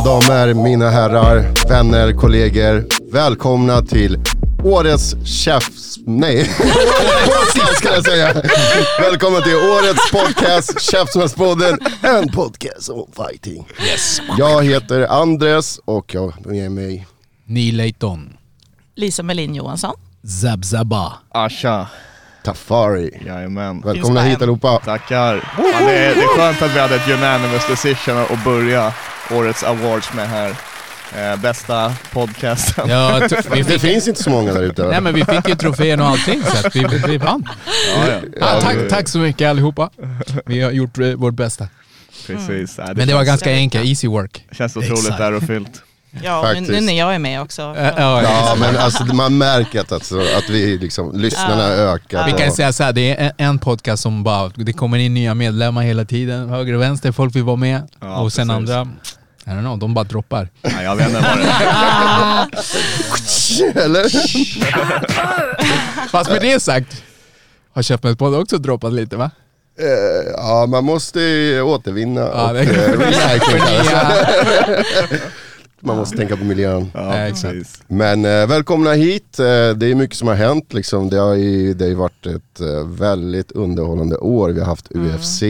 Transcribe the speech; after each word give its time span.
Mina 0.00 0.12
damer, 0.12 0.54
mina 0.54 0.90
herrar, 0.90 1.68
vänner, 1.68 2.12
kollegor. 2.12 2.86
Välkomna 3.12 3.82
till 3.82 4.18
årets 4.64 5.14
chefs... 5.24 5.98
Nej, 6.06 6.50
podcast 7.24 7.76
ska 7.78 7.94
jag 7.94 8.04
säga. 8.04 8.32
Välkomna 9.00 9.40
till 9.40 9.54
årets 9.54 10.10
podcast, 10.10 10.80
Käftsmällspodden. 10.80 11.78
En 12.02 12.28
podcast 12.28 12.88
om 12.88 13.10
fighting. 13.16 13.68
Jag 14.38 14.64
heter 14.64 15.06
Andres 15.22 15.80
och 15.84 16.14
jag 16.14 16.20
har 16.20 16.50
med 16.50 16.72
mig 16.72 17.06
Neil 17.44 17.76
Layton. 17.76 18.36
Lisa 18.96 19.22
Melin 19.22 19.54
Johansson. 19.54 19.94
Zab 20.42 20.64
Zabba. 20.64 21.12
Asha, 21.28 21.86
Tafari. 22.44 23.22
jajamän. 23.26 23.80
Välkomna 23.80 24.22
hit 24.22 24.42
allihopa. 24.42 24.80
Tackar. 24.84 25.54
Ja, 25.58 25.78
det, 25.78 25.98
är, 25.98 26.14
det 26.14 26.22
är 26.22 26.36
skönt 26.36 26.62
att 26.62 26.74
vi 26.74 26.78
hade 26.78 26.94
ett 26.94 27.08
unanimous 27.08 27.66
decision 27.68 28.18
att 28.18 28.44
börja 28.44 28.92
årets 29.30 29.62
awards 29.62 30.12
med 30.14 30.28
här. 30.28 30.54
Eh, 31.18 31.36
bästa 31.40 31.92
podcasten. 32.12 32.88
Ja, 32.88 33.20
vi 33.52 33.62
Det 33.62 33.78
finns 33.78 34.08
inte 34.08 34.22
så 34.22 34.30
många 34.30 34.52
där 34.52 34.62
ute. 34.62 34.82
nej 34.88 35.00
men 35.00 35.14
vi 35.14 35.24
fick 35.24 35.48
ju 35.48 35.54
trofén 35.54 36.00
och 36.00 36.06
allting 36.06 36.42
så 36.44 36.66
att 36.66 36.76
vi, 36.76 36.84
vi 37.06 37.18
vann. 37.18 37.48
Ja, 37.96 38.06
ja. 38.08 38.20
Ja, 38.40 38.60
tack, 38.60 38.76
tack 38.90 39.08
så 39.08 39.18
mycket 39.18 39.48
allihopa. 39.50 39.90
Vi 40.46 40.60
har 40.62 40.70
gjort 40.70 40.98
eh, 40.98 41.06
vårt 41.08 41.34
bästa. 41.34 41.68
Precis. 42.26 42.74
Ja, 42.78 42.92
Men 42.94 43.08
det 43.08 43.14
var 43.14 43.24
ganska 43.24 43.50
enkelt, 43.52 43.84
easy 43.84 44.08
work. 44.08 44.44
känns 44.52 44.76
otroligt 44.76 44.98
Exakt. 44.98 45.20
ärofyllt. 45.20 45.82
Ja, 46.22 46.42
men 46.42 46.54
Faktiskt. 46.54 46.70
nu 46.70 46.80
när 46.86 46.98
jag 46.98 47.14
är 47.14 47.18
med 47.18 47.40
också. 47.42 47.62
Eh, 47.78 47.84
ja, 47.96 48.22
Ja 48.22 48.56
men 48.60 48.76
alltså 48.76 49.04
man 49.04 49.38
märker 49.38 49.80
att, 49.80 49.92
alltså, 49.92 50.20
att 50.20 50.50
vi 50.50 50.78
liksom, 50.78 51.12
lyssnarna 51.20 51.62
Ja. 51.68 51.68
ökar. 51.94 52.26
Vi 52.26 52.32
kan 52.32 52.52
säga 52.52 52.72
så 52.72 52.82
här, 52.82 52.92
det 52.92 53.16
är 53.16 53.26
en- 53.38 53.46
en 53.46 53.58
podcast 53.58 54.02
som 54.02 54.22
bara, 54.22 54.48
det 54.54 54.72
kommer 54.72 54.98
in 54.98 55.14
nya 55.14 55.34
medlemmar 55.34 55.82
hela 55.82 56.04
tiden, 56.04 56.48
höger 56.48 56.74
och 56.74 56.82
vänster, 56.82 57.12
folk 57.12 57.36
vill 57.36 57.42
vara 57.42 57.56
med. 57.56 57.82
Ja, 58.00 58.18
och 58.20 58.32
sen 58.32 58.48
precis. 58.48 58.70
andra, 58.74 58.92
I 59.46 59.50
don't 59.50 59.60
know, 59.60 59.78
de 59.78 59.94
bara 59.94 60.04
droppar. 60.04 60.48
Ja, 60.62 60.82
jag 60.82 60.96
vet 60.96 61.08
inte 61.08 61.20
vad 61.20 61.38
det 61.38 61.44
är. 61.44 62.46
Eller? 63.84 64.08
Fast 66.08 66.30
med 66.30 66.40
det 66.40 66.60
sagt, 66.60 67.02
har 67.72 67.82
Käftsmällspodden 67.82 68.40
också 68.40 68.58
droppat 68.58 68.92
lite 68.92 69.16
va? 69.16 69.30
Eh, 69.78 70.30
ja, 70.36 70.66
man 70.68 70.84
måste 70.84 71.20
ju 71.20 71.62
återvinna 71.62 72.20
Ja, 72.20 72.50
och 72.50 72.56
eh. 72.56 72.66
Förnya. 73.40 74.12
Man 75.82 75.96
måste 75.96 76.16
tänka 76.16 76.36
på 76.36 76.44
miljön. 76.44 76.90
Ja, 76.94 77.14
exakt. 77.14 77.82
Men 77.86 78.24
eh, 78.24 78.46
välkomna 78.46 78.92
hit. 78.92 79.38
Eh, 79.38 79.44
det 79.76 79.86
är 79.86 79.94
mycket 79.94 80.16
som 80.16 80.28
har 80.28 80.34
hänt. 80.34 80.72
Liksom. 80.72 81.10
Det, 81.10 81.16
har 81.16 81.34
ju, 81.34 81.74
det 81.74 81.84
har 81.84 81.88
ju 81.88 81.94
varit 81.94 82.26
ett 82.26 82.60
eh, 82.60 82.86
väldigt 82.88 83.52
underhållande 83.52 84.16
år. 84.16 84.48
Vi 84.50 84.60
har 84.60 84.66
haft 84.66 84.88
UFC, 84.94 85.42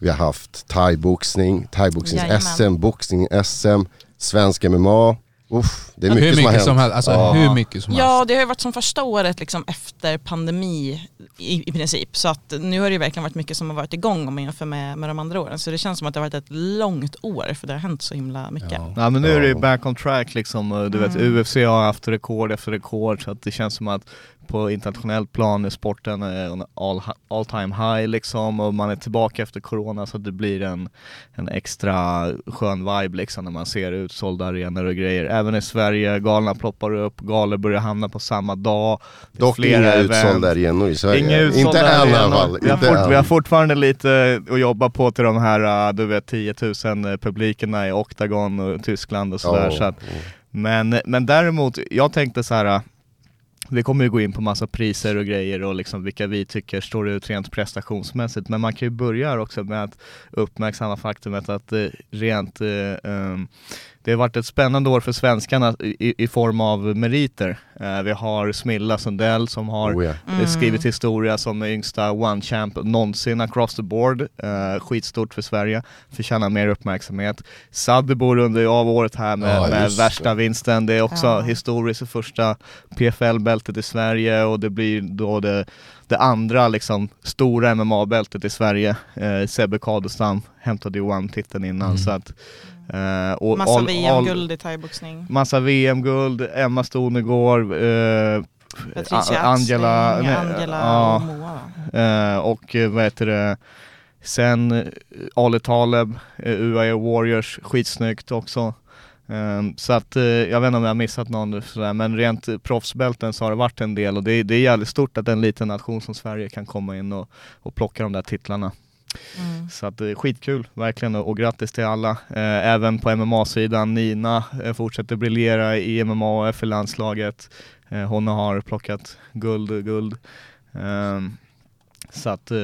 vi 0.00 0.08
har 0.08 0.16
haft 0.16 0.68
thaiboxning, 0.68 1.68
thaiboxnings-SM, 1.72 2.78
boxning-SM, 2.78 3.86
svensk 4.18 4.64
MMA. 4.64 5.16
Uff, 5.52 5.90
det 5.96 6.06
är 6.06 6.14
mycket, 6.14 6.28
hur 6.28 6.32
som 6.34 6.44
har 6.44 6.52
mycket 6.52 6.52
hänt. 6.52 6.64
som 6.64 6.76
helst, 6.78 6.94
alltså 6.96 7.10
Ja. 7.10 7.32
hur 7.32 7.54
mycket 7.54 7.84
som 7.84 7.92
helst. 7.92 8.04
Ja, 8.04 8.24
det 8.24 8.34
har 8.34 8.40
ju 8.40 8.46
varit 8.46 8.60
som 8.60 8.72
första 8.72 9.02
året 9.02 9.40
liksom 9.40 9.64
efter 9.66 10.18
pandemi 10.18 11.08
i, 11.38 11.68
i 11.68 11.72
princip. 11.72 12.16
Så 12.16 12.28
att 12.28 12.52
nu 12.60 12.80
har 12.80 12.86
det 12.88 12.92
ju 12.92 12.98
verkligen 12.98 13.22
varit 13.22 13.34
mycket 13.34 13.56
som 13.56 13.70
har 13.70 13.76
varit 13.76 13.92
igång 13.92 14.28
om 14.28 14.34
man 14.34 14.44
jämför 14.44 14.66
med, 14.66 14.98
med 14.98 15.10
de 15.10 15.18
andra 15.18 15.40
åren. 15.40 15.58
Så 15.58 15.70
det 15.70 15.78
känns 15.78 15.98
som 15.98 16.08
att 16.08 16.14
det 16.14 16.20
har 16.20 16.24
varit 16.26 16.34
ett 16.34 16.50
långt 16.50 17.16
år 17.22 17.54
för 17.54 17.66
det 17.66 17.72
har 17.72 17.80
hänt 17.80 18.02
så 18.02 18.14
himla 18.14 18.50
mycket. 18.50 18.72
Ja. 18.72 18.92
Ja 18.96 19.10
men 19.10 19.22
nu 19.22 19.30
är 19.32 19.40
det 19.40 19.46
ju 19.48 19.54
back 19.54 19.86
on 19.86 19.94
track 19.94 20.34
liksom. 20.34 20.88
Du 20.92 20.98
vet 20.98 21.16
UFC 21.16 21.54
har 21.56 21.82
haft 21.84 22.08
rekord 22.08 22.52
efter 22.52 22.70
rekord 22.72 23.24
så 23.24 23.30
att 23.30 23.42
det 23.42 23.50
känns 23.50 23.74
som 23.74 23.88
att 23.88 24.02
på 24.50 24.70
internationellt 24.70 25.32
plan 25.32 25.64
är 25.64 25.70
sporten 25.70 26.22
eh, 26.22 26.52
on 26.52 26.64
all, 26.74 27.02
all 27.28 27.44
time 27.44 27.74
high 27.74 28.08
liksom 28.08 28.60
och 28.60 28.74
man 28.74 28.90
är 28.90 28.96
tillbaka 28.96 29.42
efter 29.42 29.60
corona 29.60 30.06
så 30.06 30.18
det 30.18 30.32
blir 30.32 30.62
en, 30.62 30.88
en 31.34 31.48
extra 31.48 32.28
skön 32.46 32.78
vibe 32.78 33.16
liksom 33.16 33.44
när 33.44 33.50
man 33.50 33.66
ser 33.66 33.92
utsålda 33.92 34.44
arenor 34.44 34.84
och 34.84 34.94
grejer. 34.94 35.24
Även 35.24 35.54
i 35.54 35.62
Sverige, 35.62 36.20
galorna 36.20 36.54
ploppar 36.54 36.94
upp, 36.94 37.20
galor 37.20 37.56
börjar 37.56 37.80
hamna 37.80 38.08
på 38.08 38.18
samma 38.18 38.54
dag. 38.54 39.00
Är 39.36 39.40
Dock 39.40 39.58
inga 39.58 39.94
utsålda 39.94 40.50
arenor 40.50 40.88
i 40.88 40.94
Sverige. 40.94 41.20
Inga 41.20 41.38
utsålda 41.38 41.68
Inte 41.68 41.80
än 41.80 42.08
i 42.08 42.14
alla 42.14 42.36
fall. 42.36 42.58
Vi 42.62 42.70
har, 42.70 42.76
fort, 42.76 43.10
vi 43.10 43.14
har 43.14 43.22
fortfarande 43.22 43.74
lite 43.74 44.40
att 44.50 44.60
jobba 44.60 44.90
på 44.90 45.10
till 45.10 45.24
de 45.24 45.36
här, 45.36 45.88
uh, 45.88 45.94
du 45.94 46.06
vet 46.06 46.26
10 46.26 46.54
000 46.84 47.18
publikerna 47.18 47.88
i 47.88 47.92
Octagon 47.92 48.60
och 48.60 48.84
Tyskland 48.84 49.34
och 49.34 49.40
sådär. 49.40 49.64
Ja, 49.70 49.76
Så 49.76 49.84
att, 49.84 50.00
men, 50.50 51.00
men 51.04 51.26
däremot, 51.26 51.78
jag 51.90 52.12
tänkte 52.12 52.42
så 52.42 52.54
här 52.54 52.80
vi 53.72 53.82
kommer 53.82 54.04
ju 54.04 54.10
gå 54.10 54.20
in 54.20 54.32
på 54.32 54.40
massa 54.40 54.66
priser 54.66 55.16
och 55.16 55.26
grejer 55.26 55.62
och 55.62 55.74
liksom 55.74 56.04
vilka 56.04 56.26
vi 56.26 56.44
tycker 56.44 56.80
står 56.80 57.08
ut 57.08 57.30
rent 57.30 57.50
prestationsmässigt. 57.50 58.48
Men 58.48 58.60
man 58.60 58.72
kan 58.72 58.86
ju 58.86 58.90
börja 58.90 59.28
här 59.28 59.38
också 59.38 59.64
med 59.64 59.84
att 59.84 59.98
uppmärksamma 60.30 60.96
faktumet 60.96 61.48
att 61.48 61.72
eh, 61.72 61.86
rent 62.10 62.60
eh, 62.60 62.94
ehm, 63.04 63.48
det 64.04 64.10
har 64.10 64.18
varit 64.18 64.36
ett 64.36 64.46
spännande 64.46 64.90
år 64.90 65.00
för 65.00 65.12
svenskarna 65.12 65.74
i, 65.80 66.24
i 66.24 66.28
form 66.28 66.60
av 66.60 66.80
meriter. 66.96 67.58
Eh, 67.80 68.02
vi 68.02 68.12
har 68.12 68.52
Smilla 68.52 68.98
Sundell 68.98 69.48
som 69.48 69.68
har 69.68 69.94
Oh, 69.94 70.04
ja. 70.04 70.12
det 70.38 70.42
är 70.42 70.46
skrivit 70.46 70.84
historia 70.84 71.38
som 71.38 71.62
yngsta 71.62 72.10
one 72.12 72.40
champ 72.42 72.74
någonsin 72.84 73.40
across 73.40 73.74
the 73.74 73.82
board. 73.82 74.20
Uh, 74.20 74.80
skitstort 74.80 75.34
för 75.34 75.42
Sverige, 75.42 75.82
förtjänar 76.12 76.50
mer 76.50 76.68
uppmärksamhet. 76.68 77.42
Sadibor 77.70 78.38
under 78.38 78.64
av 78.66 78.88
året 78.88 79.14
här 79.14 79.36
med, 79.36 79.56
Ja, 79.56 79.66
med 79.70 79.90
värsta 79.92 80.28
det. 80.28 80.34
vinsten. 80.34 80.86
Det 80.86 80.94
är 80.94 81.02
också 81.02 81.26
Ja. 81.26 81.40
historiskt 81.40 82.08
första 82.08 82.56
PFL-bältet 82.96 83.76
i 83.76 83.82
Sverige 83.82 84.44
och 84.44 84.60
det 84.60 84.70
blir 84.70 85.00
då 85.02 85.40
det, 85.40 85.64
det 86.08 86.18
andra 86.18 86.68
liksom 86.68 87.08
stora 87.22 87.74
MMA-bältet 87.74 88.44
i 88.44 88.50
Sverige. 88.50 88.96
Uh, 89.22 89.46
Sebbe 89.46 89.78
Kadestam 89.78 90.42
hämtade 90.60 90.98
ju 90.98 91.04
one-titeln 91.04 91.64
innan 91.64 91.88
Mm. 91.90 91.98
så 91.98 92.10
att 92.10 92.32
eh, 92.92 93.32
och 93.32 93.58
Massa 93.58 93.80
VM-guld 93.80 94.52
i 94.52 94.56
thaiboxning. 94.56 95.26
Massa 95.28 95.60
VM-guld, 95.60 96.48
Emma 96.54 96.84
Stonegård, 96.84 97.72
eh, 97.72 98.42
Patricia 98.94 99.40
Angela, 99.40 100.10
Axling, 100.10 100.30
nej, 100.30 100.36
Angela 100.54 101.14
och 101.14 101.22
Moa. 101.22 101.58
Eh, 102.32 102.38
och 102.38 102.76
vad 102.90 103.04
heter 103.04 103.26
det, 103.26 103.56
sen 104.22 104.90
Ali 105.34 105.60
Taleb, 105.60 106.14
UAE 106.38 106.92
Warriors, 106.92 107.58
skitsnyggt 107.62 108.30
också. 108.32 108.74
Ehm, 109.28 109.76
så 109.76 109.92
att 109.92 110.16
jag 110.50 110.60
vet 110.60 110.66
inte 110.66 110.76
om 110.76 110.82
jag 110.82 110.90
har 110.90 110.94
missat 110.94 111.28
någon 111.28 111.62
sådär, 111.62 111.92
men 111.92 112.16
rent 112.16 112.62
proffsbälten 112.62 113.32
så 113.32 113.44
har 113.44 113.50
det 113.50 113.56
varit 113.56 113.80
en 113.80 113.94
del 113.94 114.16
och 114.16 114.24
det, 114.24 114.32
är- 114.32 114.44
det 114.44 114.54
är 114.54 114.60
jävligt 114.60 114.88
stort 114.88 115.18
att 115.18 115.28
en 115.28 115.40
liten 115.40 115.68
nation 115.68 116.00
som 116.00 116.14
Sverige 116.14 116.48
kan 116.48 116.66
komma 116.66 116.96
in 116.96 117.12
och, 117.12 117.28
och 117.62 117.74
plocka 117.74 118.02
de 118.02 118.12
där 118.12 118.22
titlarna. 118.22 118.72
Mm. 119.38 119.70
Så 119.70 119.86
att 119.86 119.98
det 119.98 120.10
är 120.10 120.14
skitkul, 120.14 120.68
verkligen, 120.74 121.14
och, 121.14 121.36
grattis 121.36 121.72
till 121.72 121.84
alla. 121.84 122.10
Eh, 122.10 122.68
även 122.68 122.98
på 122.98 123.16
MMA-sidan, 123.16 123.94
Nina 123.94 124.44
eh, 124.64 124.72
fortsätter 124.72 125.16
briljera 125.16 125.78
i 125.78 126.04
MMA 126.04 126.48
och 126.48 126.54
FL-landslaget. 126.54 127.50
Eh, 127.88 128.04
hon 128.04 128.26
har 128.26 128.60
plockat 128.60 129.18
guld 129.32 129.70
och 129.70 129.84
guld. 129.84 130.16
Ehm, 130.72 131.36
så 132.12 132.30
att 132.30 132.50
eh, 132.50 132.56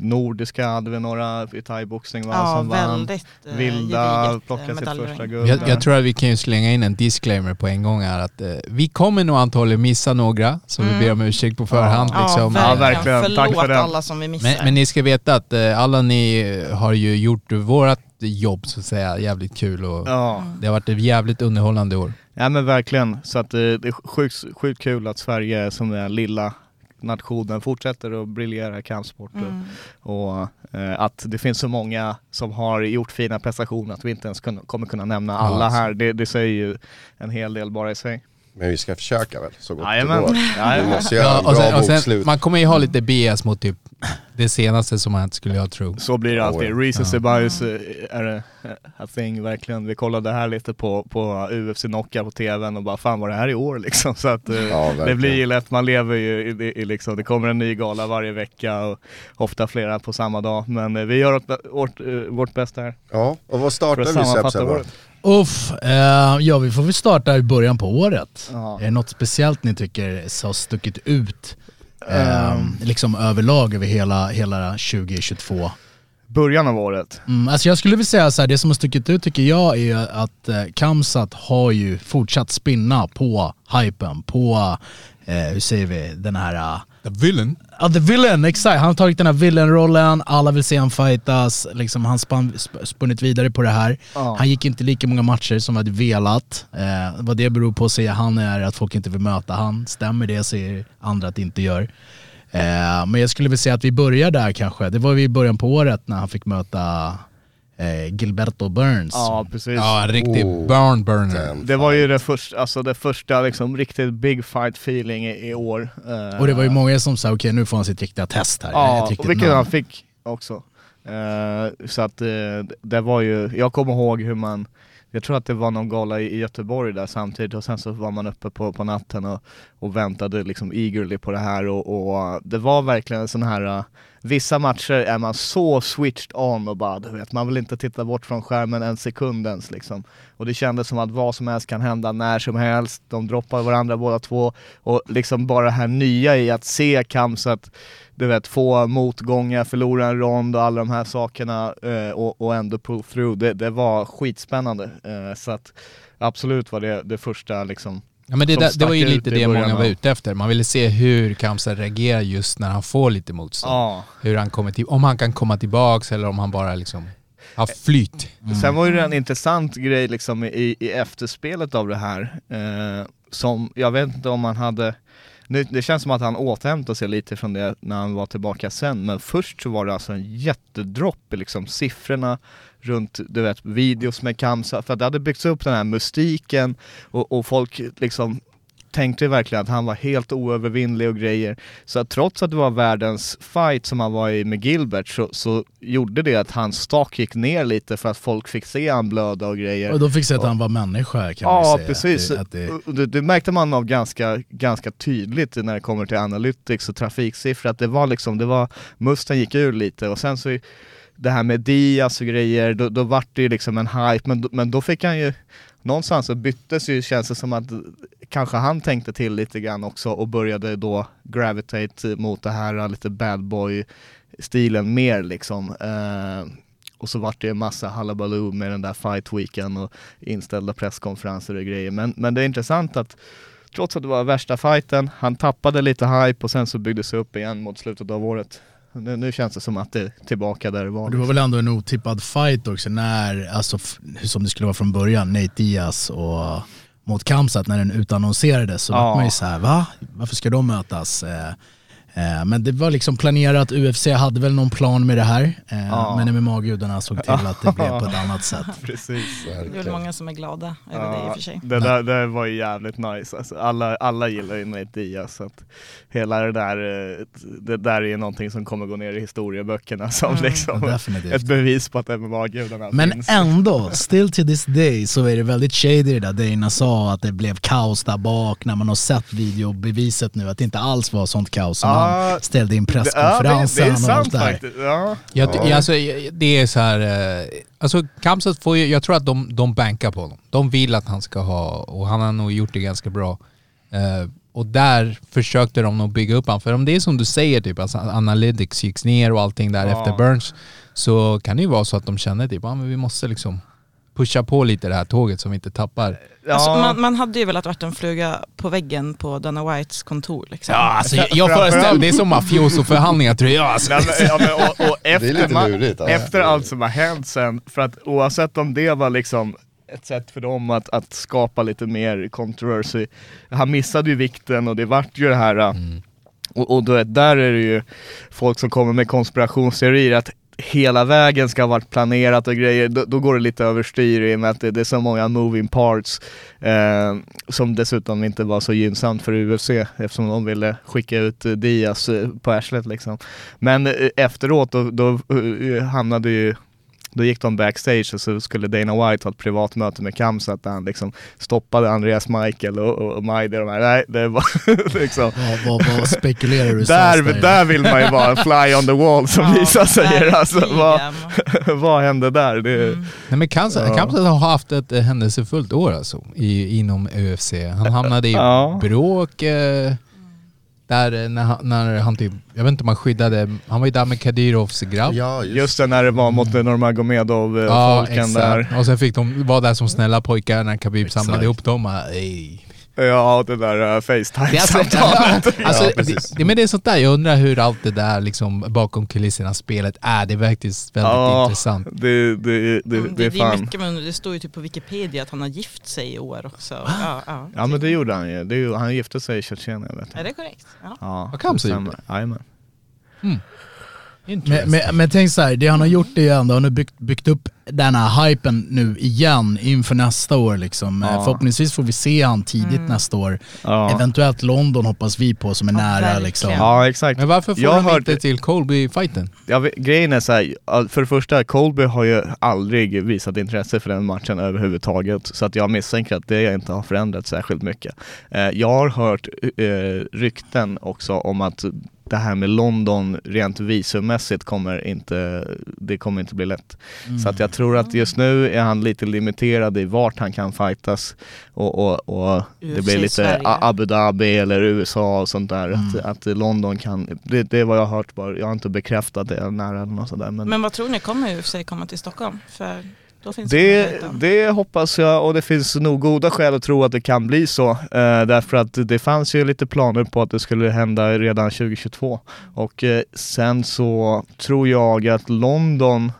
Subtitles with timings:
[0.00, 3.08] nordiska hade vi några i thaiboxning va, Ja, som vann.
[3.10, 5.48] eh, Vilda eh, plockade sitt första guld.
[5.48, 8.18] Jag, jag tror att vi kan ju slänga in en disclaimer på en gång här
[8.18, 10.98] att eh, vi kommer nog antagligen missa några, vi Mm.
[11.00, 12.10] ber om ursäkt på förhand.
[12.14, 12.22] Ja.
[12.22, 12.54] liksom.
[12.54, 13.20] Ja, verkligen.
[13.20, 13.36] verkligen.
[13.36, 13.78] Tack Förlåt för det.
[13.78, 14.48] alla som vi missar.
[14.48, 18.66] Men, men ni ska veta att eh, alla ni eh, har ju gjort vårt jobb
[18.66, 20.44] så att säga jävligt kul och Ja.
[20.60, 22.12] det har varit ett jävligt underhållande år.
[22.34, 26.54] ja men verkligen, så att det är sjukt, sjukt kul att Sverige som är lilla
[27.04, 29.34] nationen fortsätter att briljera i kampsport.
[29.34, 29.62] Mm.
[30.00, 34.10] Och, och eh, att det finns så många som har gjort fina prestationer att vi
[34.10, 35.78] inte ens kun, kommer kunna nämna alla alltså.
[35.78, 35.94] här.
[35.94, 36.76] Det, det säger ju
[37.18, 38.22] en hel del bara i sig.
[38.56, 40.22] Men vi ska försöka väl så gott Jajamän.
[40.22, 40.82] det går.
[40.82, 43.44] Vi måste göra Ja, och bra sen, och sen, man kommer ju ha lite BS
[43.44, 43.76] mot typ
[44.36, 45.96] det senaste som har hänt skulle jag tro.
[45.98, 46.78] Så blir det alltid.
[46.78, 47.38] Recency Ja.
[47.38, 47.80] bias eh,
[48.10, 48.42] är det
[48.96, 49.86] a thing verkligen.
[49.86, 53.34] Vi kollade här lite på, på UFC Knockout på tvn och bara fan var det
[53.34, 54.14] här i år liksom.
[54.16, 57.16] Så att eh, Ja, det blir ju lätt, man lever ju i, i, i liksom,
[57.16, 59.00] det kommer en ny gala varje vecka och
[59.36, 60.68] ofta flera på samma dag.
[60.68, 64.70] Men eh, vi gör vårt, vårt, eh, vårt bästa här Ja, och vad startar vi
[64.70, 64.86] året.
[65.26, 68.50] Uff, eh, ja vi får väl starta i början på året.
[68.52, 68.80] Ja.
[68.80, 70.12] Är det något speciellt ni tycker
[70.46, 71.56] har stuckit ut?
[72.08, 75.70] Eh, liksom överlag över hela, hela 2022?
[76.26, 77.20] Början av året.
[77.28, 79.78] Mm, alltså jag skulle vilja säga så här, det som har stuckit ut tycker jag
[79.78, 84.78] är att eh, Kamsat har ju fortsatt spinna på hypen, på,
[85.24, 86.80] eh, hur säger vi, den här...
[87.04, 87.56] The villain?
[87.80, 88.78] Ja, the villain, exakt.
[88.78, 92.84] Han har tagit den här villain-rollen, alla vill se han fightas, liksom, han spann, sp-
[92.84, 93.98] spunnit vidare på det här.
[94.14, 94.34] Ja.
[94.38, 96.66] Han gick inte lika många matcher som vi hade velat.
[96.72, 99.86] Eh, vad det beror på säger han är att folk inte vill möta han.
[99.86, 101.82] Stämmer det säger andra att det inte gör.
[102.50, 104.90] Eh, men jag skulle vilja säga att vi börjar där kanske.
[104.90, 107.12] Det var vi i början på året när han fick möta
[107.84, 109.14] eh, Gilberto Burns.
[109.14, 109.74] Ja precis.
[109.74, 111.46] Ja, en riktig Oh, burn burner.
[111.46, 111.66] damn.
[111.66, 115.54] Det var ju det första, alltså det första liksom riktigt big fight feeling i, i
[115.54, 115.88] år.
[116.32, 118.62] Eh, Och det var ju många som sa okej nu får han sitt riktiga test
[118.62, 118.72] här.
[118.72, 119.52] Ja, och vilket namn.
[119.56, 120.62] han fick också.
[121.04, 122.26] Eh, så att eh,
[122.82, 124.66] det var ju, jag kommer ihåg hur man,
[125.10, 128.10] jag tror att det var någon gala i Göteborg där samtidigt och sen så var
[128.10, 129.42] man uppe på, på natten och,
[129.78, 131.86] och väntade liksom eagerly på det här och,
[132.34, 133.84] och det var verkligen en sån här
[134.26, 138.04] Vissa matcher är man så switched on och bara, du vet, man vill inte titta
[138.04, 140.04] bort från skärmen en sekund ens liksom.
[140.36, 143.62] Och det kändes som att vad som helst kan hända när som helst, de droppar
[143.62, 147.70] varandra båda två och liksom bara det här nya i att se Kamset,
[148.14, 152.54] du vet, få motgångar, förlora en rond och alla de här sakerna eh, och, och
[152.54, 153.38] ändå pull through.
[153.38, 154.84] Det, det var skitspännande.
[154.84, 155.72] Eh, så att
[156.18, 158.02] absolut var det det första liksom.
[158.26, 160.34] Ja, men det, där, det var ju lite det många var ute efter.
[160.34, 163.74] Man ville se hur Kamsa reagerar just när han får lite motstånd.
[163.74, 164.04] Ja.
[164.22, 167.08] Hur han kommer till, om han kan komma tillbaks eller om han bara liksom
[167.54, 168.28] har flyt.
[168.62, 172.40] Sen var ju det en intressant grej liksom i, i efterspelet av det här.
[172.48, 174.94] Eh, som, jag vet inte om han hade
[175.46, 178.70] nu, det känns som att han återhämtade sig lite från det när han var tillbaka
[178.70, 182.38] sen, men först så var det alltså en jättedropp i liksom siffrorna
[182.86, 186.74] runt, du vet, videos med Kamsa, för att det hade byggts upp den här mystiken
[187.10, 188.40] och, och folk liksom
[188.94, 191.56] tänkte verkligen att han var helt oövervinnlig och grejer.
[191.84, 195.28] Så att trots att det var världens fight som han var i med Gilbert så,
[195.32, 199.08] så gjorde det att hans stock gick ner lite för att folk fick se han
[199.08, 199.92] blöda och grejer.
[199.92, 201.86] Och de fick se att han var människa kan man Ja säga.
[201.88, 205.74] precis, Att det, att det, Och det, det märkte man av ganska, ganska tydligt när
[205.74, 209.72] det kommer till analytics och trafiksiffror att det var liksom, det var, musten gick ur
[209.72, 210.58] lite och sen så
[211.16, 214.40] det här med Diaz och grejer, då, då vart det ju liksom en hype, men,
[214.40, 215.32] då- men då fick han ju
[215.82, 217.64] Någonstans så byttes ju, känns det som att
[218.28, 223.10] kanske han tänkte till lite grann också och började då gravitate mot det här lite
[223.10, 223.84] bad boy
[224.38, 225.68] stilen mer liksom.
[225.80, 226.52] Eh,
[226.98, 231.54] och så vart det en massa halabaloo med den där fight weekend och inställda presskonferenser
[231.54, 231.90] och grejer.
[231.90, 233.16] Men, men det är intressant att
[233.74, 237.16] trots att det var värsta fighten, han tappade lite hype och sen så byggdes det
[237.16, 238.60] upp igen mot slutet av året.
[238.94, 241.10] Nu, nu känns det som att det är tillbaka där det var.
[241.10, 243.78] det var väl ändå en otippad fight också när, alltså
[244.22, 246.60] som det skulle vara från början, Nate Diaz och
[247.04, 249.04] mot Kamsat när den utannonserades så Ja.
[249.04, 249.86] var man ju såhär, va?
[250.14, 251.22] Varför ska de mötas?
[251.22, 251.48] Eh,
[252.14, 255.86] eh, men det var liksom planerat, UFC hade väl någon plan med det här, eh,
[255.88, 256.16] Ja.
[256.16, 258.66] men MMA-gudarna såg till att det blev på ett annat sätt.
[258.82, 259.44] Precis.
[259.72, 261.60] Det är väl många som är glada över det i och för sig.
[261.62, 263.36] det, där, det var ju jävligt nice.
[263.36, 265.34] Alltså, alla, alla gillar ju Nate Diaz.
[265.34, 265.64] Så att
[266.14, 267.26] hela det där, eh,
[267.60, 270.44] det där är någonting som kommer gå ner i historieböckerna som Mm.
[270.44, 271.32] liksom Ja, definitivt.
[271.32, 273.28] ett bevis på att MMA-gudarna Men finns.
[273.28, 277.22] ändå, still to this day så är det väldigt shady det där Dana sa att
[277.22, 281.12] det blev kaos där bak när man har sett videobeviset nu att det inte alls
[281.12, 284.32] var sånt kaos som Ja, han ställde in Det- ja, det, presskonferensen det är sant
[284.32, 284.72] det faktiskt.
[284.78, 285.16] Ja.
[285.32, 285.92] Jag, ty- alltså,
[286.32, 287.00] det är så här,
[287.40, 287.46] eh,
[287.78, 290.38] alltså Kamsat får ju, jag tror att de, de bankar på honom.
[290.50, 293.38] De vill att han ska ha, och han har nog gjort det ganska bra.
[293.92, 296.60] Eh, och där försökte de nog bygga upp honom.
[296.60, 299.86] För om det är som du säger, typ, alltså analytics gick ner och allting där
[299.86, 299.98] Ja.
[299.98, 300.54] efter Burns,
[300.94, 303.60] så kan det ju vara så att de känner typ, ja, men vi måste liksom
[304.16, 306.18] pusha på lite det här tåget så vi inte tappar.
[306.50, 306.78] Alltså, Ja.
[306.80, 310.46] man, man hade ju velat varit en fluga på väggen på Dana Whites kontor.
[310.50, 310.72] Liksom.
[310.72, 313.66] Ja, alltså, jag, jag föreställer mig, det är som mafioso-förhandlingar tror jag.
[313.66, 313.92] Alltså.
[313.94, 316.14] Nej, men, ja, men, och, och efter, lurigt, alltså.
[316.16, 319.56] efter allt som har hänt sen, för att oavsett om det var liksom
[319.88, 323.06] ett sätt för dem att, att skapa lite mer controversy.
[323.50, 325.74] Han missade ju vikten och det vart ju det här äh,
[326.54, 327.82] Och, och då, där är det ju
[328.30, 333.04] folk som kommer med konspirationsteorier att hela vägen ska ha varit planerat och grejer, då,
[333.04, 335.68] då går det lite överstyr i och med att det, det är så många moving
[335.68, 336.20] parts
[336.60, 337.16] eh,
[337.48, 342.10] som dessutom inte var så gynnsamt för UFC eftersom de ville skicka ut eh, Diaz
[342.42, 343.18] på arslet liksom.
[343.58, 345.18] Men eh, efteråt då, då
[345.92, 346.54] hamnade ju
[347.14, 350.62] då gick de backstage och så skulle Dana White ha ett privat möte med Kamsat
[350.62, 353.80] där han liksom stoppade Andreas Michael och, och, och Majdi och de här.
[353.80, 354.44] Nej, det var
[355.00, 358.74] liksom Vad, vad, vad spekulerar du där, Sas där vill man ju vara en fly
[358.74, 360.34] on the wall som Ja, Lisa säger.
[360.34, 361.00] Alltså, vad,
[361.80, 362.56] vad hände där?
[362.60, 363.06] Det, Mm.
[363.28, 363.96] Nej men Kamsat Ja.
[363.96, 367.52] Kamsat har haft ett eh, händelsefullt år alltså i, inom UFC.
[367.78, 368.78] Han hamnade i Ja.
[368.82, 369.92] bråk eh,
[370.94, 373.86] där eh, när han, när han typ, jag vet inte om han skyddade, han var
[373.86, 375.14] ju där med Kadyrovs grabb.
[375.14, 378.74] Ja, just, Just det, när det var mot Nurmagomedov-folken där.
[378.78, 381.44] Och sen fick de vara där som snälla pojkar när Khabib samlade Exakt.
[381.44, 381.86] ihop dem.
[382.12, 382.66] Ej.
[382.96, 385.46] Ja, det där uh, Det är alltså, Facetime-samtalet.
[385.64, 386.30] alltså, Ja, det, precis.
[386.30, 389.54] det, men det är sånt där, jag undrar hur allt det där liksom bakom kulisserna
[389.54, 390.26] spelet är.
[390.26, 391.88] Det är faktiskt väldigt Ja, intressant.
[391.92, 393.60] det, det, det, Mm, det är det, är fan.
[393.60, 396.46] mycket, men det står ju typ på Wikipedia att han har gift sig i år
[396.46, 396.74] också.
[396.74, 397.50] Ja, ja.
[397.54, 398.44] Ja men det gjorde han ju.
[398.44, 400.24] Det är han gifte sig i Tjetjenien vet Är jag.
[400.26, 400.66] det korrekt?
[400.82, 400.96] Ja.
[401.00, 401.58] Ja, Vad gjorde?
[401.58, 402.00] stämmer.
[402.08, 402.42] Jajamän.
[404.26, 406.70] Men, men, men tänk så här, det han har gjort är ju ändå, han har
[406.70, 411.06] byggt, byggt upp den här hypen nu igen inför nästa år liksom.
[411.10, 411.24] Ja.
[411.24, 413.38] Förhoppningsvis får vi se han tidigt nästa år.
[413.62, 413.90] Ja.
[413.90, 416.50] Eventuellt London hoppas vi på som är Ja, nära liksom.
[416.50, 417.18] ja exakt.
[417.18, 419.28] Men varför får Jag de hörde- inte till Colby-fighten?
[419.76, 423.90] Grejen är så här, all- för det första, Colby har ju aldrig visat intresse för
[423.90, 425.26] den matchen överhuvudtaget.
[425.26, 427.94] Så att jag misstänker att det inte har förändrats särskilt mycket.
[428.30, 429.64] Eh, jag har hört eh,
[430.18, 431.64] rykten också om att
[432.04, 436.76] det här med London rent visummässigt kommer inte, det kommer inte bli lätt.
[437.22, 440.52] Så att jag tror att just nu är han lite limiterad i vart han kan
[440.52, 441.16] fightas
[441.54, 443.40] och, och, och det blir lite Sverige.
[443.44, 445.68] Abu Dhabi eller USA och sånt där.
[445.70, 446.10] Att, Mm.
[446.10, 449.28] att London kan, det, det är vad jag har hört bara, jag har inte bekräftat
[449.28, 450.30] det nära eller något sådär.
[450.30, 452.38] Men, Men vad tror ni, kommer UFC komma till Stockholm?
[452.48, 452.82] För
[453.50, 457.26] det, det hoppas jag och det finns nog goda skäl att tro att det kan
[457.26, 457.70] bli så.
[457.70, 462.20] Eh, därför att det fanns ju lite planer på att det skulle hända redan 2022.
[462.54, 466.12] Och eh, sen så tror jag att London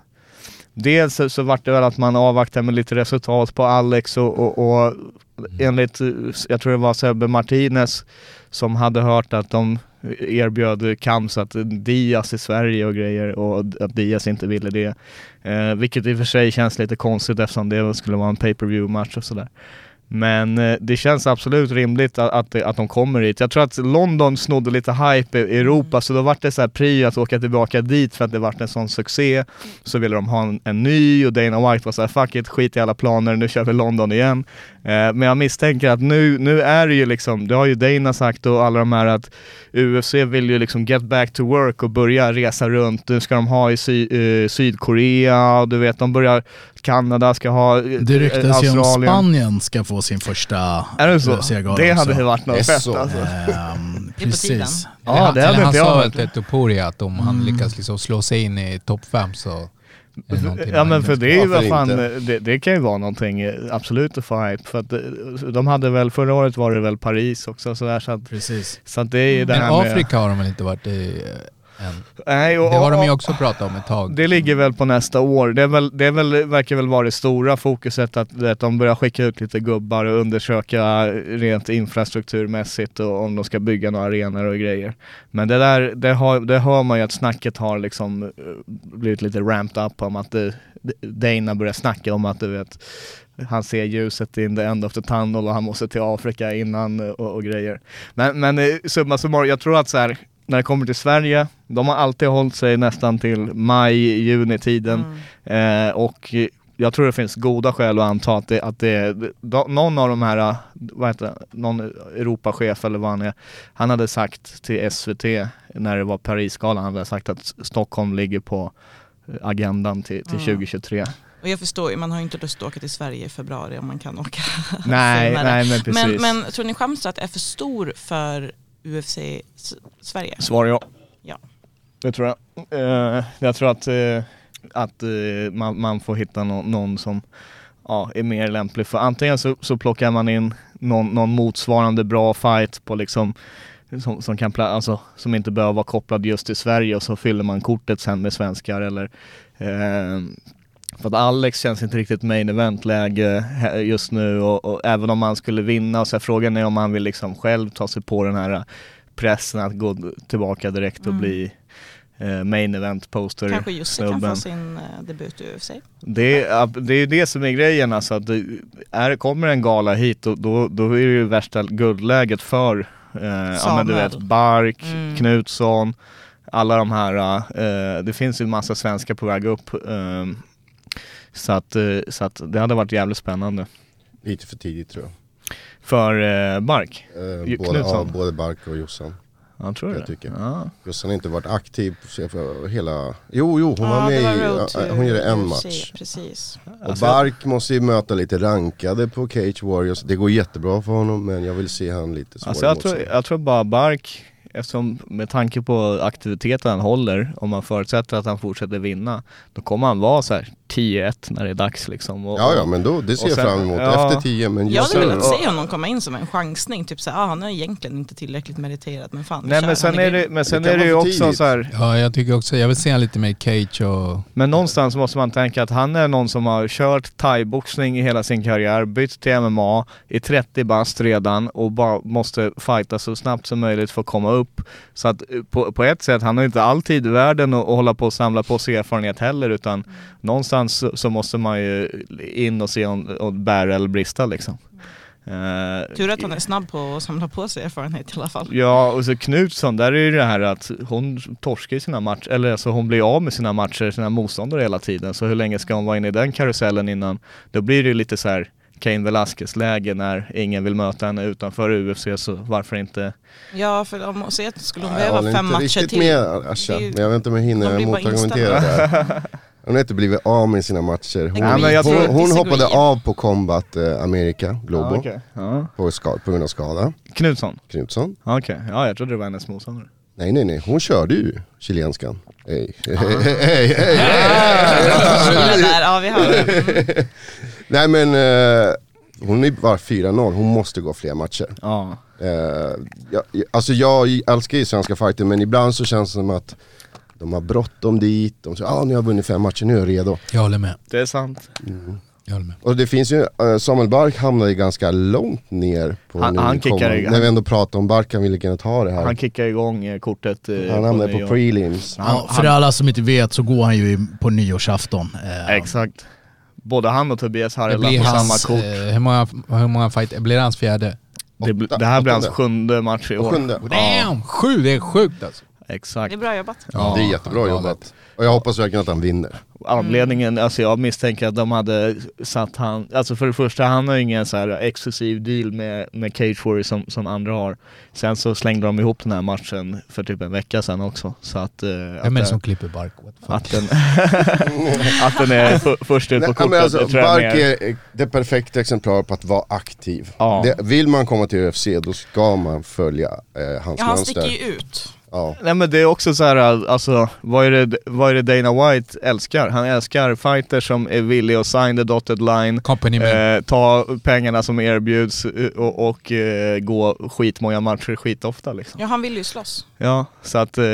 [0.74, 4.58] Dels så, vart det väl att man avvaktar med lite resultat på Alex och, och,
[4.58, 4.94] och
[5.60, 6.08] enligt, eh,
[6.48, 8.04] jag tror det var Sebbe Martinez
[8.50, 9.78] som hade hört att de
[10.18, 14.94] erbjöd Kams att Diaz i Sverige och grejer och att Diaz inte ville det.
[15.42, 18.54] Eh, vilket i och för sig känns lite konstigt eftersom det skulle vara en pay
[18.54, 19.48] per view match och sådär.
[20.08, 23.40] Men eh, det känns absolut rimligt att, att, att de kommer hit.
[23.40, 26.60] Jag tror att London snodde lite hype i i Europa så då vart det så
[26.60, 29.44] här prio att åka tillbaka dit för att det vart en sån succé.
[29.82, 32.48] Så ville de ha en, en ny och Dana White var så här fuck it,
[32.48, 34.44] skit i alla planer, nu kör vi London igen.
[34.84, 38.12] Eh, men jag misstänker att nu, nu är det ju liksom, det har ju Dana
[38.12, 39.30] sagt och alla de här att
[39.72, 43.08] UFC vill ju liksom get back to work och börja resa runt.
[43.08, 46.42] Nu ska de ha i sy, eh, Sydkorea och du vet de börjar,
[46.82, 49.02] Kanada ska ha, eh, Det ryktas ju om.
[49.02, 51.32] Spanien ska få sin första Är det så?
[51.36, 52.96] UFC-gala Det hade ju varit något fett så.
[52.96, 53.18] alltså.
[53.18, 54.86] Ehm, precis.
[55.04, 56.16] Ja, han, det hade han inte jag sa varit.
[56.16, 59.68] väl till Topori att om han lyckas liksom slå sig in i topp fem så...
[60.14, 63.40] det Ja men för det är ju vad fan, det, det kan ju vara någonting
[63.40, 64.64] eh, absolut att få hype.
[64.64, 64.98] För att eh,
[65.52, 68.80] de hade väl, förra året var det väl Paris också sådär så att, Precis.
[68.84, 69.92] så att det är ju det Men här med...
[69.92, 71.50] Afrika har de väl inte varit i eh?
[72.26, 74.16] Nej, och, Det har de ju också pratat om ett tag.
[74.16, 75.52] Det ligger väl på nästa år.
[75.52, 78.78] Det, är väl, det är väl, verkar väl vara det stora fokuset att, att de
[78.78, 84.06] börjar skicka ut lite gubbar och undersöka rent infrastrukturmässigt och om de ska bygga några
[84.06, 84.94] arenor och grejer.
[85.30, 88.30] Men det där, det, har, det hör man ju att snacket har liksom eh,
[88.66, 90.54] blivit lite ramped up om att det,
[91.00, 92.78] Dana börjar snacka om att du vet
[93.48, 97.00] han ser ljuset in the end of the tunnel och han måste till Afrika innan
[97.00, 97.80] eh, och, och grejer.
[98.14, 101.46] Men, men eh, summa summarum, jag tror att så här, när det kommer till Sverige,
[101.66, 105.04] de har alltid hållit sig nästan till maj, juni tiden.
[105.44, 105.88] Mm.
[105.88, 106.34] Eh, och
[106.76, 109.16] jag tror det finns goda skäl att anta att det, att det
[109.68, 111.80] någon av de här, vad heter det, någon
[112.16, 113.34] Europachef eller vad han är,
[113.74, 115.24] han hade sagt till SVT
[115.74, 118.72] när det var Parisgalan, han hade sagt att Stockholm ligger på
[119.42, 120.44] agendan till, till Mm.
[120.44, 121.04] 2023.
[121.42, 123.78] Och jag förstår ju, man har ju inte lust att åka till Sverige i februari
[123.78, 124.42] om man kan åka
[124.86, 125.44] Nej, senare.
[125.44, 126.20] nej men precis.
[126.20, 128.52] Men, men tror ni Schamstad är för stor för
[128.84, 129.18] UFC
[130.00, 130.36] Sverige?
[130.38, 130.80] Svar ja.
[131.22, 131.38] Ja.
[132.02, 132.36] Det tror jag.
[132.70, 134.22] Eh, jag tror att, eh,
[134.74, 137.22] att eh, man, man får hitta nå- någon som
[137.88, 142.34] ja, är mer lämplig för antingen så, så plockar man in någon, någon motsvarande bra
[142.34, 143.34] fight på liksom
[144.02, 147.44] som, som, kan, alltså, som inte behöver vara kopplad just till Sverige och så fyller
[147.44, 149.10] man kortet sen med svenskar eller
[149.58, 150.20] eh,
[150.98, 155.10] för att Alex känns inte riktigt main event läge he- just nu och, och även
[155.10, 158.02] om han skulle vinna så är frågan är om han vill liksom själv ta sig
[158.02, 158.64] på den här
[159.16, 159.96] pressen att gå
[160.28, 161.20] tillbaka direkt och Mm.
[161.20, 161.52] bli
[162.18, 165.70] eh, main event poster Kanske Jussi kan få sin eh, debut i UFC.
[166.00, 168.44] Det är, det är ju det som är grejen alltså att det
[168.90, 172.80] är, kommer en gala hit då, då, då är det ju värsta guldläget för
[173.20, 173.24] eh,
[173.64, 174.18] ja, men du vet.
[174.18, 175.16] Bark, Mm.
[175.16, 175.94] Knutsson,
[176.52, 179.74] alla de här, eh, det finns ju en massa svenskar på väg upp.
[179.74, 180.26] Eh,
[181.34, 183.66] så, att, eh, så att det hade varit jävligt spännande.
[184.22, 185.12] Lite för tidigt tror jag.
[185.82, 186.20] För
[186.54, 187.06] eh, Bark?
[187.14, 189.14] Eh, både, ja, både Bark och Jossan.
[189.56, 190.06] Jag tror Jag det.
[190.06, 190.32] tycker.
[190.38, 190.70] Ja.
[190.84, 191.94] Jossan har inte varit aktiv
[192.70, 193.14] hela...
[193.32, 194.58] Jo, jo, hon var Ja, med var i...
[194.58, 195.92] Ja, to Hon gjorde en match.
[195.98, 196.58] Precis.
[196.80, 200.02] Och Alltså- Bark måste ju möta lite rankade på Cage Warriors.
[200.02, 202.98] Det går jättebra för honom men jag vill se han lite svårare Alltså jag, tror,
[203.14, 208.26] jag tror bara Bark, eftersom med tanke på aktiviteten han håller, om man förutsätter att
[208.26, 212.26] han fortsätter vinna, då kommer han vara så här 10-1 när det är dags liksom.
[212.26, 213.80] Och, Ja, ja men då, det ser jag sen- fram emot.
[213.80, 214.06] ja.
[214.08, 216.84] Efter 10 men Jag just hade sen- velat se honom komma in som en chansning,
[216.84, 220.10] typ såhär, ah, han är egentligen inte tillräckligt meriterad men fan Nej men sen är
[220.10, 221.36] det, men sen Det är det ju också tidigt.
[221.36, 224.20] så här, Ja, jag tycker också, jag vill se lite mer cage och...
[224.32, 228.22] men någonstans måste man tänka att han är någon som har kört thaiboxning i hela
[228.22, 233.46] sin karriär, bytt till MMA, i 30 bast redan och bara måste fighta så snabbt
[233.46, 234.43] som möjligt för att komma upp.
[234.94, 237.94] Så att eh, på, på ett sätt, han har inte alltid världen att, att hålla
[237.94, 239.84] på och samla på sig erfarenhet heller utan
[240.20, 244.58] någonstans så, måste man ju in och se om och bära eller brista liksom.
[245.26, 248.48] Eh, Tur att han är snabb på att samla på sig erfarenhet i alla fall.
[248.50, 252.30] Ja, och så Knutsson, där är ju det här att hon torskar i sina matcher,
[252.30, 255.14] eller alltså hon blir av med sina matcher, sina motståndare hela tiden.
[255.14, 257.18] Så hur länge ska hon vara inne i den karusellen innan?
[257.50, 261.24] Då blir det ju lite så här Cain Velasquez läge när ingen vill möta henne
[261.24, 263.12] utanför UFC så varför inte?
[263.54, 265.98] Ja, för om se att skulle hon jag behöva fem inte matcher till.
[265.98, 269.22] med Asha, Det är ju- men jag vet inte om jag hinner motargumentera där.
[269.66, 271.28] Hon har inte blivit av med sina matcher.
[271.28, 275.20] Hon, Ja, jag hon, hon hoppade av på Combat eh, America, Globo, Ja, okej.
[275.34, 275.66] ja.
[275.76, 276.92] på, ska, på grund av skada.
[277.14, 277.58] Knutsson?
[277.70, 278.16] Knutsson.
[278.24, 279.86] Ja, Okej, ja jag trodde det var hennes motståndare.
[280.16, 282.20] Nej nej nej, hon körde ju chilenskan.
[282.46, 283.66] Hej, hej, hej, hej,
[285.30, 287.06] Gillar där, ja vi hör det.
[287.74, 288.72] Nej men eh,
[289.26, 291.46] hon är bara 4-0, hon måste gå fler matcher.
[291.62, 291.96] Ja.
[292.20, 292.28] Eh,
[293.10, 296.56] jag, alltså jag älskar ju svenska fighter men ibland så känns det som att
[297.18, 299.78] de har bråttom dit, de säger ah, nu har jag vunnit fem matcher, nu är
[299.78, 300.18] jag redo.
[300.32, 300.74] Jag håller med.
[300.90, 301.50] Det är sant.
[302.26, 302.56] Jag håller med.
[302.62, 306.54] Och det finns ju, eh, Samuel Bark hamnar ju ganska långt ner på Han- han
[306.60, 308.90] kickar nykommande- i- När vi ändå pratar om Bark kan vi lika gärna ta det
[308.90, 308.96] här.
[308.96, 311.20] Han Han, kickar igång eh, kortet eh, hamnar nyår.
[311.20, 311.94] på prelims.
[311.98, 315.08] Ja, för alla som inte vet så går han ju i- på nyårsafton.
[315.24, 316.06] Eh, Exakt.
[316.66, 318.64] Både han och Tobias Harila på hans, samma kort.
[318.64, 320.96] eh, hur många, hur många fight, blir det hans fjärde?
[321.36, 323.30] Det, åtta- det här blir hans sjunde match i år.
[323.32, 323.60] Sjunde.
[323.70, 324.22] Damn!
[324.22, 325.44] Sju, det är sjukt alltså.
[325.68, 326.10] Exakt.
[326.10, 326.56] Det är bra jobbat.
[326.72, 327.94] Ja, det är jättebra jobbat.
[328.16, 329.30] Och jag hoppas verkligen att han vinner.
[329.66, 333.94] Anledningen, alltså jag misstänker att de hade satt han, alltså för det första han har
[333.94, 337.56] ju ingen så här exklusiv deal med, med Cage Warriors som, som andra har.
[337.92, 341.14] Sen så slängde de ihop den här matchen för typ en vecka sedan också.
[341.20, 341.68] Så att, eh,
[342.02, 342.92] Vem är det som klipper bark?
[343.26, 343.64] Att, den,
[345.02, 347.34] att den är för, först ut på Nej, kortet, men alltså, det tror jag Bark
[347.34, 350.10] är det perfekta exemplar på att vara aktiv.
[350.18, 350.42] Ja.
[350.44, 354.20] Det, vill man komma till UFC då ska man följa eh, hans Ja, han mönster.
[354.20, 354.88] sticker ju ut.
[355.14, 355.36] Ja.
[355.42, 358.72] Nej men det är också så här, alltså vad är, det, vad är det Dana
[358.72, 359.48] White älskar?
[359.48, 362.60] Han älskar fighters som är villiga att sign the dotted line,
[363.02, 368.80] eh, ta pengarna som erbjuds eh, och, och eh, gå skitmånga matcher skitofta liksom.
[368.80, 369.66] Ja, han vill ju slåss.
[369.78, 370.64] Ja, så att, eh,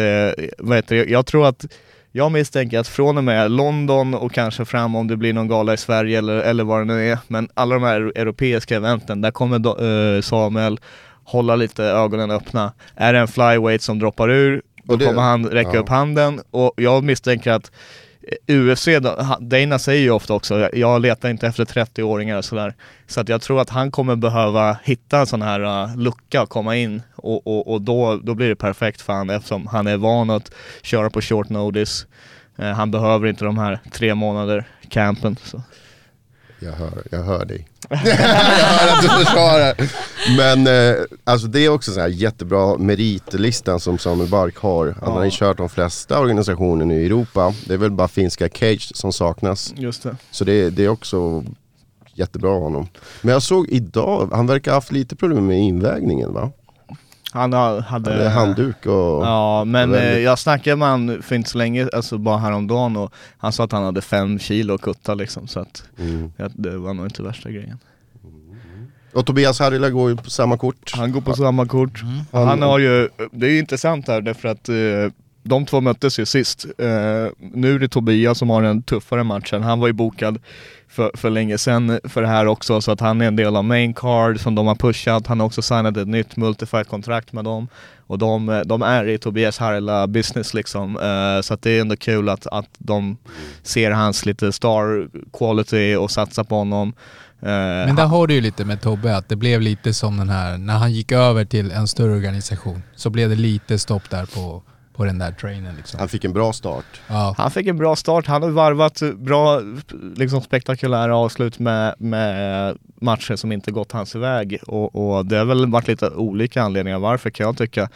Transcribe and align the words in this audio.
vad 0.59 0.77
heter 0.77 0.97
det, 0.97 1.05
jag 1.05 1.27
tror 1.27 1.47
att 1.47 1.67
jag 2.13 2.33
misstänker 2.33 2.79
att 2.79 2.89
från 2.89 3.19
och 3.19 3.25
med 3.25 3.51
London 3.51 4.15
och 4.15 4.33
kanske 4.33 4.65
fram 4.65 4.95
om 4.95 5.09
det 5.09 5.17
blir 5.17 5.33
någon 5.33 5.49
gala 5.49 5.75
i 5.75 5.77
Sverige 5.77 6.19
eller, 6.19 6.35
eller 6.35 6.65
vad 6.65 6.81
det 6.81 6.85
nu 6.85 7.11
är, 7.11 7.19
men 7.27 7.49
alla 7.55 7.75
de 7.75 7.85
här 7.85 8.01
europeiska 8.01 8.77
eventen, 8.77 9.21
där 9.21 9.31
kommer 9.31 9.57
eh, 10.17 10.21
Samuel 10.21 10.81
hålla 11.31 11.57
lite 11.57 11.85
ögonen 11.85 12.31
öppna. 12.31 12.73
Är 12.95 13.13
det 13.13 13.19
en 13.19 13.29
flyweight 13.29 13.83
som 13.83 13.99
droppar 13.99 14.31
ur, 14.31 14.63
då 14.85 14.97
det- 14.97 15.05
kommer 15.07 15.23
han 15.23 15.47
räcka 15.47 15.71
ja. 15.75 15.79
upp 15.81 15.89
handen 15.89 16.41
och 16.51 16.73
jag 16.77 17.05
misstänker 17.05 17.53
att 17.53 17.71
eh, 18.47 18.57
UFC, 18.57 18.89
Dana 19.41 19.79
säger 19.79 20.03
ju 20.03 20.11
ofta 20.11 20.35
också, 20.35 20.69
jag- 20.73 21.01
letar 21.03 21.29
inte 21.29 21.47
efter 21.47 21.65
30-åringar 21.65 22.37
och 22.39 22.45
sådär. 22.45 22.75
Så 23.07 23.21
att 23.21 23.29
jag 23.29 23.43
tror 23.43 23.61
att 23.61 23.71
han 23.71 23.91
kommer 23.91 24.17
behöva 24.17 24.77
hitta 24.85 25.19
en 25.21 25.27
sån 25.27 25.43
här 25.43 25.61
uh, 25.85 25.97
lucka 25.97 26.43
och 26.43 26.49
komma 26.49 26.77
in 26.77 27.03
och, 27.17 27.47
och, 27.47 27.73
och 27.73 27.83
då, 27.83 28.21
då 28.23 28.35
blir 28.35 28.49
det 28.49 28.57
perfekt 28.57 29.01
för 29.01 29.13
han 29.13 29.31
eftersom 29.31 29.67
han 29.67 29.87
är 29.87 29.97
van 29.97 30.31
att 30.31 30.51
köra 30.83 31.11
på 31.11 31.21
short 31.21 31.49
notice. 31.49 32.07
Eh, 32.59 32.71
han 32.71 32.91
behöver 32.91 33.27
inte 33.29 33.45
de 33.45 33.59
här 33.59 33.79
tre 33.93 34.15
månader 34.15 34.65
campen. 34.89 35.37
Så. 35.45 35.63
Jag 36.63 36.73
hör, 36.73 37.03
jag 37.11 37.23
hör 37.23 37.45
dig. 37.45 37.69
jag 37.89 37.99
hör 37.99 38.97
att 38.97 39.03
du 39.03 39.09
försvarar. 39.09 39.75
Men 40.37 40.67
eh, 40.67 41.03
alltså 41.25 41.47
det 41.47 41.61
är 41.61 41.69
också 41.69 41.93
så 41.93 42.01
här 42.01 42.09
jättebra 42.09 42.79
meritlistan 42.79 43.81
som 43.81 43.99
Samuel 43.99 44.31
Bark 44.31 44.57
har. 44.57 44.97
Han 45.01 45.13
har 45.13 45.25
ju 45.25 45.31
kört 45.33 45.57
de 45.57 45.69
flesta 45.69 46.21
organisationer 46.21 46.85
nu 46.85 47.03
i 47.03 47.07
Europa. 47.07 47.55
Det 47.67 47.75
är 47.75 47.79
väl 47.79 47.91
bara 47.91 48.09
finska 48.09 48.49
Cage 48.49 48.91
som 48.95 49.13
saknas. 49.13 49.75
Just 49.77 50.03
det. 50.03 50.17
Så 50.31 50.45
det, 50.45 50.71
det 50.71 50.85
är 50.85 50.89
också 50.89 51.45
jättebra 52.15 52.51
av 52.51 52.63
honom. 52.63 52.89
Men 53.23 53.33
jag 53.33 53.43
såg 53.43 53.69
idag, 53.69 54.29
han 54.33 54.47
verkar 54.47 54.71
ha 54.71 54.77
haft 54.77 54.93
lite 54.93 55.17
problem 55.17 55.47
med 55.47 55.59
invägningen 55.59 56.33
va? 56.33 56.51
Han 57.33 57.53
hade... 57.53 57.83
Hade 57.83 58.29
handduk 58.29 58.87
och... 58.87 58.93
Ja, 59.25 59.65
men 59.65 59.91
väldigt- 59.91 60.11
eh, 60.11 60.19
jag 60.19 60.39
snackade 60.39 60.77
med 60.77 60.89
han 60.89 61.23
för 61.23 61.35
inte 61.37 61.51
så 61.51 61.59
länge, 61.59 61.89
alltså 61.93 62.19
bara 62.19 62.39
häromdagen 62.39 62.97
och 62.97 63.13
han 63.39 63.53
sa 63.53 63.65
att 63.65 63.73
han 63.73 63.85
hade 63.85 64.01
fem 64.01 64.39
kilo 64.39 64.75
att 64.75 64.81
kutta 64.81 65.15
liksom 65.15 65.47
så 65.49 65.61
att 65.61 65.85
Mm. 65.99 66.33
ja, 66.37 66.49
det 66.55 66.77
var 66.79 66.95
nog 66.95 67.07
inte 67.07 67.23
värsta 67.23 67.51
grejen. 67.51 67.79
Och 69.13 69.27
Tobias 69.27 69.59
Harila 69.59 69.91
går 69.91 70.11
ju 70.11 70.17
på 70.17 70.31
samma 70.31 70.57
kort. 70.57 70.93
Han 70.97 71.13
går 71.13 71.21
på 71.21 71.33
samma 71.35 71.67
kort. 71.67 72.03
Han- 72.33 72.49
Han 72.49 72.63
har 72.63 72.79
ju, 72.79 73.09
det 73.33 73.47
är 73.47 73.51
ju 73.51 73.59
intressant 73.59 74.09
här 74.09 74.21
därför 74.21 74.49
att 74.49 74.69
eh, 74.69 74.75
de 75.43 75.67
två 75.67 75.81
möttes 75.81 76.19
ju 76.19 76.27
sist. 76.27 76.65
Eh, 76.79 76.87
nu 77.39 77.75
är 77.75 77.79
det 77.79 77.89
Tobias 77.89 78.39
som 78.39 78.51
har 78.51 78.63
den 78.63 78.83
tuffare 78.83 79.25
matchen. 79.25 79.63
Han 79.63 79.81
var 79.81 79.87
ju 79.87 79.93
bokad 79.93 80.39
för, 80.91 81.11
för 81.15 81.31
länge 81.31 81.59
sedan 81.59 82.01
för 82.05 82.23
det 82.23 82.29
här 82.29 82.47
också, 82.47 82.81
så 82.81 82.93
att 82.93 83.01
han 83.01 83.21
är 83.21 83.27
en 83.27 83.37
del 83.37 83.57
av 83.57 83.65
main 83.65 83.95
card 83.95 84.41
som 84.41 84.55
de 84.55 84.67
har 84.67 84.75
pushat. 84.75 85.27
Han 85.27 85.41
har 85.41 85.47
också 85.47 85.63
signat 85.63 85.97
ett 85.97 86.09
nytt 86.09 86.37
multifight-kontrakt 86.37 87.33
med 87.33 87.45
dem. 87.45 87.69
Och 88.07 88.19
de, 88.19 88.63
de 88.67 88.83
är 88.83 89.09
i 89.09 89.19
Tobias 89.19 89.59
Harila 89.59 90.07
business 90.07 90.55
liksom. 90.55 90.97
Eh, 90.97 91.43
så 91.43 91.55
att 91.55 91.63
det 91.63 91.71
är 91.71 91.81
ändå 91.81 91.97
kul 91.97 92.29
att, 92.29 92.47
att 92.47 92.69
de 92.79 93.17
ser 93.63 93.91
hans 93.91 94.27
lite 94.27 94.53
star 94.53 95.09
quality 95.39 95.95
och 95.95 96.11
satsar 96.11 96.45
på 96.45 96.55
honom. 96.55 96.93
Eh, 97.43 97.87
Men 97.87 97.97
där 97.97 98.07
har 98.07 98.27
du 98.27 98.35
ju 98.35 98.41
lite 98.41 98.65
med 98.65 98.81
Tobbe, 98.81 99.17
att 99.17 99.29
det 99.29 99.37
blev 99.37 99.61
lite 99.61 99.95
som 99.95 100.17
den 100.17 100.29
här, 100.29 100.59
när 100.59 100.79
han 100.79 100.93
gick 100.93 101.13
över 101.13 101.45
till 101.45 101.71
en 101.71 101.89
större 101.89 102.13
organisation, 102.13 102.83
så 102.97 103.11
blev 103.11 103.29
det 103.29 103.37
lite 103.37 103.79
stopp 103.79 104.11
där 104.11 104.27
på, 104.27 104.63
på 105.01 105.05
den 105.07 105.19
där 105.19 105.33
trainen 105.33 105.75
liksom. 105.77 106.01
Han 106.01 106.09
fick 106.09 106.25
en 106.25 106.33
bra 106.33 106.53
start. 106.53 106.85
Ja. 107.09 107.35
Han 107.39 107.51
fick 107.51 107.67
en 107.67 107.77
bra 107.77 107.97
start, 107.97 108.27
han 108.27 108.43
har 108.43 108.51
varvat 108.51 109.03
bra, 109.17 109.61
liksom 110.17 110.41
spektakulära 110.41 111.17
avslut 111.17 111.59
med, 111.59 111.95
med 111.99 112.77
matcher 113.01 113.37
som 113.37 113.53
inte 113.53 113.71
gått 113.71 113.93
hans 113.93 114.15
väg 114.15 114.59
och, 114.67 115.17
och 115.17 115.27
det 115.27 115.37
har 115.37 115.45
väl 115.45 115.67
varit 115.67 115.89
lite 115.89 116.09
olika 116.11 116.63
anledningar 116.63 116.99
varför 116.99 117.31
kan 117.31 117.47
jag 117.47 117.57
tycka. 117.59 117.89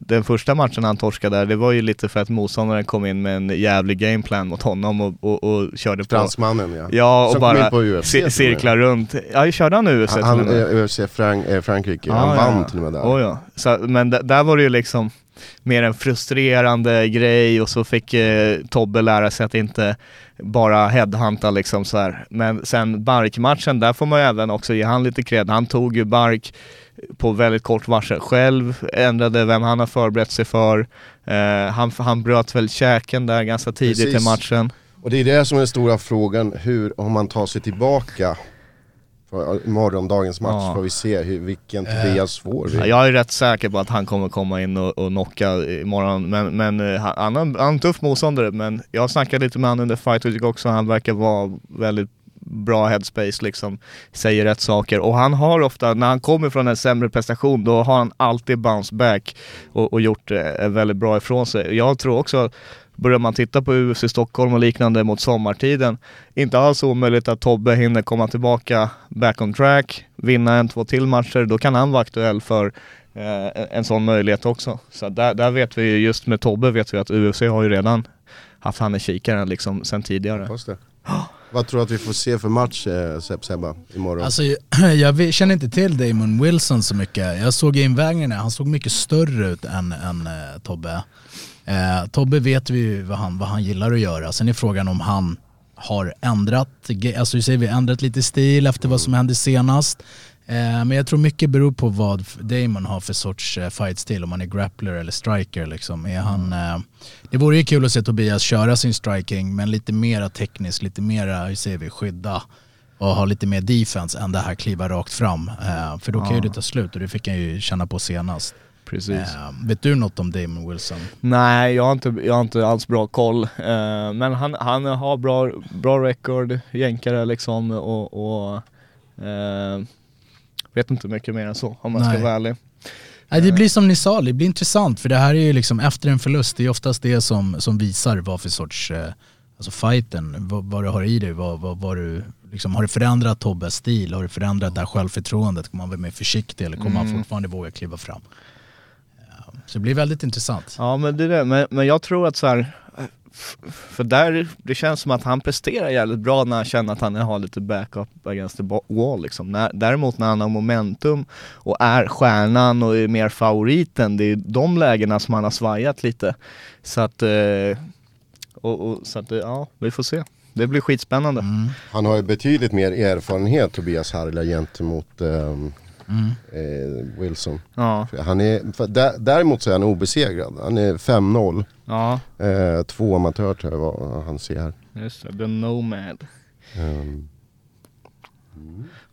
Den 0.00 0.24
första 0.24 0.54
matchen 0.54 0.84
han 0.84 0.96
torskade 0.96 1.36
där, 1.36 1.46
det 1.46 1.56
var 1.56 1.72
ju 1.72 1.82
lite 1.82 2.08
för 2.08 2.20
att 2.20 2.28
motståndaren 2.28 2.84
kom 2.84 3.06
in 3.06 3.22
med 3.22 3.36
en 3.36 3.48
jävlig 3.48 3.98
gameplan 3.98 4.48
mot 4.48 4.62
honom 4.62 5.00
och, 5.00 5.14
och, 5.20 5.44
och 5.44 5.78
körde 5.78 6.04
på. 6.04 6.08
Fransmannen 6.08 6.72
ja. 6.74 6.88
Ja, 6.92 7.24
och 7.26 7.32
Som 7.32 7.40
kom 7.40 7.54
bara 7.54 7.64
in 7.64 7.70
på 7.70 7.82
UFC 7.82 8.06
ci- 8.08 8.12
till 8.12 8.24
och 8.26 8.32
cirklar 8.32 8.76
runt. 8.76 9.14
Ja, 9.32 9.50
körde 9.50 9.76
han 9.76 9.88
UFC 9.88 10.10
Han, 10.12 10.18
till 10.18 10.24
han 10.24 10.40
och 10.40 10.46
med? 10.46 10.84
UFC 10.84 11.00
Frank, 11.10 11.46
eh, 11.46 11.60
Frankrike, 11.60 12.08
Ja, 12.08 12.14
han 12.14 12.28
ja, 12.28 12.34
vann 12.44 12.58
ja. 12.58 12.68
till 12.68 12.78
och 12.78 12.84
med 12.84 12.92
där. 12.92 13.00
Oh, 13.02 13.20
ja. 13.20 13.38
Så, 13.56 13.78
men 13.80 14.10
där 14.10 14.42
var 14.42 14.56
det 14.56 14.62
ju 14.62 14.68
liksom 14.68 15.10
mer 15.62 15.82
en 15.82 15.94
frustrerande 15.94 17.08
grej 17.08 17.60
och 17.60 17.68
så 17.68 17.84
fick 17.84 18.14
eh, 18.14 18.58
Tobbe 18.70 19.02
lära 19.02 19.30
sig 19.30 19.46
att 19.46 19.54
inte 19.54 19.96
bara 20.38 20.88
headhunta 20.88 21.50
liksom 21.50 21.84
så 21.84 21.98
här. 21.98 22.24
Men 22.30 22.66
sen 22.66 23.04
Bark-matchen, 23.04 23.80
där 23.80 23.92
får 23.92 24.06
man 24.06 24.20
ju 24.20 24.26
även 24.26 24.50
också 24.50 24.74
ge 24.74 24.82
han 24.82 25.02
lite 25.02 25.22
cred. 25.22 25.50
Han 25.50 25.66
tog 25.66 25.96
ju 25.96 26.04
Bark 26.04 26.54
på 27.16 27.32
väldigt 27.32 27.62
kort 27.62 27.88
varsel 27.88 28.20
själv, 28.20 28.84
ändrade 28.92 29.44
vem 29.44 29.62
han 29.62 29.78
har 29.78 29.86
förberett 29.86 30.30
sig 30.30 30.44
för. 30.44 30.86
Eh, 31.24 31.72
han, 31.72 31.92
han 31.98 32.22
bröt 32.22 32.54
väl 32.54 32.68
käken 32.68 33.26
där 33.26 33.42
ganska 33.42 33.72
tidigt 33.72 33.98
i 33.98 34.12
Precis. 34.12 34.24
matchen. 34.24 34.72
Och 35.02 35.10
det 35.10 35.16
är 35.16 35.24
det 35.24 35.44
som 35.44 35.58
är 35.58 35.60
den 35.60 35.68
stora 35.68 35.98
frågan, 35.98 36.52
hur, 36.62 37.00
om 37.00 37.12
man 37.12 37.28
tar 37.28 37.46
sig 37.46 37.60
tillbaka 37.60 38.36
för 39.32 39.68
morgondagens 39.68 40.40
match 40.40 40.52
Ja. 40.52 40.74
får 40.74 40.82
vi 40.82 40.90
se 40.90 41.22
hur, 41.22 41.38
vilken 41.38 41.84
Tobias 41.84 42.38
får 42.38 42.68
vi. 42.68 42.78
Ja, 42.78 42.86
jag 42.86 43.06
är 43.08 43.12
rätt 43.12 43.30
säker 43.30 43.68
på 43.68 43.78
att 43.78 43.88
han 43.88 44.06
kommer 44.06 44.28
komma 44.28 44.62
in 44.62 44.76
och, 44.76 44.98
och 44.98 45.08
knocka 45.08 45.54
imorgon, 45.54 46.30
men, 46.30 46.56
men 46.56 46.94
eh, 46.94 47.00
han, 47.00 47.36
han 47.36 47.56
är 47.56 47.68
en 47.68 47.78
tuff 47.78 48.02
motståndare, 48.02 48.50
men 48.50 48.82
jag 48.90 49.10
snackade 49.10 49.44
lite 49.44 49.58
med 49.58 49.70
honom 49.70 49.82
under 49.82 49.96
Fight 49.96 50.24
Week 50.24 50.42
också, 50.42 50.68
han 50.68 50.86
verkar 50.86 51.12
vara 51.12 51.58
väldigt 51.68 52.10
bra 52.44 52.86
headspace 52.86 53.44
liksom, 53.44 53.78
säger 54.12 54.44
rätt 54.44 54.60
saker 54.60 55.00
och 55.00 55.14
han 55.14 55.34
har 55.34 55.60
ofta, 55.60 55.94
när 55.94 56.06
han 56.06 56.20
kommer 56.20 56.50
från 56.50 56.68
en 56.68 56.76
sämre 56.76 57.08
prestation, 57.08 57.64
då 57.64 57.82
har 57.82 57.96
han 57.96 58.12
alltid 58.16 58.58
bounce 58.58 58.94
back 58.94 59.36
och, 59.72 59.92
och 59.92 60.00
gjort 60.00 60.30
eh, 60.30 60.68
väldigt 60.68 60.96
bra 60.96 61.16
ifrån 61.16 61.46
sig. 61.46 61.76
Jag 61.76 61.98
tror 61.98 62.18
också 62.18 62.50
Börjar 62.96 63.18
man 63.18 63.34
titta 63.34 63.62
på 63.62 63.72
UFC 63.74 64.04
Stockholm 64.10 64.52
och 64.52 64.60
liknande 64.60 65.04
mot 65.04 65.20
sommartiden, 65.20 65.98
inte 66.34 66.58
alls 66.58 66.82
omöjligt 66.82 67.28
att 67.28 67.40
Tobbe 67.40 67.74
hinner 67.74 68.02
komma 68.02 68.28
tillbaka 68.28 68.90
back 69.08 69.40
on 69.40 69.52
track, 69.54 70.04
vinna 70.16 70.54
en, 70.54 70.68
två 70.68 70.84
till 70.84 71.06
matcher, 71.06 71.44
då 71.46 71.58
kan 71.58 71.74
han 71.74 71.90
vara 71.92 72.02
aktuell 72.02 72.40
för 72.40 72.72
eh, 73.14 73.62
en- 73.70 73.84
sån 73.84 74.04
möjlighet 74.04 74.46
också. 74.46 74.78
Så 74.90 75.08
där, 75.08 75.34
där 75.34 75.50
vet 75.50 75.78
vi 75.78 75.82
ju, 75.82 75.98
just 75.98 76.26
med 76.26 76.40
Tobbe 76.40 76.70
vet 76.70 76.94
vi 76.94 76.98
att 76.98 77.10
UFC 77.10 77.40
har 77.40 77.62
ju 77.62 77.68
redan 77.68 78.06
haft 78.60 78.78
han 78.78 78.94
i 78.94 79.00
kikaren 79.00 79.48
liksom 79.48 79.84
sen 79.84 80.02
tidigare. 80.02 80.46
Vad 81.50 81.66
tror 81.66 81.80
du 81.80 81.84
att 81.84 81.90
vi 81.90 81.98
får 81.98 82.12
se 82.12 82.38
för 82.38 82.48
match 82.48 82.86
eh, 82.86 83.20
Sepp 83.20 83.44
Sebba 83.44 83.74
imorgon? 83.94 84.24
Alltså, 84.24 84.42
jag- 84.96 85.34
känner 85.34 85.52
inte 85.54 85.68
till 85.68 85.96
Damon 85.96 86.42
Wilson 86.42 86.82
så 86.82 86.94
mycket. 86.94 87.40
Jag 87.40 87.54
såg 87.54 87.76
invägningen, 87.76 88.32
han 88.32 88.50
såg 88.50 88.66
mycket 88.66 88.92
större 88.92 89.46
ut 89.46 89.64
än, 89.64 89.92
än 89.92 90.26
eh, 90.26 90.60
Tobbe. 90.62 91.02
Eh, 91.64 92.06
Tobbe 92.10 92.40
vet 92.40 92.70
vi 92.70 92.78
ju 92.78 93.02
vad 93.02 93.18
han, 93.18 93.38
vad 93.38 93.48
han 93.48 93.62
gillar 93.62 93.92
att 93.92 94.00
göra. 94.00 94.32
Sen 94.32 94.48
är 94.48 94.52
frågan 94.52 94.88
om 94.88 95.00
han 95.00 95.36
har 95.74 96.14
ändrat, 96.20 96.68
alltså 97.18 97.42
säger 97.42 97.58
vi 97.58 97.66
ändrat 97.66 98.02
lite 98.02 98.22
stil 98.22 98.66
efter 98.66 98.88
vad 98.88 99.00
som 99.00 99.14
hände 99.14 99.34
senast. 99.34 100.02
Eh, 100.46 100.54
men 100.84 100.90
jag 100.90 101.06
tror 101.06 101.18
mycket 101.18 101.50
beror 101.50 101.72
på 101.72 101.88
vad 101.88 102.24
Damon 102.40 102.86
har 102.86 103.00
för 103.00 103.12
sorts 103.12 103.58
eh, 103.58 103.70
fightstil, 103.70 104.24
om 104.24 104.32
han 104.32 104.40
är 104.40 104.46
grappler 104.46 104.92
eller 104.92 105.12
striker 105.12 105.66
liksom. 105.66 106.06
Är 106.06 106.20
han, 106.20 106.52
eh, 106.52 106.78
det 107.30 107.36
vore 107.38 107.56
ju 107.56 107.64
kul 107.64 107.84
att 107.84 107.92
se 107.92 108.02
Tobias 108.02 108.42
köra 108.42 108.76
sin 108.76 108.94
striking 108.94 109.56
men 109.56 109.70
lite 109.70 109.92
mera 109.92 110.28
teknisk, 110.28 110.82
lite 110.82 111.02
mera, 111.02 111.44
hur 111.46 111.54
säger 111.54 111.78
vi, 111.78 111.90
skydda 111.90 112.42
och 112.98 113.08
ha 113.08 113.24
lite 113.24 113.46
mer 113.46 113.60
defense 113.60 114.18
än 114.18 114.32
det 114.32 114.38
här 114.38 114.54
kliva 114.54 114.88
rakt 114.88 115.12
fram. 115.12 115.48
Eh, 115.48 115.98
för 115.98 116.12
då 116.12 116.20
kan 116.20 116.30
ju 116.30 116.36
Ja. 116.36 116.40
det 116.42 116.50
ta 116.54 116.62
slut 116.62 116.94
och 116.94 117.00
det 117.00 117.08
fick 117.08 117.28
han 117.28 117.36
ju 117.36 117.60
känna 117.60 117.86
på 117.86 117.98
senast. 117.98 118.54
Precis. 118.84 119.10
Eh, 119.34 119.50
vet 119.64 119.82
du 119.82 119.94
något 119.94 120.18
om 120.18 120.30
Damon 120.30 120.70
Wilson? 120.70 120.98
Nej, 121.20 121.74
jag 121.74 121.84
har 121.84 121.92
inte, 121.92 122.14
jag 122.24 122.34
har 122.34 122.40
inte 122.40 122.66
alls 122.66 122.86
bra 122.86 123.06
koll. 123.06 123.42
Eh, 123.42 124.12
men 124.14 124.32
han, 124.32 124.56
han 124.60 124.84
har 124.84 125.16
bra, 125.16 125.50
bra 125.74 126.02
record, 126.04 126.58
jänkare 126.70 127.24
liksom 127.24 127.70
och, 127.70 128.12
och 128.52 128.56
eh, 129.26 129.82
vet 130.72 130.90
inte 130.90 131.08
mycket 131.08 131.34
mer 131.34 131.46
än 131.46 131.54
så 131.54 131.76
om 131.80 131.92
man 131.92 132.02
ska 132.02 132.12
Nej. 132.12 132.22
vara 132.22 132.32
ärlig. 132.32 132.56
Nej, 133.28 133.40
det 133.40 133.52
blir 133.52 133.68
som 133.68 133.88
ni 133.88 133.96
sa, 133.96 134.20
det 134.20 134.32
blir 134.32 134.46
intressant 134.46 135.00
för 135.00 135.08
det 135.08 135.16
här 135.16 135.34
är 135.34 135.40
ju 135.40 135.52
liksom 135.52 135.80
efter 135.80 136.08
en 136.08 136.18
förlust, 136.18 136.56
det 136.56 136.64
är 136.64 136.68
oftast 136.68 137.02
det 137.02 137.20
som, 137.20 137.56
som 137.60 137.78
visar 137.78 138.16
vad 138.18 138.40
för 138.40 138.48
sorts, 138.48 138.90
eh, 138.90 139.08
alltså 139.56 139.70
fighten, 139.70 140.36
vad, 140.38 140.64
vad 140.64 140.84
du 140.84 140.88
har 140.88 141.02
i 141.02 141.18
dig, 141.18 141.32
vad, 141.32 141.60
vad, 141.60 141.78
vad 141.78 141.96
du, 141.96 142.24
liksom, 142.52 142.74
har 142.74 142.82
du 142.82 142.88
förändrat 142.88 143.40
Tobbes 143.40 143.74
stil, 143.74 144.14
har 144.14 144.22
du 144.22 144.28
förändrat 144.28 144.74
det 144.74 144.80
här 144.80 144.86
självförtroendet, 144.86 145.68
kommer 145.70 145.82
man 145.82 145.88
vara 145.90 145.98
mer 146.00 146.10
försiktig 146.10 146.64
eller 146.64 146.76
kommer 146.76 146.90
man 146.90 147.06
Mm. 147.06 147.18
fortfarande 147.18 147.48
våga 147.48 147.70
kliva 147.70 147.96
fram? 147.96 148.20
Så 149.72 149.78
det 149.78 149.82
blir 149.82 149.94
väldigt 149.94 150.22
intressant. 150.22 150.76
Ja 150.78 150.96
men 150.96 151.16
det 151.16 151.24
är 151.24 151.28
det, 151.28 151.44
men, 151.44 151.66
men 151.70 151.86
jag 151.86 152.02
tror 152.02 152.26
att 152.26 152.36
så 152.36 152.46
här, 152.46 152.72
för 153.70 154.04
där, 154.04 154.48
det 154.56 154.74
känns 154.74 155.00
som 155.00 155.10
att 155.10 155.22
han 155.22 155.40
presterar 155.40 155.88
jävligt 155.88 156.18
bra 156.18 156.44
när 156.44 156.56
han 156.56 156.64
känner 156.64 156.92
att 156.92 157.00
han 157.00 157.14
har 157.14 157.38
lite 157.38 157.60
backup 157.60 158.26
against 158.26 158.56
the 158.56 158.62
wall 158.88 159.22
liksom. 159.22 159.52
När, 159.52 159.70
däremot 159.74 160.18
när 160.18 160.26
han 160.26 160.40
har 160.40 160.48
momentum 160.48 161.24
och 161.52 161.76
är 161.80 162.06
stjärnan 162.06 162.82
och 162.82 162.96
är 162.96 163.08
mer 163.08 163.28
favoriten, 163.28 164.16
det 164.16 164.24
är 164.24 164.36
de 164.36 164.78
lägena 164.78 165.20
som 165.20 165.34
han 165.34 165.44
har 165.44 165.50
svajat 165.50 166.02
lite. 166.02 166.34
Så 166.82 167.00
att, 167.00 167.22
eh, 167.22 167.78
och, 168.54 168.80
och, 168.80 169.06
så 169.06 169.18
att 169.18 169.32
eh, 169.32 169.38
ja, 169.38 169.66
vi 169.78 169.90
får 169.90 170.02
se. 170.02 170.24
Det 170.52 170.66
blir 170.66 170.80
skitspännande. 170.80 171.40
Mm. 171.40 171.68
Han 171.90 172.06
har 172.06 172.16
ju 172.16 172.22
betydligt 172.22 172.72
mer 172.72 172.92
erfarenhet 172.92 173.72
Tobias 173.72 174.12
Harila 174.12 174.42
gentemot 174.42 175.20
ehm, 175.20 175.72
eh, 176.52 177.20
Wilson. 177.20 177.60
Ja, 177.74 178.08
Han 178.20 178.40
är, 178.40 178.72
för 178.72 178.86
dä- 178.86 179.18
däremot 179.18 179.62
så 179.62 179.70
är 179.70 179.74
han 179.74 179.82
obesegrad. 179.82 180.54
Han 180.62 180.78
är 180.78 180.94
5-0. 180.98 181.64
ja, 181.84 182.20
Eh, 182.38 182.82
två 182.82 183.16
amatör 183.16 183.54
tror 183.54 183.72
jag 183.72 184.22
han 184.26 184.38
ser 184.38 184.60
här. 184.60 184.72
just 184.92 185.22
det. 185.22 185.38
The 185.38 185.46
Nomad. 185.46 186.24
Ehm, 186.76 187.28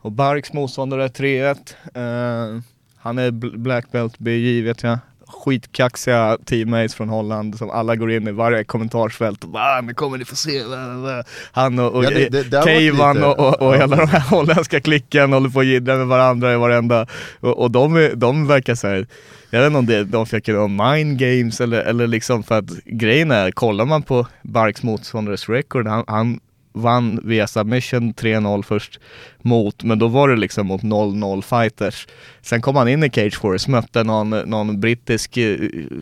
Och 0.02 0.12
Barks 0.12 0.54
motståndare 0.54 1.04
är 1.04 1.10
3-1. 1.10 1.76
Eh, 1.94 2.62
han 2.98 3.18
är 3.18 3.32
bl- 3.32 3.58
Black 3.58 3.92
Belt 3.92 4.20
BJ 4.20 4.62
vet 4.62 4.84
jag. 4.84 5.00
Skitkaxiga 5.30 6.38
teammates 6.46 6.96
från 6.96 7.10
Holland 7.10 7.58
som 7.58 7.70
alla 7.70 7.96
går 7.96 8.12
in 8.12 8.28
i 8.28 8.32
varje 8.32 8.64
kommentarsfält 8.64 9.44
och 9.44 9.50
bara 9.50 9.64
"Ah, 9.78 9.82
nu 9.82 9.94
kommer 9.94 10.18
ni 10.18 10.26
få 10.26 10.36
se. 10.36 10.64
bla, 10.64 10.86
bla, 10.86 11.02
bla." 11.02 11.24
Han 11.52 11.80
och, 11.80 11.92
och 11.96 12.04
Ja, 12.06 12.10
det- 12.10 12.30
det- 12.52 12.64
Keivan 12.64 13.16
lite- 13.16 13.28
och, 13.28 13.40
och, 13.40 13.62
och 13.68 13.76
hela 13.76 13.96
den 13.96 14.08
här 14.08 14.20
holländska 14.30 14.80
klicken 14.82 15.34
håller 15.34 15.50
på 15.50 15.60
att 15.60 15.66
jiddra 15.66 15.96
med 15.96 16.08
varandra 16.08 16.54
i 16.54 16.58
varenda. 16.58 17.08
Och, 17.40 17.60
och 17.62 17.72
de, 17.72 18.12
de 18.16 18.48
verkar 18.48 18.76
såhär, 18.76 19.08
jag 19.50 19.60
vet 19.60 19.68
inte 19.68 19.80
om 19.80 19.86
det, 19.86 20.04
de 20.04 20.26
försöker 20.26 20.58
om 20.58 20.76
mind 20.76 21.20
games 21.20 21.62
eller, 21.62 21.82
eller 21.82 22.08
liksom 22.08 22.44
för 22.44 22.58
att 22.58 22.70
grejen 22.86 23.32
är, 23.32 23.52
kollar 23.52 23.86
man 23.86 24.02
på 24.04 24.28
Barks 24.42 24.84
motståndares 24.84 25.50
record, 25.50 25.88
han, 25.88 26.04
han 26.08 26.40
vann 26.74 27.20
via 27.24 27.48
submission 27.48 28.14
3-0 28.14 28.64
först 28.64 29.00
mot, 29.42 29.84
men 29.84 30.00
då 30.00 30.08
var 30.08 30.30
det 30.30 30.36
liksom 30.36 30.68
mot 30.68 30.82
0-0 30.82 31.42
fighters. 31.42 32.08
Sen 32.42 32.62
kom 32.62 32.76
han 32.76 32.88
in 32.88 33.04
i 33.04 33.10
Cage 33.10 33.40
Force, 33.40 33.72
mötte 33.72 34.04
någon, 34.04 34.30
någon 34.30 34.80
brittisk 34.80 35.38
eh, 35.38 35.58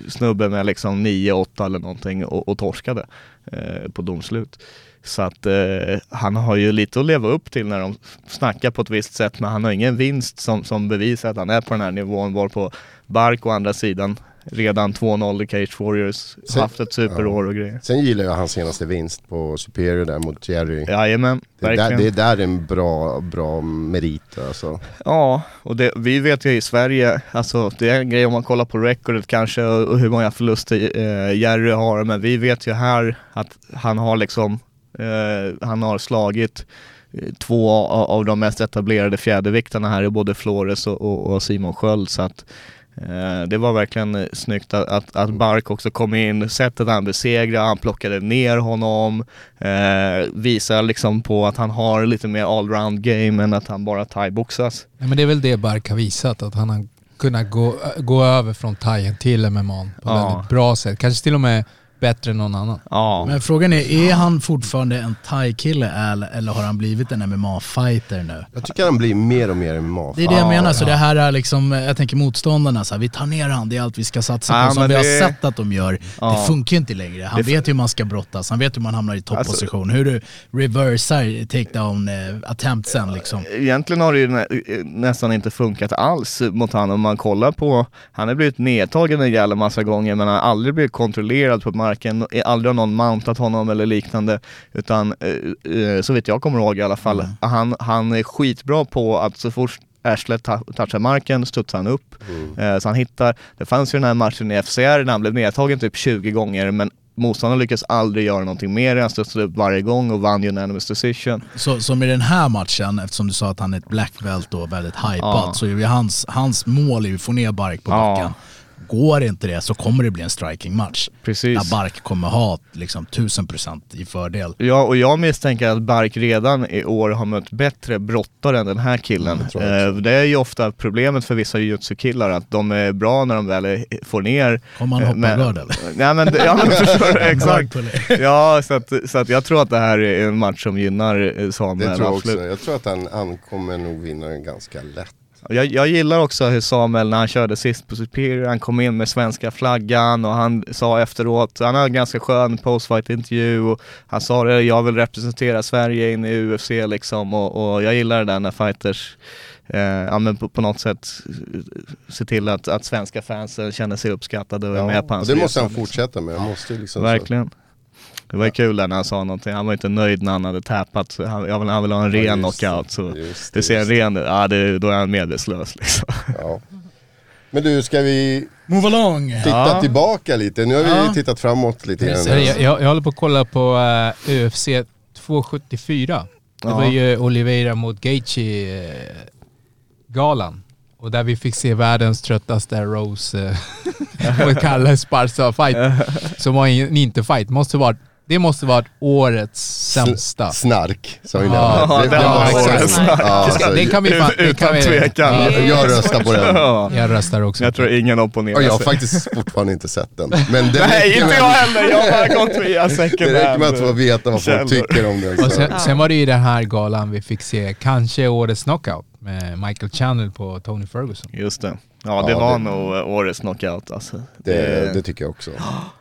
snubbe 0.07 0.49
med 0.49 0.65
liksom 0.65 1.07
9-8 1.07 1.65
eller 1.65 1.79
någonting 1.79 2.25
och, 2.25 2.47
och 2.47 2.57
torskade 2.57 3.05
eh, 3.51 3.91
på 3.93 4.01
domslut. 4.01 4.59
Så 5.03 5.21
att 5.21 5.45
eh, 5.45 5.99
han 6.09 6.35
har 6.35 6.55
ju 6.55 6.71
lite 6.71 6.99
att 6.99 7.05
leva 7.05 7.27
upp 7.27 7.51
till 7.51 7.65
när 7.65 7.79
de 7.79 7.95
snackar 8.27 8.71
på 8.71 8.81
ett 8.81 8.89
visst 8.89 9.13
sätt 9.13 9.39
men 9.39 9.51
han 9.51 9.63
har 9.63 9.71
ingen 9.71 9.97
vinst 9.97 10.39
som, 10.39 10.63
som 10.63 10.87
bevisar 10.87 11.29
att 11.29 11.37
han 11.37 11.49
är 11.49 11.61
på 11.61 11.73
den 11.73 11.81
här 11.81 11.91
nivån 11.91 12.33
varpå 12.33 12.71
Bark 13.05 13.45
å 13.45 13.49
andra 13.49 13.73
sidan 13.73 14.19
redan 14.51 14.93
2-0 14.93 15.43
i 15.43 15.47
Cage 15.47 15.79
Warriors, 15.81 16.35
Sen- 16.49 16.61
haft 16.61 16.79
ett 16.79 16.93
superår 16.93 17.47
och 17.47 17.55
grejer. 17.55 17.79
Sen 17.83 17.99
gillar 17.99 18.23
jag 18.23 18.31
hans 18.31 18.51
senaste 18.51 18.85
vinst 18.85 19.29
på 19.29 19.57
Superior 19.57 20.05
där 20.05 20.19
mot 20.19 20.49
Jerry. 20.49 20.85
Jajamän, 20.87 21.41
Det, 21.59 21.75
där, 21.75 21.97
det 21.97 22.09
där 22.09 22.37
är 22.37 22.43
en 22.43 22.65
bra, 22.65 23.19
bra 23.21 23.61
merit 23.61 24.37
alltså. 24.47 24.79
Ja, 25.05 25.41
och 25.63 25.75
det, 25.75 25.91
vi 25.95 26.19
vet 26.19 26.45
ju 26.45 26.51
i 26.51 26.61
Sverige, 26.61 27.21
alltså 27.31 27.69
det 27.79 27.89
är 27.89 27.99
en 27.99 28.09
grej 28.09 28.25
om 28.25 28.33
man 28.33 28.43
kollar 28.43 28.65
på 28.65 28.77
recordet 28.77 29.27
kanske 29.27 29.63
och, 29.63 29.99
hur 29.99 30.09
många 30.09 30.31
förluster 30.31 30.91
eh, 30.97 31.37
Jerry 31.37 31.71
har, 31.71 32.03
men 32.03 32.21
vi 32.21 32.37
vet 32.37 32.67
ju 32.67 32.73
här 32.73 33.15
att 33.33 33.57
han 33.73 33.97
har 33.97 34.17
liksom, 34.17 34.59
eh, 34.99 35.67
han 35.67 35.83
har 35.83 35.97
slagit 35.97 36.65
eh, 37.13 37.33
två 37.39 37.69
av, 37.87 38.25
de 38.25 38.39
mest 38.39 38.61
etablerade 38.61 39.17
fjäderviktarna 39.17 39.89
här 39.89 40.03
i 40.03 40.09
både 40.09 40.33
Flores 40.33 40.87
och, 40.87 41.01
och, 41.01 41.33
och 41.33 41.43
Simon 41.43 41.73
Sköld 41.73 42.09
så 42.09 42.21
att 42.21 42.45
det 43.47 43.57
var 43.57 43.73
verkligen 43.73 44.15
eh, 44.15 44.25
snyggt 44.33 44.73
att, 44.73 44.87
att, 44.87 45.15
att 45.15 45.29
Bark 45.29 45.71
också 45.71 45.91
kom 45.91 46.13
in, 46.13 46.49
sättet 46.49 46.87
han 46.87 47.05
besegrade, 47.05 47.67
han 47.67 47.77
plockade 47.77 48.19
ner 48.19 48.57
honom, 48.57 49.23
eh, 49.57 50.29
visar 50.33 50.81
liksom 50.81 51.21
på 51.21 51.45
att 51.47 51.57
han 51.57 51.69
har 51.69 52.05
lite 52.05 52.27
mer 52.27 52.57
allround 52.59 53.01
game 53.01 53.43
än 53.43 53.53
att 53.53 53.67
han 53.67 53.85
bara 53.85 54.05
thaiboxas. 54.05 54.85
Nej, 54.97 55.07
men 55.09 55.17
det 55.17 55.23
är 55.23 55.27
väl 55.27 55.41
det 55.41 55.57
Bark 55.57 55.89
har 55.89 55.95
visat, 55.97 56.41
att 56.43 56.55
han 56.55 56.69
har 56.69 56.87
kunnat 57.19 57.49
gå, 57.51 57.75
gå 57.97 58.23
över 58.23 58.53
från 58.53 58.75
thaien 58.75 59.15
till 59.19 59.49
MMA 59.49 59.73
på 59.83 60.09
ett 60.09 60.15
Ja. 60.15 60.27
väldigt 60.33 60.49
bra 60.49 60.75
sätt. 60.75 60.99
Kanske 60.99 61.23
till 61.23 61.33
och 61.33 61.41
med 61.41 61.63
bättre 61.99 62.31
än 62.31 62.37
någon 62.37 62.55
annan. 62.55 62.79
Ja. 62.89 63.25
Men 63.27 63.41
frågan 63.41 63.73
är, 63.73 63.91
är 63.91 64.13
han 64.13 64.41
fortfarande 64.41 64.97
en 64.99 65.15
thai-kille 65.25 66.11
eller, 66.11 66.27
eller 66.33 66.51
har 66.51 66.63
han 66.63 66.77
blivit 66.77 67.11
en 67.11 67.21
MMA-fighter 67.23 68.23
nu? 68.23 68.45
Jag 68.53 68.63
tycker 68.63 68.85
han 68.85 68.97
blir 68.97 69.15
mer 69.15 69.49
och 69.49 69.57
mer 69.57 69.79
MMA. 69.79 70.13
Det 70.15 70.23
är 70.23 70.27
det 70.29 70.37
jag 70.37 70.47
menar, 70.47 70.73
så 70.73 70.85
det 70.85 70.95
här 70.95 71.15
är 71.15 71.31
liksom, 71.31 71.71
jag 71.71 71.97
tänker 71.97 72.15
motståndarna, 72.17 72.83
så 72.83 72.93
här, 72.95 72.99
vi 72.99 73.09
tar 73.09 73.25
ner 73.25 73.49
han, 73.49 73.69
det 73.69 73.77
är 73.77 73.81
allt 73.81 73.97
vi 73.97 74.03
ska 74.03 74.21
satsa 74.21 74.53
på. 74.53 74.59
Ja, 74.59 74.71
som 74.71 74.87
vi 74.87 74.95
har 74.95 75.03
det- 75.03 75.19
sett 75.19 75.45
att 75.45 75.55
de 75.55 75.73
gör, 75.73 75.99
Ja. 76.21 76.31
det 76.39 76.47
funkar 76.47 76.73
ju 76.73 76.77
inte 76.77 76.93
längre. 76.93 77.23
Han 77.23 77.37
Det- 77.41 77.51
vet 77.51 77.67
hur 77.67 77.73
man 77.73 77.87
ska 77.89 78.05
brottas, 78.05 78.49
han 78.49 78.59
vet 78.59 78.77
hur 78.77 78.81
man 78.81 78.93
hamnar 78.93 79.15
i 79.15 79.21
topposition, 79.21 79.89
hur 79.89 80.05
du 80.05 80.21
reversar 80.51 81.45
takedown 81.45 82.07
eh, 82.07 82.13
attemptsen 82.43 83.13
liksom. 83.13 83.43
Egentligen 83.59 84.01
har 84.01 84.13
det 84.13 84.19
ju 84.19 84.27
nä 84.27 84.45
nästan 84.83 85.33
inte 85.33 85.51
funkat 85.51 85.93
alls 85.93 86.41
mot 86.51 86.73
honom 86.73 86.91
om 86.91 87.01
man 87.01 87.17
kollar 87.17 87.51
på, 87.51 87.85
han 88.11 88.27
har 88.27 88.35
blivit 88.35 88.57
nedtagen 88.57 89.21
en 89.21 89.31
jävla 89.31 89.55
massa 89.55 89.83
gånger 89.83 90.15
men 90.15 90.27
han 90.27 90.35
har 90.37 90.43
aldrig 90.51 90.73
blivit 90.73 90.91
kontrollerad 90.91 91.63
på 91.63 91.71
marken, 91.87 92.25
aldrig 92.45 92.69
har 92.69 92.73
någon 92.73 92.93
mountat 92.95 93.37
honom 93.37 93.69
eller 93.69 93.85
liknande 93.85 94.39
utan 94.73 95.13
eh, 95.19 95.73
eh, 95.77 96.01
så 96.01 96.13
vet 96.13 96.27
jag 96.27 96.41
kommer 96.41 96.59
ihåg 96.59 96.77
i 96.77 96.81
alla 96.81 96.97
fall, 96.97 97.27
han, 97.41 97.75
han 97.79 98.11
är 98.13 98.23
skitbra 98.23 98.85
på 98.85 99.19
att 99.19 99.37
så 99.37 99.51
fort 99.51 99.79
ta- 100.43 100.63
touchar 100.75 100.99
marken 100.99 101.45
studsar 101.45 101.77
han 101.77 101.87
upp. 101.87 102.15
Eh, 102.57 102.79
så 102.79 102.89
han 102.89 102.95
hittar, 102.95 103.35
det 103.57 103.65
fanns 103.65 103.93
ju 103.95 103.99
den 103.99 104.03
här 104.07 104.13
matchen 104.13 104.51
i 104.51 104.63
FCR 104.63 105.03
när 105.03 105.11
han 105.11 105.21
blev 105.21 105.33
nedtagen 105.33 105.79
typ 105.79 105.95
20 105.95 106.31
gånger 106.31 106.71
men 106.71 106.91
motståndaren 107.19 107.59
lyckas 107.59 107.83
aldrig 107.83 108.25
göra 108.25 108.39
någonting 108.39 108.73
mer, 108.73 108.95
han 108.95 109.09
studsade 109.09 109.45
upp 109.45 109.55
varje 109.55 109.81
gång 109.81 110.11
och 110.11 110.21
vann 110.21 110.43
unanimous 110.43 110.85
decision. 110.85 111.43
Så, 111.55 111.79
som 111.79 112.03
i 112.03 112.07
den 112.07 112.21
här 112.21 112.49
matchen, 112.49 112.99
eftersom 112.99 113.27
du 113.27 113.33
sa 113.33 113.49
att 113.49 113.59
han 113.59 113.73
är 113.73 113.77
ett 113.77 113.89
black 113.89 114.13
belt 114.23 114.53
och 114.53 114.71
väldigt 114.71 114.95
hypad, 114.95 115.17
Ja. 115.21 115.51
så 115.55 115.65
är 115.65 115.69
ju 115.69 115.83
hans, 115.85 116.25
hans 116.27 116.65
mål 116.65 117.05
är 117.05 117.09
ju 117.09 117.15
att 117.15 117.21
få 117.21 117.31
ner 117.31 117.51
Bark 117.51 117.83
på 117.83 117.91
Ja. 117.91 118.33
Går 118.87 119.23
inte 119.23 119.47
det 119.47 119.61
så 119.61 119.73
kommer 119.73 120.03
det 120.03 120.11
bli 120.11 120.23
en 120.23 120.29
striking 120.29 120.75
match. 120.75 121.09
Precis. 121.23 121.63
Där 121.63 121.71
Bark 121.71 122.03
kommer 122.03 122.27
ha 122.27 122.59
liksom 122.71 123.05
1000% 123.05 123.81
i 123.91 124.05
fördel. 124.05 124.53
Ja, 124.57 124.83
och 124.83 124.97
jag 124.97 125.19
misstänker 125.19 125.69
att 125.69 125.81
Bark 125.81 126.17
redan 126.17 126.65
i 126.65 126.85
år 126.85 127.09
har 127.09 127.25
mött 127.25 127.51
bättre 127.51 127.99
brottare 127.99 128.59
än 128.59 128.65
den 128.65 128.77
här 128.77 128.97
killen. 128.97 129.39
Eh, 129.39 129.93
det 130.01 130.11
är 130.11 130.23
ju 130.23 130.35
ofta 130.35 130.71
problemet 130.71 131.25
för 131.25 131.35
vissa 131.35 131.59
jujutsu-killar 131.59 132.29
att 132.29 132.51
de 132.51 132.71
är 132.71 132.91
bra 132.91 133.25
när 133.25 133.35
de 133.35 133.47
väl 133.47 133.85
får 134.03 134.21
ner. 134.21 134.61
Kommer 134.77 134.95
han 134.95 135.03
eh, 135.03 135.07
hoppa 135.07 135.19
men- 135.19 135.39
eller? 135.39 135.65
Nej 135.95 136.13
men, 136.13 136.35
ja, 136.45 136.59
men 136.63 136.71
förstår 136.87 137.17
exakt. 137.17 137.75
Ja, 138.19 138.61
så 138.63 138.73
att, 138.73 138.91
så 139.05 139.17
att 139.17 139.29
jag 139.29 139.45
tror 139.45 139.61
att 139.61 139.69
det 139.69 139.79
här 139.79 139.99
är 139.99 140.27
en 140.27 140.37
match 140.37 140.63
som 140.63 140.79
gynnar 140.79 141.39
eh, 141.39 141.49
Samuel. 141.49 141.89
Det 141.89 141.95
tror 141.95 142.07
jag 142.07 142.15
absolut. 142.15 142.37
också. 142.37 142.47
Jag 142.47 142.61
tror 142.61 142.75
att 142.75 142.85
han, 142.85 143.07
han 143.11 143.37
kommer 143.37 143.77
nog 143.77 144.01
vinna 144.01 144.27
den 144.27 144.43
ganska 144.43 144.81
lätt. 144.81 145.15
Jag, 145.49 145.65
jag 145.65 145.87
gillar 145.87 146.19
också 146.19 146.45
hur 146.45 146.61
Samuel 146.61 147.09
när 147.09 147.17
han 147.17 147.27
körde 147.27 147.55
sist 147.55 147.87
på 147.87 147.95
Superior, 147.95 148.45
han 148.45 148.59
kom 148.59 148.79
in 148.79 148.97
med 148.97 149.09
svenska 149.09 149.51
flaggan 149.51 150.25
och 150.25 150.31
han 150.31 150.63
sa 150.71 151.01
efteråt, 151.01 151.59
han 151.59 151.75
hade 151.75 151.87
en 151.87 151.93
ganska 151.93 152.19
skön 152.19 152.57
postfight 152.57 153.09
intervju 153.09 153.61
och 153.61 153.81
han 154.07 154.21
sa 154.21 154.43
det, 154.43 154.61
jag 154.61 154.83
vill 154.83 154.95
representera 154.95 155.63
Sverige 155.63 156.11
in 156.13 156.25
i 156.25 156.53
UFC 156.53 156.69
liksom 156.69 157.33
och, 157.33 157.73
och 157.73 157.83
jag 157.83 157.95
gillar 157.95 158.19
det 158.25 158.33
där 158.33 158.39
när 158.39 158.51
fighters 158.51 159.17
eh, 159.67 159.79
ja, 159.81 160.19
men 160.19 160.35
på, 160.35 160.49
på 160.49 160.61
något 160.61 160.79
sätt 160.79 161.07
se 162.09 162.25
till 162.25 162.49
att, 162.49 162.67
att 162.67 162.85
svenska 162.85 163.21
fansen 163.21 163.71
känner 163.71 163.95
sig 163.95 164.11
uppskattade 164.11 164.69
och 164.69 164.77
är 164.77 164.85
med 164.85 165.07
på 165.07 165.13
hans 165.13 165.27
det 165.27 165.35
måste 165.35 165.59
han 165.59 165.67
liksom. 165.67 165.85
fortsätta 165.85 166.21
med. 166.21 166.37
Han 166.37 166.49
måste 166.49 166.73
liksom 166.73 167.03
Verkligen. 167.03 167.49
Det 168.31 168.37
var 168.37 168.45
ju 168.45 168.51
kul 168.51 168.75
där 168.75 168.87
när 168.87 168.95
han 168.95 169.05
sa 169.05 169.23
någonting, 169.23 169.53
han 169.53 169.65
var 169.65 169.73
inte 169.73 169.89
nöjd 169.89 170.23
när 170.23 170.31
han 170.31 170.45
hade 170.45 170.61
tappat, 170.61 171.11
så 171.11 171.25
han, 171.25 171.47
jag 171.49 171.59
vill, 171.59 171.69
han 171.69 171.83
vill 171.83 171.91
ha 171.91 172.05
en 172.05 172.11
Ja, 172.13 172.19
ren 172.31 172.41
just 172.43 172.59
knockout 172.59 172.91
så 172.91 173.13
just 173.17 173.53
det 173.53 173.63
ser 173.63 173.77
just 173.79 173.91
ren 173.91 174.17
ut, 174.17 174.23
ja 174.25 174.47
det, 174.47 174.79
då 174.79 174.87
är 174.89 174.93
han 174.95 175.11
medvetslös 175.11 175.75
liksom. 175.75 176.07
Ja. 176.39 176.59
Men 177.51 177.63
du, 177.63 177.81
ska 177.83 178.01
vi 178.01 178.47
Move 178.65 178.87
along! 178.87 179.27
titta 179.43 179.49
Ja. 179.49 179.81
tillbaka 179.81 180.35
lite? 180.35 180.65
Nu 180.65 180.75
har 180.75 180.83
vi 180.83 180.89
Ja. 180.89 181.13
tittat 181.13 181.39
framåt 181.39 181.85
lite 181.85 182.05
grann. 182.05 182.25
Jag, 182.25 182.61
jag, 182.61 182.81
jag 182.81 182.87
håller 182.87 183.01
på 183.01 183.09
att 183.09 183.15
kolla 183.15 183.45
på 183.45 183.75
uh, 184.29 184.45
UFC 184.47 184.67
274. 185.17 186.27
Det 186.61 186.67
Ja. 186.69 186.75
var 186.75 186.85
ju 186.85 187.17
Oliveira 187.17 187.75
mot 187.75 188.01
Gaethje 188.01 188.83
eh, 188.89 189.15
galan. 190.07 190.63
Och 190.99 191.11
där 191.11 191.23
vi 191.23 191.35
fick 191.35 191.55
se 191.55 191.73
världens 191.73 192.21
tröttaste 192.21 192.81
Rose 192.83 193.57
och 194.45 194.57
Kalle 194.61 194.89
Esparza 194.91 195.53
fight. 195.53 195.77
Som 196.37 196.55
var 196.55 196.67
en 196.67 196.97
inte-fight. 196.97 197.49
Måste 197.49 197.77
varit, 197.77 197.97
det 198.27 198.39
måste 198.39 198.65
varit 198.65 198.85
årets 198.99 199.91
sämsta. 199.93 200.51
Snark, 200.51 201.19
sa 201.23 201.39
vi 201.39 201.47
Ja, 201.47 201.87
där. 202.03 202.09
det 202.09 202.23
var 202.25 202.53
årets 202.53 202.93
snark. 202.93 203.19
Ja, 203.23 203.49
så, 203.59 203.71
Det 203.73 203.85
kan 203.85 204.03
vi 204.03 204.09
fan... 204.11 204.31
det 204.37 204.43
Utan 204.43 204.67
kan 204.67 204.75
vi, 204.75 204.81
tvekan. 204.81 205.33
Ja, 205.33 205.51
jag 205.51 205.85
röstar 205.85 206.23
på 206.23 206.33
den. 206.33 206.55
Ja. 206.55 206.91
jag 206.93 207.09
röstar 207.11 207.41
också. 207.41 207.63
Jag 207.63 207.75
tror 207.75 207.89
ingen 207.89 208.19
opponerar 208.19 208.55
Och 208.57 208.63
jag 208.63 208.71
har 208.71 208.77
sig. 208.77 208.85
faktiskt 208.85 209.27
fortfarande 209.35 209.73
inte 209.73 209.87
sett 209.87 210.17
den. 210.17 210.29
Men 210.51 210.71
det 210.73 210.87
Nej, 210.87 211.07
inte 211.21 211.35
jag 211.35 211.43
heller. 211.49 211.89
Jag 211.89 212.01
har 212.01 212.27
bara 212.27 212.45
gått 212.45 212.65
via 212.65 212.89
second 212.89 213.11
Det 213.19 213.33
räcker 213.33 213.57
med 213.57 213.67
att 213.69 213.79
få 213.79 213.91
veta 213.91 214.29
vad 214.31 214.43
folk 214.43 214.69
tycker 214.69 215.05
om 215.09 215.21
den. 215.21 215.49
Sen, 215.51 215.79
sen 215.79 215.97
var 215.97 216.09
det 216.09 216.15
ju 216.15 216.25
den 216.25 216.39
här 216.41 216.63
galan 216.63 217.11
vi 217.11 217.21
fick 217.21 217.41
se 217.41 217.75
kanske 217.79 218.27
årets 218.27 218.63
knockout 218.63 219.05
med 219.19 219.59
Michael 219.59 219.91
Channel 219.91 220.31
på 220.31 220.59
Tony 220.59 220.87
Ferguson. 220.87 221.29
Just 221.33 221.61
det. 221.61 221.77
Ja, 222.03 222.21
det 222.25 222.31
Ja, 222.31 222.39
var 222.39 222.51
det- 222.51 222.57
nog 222.63 223.07
årets 223.09 223.39
knockout 223.39 223.91
alltså. 223.91 224.21
Det, 224.37 224.93
det 224.93 225.01
tycker 225.01 225.23
jag 225.23 225.29
också. 225.31 225.51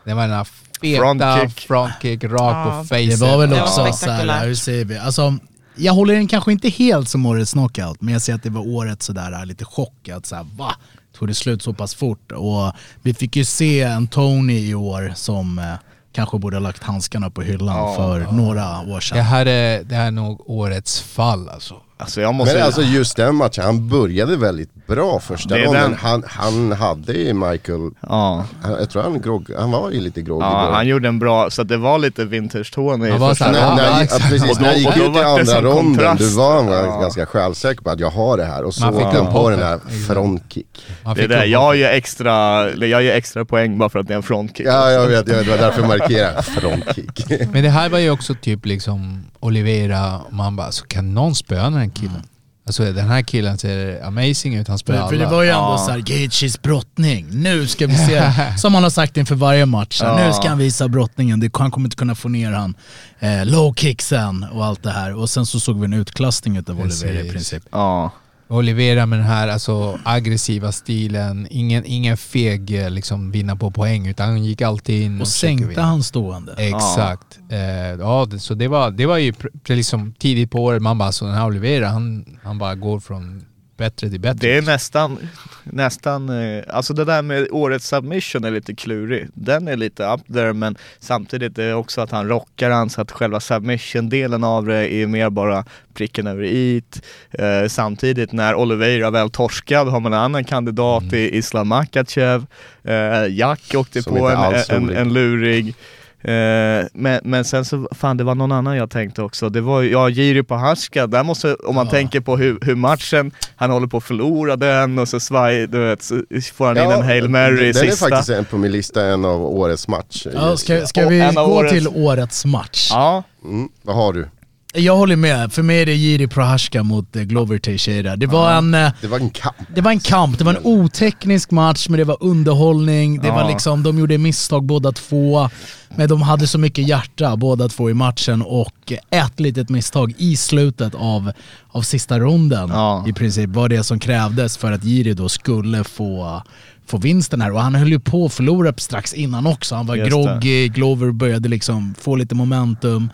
Det 0.04 0.14
var 0.14 0.22
den 0.22 0.30
här 0.30 0.46
feta 0.80 1.00
Frontkick. 1.02 1.66
frontkick 1.66 2.24
rakt 2.24 2.34
Ja. 2.40 2.76
på 2.80 2.84
facet. 2.88 3.10
Det 3.10 3.16
var 3.26 3.38
väl 3.38 3.50
Det 3.50 3.56
var 3.56 3.62
också 3.62 3.74
så 3.74 3.84
här, 3.84 3.92
spektakulärt. 3.92 4.44
hur 4.46 4.54
säger 4.54 4.84
vi? 4.84 4.98
Alltså, 4.98 5.34
jag 5.76 5.92
håller 5.92 6.14
den 6.14 6.28
kanske 6.28 6.52
inte 6.52 6.68
helt 6.68 7.08
som 7.08 7.26
årets 7.26 7.52
knockout, 7.52 8.00
men 8.00 8.12
jag 8.12 8.22
ser 8.22 8.34
att 8.34 8.42
det 8.42 8.50
var 8.50 8.66
årets 8.68 9.06
sådär 9.06 9.44
lite 9.46 9.64
chock. 9.64 10.08
Att 10.08 10.26
såhär, 10.26 10.46
va? 10.56 10.74
Tog 11.18 11.28
det 11.28 11.34
slut 11.34 11.62
så 11.62 11.72
pass 11.72 11.94
fort? 11.94 12.32
Och 12.32 12.72
vi 13.02 13.14
fick 13.14 13.36
ju 13.36 13.44
se 13.44 13.82
en 13.82 14.06
Tony 14.08 14.68
i 14.68 14.74
år 14.74 15.12
som 15.16 15.58
eh, 15.58 15.64
kanske 16.12 16.38
borde 16.38 16.56
ha 16.56 16.60
lagt 16.60 16.82
handskarna 16.82 17.30
på 17.30 17.42
hyllan 17.42 17.76
Ja. 17.76 17.94
för 17.96 18.32
några 18.32 18.80
år 18.80 18.94
Det 18.96 19.00
sedan. 19.00 19.18
här, 19.24 19.46
är, 19.46 19.84
det 19.84 19.94
här 19.94 20.06
är 20.06 20.10
nog 20.10 20.50
årets 20.50 21.00
fall 21.00 21.48
alltså. 21.48 21.74
Alltså 21.98 22.20
jag 22.20 22.34
måste... 22.34 22.54
Men 22.54 22.64
alltså 22.64 22.82
just 22.82 23.16
den 23.16 23.34
matchen, 23.34 23.64
han 23.64 23.88
började 23.88 24.36
väldigt 24.36 24.86
bra 24.86 25.20
första 25.20 25.54
den- 25.54 25.94
Han, 25.94 26.24
han 26.26 26.72
hade 26.72 27.12
ju 27.12 27.32
Michael, 27.34 27.90
ja. 28.00 28.44
han, 28.62 28.72
jag 28.72 28.90
tror 28.90 29.02
han, 29.02 29.20
grogg, 29.20 29.50
han 29.58 29.70
var 29.70 29.90
ju 29.90 30.00
lite 30.00 30.22
groggy 30.22 30.44
ja, 30.44 30.70
han 30.72 30.86
gjorde 30.86 31.08
en 31.08 31.18
bra, 31.18 31.50
så 31.50 31.62
att 31.62 31.68
det 31.68 31.76
var 31.76 31.98
lite 31.98 32.24
vintage 32.24 32.72
Tony 32.74 33.06
i 33.06 33.10
Han 33.10 33.20
var 33.20 33.34
så 33.34 33.44
här, 33.44 33.52
När, 33.52 33.60
ronden. 33.68 33.76
när, 33.76 33.84
Ja, 33.90 33.96
ja, 33.96 34.02
exakt. 34.02 34.28
precis, 34.28 34.50
Och 34.50 34.56
då- 34.56 34.62
när 34.62 34.68
jag 34.72 34.78
gick 34.78 34.96
ut 34.96 35.16
i 35.16 35.18
andra 35.20 35.62
ronden, 35.62 36.16
du 36.16 36.28
var 36.34 36.64
Ja. 36.72 37.00
ganska 37.00 37.26
självsäker 37.26 37.82
på 37.82 37.90
att 37.90 38.00
jag 38.00 38.10
har 38.10 38.36
det 38.36 38.44
här. 38.44 38.64
Och 38.64 38.74
så 38.74 38.84
Man 38.84 38.94
fick 38.94 39.04
han 39.20 39.32
på 39.32 39.50
den 39.50 39.58
här 39.62 39.78
frontkick. 40.08 40.86
Det 41.16 41.22
är 41.24 41.28
det, 41.28 41.44
jag 41.46 41.76
gör 41.76 41.90
extra, 41.90 42.70
jag 42.74 43.02
gör 43.02 43.14
extra 43.14 43.44
poäng 43.44 43.78
bara 43.78 43.88
för 43.88 43.98
att 43.98 44.06
det 44.08 44.14
är 44.14 44.16
en 44.16 44.22
frontkick. 44.22 44.66
Ja, 44.66 44.90
jag 44.90 45.06
vet, 45.06 45.28
jag 45.28 45.36
vet, 45.36 45.44
det 45.44 45.50
var 45.50 45.58
därför 45.58 45.80
jag 45.80 45.88
markerade 45.88 46.42
frontkick. 46.42 47.26
Men 47.52 47.62
det 47.62 47.70
här 47.70 47.88
var 47.88 47.98
ju 47.98 48.10
också 48.10 48.34
typ 48.34 48.66
liksom 48.66 49.24
Oliveira, 49.40 50.20
man 50.30 50.56
bara, 50.56 50.72
så 50.72 50.86
kan 50.86 51.14
någon 51.14 51.34
den 51.72 51.85
här 51.90 51.96
killen? 51.96 52.22
Alltså 52.66 52.84
den 52.92 53.08
här 53.08 53.22
killen 53.22 53.58
ser 53.58 54.04
amazing 54.06 54.54
ut, 54.54 54.68
han 54.68 54.78
spöar 54.78 55.00
För, 55.02 55.08
för 55.08 55.16
det 55.16 55.26
alla. 55.26 55.36
var 55.36 55.42
ju 55.42 55.48
ändå 55.48 55.60
Ja. 55.62 55.82
såhär, 55.86 55.98
Gaethjes 55.98 56.62
brottning, 56.62 57.26
nu 57.30 57.66
ska 57.66 57.86
vi 57.86 57.94
se, 57.96 58.32
som 58.58 58.74
han 58.74 58.82
har 58.82 58.90
sagt 58.90 59.16
inför 59.16 59.34
varje 59.34 59.66
match, 59.66 60.00
Ja. 60.02 60.26
nu 60.26 60.32
ska 60.32 60.48
han 60.48 60.58
visa 60.58 60.88
brottningen, 60.88 61.40
det, 61.40 61.56
han 61.56 61.70
kommer 61.70 61.86
inte 61.86 61.96
kunna 61.96 62.14
få 62.14 62.28
ner 62.28 62.52
han. 62.52 62.74
Eh, 63.18 63.44
low 63.46 63.74
kicksen 63.74 64.44
och 64.52 64.64
allt 64.64 64.82
det 64.82 64.90
här. 64.90 65.14
Och 65.14 65.30
sen 65.30 65.46
så 65.46 65.60
såg 65.60 65.78
vi 65.80 65.84
en 65.84 65.92
utklassning 65.92 66.56
utav 66.56 66.80
Oliveira 66.80 67.20
i 67.20 67.30
princip. 67.30 67.62
Ja. 67.72 68.10
Oliveira 68.48 69.06
med 69.06 69.18
den 69.18 69.26
här 69.26 69.48
alltså, 69.48 69.98
aggressiva 70.04 70.72
stilen, 70.72 71.46
ingen, 71.50 71.84
ingen 71.86 72.16
feg 72.16 72.82
eh, 72.82 72.90
liksom, 72.90 73.30
vinna 73.30 73.56
på 73.56 73.70
poäng 73.70 74.06
utan 74.06 74.28
han 74.28 74.44
gick 74.44 74.62
alltid 74.62 75.02
in 75.02 75.20
Och 75.20 75.28
försökte 75.28 75.64
sänkte 75.64 75.80
han 75.80 76.02
stående. 76.02 76.54
Exakt. 76.58 77.38
Ja. 77.48 77.56
Eh, 77.56 78.00
ja, 78.00 78.26
så 78.38 78.54
det 78.54 78.68
var, 78.68 78.90
det 78.90 79.06
var 79.06 79.18
ju 79.18 79.32
liksom 79.68 80.14
tidigt 80.18 80.50
på 80.50 80.64
året, 80.64 80.82
man 80.82 80.98
bara 80.98 81.12
så 81.12 81.24
den 81.24 81.34
här 81.34 81.46
Oliveira, 81.46 81.88
han, 81.88 82.38
han 82.42 82.58
bara 82.58 82.74
går 82.74 83.00
från 83.00 83.44
bättre 83.76 84.10
till 84.10 84.20
bättre. 84.20 84.38
Det 84.48 84.56
är 84.56 84.62
nästan, 84.62 85.18
nästan, 85.64 86.28
eh, 86.28 86.64
alltså 86.68 86.94
det 86.94 87.04
där 87.04 87.22
med 87.22 87.48
årets 87.50 87.88
submission 87.88 88.44
är 88.44 88.50
lite 88.50 88.74
klurig. 88.74 89.28
Den 89.34 89.68
är 89.68 89.76
lite 89.76 90.04
up 90.04 90.20
there 90.32 90.52
men 90.52 90.76
samtidigt 90.98 91.58
är 91.58 91.66
det 91.66 91.74
också 91.74 92.00
att 92.00 92.10
han 92.10 92.28
rockar 92.28 92.70
han 92.70 92.90
så 92.90 93.00
att 93.00 93.12
själva 93.12 93.40
submission-delen 93.40 94.44
av 94.44 94.66
det 94.66 94.92
är 94.94 95.06
mer 95.06 95.30
bara 95.30 95.64
pricken 95.94 96.26
över 96.26 96.42
it. 96.44 97.02
Eh, 97.30 97.68
samtidigt 97.68 98.32
när 98.32 98.54
Oliveira 98.54 99.10
väl 99.10 99.30
torskad 99.30 99.88
har 99.88 100.00
man 100.00 100.12
en 100.12 100.18
annan 100.20 100.44
kandidat 100.44 101.02
Mm. 101.02 101.14
i 101.14 101.36
Islam 101.36 101.68
Makachev. 101.68 102.46
Eh, 102.84 103.26
Jack 103.30 103.74
åkte 103.74 104.02
Som 104.02 104.14
på 104.16 104.28
en, 104.28 104.54
en, 104.68 104.96
en 104.96 105.12
lurig. 105.12 105.74
Eh, 106.22 106.86
men, 106.92 107.20
men 107.24 107.44
sen 107.44 107.64
så, 107.64 107.88
fan 107.92 108.16
det 108.16 108.24
var 108.24 108.34
någon 108.34 108.52
annan 108.52 108.76
jag 108.76 108.90
tänkte 108.90 109.22
också, 109.22 109.48
det 109.48 109.60
var 109.60 109.80
ju- 109.80 109.90
ja 109.90 110.08
Jiri 110.08 110.42
på 110.42 110.54
Haska, 110.54 111.06
där 111.06 111.24
måste, 111.24 111.54
om 111.54 111.74
man 111.74 111.86
Ja. 111.86 111.90
tänker 111.92 112.20
på 112.20 112.36
hur, 112.36 112.58
hur 112.62 112.74
matchen, 112.74 113.32
han 113.56 113.70
håller 113.70 113.86
på 113.86 113.96
att 113.96 114.04
förlora 114.04 114.56
den 114.56 114.98
och 114.98 115.08
så 115.08 115.20
svaj, 115.20 115.66
du 115.66 115.78
vet, 115.78 116.02
så 116.02 116.22
får 116.54 116.66
han 116.66 116.76
in 116.76 116.90
en 116.90 117.02
Hail 117.02 117.28
Mary 117.28 117.68
i 117.68 117.72
Den 117.72 117.86
är 117.86 117.90
sista. 117.90 118.08
faktiskt 118.08 118.30
en 118.30 118.44
på 118.44 118.56
min 118.58 118.72
lista, 118.72 119.06
en 119.06 119.24
av 119.24 119.44
årets 119.44 119.88
match. 119.88 120.26
Ja, 120.34 120.56
ska, 120.56 120.86
ska 120.86 121.08
vi 121.08 121.18
gå 121.34 121.40
årets- 121.40 121.70
till 121.70 121.88
årets 121.88 122.44
match? 122.44 122.88
Ja, 122.92 123.22
Mm, 123.44 123.68
vad 123.82 123.96
har 123.96 124.12
du? 124.12 124.28
Jag 124.76 124.96
håller 124.96 125.16
med, 125.16 125.52
för 125.52 125.62
mig 125.62 125.80
är 125.82 125.86
det 125.86 125.94
Jiri 125.94 126.26
Prohaska 126.26 126.82
mot 126.82 127.16
eh, 127.16 127.22
Glover 127.22 127.58
Teixeira. 127.58 128.16
Det 128.16 128.26
var 128.26 128.52
en... 128.52 128.74
eh, 128.74 128.90
Det 129.00 129.06
var 129.06 129.18
en 129.18 129.30
kamp. 129.30 129.56
Det 129.74 129.80
var 129.80 129.90
en 129.90 130.00
kamp, 130.00 130.38
det 130.38 130.44
var 130.44 130.54
en 130.54 130.60
oteknisk 130.64 131.50
match 131.50 131.88
men 131.88 131.98
det 131.98 132.04
var 132.04 132.16
underhållning, 132.20 133.20
det 133.20 133.28
Ja. 133.28 133.34
var 133.34 133.48
liksom, 133.48 133.82
de 133.82 133.98
gjorde 133.98 134.18
misstag 134.18 134.64
båda 134.64 134.92
två. 134.92 135.50
Men 135.96 136.08
de 136.08 136.22
hade 136.22 136.46
så 136.46 136.58
mycket 136.58 136.88
hjärta 136.88 137.36
båda 137.36 137.68
två 137.68 137.90
i 137.90 137.94
matchen 137.94 138.42
och 138.42 138.92
ett 139.10 139.40
litet 139.40 139.68
misstag 139.68 140.14
i 140.18 140.36
slutet 140.36 140.94
av, 140.94 141.32
av 141.68 141.82
sista 141.82 142.18
ronden 142.18 142.68
Ja. 142.68 143.04
i 143.08 143.12
princip 143.12 143.50
var 143.50 143.68
det 143.68 143.84
som 143.84 143.98
krävdes 143.98 144.56
för 144.56 144.72
att 144.72 144.84
Jiri 144.84 145.14
då 145.14 145.28
skulle 145.28 145.84
få 145.84 146.42
få 146.88 146.98
vinsten 146.98 147.40
här 147.40 147.52
och 147.52 147.60
han 147.60 147.74
höll 147.74 147.88
ju 147.88 148.00
på 148.00 148.26
att 148.26 148.32
förlora 148.32 148.72
strax 148.76 149.14
innan 149.14 149.46
också. 149.46 149.74
Han 149.74 149.86
var 149.86 149.96
Just 149.96 150.10
groggy, 150.10 150.68
Glover 150.68 151.10
började 151.12 151.48
liksom 151.48 151.94
få 152.00 152.16
lite 152.16 152.34
momentum. 152.34 153.10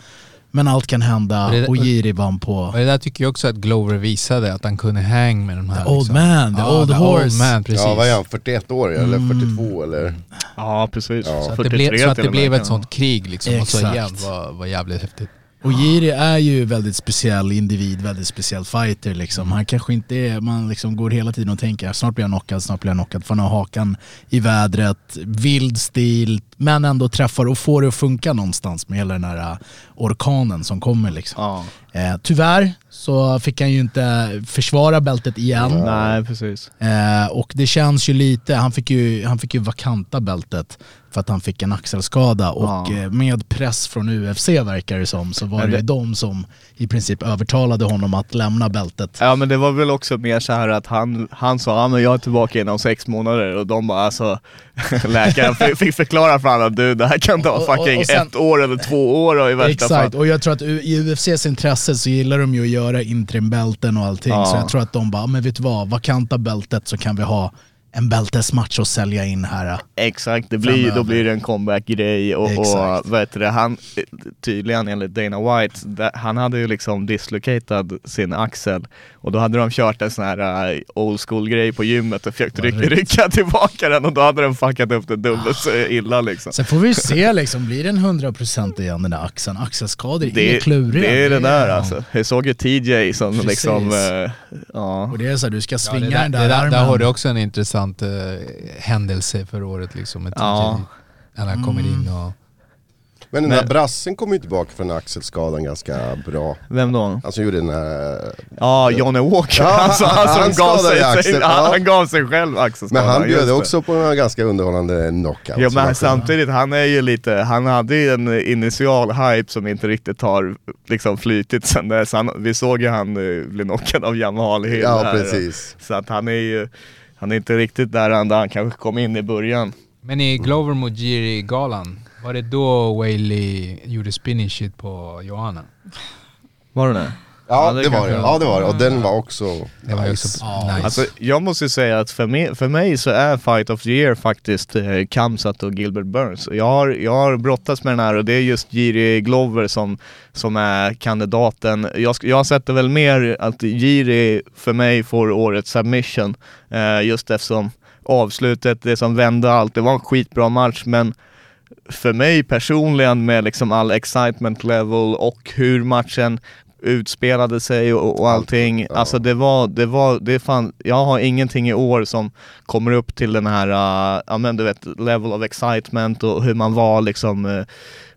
Men 0.54 0.68
allt 0.68 0.86
kan 0.86 1.02
hända 1.02 1.46
Och 1.46 1.52
det- 1.52 1.66
och 1.66 1.76
Jiri 1.76 2.12
vann 2.12 2.38
på 2.38 2.56
Och 2.56 2.72
det 2.78 2.84
där 2.84 2.98
tycker 2.98 3.24
jag 3.24 3.30
också 3.30 3.48
att 3.48 3.54
Glover 3.56 3.96
visade, 3.96 4.54
att 4.54 4.64
han 4.64 4.76
kunde 4.76 5.00
hang 5.00 5.46
med 5.46 5.56
de 5.56 5.70
här. 5.70 5.84
The 5.84 5.90
old 5.90 5.98
liksom. 5.98 6.14
man, 6.14 6.56
the 6.56 6.62
old 6.62 6.88
the 6.88 6.94
horse. 6.94 7.24
Old 7.26 7.38
man, 7.38 7.64
precis. 7.64 7.84
Ja, 7.84 7.94
vad 7.94 8.08
är 8.08 8.14
han? 8.14 8.24
41 8.24 8.70
år 8.70 8.94
eller 8.94 9.18
42 9.18 9.82
eller? 9.82 10.14
ja 10.56 10.88
precis. 10.92 11.26
Ja. 11.26 11.42
Så 11.42 11.50
att 11.50 11.56
det 11.56 11.56
43 11.56 11.88
blev, 11.88 11.98
så 12.04 12.10
att 12.10 12.16
det 12.16 12.30
blev 12.30 12.54
ett 12.54 12.66
sånt 12.66 12.90
krig 12.90 13.30
liksom, 13.30 13.60
och 13.60 13.68
så 13.68 13.78
Exakt. 13.78 13.94
igen 13.96 14.16
var, 14.22 14.52
var 14.52 14.66
jävligt 14.66 15.02
häftigt. 15.02 15.28
Och 15.62 15.72
Jiri 15.72 16.10
är 16.10 16.38
ju 16.38 16.64
väldigt 16.64 16.96
speciell 16.96 17.52
individ, 17.52 18.00
väldigt 18.00 18.26
speciell 18.26 18.64
fighter 18.64 19.14
liksom. 19.14 19.52
Han 19.52 19.66
kanske 19.66 19.92
inte 19.92 20.16
är, 20.16 20.40
man 20.40 20.68
liksom 20.68 20.96
går 20.96 21.10
hela 21.10 21.32
tiden 21.32 21.52
och 21.52 21.58
tänker 21.58 21.92
snart 21.92 22.14
blir 22.14 22.22
jag 22.22 22.30
knockad, 22.30 22.62
snart 22.62 22.80
blir 22.80 22.90
jag 22.90 22.96
knockad. 22.96 23.24
För 23.24 23.34
han 23.34 23.38
har 23.38 23.58
hakan 23.58 23.96
i 24.28 24.40
vädret, 24.40 25.16
vild 25.24 25.78
stil, 25.78 26.40
men 26.56 26.84
ändå 26.84 27.08
träffar 27.08 27.46
och 27.46 27.58
får 27.58 27.82
det 27.82 27.88
att 27.88 27.94
funka 27.94 28.32
någonstans 28.32 28.88
med 28.88 28.98
hela 28.98 29.14
den 29.14 29.24
här 29.24 29.50
äh, 29.52 29.56
orkanen 29.94 30.64
som 30.64 30.80
kommer 30.80 31.10
liksom. 31.10 31.42
Ja. 31.42 31.64
Eh, 32.00 32.16
tyvärr 32.22 32.72
så 32.90 33.40
fick 33.40 33.60
han 33.60 33.70
ju 33.70 33.80
inte 33.80 34.30
försvara 34.46 35.00
bältet 35.00 35.38
igen. 35.38 35.82
Nej 35.84 36.24
precis. 36.24 36.70
Eh, 36.78 37.26
och 37.26 37.52
det 37.54 37.66
känns 37.66 38.08
ju 38.08 38.12
lite, 38.12 38.54
han 38.54 38.72
fick 38.72 38.90
ju, 38.90 39.26
han 39.26 39.38
fick 39.38 39.54
ju 39.54 39.60
vakanta 39.60 40.20
bältet 40.20 40.78
för 41.12 41.20
att 41.20 41.28
han 41.28 41.40
fick 41.40 41.62
en 41.62 41.72
axelskada 41.72 42.50
och 42.50 42.64
Ja. 42.92 43.02
eh, 43.02 43.10
med 43.10 43.48
press 43.48 43.88
från 43.88 44.08
UFC 44.08 44.48
verkar 44.48 44.98
det 44.98 45.06
som 45.06 45.32
så 45.32 45.46
var 45.46 45.66
det, 45.66 45.76
det- 45.76 45.82
de 45.82 46.14
som 46.14 46.46
i 46.76 46.86
princip 46.86 47.22
övertalade 47.22 47.84
honom 47.84 48.14
att 48.14 48.34
lämna 48.34 48.68
bältet. 48.68 49.16
Ja 49.20 49.36
men 49.36 49.48
det 49.48 49.56
var 49.56 49.72
väl 49.72 49.90
också 49.90 50.18
mer 50.18 50.40
så 50.40 50.52
här 50.52 50.68
att 50.68 50.86
han, 50.86 51.28
han 51.30 51.58
sa 51.58 51.76
ja 51.82 51.88
men 51.88 52.02
jag 52.02 52.14
är 52.14 52.18
tillbaka 52.18 52.60
inom 52.60 52.78
sex 52.78 53.06
månader 53.06 53.56
och 53.56 53.66
de 53.66 53.86
bara 53.86 54.00
alltså 54.00 54.38
Läkaren 55.08 55.76
fick- 55.76 55.94
förklara 55.94 56.38
för 56.40 56.48
honom 56.48 56.74
du 56.74 56.94
det 56.94 57.06
här 57.06 57.18
kan 57.18 57.42
ta 57.42 57.50
och- 57.50 57.66
fucking 57.66 57.98
och 57.98 58.06
sen- 58.06 58.26
ett 58.26 58.36
år 58.36 58.62
eller 58.64 58.76
två 58.76 59.24
år 59.26 59.36
och 59.36 59.50
i 59.50 59.54
värsta 59.54 59.70
Exakt, 59.72 60.12
fall. 60.12 60.20
och 60.20 60.26
jag 60.26 60.42
tror 60.42 60.52
att 60.52 60.62
i 60.62 60.96
UFCs 60.96 61.46
intresse 61.46 61.94
så 61.94 62.10
gillar 62.10 62.38
de 62.38 62.54
ju 62.54 62.62
att 62.62 62.68
göra 62.68 63.02
intrimbälten 63.02 63.96
och 63.96 64.04
allting 64.06 64.32
Ja. 64.32 64.46
så 64.46 64.56
jag 64.56 64.68
tror 64.68 64.80
att 64.80 64.92
de 64.92 65.10
bara, 65.10 65.26
men 65.26 65.42
vet 65.42 65.56
du 65.56 65.62
vad, 65.62 65.88
vakanta 65.90 66.38
bältet 66.38 66.88
så 66.88 66.96
kan 66.96 67.16
vi 67.16 67.22
ha 67.22 67.52
en 67.94 68.08
bältesmatch 68.08 68.78
och 68.78 68.86
sälja 68.86 69.24
in 69.24 69.44
här. 69.44 69.78
Exakt, 69.96 70.50
det 70.50 70.58
blir, 70.58 70.72
Framöver. 70.72 70.96
då 70.96 71.04
blir 71.04 71.24
det 71.24 71.30
en 71.32 71.40
comeback-grej 71.40 72.36
och, 72.36 72.44
och 72.44 72.50
Exakt. 72.50 73.08
vad 73.08 73.20
heter 73.20 73.40
det, 73.40 73.48
han, 73.48 73.76
tydligen 74.40 74.88
enligt 74.88 75.10
Dana 75.10 75.60
White, 75.60 76.10
han 76.14 76.36
hade 76.36 76.58
ju 76.58 76.66
liksom 76.66 77.06
dislocated 77.06 77.92
sin 78.04 78.32
axel 78.32 78.86
och 79.14 79.32
då 79.32 79.38
hade 79.38 79.58
de 79.58 79.70
kört 79.70 80.02
en 80.02 80.10
sån 80.10 80.24
här 80.24 80.72
uh, 80.74 80.80
old 80.94 81.20
school-grej 81.20 81.72
på 81.72 81.84
gymmet 81.84 82.26
och 82.26 82.34
försökt 82.34 82.58
rycka, 82.58 82.78
rycka 82.78 83.28
tillbaka 83.28 83.88
den 83.88 84.04
och 84.04 84.12
då 84.12 84.20
hade 84.20 84.42
den 84.42 84.54
fuckat 84.54 84.92
upp 84.92 85.08
det 85.08 85.16
dubbelt 85.16 85.56
så 85.56 85.70
illa 85.76 86.20
liksom. 86.20 86.52
Sen 86.52 86.64
får 86.64 86.76
vi 86.78 86.94
se 86.94 87.32
liksom, 87.32 87.66
blir 87.66 87.84
den 87.84 87.98
100% 87.98 88.80
igen 88.80 89.02
den 89.02 89.10
där 89.10 89.24
axeln? 89.24 89.56
Axelskador 89.56 90.26
är 90.26 90.30
Det, 90.30 90.60
kluriga. 90.62 91.10
det 91.10 91.24
är 91.24 91.30
det 91.30 91.40
där 91.40 91.68
ja. 91.68 91.74
alltså. 91.74 92.04
Jag 92.12 92.26
såg 92.26 92.46
ju 92.46 92.54
TJ 92.54 93.12
som 93.12 93.32
Precis. 93.32 93.48
liksom, 93.50 93.90
eh, 93.90 94.30
ja. 94.74 95.04
Och 95.04 95.18
det 95.18 95.26
är 95.26 95.36
så 95.36 95.46
här, 95.46 95.50
du 95.50 95.60
ska 95.60 95.74
Ja, 95.74 95.78
svinga 95.78 96.00
det 96.00 96.10
där, 96.10 96.22
den 96.22 96.32
det 96.32 96.38
där, 96.38 96.48
där, 96.48 96.58
armen. 96.58 96.70
där 96.70 96.84
har 96.84 96.98
du 96.98 97.04
också 97.06 97.28
en 97.28 97.36
intressant 97.38 97.81
eh, 97.90 98.08
händelse 98.78 99.46
för 99.46 99.62
året 99.62 99.94
liksom. 99.94 100.22
Med 100.22 100.32
TJ. 100.34 100.40
Ja. 100.42 100.80
När 101.34 101.46
han 101.46 101.64
kommer 101.64 101.80
in 101.80 102.08
och... 102.08 102.32
Men 103.34 103.42
den 103.42 103.48
Men- 103.50 103.58
där 103.58 103.66
brassen 103.66 104.16
kom 104.16 104.32
ju 104.32 104.38
tillbaka 104.38 104.70
från 104.76 104.90
axelskadan 104.90 105.64
ganska 105.64 105.98
bra. 106.26 106.56
Vem 106.68 106.92
då? 106.92 107.20
Alltså 107.24 107.42
gjorde 107.42 107.56
den 107.56 107.68
här... 107.68 108.18
Ja, 108.60 108.90
Johnny 108.90 109.18
Walker. 109.20 109.62
Ja, 109.62 109.70
han, 109.80 109.94
som- 109.94 110.06
han- 110.08 110.16
han, 110.18 110.28
som 110.28 110.42
han 110.42 110.50
gav 110.52 110.76
skadade 110.78 110.96
sig, 111.00 111.18
axeln, 111.18 111.42
han, 111.42 111.64
ja. 111.64 111.70
han 111.70 111.84
gav 111.84 112.06
sig 112.06 112.26
själv 112.26 112.58
axelskadan. 112.58 113.04
Men 113.06 113.12
han 113.14 113.22
just 113.22 113.36
bjöd 113.36 113.48
det. 113.48 113.52
också 113.52 113.82
på 113.82 113.92
en 113.94 114.16
ganska 114.16 114.44
underhållande 114.44 115.08
knockout. 115.10 115.58
Ja 115.58 115.70
som 115.70 115.82
men 115.84 115.94
samtidigt, 115.94 116.48
han 116.48 116.72
är 116.72 116.84
ju 116.84 117.02
lite, 117.02 117.32
han 117.34 117.66
hade 117.66 117.96
ju 117.96 118.10
en 118.14 118.40
initial 118.40 119.12
hype 119.12 119.52
som 119.52 119.66
inte 119.66 119.88
riktigt 119.88 120.22
har 120.22 120.56
liksom 120.88 121.18
flytit 121.18 121.66
sen 121.66 121.88
dess. 121.88 122.12
Han, 122.12 122.30
vi 122.38 122.54
såg 122.54 122.82
ju 122.82 122.88
han 122.88 123.08
eh, 123.08 123.46
bli 123.46 123.64
knockad 123.64 124.04
av 124.04 124.16
Jamal 124.16 124.64
Hill 124.64 124.80
Ja, 124.80 125.02
här. 125.04 125.12
precis. 125.12 125.76
Så 125.80 125.94
att 125.94 126.08
han 126.08 126.28
är 126.28 126.32
ju, 126.32 126.68
han 127.22 127.32
är 127.32 127.36
inte 127.36 127.56
riktigt 127.56 127.92
där 127.92 128.10
han, 128.10 128.28
där 128.28 128.38
han 128.38 128.48
kanske 128.48 128.78
kom 128.78 128.98
in 128.98 129.16
i 129.16 129.22
början. 129.22 129.72
Men 130.00 130.20
i 130.20 130.38
Glover 130.38 130.74
mot 130.74 130.92
Jiri-galan, 130.92 132.00
var 132.24 132.34
det 132.34 132.42
då 132.42 132.94
Whaley 132.94 133.78
gjorde 133.84 134.12
spinning 134.12 134.50
shit 134.50 134.76
på 134.76 135.20
Johanna? 135.24 135.64
Var 136.72 136.88
det 136.88 136.94
det? 136.94 137.12
Ja, 137.52 137.66
Ja, 137.66 137.72
det 137.72 137.82
det 137.82 137.88
var 137.88 138.08
det. 138.08 138.14
Ja, 138.14 138.38
det 138.38 138.44
var 138.44 138.60
det. 138.60 138.66
Och 138.66 138.74
den 138.74 139.02
var 139.02 139.12
också 139.12 139.44
Det 139.80 139.94
var 139.94 140.08
nice. 140.08 140.12
också 140.12 140.44
nice. 140.74 140.84
Alltså 140.84 141.04
jag 141.18 141.42
måste 141.42 141.68
säga 141.68 142.00
att 142.00 142.10
för 142.10 142.26
mig, 142.26 142.54
för 142.54 142.68
mig 142.68 142.96
så 142.96 143.10
är 143.10 143.36
Fight 143.36 143.70
of 143.70 143.82
the 143.82 143.90
Year 143.90 144.14
faktiskt 144.14 144.76
eh, 144.76 144.82
Kamsat 145.10 145.62
och 145.62 145.74
Gilbert 145.74 146.04
Burns. 146.06 146.48
Jag 146.52 146.64
har, 146.64 146.88
jag 146.88 147.12
har 147.14 147.36
brottats 147.36 147.84
med 147.84 147.92
den 147.92 148.00
här 148.00 148.14
och 148.14 148.24
det 148.24 148.32
är 148.32 148.40
just 148.40 148.72
Jiri 148.72 149.20
Glover 149.20 149.66
som, 149.66 149.98
som 150.32 150.56
är 150.56 150.94
kandidaten. 150.94 151.88
Jag, 151.96 152.16
jag 152.22 152.46
sätter 152.46 152.72
väl 152.72 152.88
mer 152.88 153.36
att 153.40 153.62
Jiri 153.62 154.42
för 154.56 154.72
mig 154.72 155.02
får 155.02 155.30
årets 155.30 155.70
submission 155.70 156.36
eh, 156.70 157.02
just 157.06 157.30
eftersom 157.30 157.70
avslutet, 158.04 158.82
det 158.82 158.96
som 158.96 159.16
vände 159.16 159.52
allt, 159.52 159.74
det 159.74 159.80
var 159.80 159.92
en 159.92 160.00
skitbra 160.00 160.48
match 160.48 160.82
men 160.86 161.14
för 161.90 162.12
mig 162.12 162.42
personligen 162.42 163.24
med 163.24 163.44
liksom 163.44 163.72
all 163.72 163.90
excitement 163.90 164.64
level 164.64 165.14
och 165.14 165.50
hur 165.54 165.84
matchen 165.84 166.40
utspelade 166.82 167.60
sig 167.60 167.94
och, 167.94 168.20
och 168.20 168.30
allting. 168.30 168.80
Ja. 168.80 168.96
Alltså 168.96 169.18
det 169.18 169.34
var, 169.34 169.68
det 169.68 169.86
var, 169.86 170.18
det 170.20 170.38
fan, 170.38 170.72
jag 170.78 171.04
har 171.04 171.18
ingenting 171.18 171.68
i 171.68 171.74
år 171.74 172.04
som 172.04 172.30
kommer 172.66 172.92
upp 172.92 173.14
till 173.14 173.32
den 173.32 173.46
här, 173.46 173.68
uh, 173.68 174.22
ja 174.26 174.38
men 174.38 174.56
du 174.56 174.64
vet, 174.64 174.86
level 175.00 175.32
of 175.32 175.42
excitement 175.42 176.22
och 176.22 176.44
hur 176.44 176.54
man 176.54 176.74
var 176.74 177.00
liksom 177.00 177.44
uh, 177.44 177.64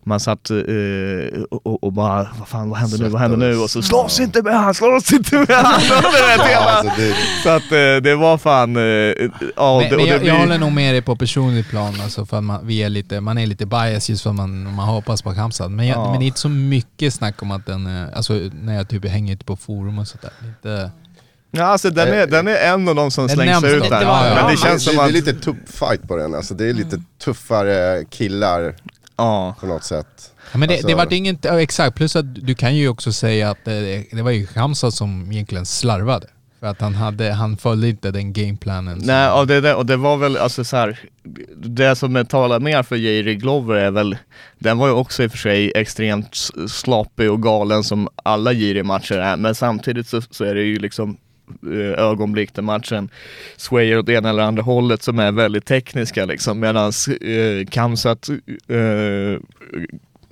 man 0.08 0.20
satt 0.20 0.52
uh, 0.52 1.44
och, 1.52 1.84
och- 1.84 1.94
bara, 1.94 2.28
vad 2.39 2.48
fan, 2.48 2.70
vad 2.70 2.80
händer 2.80 2.98
nu, 2.98 3.10
vad 3.10 3.22
händer 3.22 3.38
nu? 3.38 3.58
Och 3.58 3.70
så 3.70 3.82
slåss 3.82 4.20
inte 4.20 4.41
med 4.41 4.54
han, 4.60 4.74
slåss 4.74 5.13
inte 5.13 5.36
med 5.36 5.50
han! 5.50 5.65
Alltså 6.68 6.91
det, 6.98 7.15
Så 7.44 7.50
att 7.50 7.63
uh, 7.63 8.04
det 8.04 8.15
var 8.15 8.38
fan, 8.38 8.78
uh, 8.78 8.84
ja 9.56 9.80
men, 9.80 9.89
det, 9.89 9.96
men 9.96 10.06
jag, 10.06 10.20
blir, 10.20 10.30
jag 10.30 10.39
håller 10.39 10.58
nog 10.58 10.72
med 10.72 10.94
dig 10.94 11.02
på 11.02 11.15
personligt 11.15 11.70
plan, 11.70 11.94
alltså 12.04 12.26
för 12.26 12.38
att 12.38 12.44
man, 12.44 12.68
vi 12.68 12.84
är 12.84 12.89
lite, 12.89 13.22
man 13.22 13.38
är 13.38 13.46
lite 13.48 13.65
bias 13.65 14.10
just 14.10 14.24
för 14.24 14.30
att 14.30 14.36
man, 14.36 14.76
man 14.76 14.88
hoppas 14.88 15.22
på 15.22 15.34
Kamsat. 15.34 15.72
Men, 15.72 15.88
jag, 15.88 15.98
Ja. 15.98 16.12
men 16.12 16.20
det 16.20 16.26
är 16.26 16.28
inte 16.28 16.39
så 16.39 16.50
mycket 16.50 17.13
snack 17.13 17.41
om 17.41 17.52
att 17.52 17.65
den, 17.65 17.88
eh, 18.04 18.18
alltså 18.18 18.34
när 18.62 18.76
jag 18.76 18.89
typ 18.89 19.06
hänger 19.08 19.34
ute 19.34 19.46
på 19.46 19.56
forum 19.56 20.00
och 20.00 20.08
sådär. 20.08 20.32
Inte, 20.44 20.91
Ja 21.52 21.63
alltså 21.63 21.89
den 21.89 22.08
är, 22.13 22.28
den 22.28 22.48
är 22.48 22.56
en 22.56 22.88
av 22.89 22.96
de 22.96 23.12
som 23.12 23.30
slängs 23.30 23.63
ut 23.63 23.89
där. 23.89 24.36
Men 24.36 24.52
det 24.52 24.58
känns 24.58 24.86
det, 24.86 24.91
som 24.91 25.04
det 25.06 25.10
är 25.10 25.13
lite 25.13 25.34
tuff 25.34 25.56
fight 25.65 26.08
på 26.08 26.15
den. 26.15 26.36
Alltså 26.36 26.54
det 26.54 26.70
är 26.70 26.74
lite 26.74 27.02
tuffare 27.24 28.04
killar 28.10 28.76
ja. 29.17 29.56
på 29.60 29.65
något 29.65 29.84
sätt. 29.84 30.32
Ja, 30.51 30.58
men 30.58 30.67
det, 30.69 30.73
Alltså- 30.75 30.88
det 30.88 30.95
var 30.95 31.13
inget, 31.13 31.45
ja, 31.45 31.62
exakt, 31.62 31.95
plus 31.97 32.15
att 32.15 32.36
du 32.45 32.56
kan 32.56 32.75
ju 32.75 32.89
också 32.89 33.12
säga 33.13 33.49
att 33.49 33.65
det, 33.65 34.06
det 34.12 34.21
var 34.21 34.32
ju 34.32 34.47
Hamza 34.56 34.91
som 34.91 35.32
egentligen 35.32 35.65
slarvade. 35.65 36.28
För 36.60 36.67
att 36.67 36.82
han, 36.82 36.95
hade, 36.95 37.32
han 37.34 37.58
följde 37.58 37.89
inte 37.89 38.12
den 38.12 38.34
gameplanen. 38.34 39.01
Nej, 39.04 39.30
och 39.32 39.47
det, 39.47 39.73
och 39.75 39.86
det 39.86 39.97
var 39.97 40.17
väl 40.17 40.38
alltså 40.38 40.63
så 40.63 40.78
här. 40.78 40.99
Det 41.56 41.95
som 41.95 42.25
talar 42.25 42.60
mer 42.60 42.84
för 42.84 42.95
Jiri 42.95 43.36
Glover 43.36 43.75
är 43.75 43.91
väl, 43.91 44.17
den 44.60 44.78
var 44.78 44.88
ju 44.88 44.93
också 44.93 45.23
i 45.23 45.28
och 45.28 45.32
för 45.32 45.38
sig 45.38 45.71
extremt 45.75 46.30
s- 46.34 46.51
sloppy 46.73 47.28
och 47.28 47.43
galen 47.43 47.84
som 47.84 48.07
alla 48.24 48.51
Jiri-matcher 48.51 49.18
är, 49.18 49.38
men 49.38 49.55
samtidigt 49.55 50.07
så, 50.07 50.22
så 50.32 50.43
är 50.43 50.55
det 50.55 50.61
ju 50.63 50.80
liksom 50.80 51.09
eh, 51.09 51.16
ögonblick 51.98 52.54
där 52.54 52.62
matchen 52.62 53.10
swayer 53.58 53.98
åt 54.00 54.10
ena 54.10 54.30
eller 54.30 54.43
andra 54.43 54.64
hållet 54.64 55.04
som 55.04 55.20
är 55.20 55.32
väldigt 55.32 55.66
tekniska 55.66 56.26
liksom 56.26 56.60
medan 56.60 56.91
eh, 57.22 57.68
Kamsat 57.70 58.30
eh, 58.68 59.39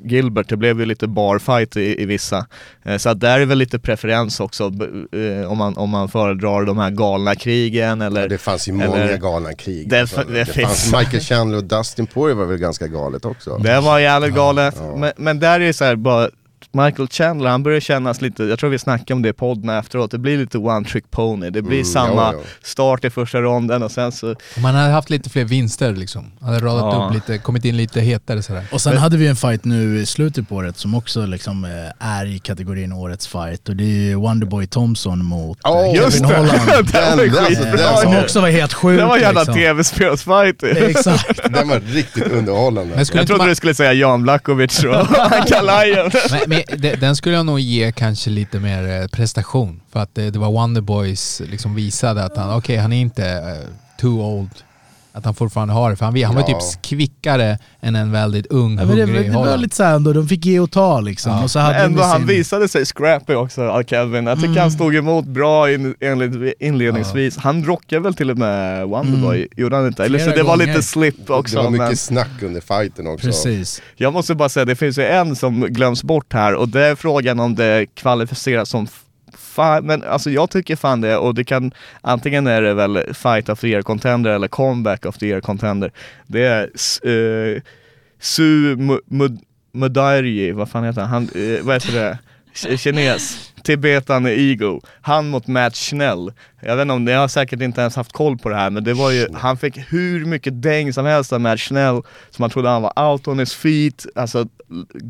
Gilbert, 0.05 0.49
det 0.49 0.57
blev 0.57 0.79
ju 0.79 0.85
lite 0.85 1.07
barfight 1.07 1.77
i, 1.77 2.01
i 2.01 2.05
vissa. 2.05 2.45
Eh, 2.83 2.97
så 2.97 3.09
att 3.09 3.19
där 3.19 3.39
är 3.39 3.45
väl 3.45 3.57
lite 3.57 3.79
preferens 3.79 4.39
också 4.39 4.63
eh, 5.11 5.51
om, 5.51 5.57
man, 5.57 5.77
om 5.77 5.89
man 5.89 6.09
föredrar 6.09 6.63
de 6.65 6.77
här 6.77 6.89
galna 6.89 7.35
krigen 7.35 8.01
eller 8.01 8.29
Det 8.29 8.37
fanns 8.37 8.67
ju 8.67 8.73
eller- 8.73 8.87
många 8.87 9.17
galna 9.17 9.53
krig. 9.53 9.89
Det- 9.89 10.01
Alltså, 10.01 10.23
det 10.23 10.33
det 10.33 10.45
fanns 10.45 10.93
Michael 10.93 11.23
Chandler 11.23 11.57
och 11.57 11.63
Dustin 11.63 12.07
Poirier 12.07 12.35
var 12.37 12.45
väl 12.45 12.57
ganska 12.57 12.87
galet 12.87 13.25
också. 13.25 13.57
Det 13.57 13.79
var 13.81 13.99
jävligt 13.99 14.35
galet. 14.35 14.75
ja. 14.77 14.95
Men, 14.95 15.11
men 15.17 15.39
där 15.39 15.59
är 15.59 15.65
det 15.65 15.73
så 15.73 15.85
här 15.85 15.95
bara 15.95 16.29
Michael 16.75 17.07
Chandler, 17.11 17.49
han 17.49 17.63
börjar 17.63 17.79
kännas 17.79 18.21
lite, 18.21 18.43
jag 18.43 18.59
tror 18.59 18.69
vi 18.69 18.79
snackade 18.79 19.13
om 19.13 19.21
det 19.21 19.29
i 19.29 19.33
podden 19.33 19.69
efteråt, 19.69 20.11
det 20.11 20.17
blir 20.17 20.37
lite 20.37 20.57
one 20.57 20.85
trick 20.87 21.11
pony. 21.11 21.49
Det 21.49 21.61
blir 21.61 21.73
Mm, 21.77 21.85
samma 21.85 22.21
ja, 22.21 22.33
ja. 22.33 22.39
start 22.63 23.05
i 23.05 23.09
första 23.09 23.41
ronden 23.41 23.83
och 23.83 23.91
sen 23.91 24.11
så 24.11 24.35
man 24.57 24.75
hade 24.75 24.91
haft 24.93 25.09
lite 25.09 25.29
fler 25.29 25.43
vinster 25.45 25.91
liksom. 25.95 26.31
Hade 26.41 26.59
radat 26.59 26.93
Ja. 26.93 27.05
upp 27.07 27.13
lite, 27.13 27.37
kommit 27.37 27.65
in 27.65 27.77
lite 27.77 28.01
hetare 28.01 28.43
sådär. 28.43 28.63
Och 28.71 28.81
sen 28.81 28.97
hade 28.97 29.17
vi 29.17 29.27
en 29.27 29.35
fight 29.35 29.65
nu 29.65 29.99
i 29.99 30.05
slutet 30.05 30.49
på 30.49 30.55
året 30.55 30.77
som 30.77 30.95
också 30.95 31.25
liksom 31.25 31.65
eh, 31.65 32.07
är 32.07 32.25
i 32.25 32.39
kategorin 32.39 32.91
årets 32.93 33.27
fight 33.27 33.69
och 33.69 33.75
det 33.75 33.83
är 33.83 33.87
ju 33.87 34.15
Wonderboy 34.15 34.67
Thompson 34.67 35.25
mot 35.25 35.57
Åh, 35.63 35.95
Just 35.95 36.17
Kevin 36.17 36.29
det! 36.29 36.35
Holland. 36.37 36.67
den 36.91 37.17
var 37.17 37.17
Den- 37.17 37.53
den- 37.63 37.77
den- 37.77 37.97
Som 37.97 38.17
också 38.17 38.41
var 38.41 38.49
helt 38.49 38.73
sjuk 38.73 38.99
Det 38.99 39.05
var 39.05 39.17
jävla 39.17 39.39
liksom. 39.41 39.55
tv-spelsfight 39.55 40.63
Exakt. 40.89 41.53
Den 41.53 41.67
var 41.67 41.79
riktigt 41.79 42.27
underhållande. 42.27 42.95
Men 42.95 43.05
Jag 43.13 43.27
trodde 43.27 43.37
man, 43.37 43.47
du 43.47 43.55
skulle 43.55 43.73
säga 43.73 43.93
Jan 43.93 44.23
Blachowicz 44.23 44.83
och 44.83 45.07
Kalajen. 45.47 46.11
men, 46.31 46.39
men, 46.47 46.62
den 46.99 47.15
skulle 47.15 47.35
jag 47.35 47.45
nog 47.45 47.59
ge 47.59 47.91
kanske 47.91 48.29
lite 48.29 48.59
mer 48.59 49.01
eh, 49.01 49.07
prestation. 49.07 49.81
För 49.91 49.99
att 49.99 50.15
det, 50.15 50.29
det 50.29 50.39
var 50.39 50.51
Wonderboys 50.51 51.41
liksom 51.45 51.75
visade 51.75 52.23
att 52.23 52.37
han, 52.37 52.57
okej 52.57 52.77
han 52.77 52.93
är 52.93 53.01
inte 53.01 53.29
eh, 53.29 53.69
too 53.99 54.21
old. 54.21 54.51
Att 55.15 55.25
han 55.25 55.33
fortfarande 55.33 55.73
har 55.73 55.89
det. 55.89 55.95
För 55.95 56.05
han, 56.05 56.23
han 56.23 56.35
var 56.35 56.41
Ja. 56.41 56.59
typ 56.59 56.81
kvickare 56.81 57.57
än 57.81 57.95
en 57.95 58.11
väldigt 58.11 58.45
ung, 58.47 58.77
Ja, 58.79 58.85
men 58.85 58.95
det, 58.95 59.03
hungrig 59.05 59.31
det 59.31 59.35
var 59.37 59.57
lite 59.57 59.75
såhär 59.75 59.95
ändå, 59.95 60.13
de 60.13 60.27
fick 60.27 60.45
ge 60.45 60.59
och 60.59 60.71
ta 60.71 60.99
liksom. 60.99 61.31
Ja. 61.31 61.43
Och 61.43 61.51
så 61.51 61.59
hade 61.59 61.73
Men 61.75 61.85
ändå 61.85 61.99
de 62.01 62.07
han 62.07 62.17
sin- 62.17 62.27
visade 62.27 62.67
sig 62.67 62.85
scrappy 62.85 63.33
också, 63.35 63.61
Al 63.69 63.83
Kevin. 63.85 64.25
Jag 64.25 64.37
tycker 64.37 64.47
Mm. 64.49 64.61
han 64.61 64.71
stod 64.71 64.95
emot 64.95 65.25
bra 65.25 65.71
in, 65.71 65.95
enligt 65.99 66.53
inledningsvis. 66.59 67.37
Han 67.37 67.65
rockade 67.65 67.99
väl 68.01 68.13
till 68.13 68.31
och 68.31 68.37
med 68.37 68.87
Wonderboy, 68.87 69.47
gjorde 69.55 69.75
han 69.75 69.87
inte? 69.87 70.05
Eller 70.05 70.19
så 70.19 70.29
det 70.29 70.43
var 70.43 70.57
lite 70.57 70.83
slip 70.83 71.29
också. 71.29 71.55
det 71.57 71.63
var 71.63 71.69
mycket 71.69 71.87
men 71.87 71.97
snack 71.97 72.41
under 72.43 72.61
fighten 72.61 73.07
också. 73.07 73.27
Precis. 73.27 73.81
jag 73.95 74.13
måste 74.13 74.35
bara 74.35 74.49
säga, 74.49 74.65
det 74.65 74.75
finns 74.75 74.97
ju 74.97 75.03
en 75.05 75.35
som 75.35 75.61
glöms 75.61 76.03
bort 76.03 76.33
här 76.33 76.53
och 76.55 76.69
det 76.69 76.81
är 76.85 76.95
frågan 76.95 77.39
om 77.39 77.55
det 77.55 77.85
kvalificeras 77.95 78.69
som 78.69 78.87
Fan, 79.53 79.85
men 79.85 80.03
alltså 80.03 80.29
jag 80.29 80.49
tycker 80.49 80.75
fan 80.75 81.01
det 81.01 81.17
och 81.17 81.35
det 81.35 81.43
kan 81.43 81.71
antingen 82.01 82.47
är 82.47 82.61
det 82.61 82.73
väl 82.73 83.13
fight 83.13 83.49
of 83.49 83.59
the 83.59 83.67
year 83.67 83.81
contender 83.81 84.31
eller 84.31 84.47
comeback 84.47 85.05
of 85.05 85.17
the 85.17 85.25
year 85.27 85.41
contender. 85.41 85.91
Det 86.27 86.45
är 86.45 86.63
eh, 86.63 87.61
Su 88.19 88.75
Mu- 88.75 89.01
Mu- 89.09 89.39
Mudairi, 89.73 90.51
vad 90.51 90.69
fan 90.69 90.83
heter 90.83 91.01
han? 91.01 91.09
han 91.09 91.23
eh, 91.23 91.63
vad 91.63 91.75
heter 91.75 91.93
det? 91.93 92.17
Kines. 92.77 93.49
Tibetan 93.63 94.25
Eagle. 94.25 94.79
Han 95.01 95.29
mot 95.29 95.47
Matt 95.47 95.75
Schnell. 95.75 96.31
Jag 96.61 96.75
vet 96.75 96.81
inte 96.81 96.93
om, 96.93 97.05
ni 97.05 97.11
har 97.11 97.27
säkert 97.27 97.61
inte 97.61 97.81
ens 97.81 97.95
haft 97.95 98.11
koll 98.11 98.37
på 98.37 98.49
det 98.49 98.55
här 98.55 98.69
men 98.69 98.83
det 98.83 98.93
var 98.93 99.11
ju, 99.11 99.27
han 99.33 99.57
fick 99.57 99.77
hur 99.93 100.25
mycket 100.25 100.61
däng 100.61 100.93
som 100.93 101.05
helst 101.05 101.33
av 101.33 101.41
Matt 101.41 101.59
Schnell 101.59 102.01
som 102.29 102.43
man 102.43 102.49
trodde 102.49 102.69
han 102.69 102.81
var 102.81 103.11
out 103.11 103.27
on 103.27 103.39
his 103.39 103.53
feet. 103.53 104.05
Alltså 104.15 104.47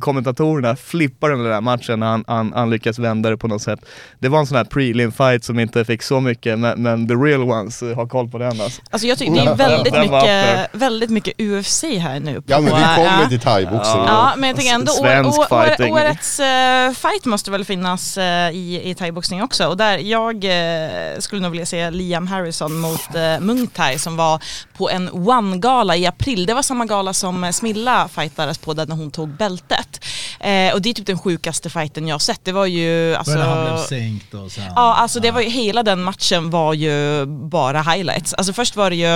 kommentatorerna 0.02 0.76
flippade 0.76 1.34
den 1.36 1.44
där 1.44 1.62
matchen 1.62 2.00
när 2.00 2.08
han, 2.08 2.24
han, 2.28 2.54
han 2.54 2.70
lyckades 2.70 3.00
vända 3.00 3.30
det 3.30 3.38
på 3.38 3.48
något 3.48 3.62
sätt. 3.62 3.80
Det 4.20 4.30
var 4.30 4.40
en 4.40 4.48
sån 4.48 4.58
här 4.58 4.66
prelim 4.66 5.12
fight 5.12 5.44
som 5.44 5.60
inte 5.60 5.86
fick 5.86 6.04
så 6.04 6.20
mycket 6.20 6.60
men, 6.60 6.84
men 6.84 7.08
the 7.08 7.14
real 7.14 7.42
ones 7.42 7.82
har 7.82 8.08
koll 8.08 8.30
på 8.30 8.38
den 8.38 8.62
alltså. 8.62 8.82
Alltså 8.90 9.08
jag 9.08 9.18
tycker 9.18 9.34
det 9.34 9.42
är 9.42 9.56
väldigt 9.56 9.94
mycket, 9.94 10.70
väldigt 10.72 11.10
mycket 11.10 11.42
UFC 11.42 11.84
här 11.84 12.20
nu. 12.20 12.36
På, 12.36 12.44
Ja 12.46 12.60
men 12.60 12.66
vi 12.66 12.82
kommer 12.96 13.26
till 13.30 13.40
thaiboxning. 13.40 14.04
Ja, 14.06 14.34
men 14.38 14.48
jag 14.50 14.58
tänker 14.58 14.74
ändå 14.74 14.92
år, 14.92 14.98
Svensk 14.98 15.40
år, 15.40 15.44
år, 15.44 15.66
fighting. 15.66 15.94
årets 15.94 16.40
eh, 16.40 16.92
fight 16.92 17.26
måste 17.26 17.52
väl 17.52 17.66
finnas 17.66 18.18
eh, 18.18 18.52
i, 18.52 18.90
i 18.90 18.96
thaiboxning 18.96 19.44
också. 19.44 19.68
Och 19.68 19.78
där 19.78 19.98
jag 19.98 20.36
eh, 20.46 21.20
skulle 21.20 21.42
nog 21.42 21.52
vilja 21.52 21.66
se 21.66 21.92
Liam 21.92 22.28
Harrison 22.28 22.80
mot 22.80 23.16
uh, 23.16 23.40
Muay 23.40 23.68
Thai 23.68 24.00
som 24.00 24.18
var 24.18 24.44
på 24.78 24.90
en 24.90 25.10
One-gala 25.10 25.96
i 25.96 26.06
april. 26.06 26.46
Det 26.46 26.54
var 26.54 26.62
samma 26.62 26.86
gala 26.86 27.14
som 27.14 27.54
Smilla 27.54 28.08
fightades 28.08 28.58
på 28.58 28.74
där 28.74 28.86
när 28.86 28.96
hon 28.96 29.12
tog 29.12 29.30
bältet. 29.54 30.06
Eh, 30.40 30.74
och 30.74 30.82
det 30.82 30.90
är 30.90 30.94
typ 30.94 31.06
den 31.06 31.20
sjukaste 31.20 31.70
fighten 31.70 32.08
jag 32.08 32.14
har 32.14 32.20
sett. 32.20 32.40
Det 32.44 32.52
var 32.52 32.66
ju 32.66 33.16
alltså... 33.16 33.38
Men 33.38 33.42
han 33.42 33.66
blev 33.66 33.78
sänkt 33.78 34.34
och 34.34 34.52
här. 34.58 34.72
Ja, 34.76 34.96
alltså 34.96 35.20
det 35.20 35.32
var 35.32 35.42
ju, 35.42 35.50
hela 35.50 35.84
den 35.84 36.04
matchen 36.04 36.50
var 36.50 36.74
ju 36.74 37.26
bara 37.26 37.82
highlights. 37.82 38.34
Alltså 38.34 38.54
först 38.54 38.76
var 38.76 38.90
det 38.90 38.96
ju, 38.96 39.16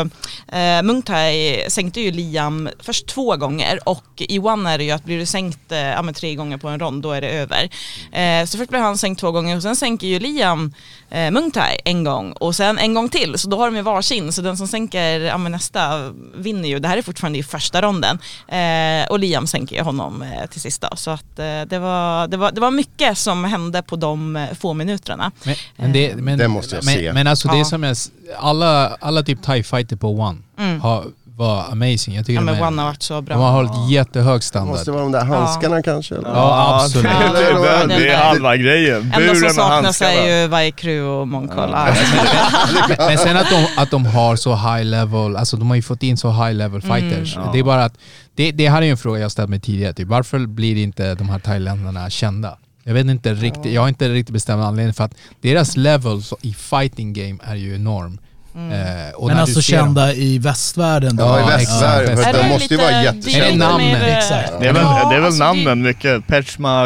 eh, 0.60 0.84
Muay 0.84 1.02
Thai 1.02 1.66
sänkte 1.70 2.02
ju 2.02 2.12
Liam 2.12 2.70
först 2.80 3.08
två 3.08 3.36
gånger 3.36 3.80
och 3.86 4.06
i 4.18 4.40
One 4.40 4.72
är 4.72 4.78
det 4.78 4.84
ju 4.84 4.92
att 4.92 5.04
blir 5.04 5.18
du 5.18 5.26
sänkt 5.26 5.72
eh, 5.72 5.80
ja, 5.80 6.04
tre 6.14 6.36
gånger 6.36 6.58
på 6.58 6.68
en 6.68 6.80
rond 6.80 7.04
då 7.04 7.12
är 7.12 7.22
det 7.22 7.30
över. 7.30 7.70
Eh, 8.12 8.46
så 8.46 8.58
först 8.58 8.70
blev 8.70 8.82
han 8.82 8.98
sänkt 8.98 9.20
två 9.20 9.32
gånger 9.32 9.56
och 9.56 9.62
sen 9.62 9.76
sänker 9.76 10.08
ju 10.08 10.20
Liam 10.20 10.74
eh, 11.10 11.32
Muay 11.32 11.52
Thai 11.52 11.78
en 11.86 12.04
gång 12.04 12.32
och 12.32 12.56
sen 12.56 12.78
en 12.78 12.94
gång 12.94 13.10
till 13.10 13.38
så 13.38 13.50
då 13.50 13.58
har 13.58 13.66
de 13.66 13.76
ju 13.76 13.82
varsin 13.82 14.32
så 14.32 14.42
den 14.42 14.58
som 14.58 14.68
sänker 14.68 15.20
ja, 15.20 15.38
nästa 15.38 16.12
vinner 16.36 16.70
ju. 16.70 16.80
Det 16.80 16.88
här 16.88 16.98
är 16.98 17.02
fortfarande 17.02 17.40
i 17.40 17.44
första 17.44 17.82
ronden 17.82 18.20
eh, 18.48 19.12
och 19.12 19.20
Liam 19.20 19.48
sänker 19.48 19.76
ju 19.76 19.82
honom 19.82 20.16
eh, 20.22 20.45
till 20.51 20.61
sist 20.61 20.82
då. 20.82 20.88
Så 20.95 21.11
att 21.11 21.39
eh, 21.39 21.45
det, 21.68 21.80
var, 21.80 22.28
det, 22.28 22.38
var, 22.38 22.51
det 22.51 22.61
var 22.61 22.72
mycket 22.72 23.18
som 23.18 23.43
hände 23.43 23.82
på 23.82 23.95
de 23.95 24.36
eh, 24.36 24.45
få 24.59 24.74
minuterna. 24.74 25.32
Men, 25.43 25.55
men 25.76 25.93
det, 25.93 26.15
men, 26.15 26.38
Det 26.38 26.47
måste 26.47 26.76
jag 26.76 26.86
men, 26.86 26.93
se. 26.93 27.13
Men 27.13 27.28
alltså 27.28 27.47
det 27.47 27.57
Ja. 27.57 27.65
som 27.65 27.84
är, 27.84 27.91
s- 27.91 28.11
alla, 28.39 28.88
alla 29.01 29.24
typ 29.24 29.41
TIE 29.43 29.63
fighter 29.63 29.95
på 29.95 30.07
One 30.20 30.38
har, 30.82 31.03
var 31.38 31.65
amazing. 31.72 32.15
Jag 32.15 32.26
tycker 32.26 32.34
Ja 32.34 32.39
de, 32.39 32.45
men 32.45 32.55
är, 32.55 32.68
One 32.68 32.82
har 32.82 32.89
varit 32.89 33.03
så 33.03 33.22
bra. 33.22 33.36
de 33.36 33.43
har 33.43 33.51
hållit 33.51 33.89
jättehög 33.91 34.43
standard. 34.43 34.76
Måste 34.76 34.91
vara 34.91 35.01
de 35.01 35.11
där 35.11 35.26
handskarna 35.26 35.82
kanske? 35.82 36.15
Eller? 36.15 36.30
Ja, 36.30 36.82
absolut. 36.86 37.03
det, 37.11 37.39
det, 37.39 37.49
Ja, 37.51 37.86
det, 37.88 37.95
det 37.99 38.09
är 38.09 38.18
halva 38.18 38.55
grejen. 38.57 39.01
Enda 39.01 39.13
som 39.15 39.26
Buren 39.26 39.45
och 39.45 39.51
saknas 39.51 39.84
handskarna. 39.84 40.11
är 40.13 40.41
ju 40.41 40.47
Vaikru 40.47 41.01
och 41.03 41.28
Monkoll. 41.28 41.70
Ja. 41.72 41.88
Men 42.97 43.18
sen 43.18 43.38
att 43.38 43.49
de, 43.49 43.68
att 43.78 43.91
de 43.91 44.05
har 44.05 44.36
så 44.36 44.55
high 44.55 44.84
level, 44.86 45.36
alltså 45.36 45.57
de 45.57 45.68
har 45.70 45.76
ju 45.76 45.82
fått 45.82 46.03
in 46.03 46.18
så 46.18 46.32
high 46.32 46.53
level 46.53 46.82
fighters. 46.82 47.38
Det 47.53 47.59
är 47.59 47.63
bara 47.63 47.86
att, 47.86 47.93
det, 48.38 48.52
det 48.52 48.70
här 48.70 48.82
är 48.82 48.86
ju 48.86 48.92
en 48.92 48.98
fråga 48.98 49.20
jag 49.20 49.32
ställt 49.32 49.50
mig 49.50 49.60
tidigare, 49.60 49.94
typ, 49.94 50.08
varför 50.08 50.40
blir 50.46 50.76
inte 50.84 51.16
de 51.16 51.30
här 51.30 51.40
thailändarna 51.40 52.10
kända? 52.10 52.58
Jag 52.84 52.94
vet 52.94 53.06
inte 53.06 53.34
riktigt, 53.34 53.74
jag 53.74 53.82
har 53.82 53.88
inte 53.90 54.10
riktigt 54.10 54.34
bestämt 54.34 54.64
anledning 54.64 54.94
för 54.94 55.04
att 55.04 55.14
deras 55.42 55.78
level 55.78 56.24
så- 56.24 56.38
i 56.42 56.54
fighting 56.54 57.14
game 57.14 57.38
är 57.44 57.56
ju 57.56 57.76
enorm. 57.76 58.18
Eh, 58.56 59.16
och 59.16 59.28
Men 59.28 59.38
alltså 59.38 59.62
ser 59.62 59.78
dem- 59.78 59.86
kända 59.88 60.14
i 60.14 60.38
västvärlden 60.40 61.16
då? 61.16 61.24
Ja, 61.24 61.38
i 61.38 61.42
Ja, 61.42 61.48
västvärlden. 61.48 62.18
Är 62.20 62.22
att 62.30 62.34
de 62.36 62.42
det 62.44 62.50
måste 62.50 62.74
ju 62.74 62.78
vara 62.80 63.04
jättekända. 63.04 63.46
Är 63.48 63.52
det 63.52 63.58
namnen? 63.58 63.88
mer, 64.00 64.08
eh, 64.08 64.18
Exakt. 64.18 64.52
Det 64.60 64.68
är 64.68 64.74
väl, 64.74 64.84
Ja, 64.84 65.10
det 65.10 65.16
är 65.16 65.22
väl 65.22 65.38
namnen 65.38 65.82
mycket, 65.82 66.28
Pechma, 66.28 66.86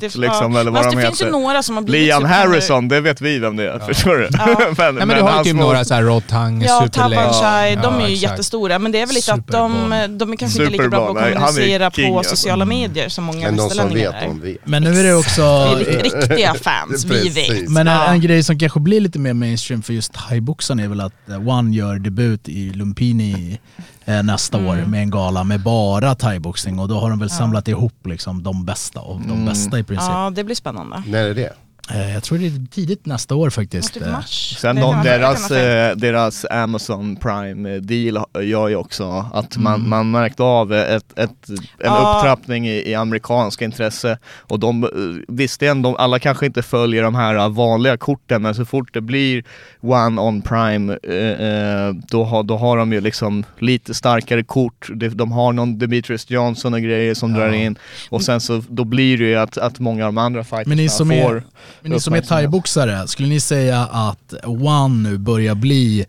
Det- 0.00 0.14
liksom 0.16 0.54
ja. 0.54 0.60
eller 0.60 0.70
vad 0.70 0.82
Fast 0.84 0.90
de 0.96 1.00
det 1.00 1.06
finns 1.06 1.20
ju 1.20 1.24
heter. 1.24 1.38
några 1.38 1.62
som 1.62 1.76
har 1.76 1.82
blivit 1.82 2.06
Liam. 2.06 2.24
Harrison, 2.24 2.88
det 2.88 3.00
vet 3.00 3.20
vi 3.20 3.38
vem 3.38 3.56
det 3.56 3.70
är, 3.70 3.78
förstår 3.78 4.16
du? 4.16 4.28
Ja. 4.32 4.46
men, 4.76 4.94
Nej 4.94 5.06
men 5.06 5.16
du 5.16 5.22
har 5.22 5.38
ju 5.38 5.44
typ 5.44 5.54
mot- 5.56 5.64
några 5.64 5.84
såhär 5.84 6.02
Rotang, 6.02 6.62
Ja. 6.62 6.88
Tabanchai, 6.92 7.76
de 7.76 7.82
Ja, 7.82 8.00
är 8.00 8.08
ju 8.08 8.14
exakt. 8.14 8.30
jättestora 8.32 8.78
men 8.78 8.92
det 8.92 9.00
är 9.00 9.06
väl 9.06 9.14
lite 9.14 9.32
att 9.32 9.46
de, 9.46 9.90
de 10.18 10.32
är 10.32 10.36
kanske 10.36 10.58
inte 10.62 10.72
lika 10.72 10.88
bra 10.88 11.06
på 11.12 11.18
att 11.18 11.34
kommunicera 11.34 11.90
king, 11.90 12.12
på 12.12 12.18
alltså. 12.18 12.36
sociala 12.36 12.64
medier 12.64 13.08
som 13.08 13.24
många 13.24 13.46
Men 13.46 13.56
västerlänningar 13.56 14.12
är. 14.12 14.26
de 14.26 14.40
vet. 14.40 14.56
Men 14.66 14.82
nu 14.82 15.00
är 15.00 15.04
det 15.04 15.14
också... 15.14 15.42
Vi 15.78 15.84
är 15.84 16.02
rikt- 16.02 16.14
riktiga 16.14 16.54
fans, 16.62 17.04
vi 17.04 17.28
vet. 17.28 17.68
Men 17.70 17.88
en, 17.88 17.94
Ja. 17.94 18.06
en 18.06 18.20
grej 18.20 18.42
som 18.42 18.58
kanske 18.58 18.80
blir 18.80 19.00
lite 19.00 19.18
mer 19.18 19.34
mainstream 19.34 19.82
för 19.82 19.92
just 19.92 20.12
thaiboxarna 20.28 20.82
är 20.82 20.88
väl 20.88 21.00
att 21.00 21.28
eh, 21.28 21.48
One 21.48 21.76
gör 21.76 21.98
debut 21.98 22.48
i 22.48 22.70
Lumpini 22.70 23.60
eh, 24.04 24.22
nästa 24.22 24.58
år 24.58 24.86
med 24.86 25.00
en 25.02 25.10
gala 25.10 25.44
med 25.44 25.60
bara 25.62 26.14
thaiboxning 26.14 26.78
och 26.78 26.88
då 26.88 26.98
har 26.98 27.10
de 27.10 27.18
väl 27.18 27.30
samlat 27.30 27.68
ihop 27.68 28.06
liksom 28.06 28.42
de 28.42 28.64
bästa 28.64 29.00
av 29.00 29.22
de 29.28 29.44
bästa 29.46 29.78
i 29.78 29.82
princip. 29.84 30.10
Ja, 30.10 30.30
det 30.34 30.44
blir 30.44 30.54
spännande. 30.54 31.02
När 31.06 31.24
är 31.24 31.34
det? 31.34 31.52
Eh, 31.94 32.12
jag 32.14 32.22
tror 32.22 32.38
det 32.38 32.46
är 32.46 32.66
tidigt 32.70 33.06
nästa 33.06 33.34
år 33.34 33.50
faktiskt. 33.50 33.94
Typ 33.94 34.02
Eh, 34.02 34.12
mars. 34.12 34.56
Sen 34.58 34.76
de, 34.76 35.02
deras, 35.04 35.50
eh, 35.50 35.96
deras 35.96 36.44
Amazon 36.50 37.16
Prime 37.16 37.78
deal 37.78 38.24
gör 38.42 38.68
ju 38.68 38.76
också 38.76 39.30
att 39.34 39.56
man, 39.56 39.74
Mm. 39.74 39.90
man 39.90 40.10
märkte 40.10 40.42
av 40.42 40.72
ett, 40.72 41.18
ett, 41.18 41.48
en 41.48 41.56
Ja. 41.84 42.14
upptrappning 42.16 42.68
i, 42.68 42.90
i 42.90 42.94
amerikanska 42.94 43.64
intresse 43.64 44.18
och 44.38 44.60
de, 44.60 44.88
visst 45.28 45.60
de, 45.60 45.96
alla 45.98 46.18
kanske 46.18 46.46
inte 46.46 46.62
följer 46.62 47.02
de 47.02 47.14
här 47.14 47.48
vanliga 47.48 47.96
korten 47.96 48.42
men 48.42 48.54
så 48.54 48.64
fort 48.64 48.94
det 48.94 49.00
blir 49.00 49.44
One 49.80 50.20
on 50.20 50.42
Prime 50.42 50.92
eh, 50.92 51.94
då, 52.08 52.24
har, 52.24 52.42
då 52.42 52.56
har 52.56 52.76
de 52.76 52.92
ju 52.92 53.00
liksom 53.00 53.44
lite 53.58 53.94
starkare 53.94 54.42
kort, 54.42 54.88
de, 54.94 55.08
de 55.08 55.32
har 55.32 55.52
någon 55.52 55.78
Demetrius 55.78 56.30
Johnson 56.30 56.74
och 56.74 56.80
grejer 56.80 57.14
som 57.14 57.32
drar 57.32 57.52
in 57.52 57.78
och 58.10 58.22
sen 58.22 58.40
så 58.40 58.62
då 58.68 58.84
blir 58.84 59.18
det 59.18 59.24
ju 59.24 59.36
att, 59.36 59.58
att 59.58 59.78
många 59.78 60.06
av 60.06 60.12
de 60.12 60.18
andra 60.18 60.44
fightersna 60.44 61.04
får 61.04 61.36
är, 61.36 61.42
men 61.82 61.92
ni 61.92 62.00
som 62.00 62.14
är 62.14 62.20
thaiboxare, 62.20 63.08
skulle 63.08 63.28
ni 63.28 63.40
säga 63.40 63.80
att 63.92 64.34
One 64.44 65.08
nu 65.10 65.18
börjar 65.18 65.54
bli 65.54 66.06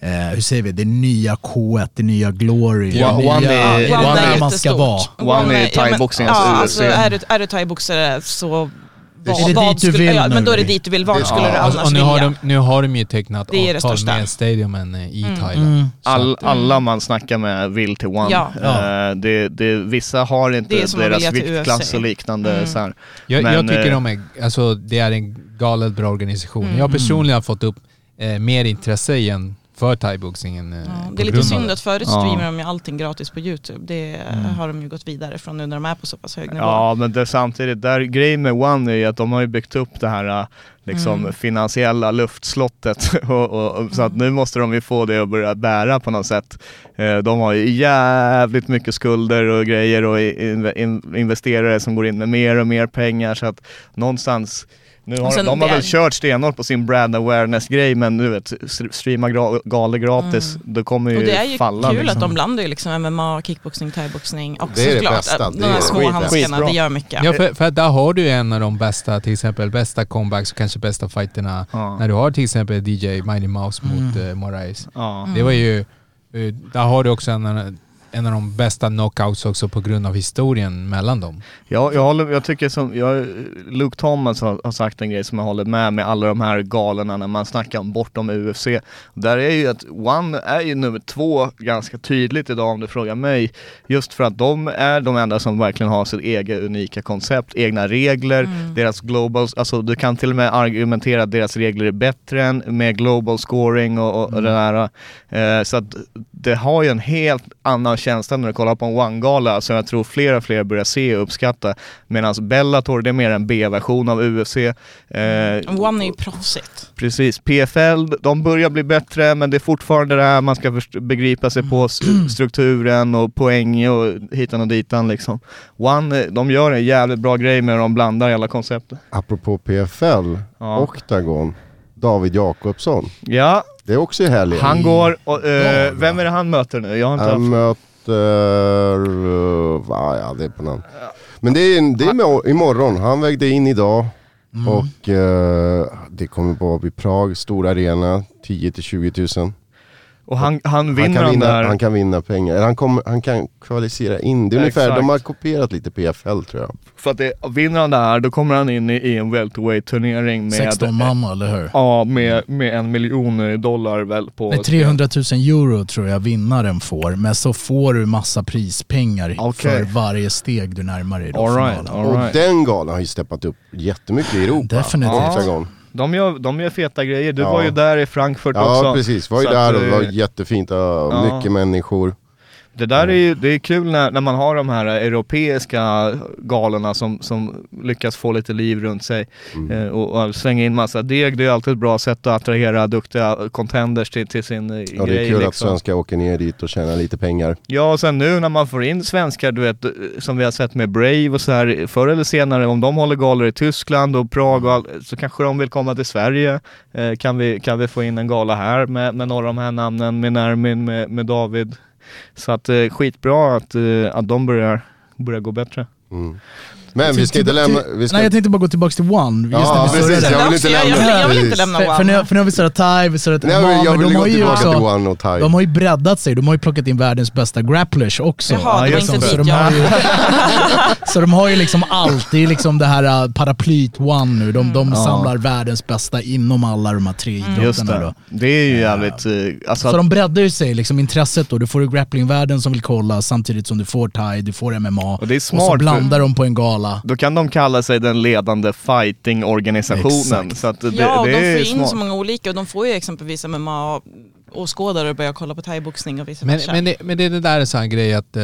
Eh, 0.00 0.10
hur 0.10 0.40
säger 0.40 0.62
vi, 0.62 0.72
det 0.72 0.84
nya 0.84 1.34
K1, 1.34 1.88
det 1.94 2.02
nya 2.02 2.30
Glory, 2.30 2.98
Ja, 2.98 3.10
det 3.12 3.16
nya, 3.22 3.36
One 3.36 3.46
är- 3.54 3.92
One 3.98 4.14
där 4.20 4.34
är 4.34 4.38
man 4.38 4.50
ska 4.50 4.76
vara. 4.76 5.00
One 5.18 5.58
är 5.58 5.68
thaiboxningens 5.68 6.36
Ja, 6.38 6.52
UFC. 6.54 6.60
alltså 6.62 6.82
är 6.82 7.10
du, 7.10 7.18
är 7.28 7.38
du 7.38 7.46
thaiboxare 7.46 8.20
så 8.22 8.70
vad, 9.32 9.42
Är 9.42 9.48
det 9.48 9.54
vad 9.54 9.76
dit 9.76 9.80
du 9.80 9.90
vill 9.90 10.14
ja, 10.14 10.28
nu? 10.28 10.34
men 10.34 10.44
då 10.44 10.52
är 10.52 10.56
det 10.56 10.64
dit 10.64 10.84
du 10.84 10.90
vill. 10.90 11.04
Vart 11.04 11.18
Det- 11.18 11.26
skulle 11.26 11.48
ja, 11.48 11.52
du 11.52 11.56
Alltså, 11.58 11.78
annars 11.80 11.86
och 11.88 11.92
nu, 11.92 12.00
har 12.00 12.20
de, 12.20 12.36
nu 12.40 12.58
har 12.58 12.82
de 12.82 12.96
ju 12.96 13.04
tecknat 13.04 13.48
Det 13.50 13.68
är 13.68 13.74
det 13.74 13.84
avtal 13.84 14.06
med 14.06 14.28
stadiumen 14.28 14.94
eh, 14.94 15.08
i 15.08 15.26
Thailand. 15.40 15.68
Mm. 15.68 15.86
All, 16.02 16.32
att, 16.32 16.44
alla 16.44 16.80
man 16.80 17.00
snackar 17.00 17.38
med 17.38 17.70
vill 17.70 17.96
till 17.96 18.08
One. 18.08 18.28
Ja. 18.30 18.52
Eh, 18.62 19.16
det, 19.16 19.48
det, 19.48 19.76
vissa 19.76 20.24
har 20.24 20.52
inte 20.52 20.74
deras 20.74 21.32
viktklass 21.32 21.94
och 21.94 22.02
liknande. 22.02 22.52
Mm. 22.54 22.66
Så 22.66 22.78
här. 22.78 22.94
jag, 23.26 23.42
Men, 23.42 23.52
jag 23.52 23.68
tycker 23.68 23.86
eh, 23.86 23.92
de 23.92 24.06
är, 24.06 24.20
alltså, 24.42 24.74
det 24.74 24.98
är 24.98 25.12
en 25.12 25.36
galet 25.58 25.92
bra 25.92 26.08
organisation. 26.08 26.64
Mm. 26.64 26.78
Jag 26.78 26.92
personligen 26.92 27.34
har 27.34 27.42
fått 27.42 27.62
upp 27.62 27.76
eh, 28.18 28.38
mer 28.38 28.64
intresse 28.64 29.16
igen 29.16 29.56
för 29.78 29.96
thaiboxningen. 29.96 30.72
Eh, 30.72 30.78
Ja, 30.78 31.10
det 31.12 31.22
är 31.22 31.26
lite 31.26 31.42
synd 31.42 31.70
att 31.70 31.80
förut 31.80 32.02
Ja. 32.06 32.20
streamar 32.20 32.44
de 32.44 32.58
ju 32.58 32.64
allting 32.64 32.96
gratis 32.96 33.30
på 33.30 33.40
Youtube. 33.40 33.78
Det 33.86 34.14
Mm. 34.14 34.44
har 34.44 34.68
de 34.68 34.82
ju 34.82 34.88
gått 34.88 35.08
vidare 35.08 35.38
från 35.38 35.56
nu 35.56 35.66
när 35.66 35.76
de 35.76 35.84
är 35.84 35.94
på 35.94 36.06
så 36.06 36.16
pass 36.16 36.36
hög 36.36 36.48
nivå. 36.52 36.64
Ja 36.64 36.94
men 36.94 37.12
det, 37.12 37.26
samtidigt, 37.26 37.82
där 37.82 38.00
grejen 38.00 38.42
med 38.42 38.52
One 38.52 38.92
är 38.92 38.96
ju 38.96 39.04
att 39.04 39.16
de 39.16 39.32
har 39.32 39.40
ju 39.40 39.46
byggt 39.46 39.76
upp 39.76 40.00
det 40.00 40.08
här 40.08 40.40
äh, 40.40 40.46
liksom 40.84 41.20
Mm. 41.20 41.32
finansiella 41.32 42.10
luftslottet 42.10 43.10
och, 43.28 43.50
och, 43.50 43.76
och, 43.76 43.94
så 43.94 44.02
att 44.02 44.16
nu 44.16 44.30
måste 44.30 44.58
de 44.58 44.74
ju 44.74 44.80
få 44.80 45.04
det 45.06 45.22
att 45.22 45.28
börja 45.28 45.54
bära 45.54 46.00
på 46.00 46.10
något 46.10 46.26
sätt. 46.26 46.58
Eh, 46.96 47.16
De 47.18 47.38
har 47.38 47.52
ju 47.52 47.70
jävligt 47.70 48.68
mycket 48.68 48.94
skulder 48.94 49.44
och 49.44 49.66
grejer 49.66 50.04
och 50.04 50.20
in, 50.20 50.72
in, 50.76 51.16
investerare 51.16 51.80
som 51.80 51.94
går 51.94 52.06
in 52.06 52.18
med 52.18 52.28
mer 52.28 52.56
och 52.56 52.66
mer 52.66 52.86
pengar 52.86 53.34
så 53.34 53.46
att 53.46 53.60
någonstans 53.94 54.66
nu 55.08 55.20
har, 55.20 55.26
Och 55.26 55.32
sen 55.32 55.44
de 55.46 55.60
har 55.60 55.68
väl 55.68 55.80
kört 55.84 56.14
stenhårt 56.14 56.56
på 56.56 56.64
sin 56.64 56.86
brand 56.86 57.16
awareness-grej 57.16 57.94
men 57.94 58.16
du 58.18 58.28
vet, 58.30 58.52
st- 58.62 58.88
streama 58.90 59.28
gra- 59.28 59.60
galor 59.64 59.98
gratis, 59.98 60.56
det 60.64 60.82
kommer 60.82 61.10
ju 61.10 61.16
Mm. 61.16 61.28
Och 61.28 61.32
det 61.34 61.38
är 61.38 61.44
ju 61.44 61.58
falla. 61.58 61.88
kul 61.90 61.98
liksom. 61.98 62.16
att 62.16 62.20
de 62.20 62.34
blandar 62.34 62.62
ju 62.62 62.68
liksom 62.68 63.02
MMA, 63.02 63.42
kickboxning, 63.42 63.90
thaiboxning 63.90 64.60
också 64.60 64.74
Det 64.74 64.82
är 64.82 64.86
det 64.86 64.94
såklart. 64.94 65.16
bästa. 65.16 65.50
De 65.50 65.60
Det 65.60 65.66
är 65.66 65.72
här 65.72 65.80
små 65.80 66.10
handskarna, 66.10 66.60
det 66.66 66.72
gör 66.72 66.88
mycket. 66.88 67.24
Ja, 67.24 67.32
för, 67.32 67.54
för 67.54 67.70
där 67.70 67.88
har 67.88 68.14
du 68.14 68.22
ju 68.22 68.28
en 68.30 68.52
av 68.52 68.60
de 68.60 68.78
bästa, 68.78 69.20
till 69.20 69.32
exempel 69.32 69.70
bästa 69.70 70.04
comebacks 70.04 70.50
och 70.52 70.58
kanske 70.58 70.78
bästa 70.78 71.08
fighterna. 71.08 71.66
Ja. 71.72 71.96
När 71.98 72.08
du 72.08 72.14
har 72.14 72.30
till 72.30 72.44
exempel 72.44 72.88
DJ 72.88 73.22
Mighty 73.22 73.46
Mouse 73.48 73.82
mot 73.84 74.16
Mm. 74.16 74.28
eh, 74.28 74.34
Moraes. 74.34 74.88
Ja. 74.94 75.28
Det 75.34 75.42
var 75.42 75.52
ju, 75.52 75.78
eh, 75.80 75.84
där 76.72 76.84
har 76.84 77.04
du 77.04 77.10
också 77.10 77.30
en, 77.30 77.46
av- 77.46 77.76
en 78.18 78.26
av 78.26 78.32
de 78.32 78.56
bästa 78.56 78.88
knockouts 78.88 79.46
också 79.46 79.68
på 79.68 79.80
grund 79.80 80.06
av 80.06 80.14
historien 80.14 80.88
mellan 80.88 81.20
dem. 81.20 81.42
Ja, 81.68 81.92
jag, 81.92 82.02
håller, 82.02 82.30
jag 82.30 82.44
tycker 82.44 82.68
som, 82.68 82.96
jag, 82.96 83.26
Luke 83.70 83.96
Thomas 83.96 84.40
har, 84.40 84.60
har 84.64 84.72
sagt 84.72 85.00
en 85.02 85.10
grej 85.10 85.24
som 85.24 85.38
jag 85.38 85.44
håller 85.44 85.64
med 85.64 85.92
med 85.92 86.06
alla 86.06 86.26
de 86.26 86.40
här 86.40 86.62
galorna 86.62 87.16
när 87.16 87.26
man 87.26 87.46
snackar 87.46 87.78
om 87.78 87.92
bortom 87.92 88.30
UFC. 88.30 88.66
Där 89.14 89.38
är 89.38 89.50
ju 89.50 89.68
att 89.68 89.84
One 89.90 90.38
är 90.38 90.60
ju 90.60 90.74
nummer 90.74 90.98
två 90.98 91.50
ganska 91.58 91.98
tydligt 91.98 92.50
idag 92.50 92.68
om 92.68 92.80
du 92.80 92.86
frågar 92.86 93.14
mig. 93.14 93.52
Just 93.86 94.14
för 94.14 94.24
att 94.24 94.38
de 94.38 94.68
är 94.68 95.00
de 95.00 95.16
enda 95.16 95.38
som 95.38 95.58
verkligen 95.58 95.92
har 95.92 96.04
sitt 96.04 96.20
eget 96.20 96.62
unika 96.62 97.02
koncept, 97.02 97.54
egna 97.54 97.88
regler, 97.88 98.44
Mm. 98.44 98.74
deras 98.74 99.00
global, 99.00 99.48
alltså 99.56 99.82
du 99.82 99.96
kan 99.96 100.16
till 100.16 100.30
och 100.30 100.36
med 100.36 100.54
argumentera 100.54 101.22
att 101.22 101.30
deras 101.30 101.56
regler 101.56 101.84
är 101.86 101.92
bättre 101.92 102.44
än 102.44 102.62
med 102.66 102.98
global 102.98 103.38
scoring 103.38 103.98
och, 103.98 104.14
och, 104.24 104.34
och 104.34 104.42
det 104.42 104.50
där. 104.50 104.88
Eh, 105.28 105.62
så 105.64 105.76
att 105.76 105.94
det 106.30 106.54
har 106.54 106.82
ju 106.82 106.88
en 106.88 106.98
helt 106.98 107.44
annan 107.62 107.96
känsla 108.08 108.36
när 108.36 108.48
du 108.48 108.54
kollar 108.54 108.74
på 108.74 108.84
en 108.86 108.96
One-gala 108.96 109.60
som 109.60 109.76
jag 109.76 109.86
tror 109.86 110.04
fler 110.04 110.34
och 110.34 110.44
fler 110.44 110.64
börjar 110.64 110.84
se 110.84 111.16
och 111.16 111.22
uppskatta. 111.22 111.74
Medan 112.06 112.34
Bellator, 112.40 113.02
det 113.02 113.10
är 113.10 113.12
mer 113.12 113.30
en 113.30 113.46
B-version 113.46 114.08
av 114.08 114.20
UFC. 114.22 114.56
Eh, 114.56 115.80
One 115.80 116.04
är 116.04 116.06
ju 116.06 116.12
proffsigt. 116.12 116.90
Precis, 116.94 117.38
PFL, 117.38 118.06
de 118.20 118.42
börjar 118.42 118.70
bli 118.70 118.82
bättre 118.82 119.34
men 119.34 119.50
det 119.50 119.56
är 119.56 119.58
fortfarande 119.58 120.16
det 120.16 120.22
här 120.22 120.40
man 120.40 120.56
ska 120.56 120.72
först- 120.72 121.00
begripa 121.00 121.50
sig 121.50 121.70
på 121.70 121.84
st- 121.84 122.28
strukturen 122.28 123.14
och 123.14 123.34
poäng 123.34 123.88
och 123.88 124.14
hitan 124.32 124.60
och 124.60 124.68
ditan 124.68 125.08
liksom. 125.08 125.40
One, 125.76 126.20
eh, 126.20 126.26
de 126.30 126.50
gör 126.50 126.72
en 126.72 126.84
jävligt 126.84 127.18
bra 127.18 127.36
grej 127.36 127.62
med 127.62 127.78
de 127.78 127.94
blandar 127.94 128.30
alla 128.30 128.48
koncept. 128.48 128.92
Apropå 129.10 129.58
PFL, 129.58 130.36
Ja. 130.58 130.78
Octagon, 130.78 131.54
David 131.94 132.34
Jakobsson. 132.34 133.06
Ja, 133.20 133.62
Det 133.84 133.92
är 133.92 133.96
också 133.96 134.22
i 134.22 134.26
helgen. 134.26 134.60
han 134.62 134.82
går 134.82 135.16
och, 135.24 135.44
eh, 135.46 135.92
vem 135.92 136.18
är 136.18 136.24
det 136.24 136.30
han 136.30 136.50
möter 136.50 136.80
nu? 136.80 136.96
Jag 136.96 137.06
har 137.06 137.14
inte 137.14 137.24
Han 137.24 137.52
haft... 137.52 137.80
Uh, 138.08 139.84
ja, 139.88 140.34
det 140.38 140.44
är 140.44 140.48
på 140.48 140.62
namn. 140.62 140.82
Men 141.40 141.54
det 141.54 141.60
är, 141.60 141.96
det 141.96 142.04
är 142.04 142.14
med, 142.14 142.50
imorgon. 142.50 142.96
Han 142.96 143.20
vägde 143.20 143.48
in 143.48 143.66
idag. 143.66 144.06
Mm. 144.54 144.68
Och 144.68 145.08
eh, 145.08 145.86
det 146.10 146.26
kommer 146.26 146.54
vara 146.54 146.78
vid 146.78 146.96
Prag, 146.96 147.36
stor 147.36 147.66
arena, 147.66 148.24
10 148.44 148.72
till 148.72 148.82
20 148.82 149.26
000. 149.36 149.52
Och 150.30 150.38
han, 150.38 150.60
han 150.64 150.72
Han 150.74 150.94
vinner 150.94 151.14
kan 151.14 151.24
de 151.24 151.30
vinna, 151.30 151.46
där... 151.46 151.62
han 151.64 151.78
kan 151.78 151.92
vinna 151.92 152.22
pengar. 152.22 152.54
Eller 152.54 152.64
Han, 152.64 152.76
kommer, 152.76 153.02
han 153.06 153.22
kan 153.22 153.48
kvalificera 153.60 154.18
in. 154.20 154.48
Det 154.48 154.56
är 154.56 154.58
ungefär, 154.58 154.80
Exakt. 154.80 154.96
de 155.00 155.08
har 155.08 155.18
kopierat 155.18 155.72
lite 155.72 155.90
PFL 155.90 156.42
tror 156.50 156.62
jag. 156.62 156.76
För 156.96 157.10
att 157.10 157.18
det, 157.18 157.32
vinner 157.48 157.80
han 157.80 157.90
det 157.90 157.96
här, 157.96 158.20
då 158.20 158.30
kommer 158.30 158.54
han 158.54 158.68
in 158.70 158.90
i, 158.90 158.94
i 158.94 159.16
en 159.16 159.30
welterweight-turnering 159.34 160.42
med... 160.42 160.52
16 160.52 160.94
man 160.94 161.24
eller 161.24 161.56
hur? 161.56 161.70
Ja, 161.72 162.04
med, 162.04 162.42
med 162.46 162.78
en 162.78 162.90
miljon 162.90 163.60
dollar 163.60 164.00
väl 164.00 164.30
på... 164.30 164.50
Med 164.50 164.64
300 164.64 165.08
000 165.16 165.24
euro 165.32 165.84
tror 165.84 166.08
jag 166.08 166.20
vinnaren 166.20 166.80
får, 166.80 167.16
men 167.16 167.34
så 167.34 167.52
får 167.52 167.94
du 167.94 168.06
massa 168.06 168.42
prispengar 168.42 169.36
Okej. 169.38 169.70
för 169.70 169.92
varje 169.92 170.30
steg 170.30 170.74
du 170.74 170.82
närmar 170.82 171.20
dig 171.20 171.32
då 171.32 171.46
All 171.46 171.56
right, 171.56 171.90
all 171.90 172.06
Och 172.06 172.18
right. 172.18 172.32
den 172.32 172.64
galan 172.64 172.94
har 172.94 173.00
ju 173.00 173.06
steppat 173.06 173.44
upp 173.44 173.56
jättemycket 173.72 174.34
i 174.34 174.44
Europa. 174.44 174.76
Definitivt. 174.76 175.14
Octagon. 175.14 175.66
De 175.92 176.14
gör, 176.14 176.38
de 176.38 176.60
gör 176.60 176.70
feta 176.70 177.04
grejer. 177.04 177.32
Du 177.32 177.42
Ja. 177.42 177.52
var 177.52 177.62
ju 177.62 177.70
där 177.70 177.96
i 177.96 178.06
Frankfurt 178.06 178.56
Ja 178.56 178.78
också. 178.78 178.94
precis, 178.94 179.30
var 179.30 179.40
ju 179.40 179.46
Så 179.46 179.52
där 179.52 179.74
och 179.74 179.80
det 179.80 179.90
var 179.90 180.02
eh, 180.02 180.10
jättefint. 180.10 180.70
ja. 180.70 181.34
Mycket 181.34 181.52
människor. 181.52 182.14
Det 182.78 182.86
där 182.86 183.08
är 183.08 183.12
ju 183.14 183.34
det 183.34 183.48
är 183.48 183.58
kul 183.58 183.90
när, 183.90 184.10
när 184.10 184.20
man 184.20 184.34
har 184.34 184.54
de 184.56 184.68
här 184.68 184.86
europeiska 184.86 186.12
galorna 186.38 186.94
som, 186.94 187.18
som 187.20 187.66
lyckas 187.82 188.16
få 188.16 188.32
lite 188.32 188.52
liv 188.52 188.80
runt 188.80 189.02
sig 189.04 189.26
Mm. 189.54 189.70
eh, 189.86 189.88
och, 189.88 190.24
och 190.26 190.34
slänga 190.34 190.64
in 190.64 190.74
massa 190.74 191.02
deg. 191.02 191.38
Det 191.38 191.44
är 191.46 191.50
alltid 191.50 191.72
ett 191.72 191.78
bra 191.78 191.98
sätt 191.98 192.26
att 192.26 192.42
attrahera 192.42 192.86
duktiga 192.86 193.36
contenders 193.52 194.10
till, 194.10 194.26
till 194.26 194.44
sin 194.44 194.70
eh, 194.70 194.84
Ja, 194.92 195.06
det 195.06 195.18
är 195.24 195.28
kul 195.28 195.36
att 195.36 195.42
liksom. 195.42 195.68
svenskar 195.68 195.92
åker 195.92 196.16
ner 196.16 196.38
dit 196.38 196.62
och 196.62 196.68
tjänar 196.68 196.96
lite 196.96 197.18
pengar. 197.18 197.56
Ja 197.66 197.92
och 197.92 198.00
sen 198.00 198.18
nu 198.18 198.40
när 198.40 198.48
man 198.48 198.66
får 198.66 198.84
in 198.84 199.04
svenskar, 199.04 199.52
du 199.52 199.62
vet, 199.62 199.84
som 200.18 200.36
vi 200.36 200.44
har 200.44 200.50
sett 200.50 200.74
med 200.74 200.88
Brave 200.90 201.28
och 201.28 201.40
så 201.40 201.52
här, 201.52 201.86
förr 201.86 202.08
eller 202.08 202.24
senare 202.24 202.66
om 202.66 202.80
de 202.80 202.96
håller 202.96 203.16
galor 203.16 203.46
i 203.48 203.52
Tyskland 203.52 204.16
och 204.16 204.30
Prag 204.30 204.64
och 204.64 204.72
all, 204.72 204.86
så 205.04 205.16
kanske 205.16 205.42
de 205.42 205.58
vill 205.58 205.68
komma 205.68 205.94
till 205.94 206.04
Sverige. 206.04 206.60
Eh, 206.92 207.14
kan, 207.18 207.38
vi, 207.38 207.60
kan 207.60 207.78
vi 207.78 207.88
få 207.88 208.02
in 208.02 208.18
en 208.18 208.26
gala 208.26 208.54
här 208.54 208.86
med, 208.86 209.14
med 209.14 209.28
några 209.28 209.48
av 209.48 209.54
de 209.54 209.58
här 209.58 209.72
namnen, 209.72 210.20
med 210.20 210.32
Nermin, 210.32 210.84
med, 210.84 211.10
med 211.10 211.26
David. 211.26 211.76
Så 212.34 212.52
att 212.52 212.68
eh, 212.68 212.88
skitbra 212.88 213.56
att, 213.56 213.74
eh, 213.74 214.10
att 214.12 214.28
de 214.28 214.46
börjar, 214.46 214.80
börjar 215.16 215.40
gå 215.40 215.52
bättre. 215.52 215.86
Mm. 216.10 216.40
Men 216.92 217.16
vi 217.16 217.26
ska 217.26 217.38
inte 217.38 217.52
lämna... 217.52 217.80
Vi 217.96 218.08
ska... 218.08 218.16
Nej 218.16 218.24
jag 218.24 218.32
tänkte 218.32 218.50
bara 218.50 218.58
gå 218.58 218.68
tillbaka 218.68 218.90
till 218.92 219.10
One. 219.10 219.48
Just 219.48 219.52
Ja, 219.64 219.88
när 219.92 220.00
vi 220.02 220.08
precis. 220.08 220.30
Jag 220.30 220.44
vill 220.44 220.54
inte 220.54 220.68
lämna 220.68 221.10
jag, 221.10 221.20
jag 221.22 221.28
vill 221.28 221.38
inte 221.38 221.56
lämna 221.56 221.78
För, 221.78 221.96
för, 221.96 222.04
nu, 222.04 222.14
One. 222.16 222.24
för 222.26 222.34
nu 222.34 222.40
har 222.40 222.44
vi 222.44 222.50
surrat 222.52 222.74
Thai, 222.74 223.08
vi 223.08 223.18
surrat 223.18 223.42
Nej, 223.42 223.60
MMA, 223.60 223.68
men 223.68 223.84
jag 223.84 223.90
men 223.90 223.98
vill 223.98 224.08
de 224.08 224.14
gå 224.14 224.20
har 224.20 224.26
ju 224.26 224.34
tillbaka 224.34 224.56
till 224.60 224.68
också, 224.68 224.80
One 224.80 225.08
och 225.08 225.18
Thai. 225.18 225.40
de 225.40 225.54
har 225.54 225.60
ju 225.60 225.66
breddat 225.66 226.20
sig, 226.20 226.34
de 226.34 226.46
har 226.46 226.54
ju 226.54 226.58
plockat 226.58 226.86
in 226.86 226.96
världens 226.96 227.32
bästa 227.32 227.62
grapplers 227.62 228.20
också. 228.20 228.54
Jaha, 228.54 228.74
det 228.74 228.80
var 228.80 228.86
just 228.98 229.14
inte 229.14 229.26
det. 229.26 229.30
så, 229.30 229.36
dit 229.36 229.46
de 229.46 229.50
har 229.52 229.70
ju, 229.70 229.84
så 231.06 231.20
de 231.20 231.32
har 231.32 231.48
ju 231.48 231.56
liksom 231.56 231.84
alltid 231.90 232.48
liksom 232.48 232.78
det 232.78 232.86
här 232.86 233.24
uh, 233.26 233.32
paraplyt 233.32 234.00
One 234.00 234.44
nu. 234.44 234.52
De, 234.52 234.72
de 234.72 234.94
samlar 234.94 235.36
världens 235.36 235.86
bästa 235.86 236.22
inom 236.22 236.64
alla 236.64 236.92
de 236.92 237.06
här 237.06 237.14
tre 237.14 237.32
Just 237.36 237.48
idrotterna. 237.80 237.92
det. 237.98 238.04
Då. 238.04 238.14
Det 238.28 238.46
är 238.46 238.64
ju 238.68 238.78
jävligt, 238.80 239.26
eh, 239.26 239.70
alltså 239.70 239.90
Så 239.90 239.96
de 239.96 240.08
breddar 240.08 240.42
ju 240.42 240.50
sig, 240.50 240.74
liksom 240.74 240.98
intresset 240.98 241.48
då. 241.50 241.58
Du 241.58 241.66
får 241.66 241.82
ju 241.82 241.90
grapplingvärlden 241.90 242.60
som 242.60 242.72
vill 242.72 242.82
kolla 242.82 243.22
samtidigt 243.22 243.66
som 243.66 243.78
du 243.78 243.84
får 243.84 244.08
thai, 244.08 244.42
du 244.42 244.52
får 244.52 244.78
MMA. 244.78 245.14
Och 245.20 245.26
det 245.28 245.36
är 245.36 245.40
smart, 245.40 245.60
och 245.60 245.66
så 245.66 245.72
för- 245.72 245.78
blandar 245.78 246.20
de 246.20 246.34
på 246.34 246.44
en 246.44 246.54
gala. 246.54 246.77
Då 247.04 247.16
kan 247.16 247.34
de 247.34 247.48
kalla 247.48 247.82
sig 247.82 248.00
den 248.00 248.22
ledande 248.22 248.72
fighting-organisationen. 248.72 250.54
Så 250.54 250.66
att 250.66 250.80
det, 250.80 250.88
Ja, 250.88 251.20
och 251.20 251.26
det 251.26 251.32
de 251.32 251.38
är 251.38 251.52
får 251.52 251.66
in 251.66 251.74
smart. 251.74 251.88
så 251.88 251.96
många 251.96 252.14
olika 252.14 252.50
och 252.50 252.54
de 252.56 252.66
får 252.66 252.86
ju 252.86 252.92
exempelvis 252.92 253.44
MMA 253.44 254.00
åskådare 254.52 255.10
och 255.10 255.16
börja 255.16 255.32
kolla 255.32 255.54
på 255.54 255.62
thaiboxning 255.62 256.20
och 256.20 256.28
vice 256.28 256.46
Men, 256.46 256.60
men, 256.66 256.84
det, 256.84 256.96
men 257.00 257.18
det 257.18 257.24
är 257.24 257.30
det 257.30 257.40
där 257.40 257.56
är 257.56 257.60
en 257.60 257.66
sån 257.66 257.88
grej 257.88 258.14
att 258.14 258.36
eh, 258.36 258.42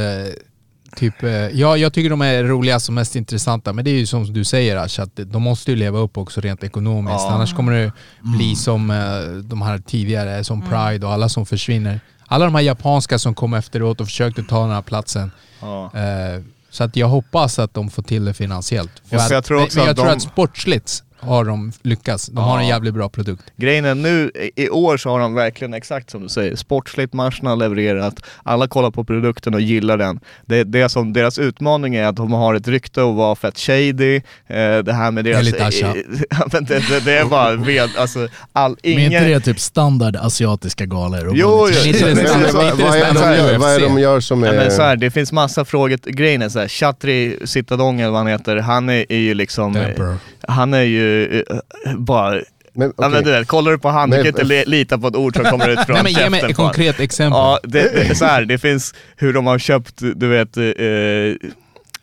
Typ, 0.97 1.23
eh, 1.23 1.31
ja, 1.31 1.77
jag 1.77 1.93
tycker 1.93 2.11
de 2.11 2.21
är 2.23 2.45
roligast 2.45 2.89
och 2.89 2.95
mest 2.95 3.17
intressanta, 3.17 3.73
men 3.73 3.85
det 3.85 3.91
är 3.91 3.99
ju 3.99 4.07
som 4.07 4.33
du 4.33 4.45
säger 4.45 4.77
Ash, 4.77 5.01
att 5.01 5.11
de 5.17 5.43
måste 5.43 5.71
ju 5.71 5.77
leva 5.77 5.99
upp 5.99 6.19
också 6.19 6.41
rent 6.41 6.65
ekonomiskt. 6.65 7.17
Ja. 7.19 7.31
Annars 7.31 7.55
kommer 7.55 7.73
det 7.73 7.93
bli 8.21 8.57
som 8.57 8.91
eh, 8.91 8.97
de 9.43 9.63
här 9.63 9.79
tidigare, 9.79 10.45
som 10.45 10.63
Pride 10.63 11.07
och 11.07 11.13
alla 11.13 11.29
som 11.29 11.47
försvinner. 11.47 12.01
Alla 12.27 12.45
de 12.45 12.55
här 12.55 12.63
japanska 12.63 13.19
som 13.19 13.35
kom 13.35 13.55
efteråt 13.55 14.01
och 14.01 14.07
försökte 14.07 14.43
ta 14.43 14.61
den 14.63 14.71
här 14.71 14.83
platsen. 14.83 15.31
Ja. 15.61 15.85
Eh, 15.95 16.43
så 16.75 16.85
att 16.85 16.97
jag 16.97 17.07
hoppas 17.09 17.59
att 17.59 17.75
de 17.75 17.91
får 17.91 18.03
till 18.03 18.25
det 18.25 18.35
finansiellt. 18.35 18.91
För 19.11 19.17
att, 19.17 19.31
jag 19.31 19.45
tror 19.45 19.59
men- 19.59 19.69
men 19.75 19.85
jag 19.85 19.91
att 19.91 19.97
tror 19.97 20.07
de- 20.07 20.13
att 20.13 20.23
sportsligt 20.23 21.03
har 21.27 21.45
de 21.45 21.73
lyckats. 21.83 22.27
De 22.27 22.45
har 22.45 22.59
en 22.59 22.67
jävligt 22.67 22.95
bra 22.95 23.09
produkt. 23.09 23.43
Grejen 23.57 23.85
är 23.85 23.95
nu, 23.95 24.31
i- 24.57 24.69
år 24.69 24.97
så 24.97 25.11
har 25.11 25.21
de 25.21 25.35
verkligen 25.35 25.75
exakt 25.75 26.11
som 26.11 26.23
du 26.23 26.29
säger, 26.29 26.57
sportsligt, 26.57 27.13
matchen 27.13 27.47
har 27.47 27.57
levererat, 27.57 28.15
alla 28.43 28.67
kollar 28.69 28.91
på 28.91 29.05
produkten 29.05 29.55
och 29.55 29.61
gillar 29.61 29.99
den. 29.99 30.21
Det, 30.47 30.65
det 30.65 30.89
som, 30.89 31.13
deras 31.13 31.39
utmaning 31.39 31.95
är 31.95 32.05
att 32.07 32.17
de 32.17 32.33
har 32.33 32.55
ett 32.55 32.69
rykte 32.69 33.01
att 33.03 33.15
vara 33.15 33.35
fett 33.37 33.59
shady, 33.59 34.17
eh, 34.17 34.79
det 34.85 34.93
här 34.93 35.11
med 35.11 35.25
deras... 35.25 35.49
Ja, 36.31 36.47
men 36.53 36.65
det, 36.65 36.89
det, 36.89 37.01
det 37.05 37.19
är 37.19 37.25
bara 37.25 37.57
ved, 37.57 37.91
alltså, 37.99 38.29
all, 38.53 38.77
Men 38.83 38.93
är 38.93 38.99
inte 39.05 39.17
ingen... 39.17 39.25
det 39.31 39.41
typ 39.41 39.61
standard 39.61 40.17
asiatiska 40.17 40.87
galor? 40.87 41.33
Jo, 41.35 41.35
jo, 41.37 41.67
Lite 41.85 42.07
men- 42.07 42.15
det 42.17 42.23
men- 42.23 42.41
men- 42.43 42.55
vad, 42.55 42.67
är 42.67 42.71
det 42.71 42.83
det 43.01 43.07
de 43.13 43.15
som 43.15 43.33
gör, 43.33 43.59
vad 43.59 43.71
är 43.75 43.81
det 43.81 43.87
de 43.87 43.93
UFC? 43.95 44.01
gör 44.03 44.21
som 44.21 44.43
Ja, 44.43 44.53
är... 44.53 44.57
men 44.57 44.71
så 44.71 44.83
här, 44.83 44.97
det 44.97 45.11
finns 45.11 45.33
massa 45.33 45.65
frågor, 45.65 45.99
grejen 46.11 46.43
är 46.43 46.49
så 46.49 46.59
här, 46.59 46.69
Chatri 46.69 47.39
Sittadong 47.45 48.01
eller 48.01 48.11
vad 48.11 48.21
han 48.21 48.27
heter, 48.27 48.57
han 48.57 48.89
är, 48.89 49.07
är 49.13 49.19
ju 49.19 49.35
liksom, 49.35 49.75
Temper. 49.75 50.17
han 50.49 50.75
är 50.75 50.83
ju 50.83 51.14
eh, 51.23 51.95
bara, 51.97 52.41
men, 52.77 52.89
ja 52.89 52.93
okej. 52.97 53.11
men 53.11 53.25
du 53.25 53.31
vet, 53.31 53.49
kollar 53.49 53.73
du 53.73 53.79
på 53.79 53.89
han, 53.89 54.11
du 54.11 54.17
kan 54.17 54.27
inte 54.27 54.45
li- 54.45 54.65
lita 54.67 54.99
på 54.99 55.09
ett 55.09 55.17
ord 55.17 55.37
som 55.37 55.45
kommer 55.45 55.69
ut 55.69 55.81
från 55.87 55.95
Nej 55.95 56.03
men 56.03 56.13
ge 56.13 56.31
mig 56.31 56.41
ett 56.51 56.57
konkret 56.57 57.01
exempel. 57.01 57.39
Ja, 57.39 57.59
det, 57.63 57.83
det 57.95 58.11
är 58.11 58.15
så 58.15 58.25
här, 58.25 58.45
det 58.45 58.59
finns 58.59 58.95
hur 59.17 59.33
de 59.33 59.47
har 59.47 59.59
köpt, 59.59 59.95
du 60.15 60.29
vet, 60.29 60.57
eh, 60.57 60.63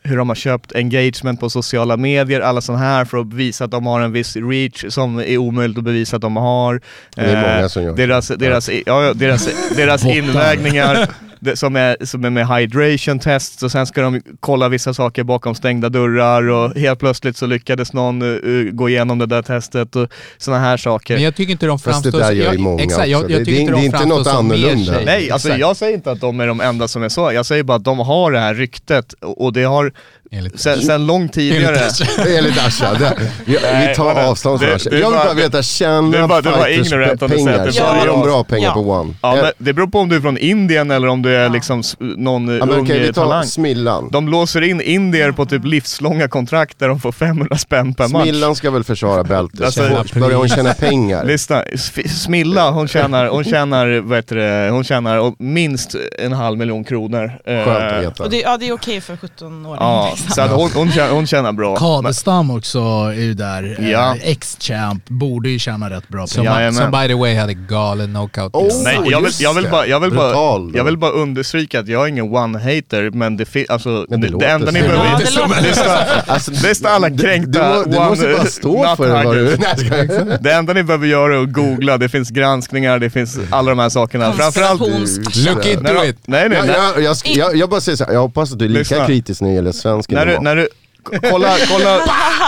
hur 0.04 0.16
de 0.16 0.28
har 0.28 0.34
köpt 0.36 0.74
engagement 0.74 1.40
på 1.40 1.50
sociala 1.50 1.96
medier, 1.96 2.40
alla 2.40 2.60
sådana 2.60 2.84
här 2.84 3.04
för 3.04 3.18
att 3.18 3.32
visa 3.32 3.64
att 3.64 3.70
de 3.70 3.86
har 3.86 4.00
en 4.00 4.12
viss 4.12 4.36
reach 4.36 4.84
som 4.88 5.18
är 5.18 5.38
omöjligt 5.38 5.78
att 5.78 5.84
bevisa 5.84 6.16
att 6.16 6.22
de 6.22 6.36
har. 6.36 6.80
Det 7.16 7.20
är 7.22 7.36
många 7.42 7.60
Eh, 7.60 7.66
som 7.68 7.82
gör 7.82 7.92
Deras, 7.96 8.28
deras, 8.28 8.68
ja, 8.68 8.80
ja, 8.86 9.14
deras, 9.14 9.48
deras 9.76 10.04
invägningar 10.04 11.08
det, 11.42 11.56
som, 11.56 11.76
är, 11.76 11.96
som 12.04 12.24
är 12.24 12.30
med 12.30 12.48
hydration 12.48 13.18
tests 13.18 13.62
och 13.62 13.72
sen 13.72 13.86
ska 13.86 14.02
de 14.02 14.22
kolla 14.40 14.68
vissa 14.68 14.94
saker 14.94 15.24
bakom 15.24 15.54
stängda 15.54 15.88
dörrar 15.88 16.48
och 16.48 16.74
helt 16.74 16.98
plötsligt 16.98 17.36
så 17.36 17.46
lyckades 17.46 17.92
någon 17.92 18.22
uh, 18.22 18.70
gå 18.72 18.88
igenom 18.88 19.18
det 19.18 19.26
där 19.26 19.42
testet 19.42 19.96
och 19.96 20.08
sådana 20.38 20.62
här 20.62 20.76
saker. 20.76 21.14
Men 21.14 21.22
jag 21.22 21.34
tycker 21.36 21.52
inte 21.52 21.66
de 21.66 21.78
Fast 21.78 22.04
det 22.04 22.10
framstår... 22.10 22.20
där 22.20 22.32
gör 22.32 22.44
jag, 22.44 22.54
ju 22.54 22.60
många 22.60 22.82
exakt, 22.82 23.08
jag, 23.08 23.30
jag 23.30 23.40
Det- 23.40 23.44
det- 23.44 23.58
inte 23.60 23.72
det 23.72 23.78
är 23.78 23.84
inte 23.84 23.98
framstår 23.98 24.18
något 24.18 24.26
annorlunda. 24.26 25.00
Nej, 25.04 25.30
alltså 25.30 25.48
Exakt. 25.48 25.60
jag 25.60 25.76
säger 25.76 25.94
inte 25.94 26.10
att 26.10 26.20
de 26.20 26.40
är 26.40 26.46
de 26.46 26.60
enda 26.60 26.88
som 26.88 27.02
är 27.02 27.08
så. 27.08 27.32
Jag 27.32 27.46
säger 27.46 27.62
bara 27.62 27.76
att 27.76 27.84
de 27.84 27.98
har 27.98 28.32
det 28.32 28.38
här 28.40 28.54
ryktet 28.54 29.12
och 29.20 29.52
det 29.52 29.64
har 29.64 29.92
Enligt- 30.34 30.60
sen, 30.60 30.80
sen 30.82 31.06
långt 31.06 31.32
tidigare. 31.32 31.78
Enligt 32.38 32.58
Asha. 32.66 32.96
Vi, 33.46 33.94
tar 33.96 34.14
avstånd 34.14 34.60
från 34.60 34.72
Asha. 34.74 34.90
Jag 34.90 35.10
vill 35.10 35.18
bara- 35.18 35.34
veta, 35.34 35.62
tjänar 35.62 36.28
bara- 36.28 36.40
det 36.40 36.50
var 36.50 36.64
fighters 36.64 36.90
pengar? 36.90 37.52
att 37.58 37.64
det 37.64 37.72
Tjänar 37.72 37.94
bara- 37.94 38.06
de 38.06 38.22
bra 38.22 38.44
pengar 38.44 38.68
Ja. 38.68 38.74
på 38.74 38.80
one? 38.80 39.14
Ja, 39.22 39.34
men 39.42 39.52
det 39.58 39.72
beror 39.72 39.86
på 39.86 39.98
om 39.98 40.08
du 40.08 40.16
är 40.16 40.20
från 40.20 40.38
Indien 40.38 40.90
eller 40.90 41.08
om 41.08 41.22
du 41.22 41.36
är 41.36 41.48
liksom 41.48 41.82
någon 41.98 42.48
ja, 42.48 42.66
men 42.66 42.70
ung 42.70 42.82
okej, 42.84 42.98
vi 43.00 43.06
tar 43.06 43.12
talang. 43.22 43.44
Smillan. 43.44 44.08
De 44.12 44.28
låser 44.28 44.62
in 44.62 44.80
indier 44.80 45.32
på 45.32 45.46
typ 45.46 45.64
livslånga 45.64 46.28
kontrakt 46.28 46.78
där 46.78 46.88
de 46.88 47.00
får 47.00 47.12
500 47.12 47.58
spänn 47.58 47.94
per 47.94 48.08
match. 48.08 48.22
Smillan 48.22 48.56
ska 48.56 48.70
väl 48.70 48.84
försvara 48.84 49.24
bältet? 49.24 49.60
Alltså, 49.60 50.04
Så 50.12 50.18
Börjar 50.18 50.36
hon 50.38 50.48
tjäna 50.48 50.74
pengar? 50.74 51.24
Lyssna, 51.24 51.64
Smilla 52.08 52.70
hon 52.70 52.88
tjänar, 52.88 53.26
hon 53.28 53.44
tjänar, 53.44 54.00
vad 54.00 54.18
heter 54.18 54.36
det, 54.36 54.70
hon 54.70 54.84
tjänar 54.84 55.32
minst 55.42 55.94
en 56.18 56.32
halv 56.32 56.58
miljon 56.58 56.84
kronor. 56.84 57.24
Eh, 57.46 57.64
Skönt 57.64 57.92
att 57.92 58.02
veta. 58.04 58.22
Och 58.24 58.30
det, 58.30 58.40
ja, 58.40 58.56
det 58.56 58.68
är 58.68 58.72
okej 58.72 59.00
för 59.00 59.16
17-åringar. 59.16 59.76
Ja, 59.80 60.14
så 60.30 60.40
att 60.40 60.50
hon, 60.50 60.70
hon, 60.74 60.92
tjänar, 60.92 61.10
hon 61.10 61.26
tjänar 61.26 61.52
bra. 61.52 61.76
Kadestam 61.76 62.50
också 62.50 62.78
är 62.78 63.12
ju 63.22 63.34
där. 63.34 63.76
Eh, 63.80 63.90
Ja. 63.90 64.16
Ex-champ, 64.22 65.08
borde 65.08 65.48
ju 65.50 65.58
tjäna 65.58 65.90
rätt 65.90 66.08
bra 66.08 66.26
Som, 66.26 66.44
pengar. 66.46 66.72
Som 66.72 66.90
by 66.90 67.08
the 67.08 67.14
way 67.14 67.34
hade 67.36 67.54
galen 67.54 68.10
knockout. 68.10 68.54
Oh, 68.54 68.82
Nej, 68.84 68.98
jag 69.10 69.20
vill, 69.20 69.32
jag 69.40 69.54
vill, 69.54 69.64
det. 69.64 69.70
bara, 69.70 69.86
jag 69.86 70.00
vill, 70.00 70.10
bara, 70.12 70.60
jag 70.74 70.84
vill 70.84 70.96
bara 70.98 71.10
understryka 71.10 71.80
att 71.80 71.88
jag 71.88 72.02
är 72.04 72.06
ingen 72.08 72.24
one-hater, 72.34 73.10
men 73.10 73.36
det, 73.36 73.44
fi- 73.44 73.66
alltså, 73.68 74.06
Men 74.08 74.20
det 74.20 74.28
det, 74.28 74.38
det 74.38 74.46
enda 74.46 74.70
ni 74.70 74.80
behöver... 74.80 75.04
Ja, 75.04 75.18
det, 75.18 75.24
det 75.62 75.74
det, 75.74 76.32
Alltså, 76.32 76.50
det 76.50 76.74
står 76.74 76.88
alla 76.88 77.08
du, 77.08 77.22
kränkta 77.22 77.78
du, 77.84 77.90
du 77.90 77.98
måste 77.98 78.26
one- 78.26 78.36
bara 78.36 78.46
stå 78.46 78.96
för 78.96 79.34
du... 79.34 79.56
skojar. 79.56 80.38
Det 80.42 80.52
enda 80.52 80.72
ni 80.72 80.82
behöver 80.82 81.06
göra 81.06 81.34
är 81.36 81.42
att 81.42 81.52
googla, 81.52 81.98
det 81.98 82.08
finns 82.08 82.30
granskningar, 82.30 82.98
det 82.98 83.10
finns 83.10 83.38
alla 83.50 83.70
de 83.70 83.78
här 83.78 83.88
sakerna. 83.88 84.32
Framförallt... 84.32 84.80
Look 84.80 85.66
into 85.66 86.04
it! 86.04 86.18
nej, 86.26 86.48
nej. 86.48 86.58
Jag, 86.58 86.66
nej. 86.66 86.76
jag, 86.96 87.02
jag, 87.04 87.16
jag, 87.24 87.56
jag 87.56 87.70
bara 87.70 87.80
säger 87.80 87.96
så 87.96 88.04
här, 88.04 88.12
jag 88.12 88.20
hoppas 88.20 88.52
att 88.52 88.58
du 88.58 88.64
är 88.64 88.68
lika 88.68 88.78
Lyssna. 88.78 89.06
kritisk 89.06 89.40
när 89.40 89.48
det 89.48 89.54
gäller 89.54 89.72
svensken. 90.12 90.44
När 90.44 90.56
du, 90.56 90.66
när 90.66 90.68
du, 91.20 91.30
kolla, 91.30 91.56
kolla, 91.68 92.00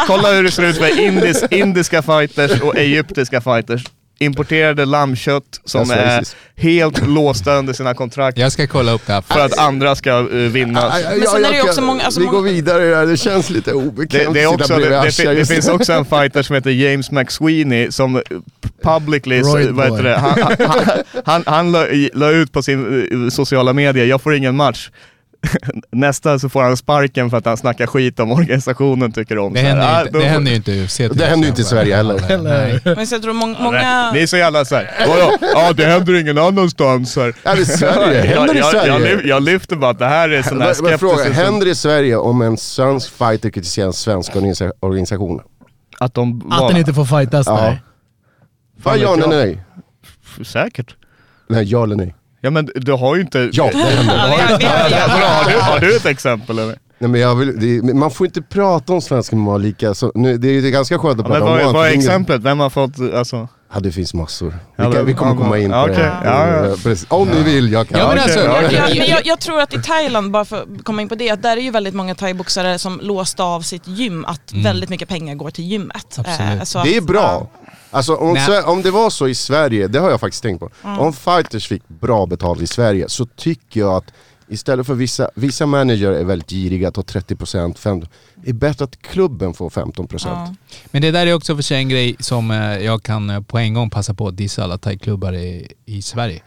kolla 0.07 0.33
hur 0.33 0.43
det 0.43 0.51
ser 0.51 0.63
ut 0.63 0.81
med 0.81 0.99
indis, 0.99 1.45
indiska 1.51 2.03
fighters 2.03 2.61
och 2.61 2.77
egyptiska 2.77 3.41
fighters. 3.41 3.85
Importerade 4.19 4.85
lammkött 4.85 5.61
som 5.65 5.85
That's 5.85 5.95
är 5.97 6.17
racist. 6.17 6.37
helt 6.57 7.07
låsta 7.09 7.55
under 7.55 7.73
sina 7.73 7.95
kontrakt 7.95 8.39
Jag 8.39 8.53
ska 8.53 8.67
kolla 8.67 8.93
upp 8.93 9.07
det 9.07 9.13
här. 9.13 9.21
för 9.21 9.41
att 9.41 9.59
andra 9.59 9.95
ska 9.95 10.19
uh, 10.21 10.27
vinna. 10.51 10.81
Ja, 10.81 11.01
ja, 11.01 11.09
Men 11.19 11.27
sen 11.29 11.43
jag 11.43 11.49
är 11.49 11.49
det 11.51 11.57
ju 11.57 11.61
kan- 11.61 11.69
också 11.69 11.81
många- 11.81 12.05
alltså 12.05 12.21
vi 12.21 12.27
många- 12.27 12.39
går 12.39 12.45
vidare, 12.45 12.85
där. 12.85 13.07
det 13.07 13.17
känns 13.17 13.51
lite 13.51 13.71
Det, 13.71 13.75
obekvämt 13.75 14.35
det, 14.35 14.43
är 14.43 14.47
att 14.47 14.53
sitta 14.53 14.65
också, 14.65 14.73
det, 14.75 14.79
bredvid 14.81 14.93
det, 14.93 14.99
Asha 15.09 15.11
fin- 15.23 15.27
det 15.27 15.39
just 15.39 15.51
finns 15.53 15.67
nu. 15.67 15.73
också 15.73 15.93
en 15.93 16.05
fighter 16.05 16.43
som 16.43 16.55
heter 16.55 16.71
James 16.71 17.11
McSweeney 17.11 17.91
som 17.91 18.23
publicly, 18.83 19.41
Roid 19.41 19.67
så, 19.67 19.73
vad 19.73 19.85
heter 19.85 20.03
boy. 20.03 20.03
det, 20.03 20.17
han, 20.17 20.39
han, 20.59 21.03
han, 21.25 21.43
han 21.47 21.73
la, 21.73 21.87
i- 21.89 22.11
la 22.15 22.31
ut 22.31 22.53
på 22.53 22.63
sin 22.63 23.09
eh, 23.25 23.29
sociala 23.31 23.73
medier, 23.73 24.05
jag 24.07 24.23
får 24.23 24.35
ingen 24.35 24.57
match. 24.57 24.91
Nästa 25.91 26.39
så 26.39 26.49
får 26.49 26.63
han 26.63 26.77
sparken 26.77 27.31
för 27.31 27.37
att 27.37 27.45
han 27.47 27.57
snackar 27.57 27.87
skit 27.87 28.21
om 28.21 28.33
organisationen 28.33 29.13
tycker 29.13 29.39
om. 29.39 29.53
Det 29.53 29.61
Så 29.61 29.67
här, 29.67 29.77
händer, 29.77 29.95
ah, 29.95 30.01
ju 30.01 30.07
inte, 30.07 30.13
då 30.13 30.19
det 30.19 30.25
får- 30.25 30.31
händer 30.33 30.51
ju 30.51 30.57
inte 30.57 30.73
i 30.73 30.85
UFC. 30.85 30.99
Det 30.99 31.25
händer 31.27 31.45
ju 31.47 31.49
inte 31.49 31.61
i. 31.61 31.65
Sverige 31.65 31.97
heller. 31.97 32.39
Nej. 32.43 32.81
Men 32.97 33.07
så 33.07 33.15
jag 33.15 33.23
tror 33.23 33.33
många, 33.33 33.53
Nej, 33.53 33.63
många 33.63 34.13
Ni 34.13 34.23
är 34.23 34.27
så 34.27 34.37
jävla 34.37 34.65
såhär, 34.65 34.91
vadå? 35.09 35.37
Ja 35.55 35.73
det 35.73 35.85
händer 35.85 36.15
ingen 36.21 36.39
annanstans 36.39 37.17
här. 37.17 37.35
Är 37.43 37.57
det 37.57 37.65
Sverige? 37.67 38.21
Händer 38.21 38.55
det 38.55 38.59
i 38.59 38.63
jag, 38.63 38.75
jag, 38.75 38.87
jag, 38.89 39.01
Sverige? 39.01 39.21
jag 39.29 39.43
lyfter 39.43 39.77
bara 39.77 39.91
att 39.91 39.99
det 39.99 40.07
här 40.07 40.29
är 40.29 40.43
sån 40.43 40.61
här 40.61 40.75
vad 40.81 41.01
fråga, 41.01 41.33
händer 41.33 41.65
det 41.67 41.71
i 41.73 41.75
Sverige 41.75 42.17
om 42.17 42.43
en 42.43 42.57
svensk 42.57 43.11
fighter 43.13 43.51
kritiserar 43.51 43.87
en 43.87 43.93
svensk 43.93 44.33
organisa- 44.35 44.73
organisation? 44.81 45.41
Att 45.99 46.15
de 46.15 46.53
Att 46.53 46.69
den 46.69 46.77
inte 46.77 46.95
får 46.95 47.05
fightas 47.05 47.47
Ja. 47.47 47.57
där. 47.57 47.83
Fan, 48.83 49.01
ja 49.01 49.15
eller 49.15 49.27
nej? 49.29 49.65
Säkert. 50.45 50.97
Nej, 51.49 51.65
ja 51.65 51.83
eller 51.85 51.97
nej? 51.97 52.15
Ja 52.45 52.51
men 52.51 52.69
du 52.75 52.93
har 52.93 53.15
ju 53.17 53.21
inte... 53.21 53.51
Ja, 53.53 53.71
det 53.73 53.79
händer. 53.79 54.15
Ja, 54.17 54.57
vi 54.59 54.65
har- 54.65 55.45
vi 55.45 55.53
vi 55.53 55.53
du, 55.53 55.61
har 55.61 55.79
du 55.81 55.97
ett 55.97 56.07
exempel 56.07 56.59
eller? 56.59 56.79
Nej, 56.99 57.11
men 57.11 57.21
jag 57.21 57.35
vill, 57.35 57.83
det, 57.87 57.95
man 57.95 58.11
får 58.11 58.27
inte 58.27 58.43
prata 58.43 58.93
om 58.93 59.01
svensk 59.01 59.33
MMA 59.33 59.57
lika, 59.57 59.95
så, 59.95 60.13
nu, 60.15 60.37
det, 60.39 60.49
är, 60.49 60.63
det 60.63 60.69
är 60.69 60.73
ganska 60.73 60.99
skönt 60.99 61.21
att 61.21 61.27
Ja, 61.27 61.33
men 61.33 61.41
prata 61.41 61.53
om 61.53 61.59
vad, 61.59 61.69
är- 61.69 61.73
vad 61.73 61.89
exemplet? 61.93 62.41
Vem 62.43 62.61
har 62.61 62.71
fått, 62.71 62.93
alltså? 63.15 63.49
Ja 63.75 63.81
det 63.81 63.93
finns 63.93 64.15
massor. 64.15 64.47
Vi, 64.51 64.55
Ja, 64.77 64.83
kan, 64.85 64.93
men- 64.93 65.07
vi 65.07 65.15
kommer 65.15 65.37
komma 65.37 65.59
in 65.59 65.71
på 65.71 65.77
Ja, 65.77 65.87
det. 65.87 67.05
Om 67.09 67.29
ni 67.29 67.43
vill, 67.43 67.73
jag 67.73 67.89
kan. 67.89 67.99
Ja, 67.99 68.09
men 68.09 68.19
alltså, 68.19 68.39
ja, 68.39 68.45
Ja, 68.63 68.67
okej. 68.67 68.79
ja, 68.89 68.95
men 68.99 69.09
jag, 69.09 69.21
jag 69.27 69.41
tror 69.41 69.61
att 69.61 69.75
i 69.75 69.83
Thailand, 69.83 70.31
bara 70.31 70.45
för 70.45 70.57
att 70.63 70.85
komma 70.85 71.03
in 71.03 71.09
på 71.09 71.15
det, 71.15 71.31
att 71.31 71.43
där 71.43 71.57
är 71.57 71.61
ju 71.61 71.71
väldigt 71.71 71.95
många 71.95 72.15
thaiboxare 72.15 72.79
som 72.79 73.01
låst 73.03 73.41
av 73.41 73.61
sitt 73.61 73.89
gym, 73.89 74.25
att 74.25 74.53
väldigt 74.55 74.91
mycket 74.91 75.09
pengar 75.09 75.35
går 75.35 75.51
till 75.51 75.65
gymmet. 75.65 76.17
Absolut. 76.19 76.59
Eh, 76.59 76.63
så 76.65 76.83
Det 76.83 76.97
är 76.97 77.01
bra. 77.01 77.47
Alltså 77.95 78.15
om, 78.15 78.35
om 78.67 78.83
det 78.83 78.91
var 78.91 79.11
så 79.11 79.29
i 79.29 79.35
Sverige, 79.35 79.89
det 79.89 79.99
har 79.99 80.11
jag 80.11 80.21
faktiskt 80.21 80.43
tänkt 80.43 80.61
på. 80.61 80.71
Om 80.83 81.13
fighters 81.13 81.69
fick 81.69 81.89
bra 81.89 82.27
betalt 82.27 82.63
i 82.63 82.67
Sverige 82.67 83.09
så 83.09 83.27
tycker 83.27 83.81
jag 83.81 83.93
att 83.93 84.13
istället 84.49 84.87
för 84.87 84.95
vissa, 84.95 85.31
vissa 85.35 85.67
manager 85.67 86.13
är 86.13 86.25
väldigt 86.25 86.51
giriga, 86.51 86.91
tar 86.91 87.03
30%, 87.03 87.75
50%. 87.77 88.07
Det 88.35 88.51
är 88.51 88.55
bättre 88.55 88.85
att 88.85 89.03
klubben 89.03 89.55
får 89.55 89.71
15%. 89.71 90.19
Ja. 90.25 90.55
Men 90.91 91.03
det 91.03 91.11
där 91.11 91.27
är 91.27 91.35
också 91.35 91.55
för 91.57 91.63
sig 91.63 91.77
en 91.77 91.89
grej 91.89 92.17
som 92.19 92.51
eh, 92.51 92.79
jag 92.79 93.03
kan 93.03 93.31
eh, 93.31 93.41
på 93.41 93.59
en 93.59 93.75
gång 93.75 93.91
passa 93.91 94.15
på 94.15 94.29
att 94.29 94.37
dissa 94.37 94.65
alla 94.65 94.79
thaiklubbar 94.79 95.33
i, 95.33 95.69
i 95.85 96.03
Sverige. 96.03 96.43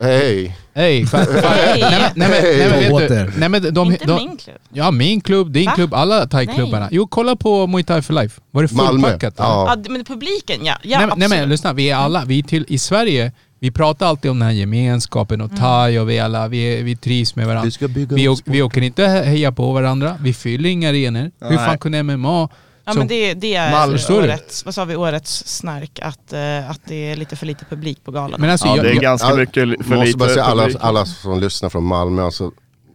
Hej! 0.00 0.56
hej, 0.74 1.06
nej, 1.12 1.12
men- 1.12 2.12
nej, 2.16 2.28
men- 2.28 2.30
nej, 2.42 2.70
men 2.70 2.78
vet 2.80 2.92
Åter. 2.92 3.24
du, 3.26 3.40
nej 3.40 3.48
men 3.48 3.74
de, 3.74 3.92
Inte 3.92 4.04
de, 4.04 4.14
min 4.16 4.36
klubb. 4.36 4.56
Ja, 4.72 4.90
min 4.90 5.20
klubb, 5.20 5.52
din 5.52 5.66
Va? 5.66 5.72
klubb, 5.74 5.94
alla 5.94 6.26
thaiklubbarna. 6.26 6.78
Nej. 6.84 6.88
Jo, 6.92 7.06
kolla 7.06 7.36
på 7.36 7.66
Muay 7.66 7.84
Thai 7.84 8.02
for 8.02 8.14
Life. 8.14 8.40
Var 8.50 8.62
det 8.62 8.72
Malmö. 8.72 9.08
fullpackat? 9.08 9.38
va? 9.38 9.44
Ja. 9.44 9.76
Ja, 9.84 9.90
men 9.92 10.04
publiken 10.04 10.64
ja. 10.64 10.74
ja 10.82 10.98
nej, 11.06 11.08
nej 11.16 11.28
men 11.28 11.48
lyssna, 11.48 11.72
vi 11.72 11.90
är 11.90 11.96
alla, 11.96 12.24
vi 12.24 12.38
är 12.38 12.42
till, 12.42 12.64
i 12.68 12.78
Sverige, 12.78 13.32
vi 13.60 13.70
pratar 13.70 14.06
alltid 14.06 14.30
om 14.30 14.38
den 14.38 14.46
här 14.48 14.54
gemenskapen 14.54 15.40
och 15.40 15.56
thai 15.56 15.98
och 15.98 16.10
vi 16.10 16.18
alla, 16.20 16.48
vi, 16.48 16.82
vi 16.82 16.96
trivs 16.96 17.36
med 17.36 17.46
varandra. 17.46 17.64
Vi 17.64 17.70
ska 17.70 17.88
bygga 17.88 18.16
Vi, 18.16 18.28
upp 18.28 18.32
åk, 18.38 18.42
vi 18.44 18.62
åker 18.62 18.82
inte 18.82 19.02
he- 19.06 19.22
heja 19.24 19.52
på 19.52 19.72
varandra, 19.72 20.16
vi 20.20 20.32
fyller 20.34 20.68
inga 20.70 20.88
arenor. 20.88 21.30
Hur 21.40 21.48
Nej. 21.48 21.58
fan 21.58 21.78
kunde 21.78 22.02
MMA... 22.02 22.48
Ja 22.84 22.94
men 22.94 23.06
det, 23.08 23.34
det 23.34 23.54
är 23.54 23.70
Malmö, 23.70 23.98
årets, 24.10 24.64
vad 24.64 24.74
sa 24.74 24.84
vi, 24.84 24.96
årets 24.96 25.46
snark, 25.46 25.98
att, 26.02 26.32
eh, 26.32 26.70
att 26.70 26.80
det 26.84 26.94
är 26.94 27.16
lite 27.16 27.36
för 27.36 27.46
lite 27.46 27.64
publik 27.64 28.04
på 28.04 28.10
galan. 28.10 28.40
Men 28.40 28.50
alltså, 28.50 28.66
Ja, 28.66 28.76
jag, 28.76 28.84
det 28.84 28.90
är 28.90 28.94
jag, 28.94 29.02
ganska 29.02 29.28
Ja, 29.28 29.36
mycket 29.36 29.54
för 29.54 29.68
måste 29.94 30.04
lite 30.06 30.18
bara 30.18 30.28
säga 30.28 30.44
alla, 30.44 30.68
alla 30.80 31.06
som 31.06 31.40
lyssnar 31.40 31.68
från 31.68 31.84
Malmö, 31.84 32.22
alltså, 32.24 32.50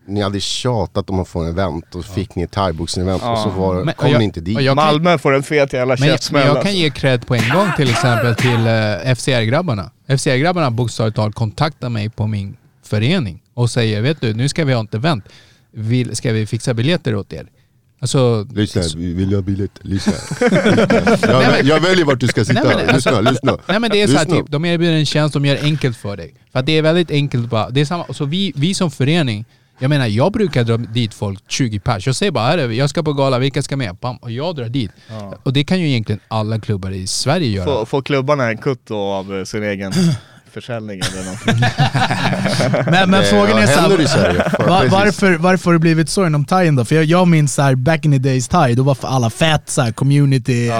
ni 0.07 0.21
hade 0.21 0.39
tjatat 0.39 1.09
om 1.09 1.19
att 1.19 1.27
få 1.27 1.39
en 1.39 1.47
event 1.49 1.95
och 1.95 2.05
fick 2.05 2.35
ni 2.35 2.43
ett 2.43 2.51
thaiboxning-event 2.55 3.31
och 3.31 3.37
så 3.37 3.49
var, 3.49 3.83
Men- 3.83 3.93
kom 3.93 4.11
jag- 4.11 4.19
ni 4.19 4.25
inte 4.25 4.41
dit. 4.41 4.55
jag 4.61 4.65
kan- 4.77 4.85
Malmö 4.85 5.17
får 5.17 5.35
en 5.35 5.43
fet 5.43 5.73
jävla 5.73 5.85
men, 5.85 5.97
jag, 5.99 5.99
men 5.99 6.09
käftsmäll. 6.17 6.47
jag 6.47 6.61
kan 6.63 6.75
ge 6.75 6.89
cred 6.89 7.27
på 7.27 7.35
en 7.35 7.49
gång 7.55 7.67
till 7.77 7.89
exempel 7.89 8.35
till 8.35 8.67
uh, 8.67 9.15
FCR-grabbarna. 9.15 9.91
FCR-grabbarna 10.07 10.71
bokstavligt 10.71 11.15
talat 11.15 11.35
kontaktar 11.35 11.89
mig 11.89 12.09
på 12.09 12.27
min 12.27 12.57
förening 12.83 13.41
och 13.53 13.69
säger 13.69 14.01
vet 14.01 14.21
du, 14.21 14.33
nu 14.33 14.49
ska 14.49 14.65
vi 14.65 14.73
ha 14.73 14.83
ett 14.83 14.93
event. 14.93 15.25
Vill, 15.71 16.15
ska 16.15 16.31
vi 16.31 16.45
fixa 16.45 16.73
biljetter 16.73 17.15
åt 17.15 17.33
er? 17.33 17.47
Alltså, 17.99 18.47
Lyssna, 18.53 18.81
vi 18.95 19.13
vill 19.13 19.33
ha 19.33 19.41
biljett, 19.41 19.71
lyssna. 19.81 20.13
jag, 21.21 21.63
jag 21.63 21.79
väljer 21.79 22.05
vart 22.05 22.19
du 22.19 22.27
ska 22.27 22.45
sitta, 22.45 22.63
Nej, 22.63 22.75
men 22.85 22.95
alltså- 22.95 23.09
lyssna, 23.09 23.31
lyssna. 23.31 23.57
Nej 23.67 23.79
men 23.79 23.91
det 23.91 24.01
är 24.01 24.07
så 24.07 24.13
här, 24.17 24.25
Lyssna. 24.25 24.41
typ, 24.41 24.51
de 24.51 24.65
erbjuder 24.65 24.93
en 24.93 25.05
tjänst, 25.05 25.33
de 25.33 25.45
gör 25.45 25.55
det 25.55 25.61
enkelt 25.61 25.97
för 25.97 26.17
dig. 26.17 26.33
För 26.51 26.59
att 26.59 26.65
det 26.65 26.77
är 26.77 26.81
väldigt 26.81 27.11
enkelt 27.11 27.49
bara, 27.49 27.69
det 27.69 27.81
är 27.81 27.85
samma, 27.85 28.05
så 28.13 28.25
vi, 28.25 28.53
vi 28.55 28.73
som 28.73 28.91
förening, 28.91 29.45
Jag 29.79 29.89
menar, 29.89 30.07
jag 30.07 30.31
brukar 30.31 30.63
dra 30.63 30.77
dit 30.77 31.13
folk 31.13 31.39
20 31.47 31.79
pers. 31.79 32.07
Jag 32.07 32.15
säger 32.15 32.31
bara, 32.31 32.45
här 32.45 32.57
är 32.57 32.67
vi, 32.67 32.77
jag 32.77 32.89
ska 32.89 33.03
på 33.03 33.13
gala, 33.13 33.39
vilka 33.39 33.61
ska 33.61 33.77
med? 33.77 33.95
Bam, 33.95 34.17
och 34.17 34.31
jag 34.31 34.55
drar 34.55 34.69
dit. 34.69 34.91
Och 35.43 35.53
det 35.53 35.63
kan 35.63 35.79
ju 35.79 35.87
egentligen 35.89 36.19
alla 36.27 36.59
klubbar 36.59 36.91
i 36.91 37.07
Sverige 37.07 37.47
göra. 37.49 37.65
Får, 37.65 37.85
får 37.85 38.01
klubbarna 38.01 38.49
en 38.49 38.57
kutt 38.57 38.91
av 38.91 39.37
eh, 39.37 39.43
sin 39.43 39.63
egen 39.63 39.93
försäljning 40.55 40.99
eller 41.11 41.23
någonting? 41.23 41.55
Men, 42.91 43.09
men 43.09 43.21
Eh, 43.21 43.29
frågan 43.29 43.57
är 43.57 43.67
så 43.67 43.79
händer 43.79 44.01
i 44.01 44.07
Sverige? 44.07 44.41
här, 44.45 44.67
va, 44.67 44.77
Precis. 44.79 44.91
varför, 44.93 45.37
varför 45.37 45.65
har 45.65 45.73
det 45.73 45.79
blivit 45.79 46.09
så 46.09 46.25
inom 46.25 46.45
thaien 46.45 46.75
då? 46.75 46.85
För 46.85 46.95
jag, 46.95 47.05
jag 47.05 47.27
minns 47.27 47.53
så 47.53 47.61
här, 47.61 47.75
back 47.75 48.05
in 48.05 48.11
the 48.11 48.17
days 48.29 48.47
thai, 48.47 48.75
då 48.75 48.83
var 48.83 48.95
för 48.95 49.07
alla 49.07 49.29
fett 49.29 49.69
så 49.69 49.81
här, 49.81 49.91
community, 49.91 50.71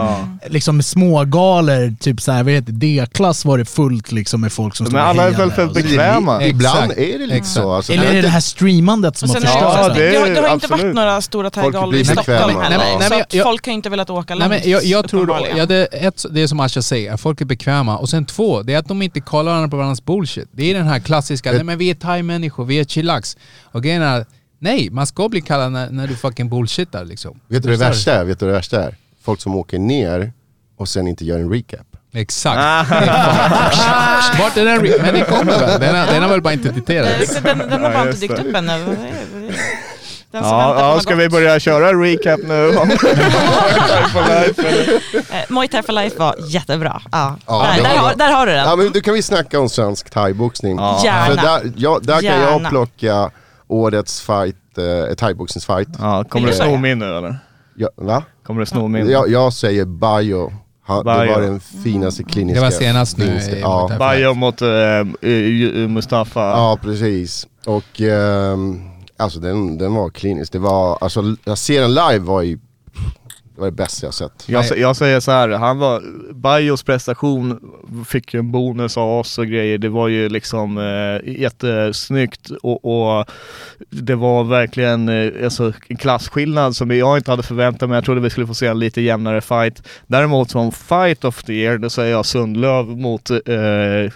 liksom 0.48 0.82
smågalor, 0.84 1.96
typ 2.00 2.22
så 2.22 2.32
här, 2.32 2.44
vad 2.44 2.54
heter 2.54 2.72
det, 2.72 2.88
D-klass 3.02 3.46
var 3.46 3.58
det 3.58 3.66
fullt 3.66 4.12
liksom 4.12 4.42
med 4.42 4.52
folk 4.52 4.76
som 4.76 4.84
Men 4.84 4.90
stod 4.92 5.02
och 5.02 5.08
alla 5.08 5.24
är 5.24 5.32
väl 5.32 5.52
så- 5.52 5.74
bekväma? 5.74 6.44
Ibland 6.44 6.92
Exakt. 6.92 7.00
är 7.00 7.20
det 7.20 7.26
lite 7.26 7.48
så. 7.48 7.72
Alltså, 7.72 7.94
Eller 7.94 8.04
är 8.06 8.14
det 8.14 8.22
det 8.22 8.28
här 8.28 8.40
streamandet 8.40 9.18
som 9.18 9.30
har 9.30 9.36
förstört 9.36 9.62
Ja, 9.62 9.88
det? 9.90 9.94
det- 9.94 10.10
det, 10.12 10.18
har, 10.18 10.28
det 10.30 10.42
har 10.48 10.54
inte 10.54 10.68
varit 10.68 10.96
några 10.96 11.22
stora 11.22 11.50
thaigalor 11.50 11.90
blir 11.90 12.02
i 12.02 12.06
Stockholm 12.06 12.38
bekväma. 12.38 12.64
heller. 12.64 12.78
Nej, 12.78 12.88
men- 12.90 13.00
nej, 13.00 13.08
så 13.10 13.14
men 13.16 13.22
att 13.22 13.34
jag- 13.34 13.44
folk 13.44 13.66
har 13.66 13.74
inte 13.74 13.90
velat 13.90 14.10
åka 14.10 14.36
Nej, 14.36 14.50
långt. 14.50 14.62
men 14.64 14.72
jag, 14.72 14.84
jag 14.84 15.10
tror, 15.10 15.40
ja, 15.58 15.66
det, 15.66 15.86
ett, 15.86 16.26
det 16.32 16.42
är 16.42 16.48
som 16.48 16.60
Asha 16.60 16.82
säger, 16.82 17.18
folk 17.18 17.42
är 17.42 17.46
bekväma. 17.46 17.98
Och 17.98 18.10
sen 18.10 18.26
två, 18.26 18.62
det 18.62 18.74
är 18.74 18.78
att 18.78 18.88
de 18.88 19.02
inte 19.02 19.20
kollar 19.22 19.65
varandra 19.66 19.72
på 19.72 19.78
varandras 19.78 20.06
bullshit. 20.06 20.50
Det 20.52 20.64
är 20.72 20.74
den 20.74 20.88
här 20.88 21.00
klassiska, 21.00 21.52
nej 21.52 21.64
men 21.64 21.78
vi 21.78 21.90
är 21.90 21.96
thai-människor, 21.96 22.66
vi 22.66 22.80
är 22.80 22.84
chillax. 22.86 23.38
Och 23.64 23.84
grejen 23.84 24.02
är, 24.02 24.26
nej, 24.60 24.90
man 24.92 25.08
ska 25.08 25.30
bli 25.30 25.42
kallad 25.42 25.72
när, 25.72 25.90
när 25.90 26.08
du 26.08 26.16
fucking 26.16 26.50
bullshittar 26.50 27.06
liksom. 27.06 27.40
Vet 27.48 27.64
du 27.64 27.70
det 27.70 27.78
värsta 27.78 28.14
är? 28.14 28.24
Vet 28.24 28.40
du 28.40 28.46
det 28.46 28.52
värsta 28.52 28.84
är? 28.84 28.96
Folk 29.24 29.42
som 29.42 29.56
åker 29.56 29.80
ner 29.80 30.34
och 30.78 30.90
sen 30.90 31.08
inte 31.08 31.26
gör 31.26 31.40
en 31.40 31.50
recap. 31.54 31.88
Exakt. 32.14 32.90
Vart 34.40 34.58
är 34.58 34.66
den? 34.66 35.02
Men 35.02 35.14
den 35.14 35.26
kommer 35.26 35.60
väl? 35.60 35.80
Den 35.80 36.24
har, 36.24 36.30
väl 36.30 36.42
bara 36.42 36.54
inte 36.54 36.74
titerat. 36.74 37.10
Eh, 37.10 37.44
Den, 37.44 37.58
den 37.58 37.84
har 37.84 37.94
bara 37.94 38.08
inte 38.08 38.20
dykt 38.20 38.36
det. 38.36 38.42
upp 38.50 38.56
ännu. 38.56 38.98
Den 40.36 40.44
som 40.44 40.52
Ja, 40.52 40.80
ja, 40.80 41.00
ska 41.00 41.16
vi 41.16 41.30
börja 41.30 41.60
köra 41.60 41.94
recap 42.04 42.40
nu? 42.44 42.54
eller? 44.18 44.94
Eh, 45.34 45.46
Muay 45.50 45.68
Thai 45.68 45.84
for 45.84 45.94
Life 45.94 46.20
var 46.20 46.36
jättebra. 46.48 47.02
Ja. 47.12 47.36
Ja, 47.48 47.68
där, 47.76 47.84
där, 47.84 47.98
har, 47.98 48.16
där 48.16 48.32
har 48.32 48.46
du 48.46 48.52
den. 48.52 48.66
Ja 48.66 48.76
men 48.76 48.92
då 48.92 49.02
kan 49.02 49.14
vi 49.14 49.22
snacka 49.22 49.60
om 49.60 49.70
svensk 49.70 50.10
thaiboxning. 50.10 50.78
Ja. 50.78 51.02
Gärna. 51.04 51.26
För 51.26 51.36
där, 51.36 51.74
ja, 51.76 52.00
där 52.02 52.22
kan 52.22 52.42
jag 52.42 52.52
Gärna. 52.52 52.70
plocka 52.70 53.32
årets 53.68 54.22
fight, 54.22 54.78
eh, 54.78 55.16
thaiboxningsfight. 55.16 55.90
Ja, 56.00 56.24
kommer 56.30 56.48
du 56.48 56.54
sno 56.54 56.78
min 56.78 57.00
nu 57.00 57.18
eller? 57.18 57.38
Ja, 57.76 57.90
va? 57.96 58.24
Kommer 58.44 58.60
du 58.60 58.66
sno 58.66 58.88
min? 58.88 59.10
Jag, 59.10 59.30
jag 59.30 59.54
säger 59.54 59.86
Bayo. 59.86 60.54
Han, 60.86 61.06
Det 61.06 61.12
var 61.14 61.42
den 61.42 61.60
finaste 61.60 62.24
kliniska... 62.24 62.60
Det 62.60 62.66
var 62.66 62.72
senast 62.72 63.18
nu 63.18 63.26
i 63.26 63.60
Ja, 63.62 63.88
Muay 63.88 64.00
Bayo 64.00 64.34
mot 64.34 64.62
uh, 64.62 65.88
Mustafa. 65.88 66.40
ja, 66.40 66.80
precis. 66.82 67.48
Och 67.66 68.02
ehm, 68.02 68.95
alltså 69.18 69.40
den, 69.40 69.78
den 69.78 69.94
var 69.94 70.10
klinisk. 70.10 70.52
Det 70.52 70.60
var, 70.60 70.98
alltså 71.02 71.36
jag 71.44 71.58
ser 71.58 71.82
den 71.82 71.94
live 71.94 72.20
var 72.20 72.42
ju, 72.42 72.60
det 73.56 73.62
var 73.62 73.68
det 73.68 73.72
bästa 73.76 74.06
jag 74.06 74.14
sett. 74.14 74.44
Jag, 74.46 74.66
jag 74.78 74.96
säger 74.96 75.20
så 75.20 75.32
här, 75.32 75.50
han 75.50 75.78
var, 75.80 76.02
Bajos 76.34 76.84
prestation 76.84 77.60
fick 78.08 78.34
ju 78.34 78.40
en 78.40 78.52
bonus 78.52 78.98
av 78.98 79.20
oss 79.20 79.38
och 79.38 79.48
grejer. 79.48 79.78
Det 79.78 79.90
var 79.90 80.08
ju 80.08 80.30
liksom 80.30 80.78
eh, 80.78 81.34
jättesnyggt 81.42 82.50
och, 82.64 82.86
och 82.86 83.26
det 83.90 84.16
var 84.16 84.44
verkligen 84.44 85.10
eh, 85.10 85.44
alltså, 85.44 85.74
en 85.88 85.98
klasskillnad 85.98 86.76
som 86.76 86.92
jag 86.92 87.18
inte 87.18 87.32
hade 87.32 87.44
förväntat 87.44 87.90
mig. 87.90 87.98
Jag 87.98 88.06
trodde 88.06 88.22
vi 88.22 88.30
skulle 88.30 88.48
få 88.48 88.54
se 88.54 88.68
en 88.68 88.80
lite 88.80 89.02
jämnare 89.02 89.42
fight. 89.42 89.88
Däremot 90.08 90.50
som 90.50 90.72
fight 90.72 91.26
of 91.26 91.44
the 91.44 91.54
year, 91.54 91.78
då 91.78 91.90
säger 91.90 92.12
jag 92.12 92.26
Sundlöv 92.26 92.86
mot 92.86 93.30
eh, 93.30 93.38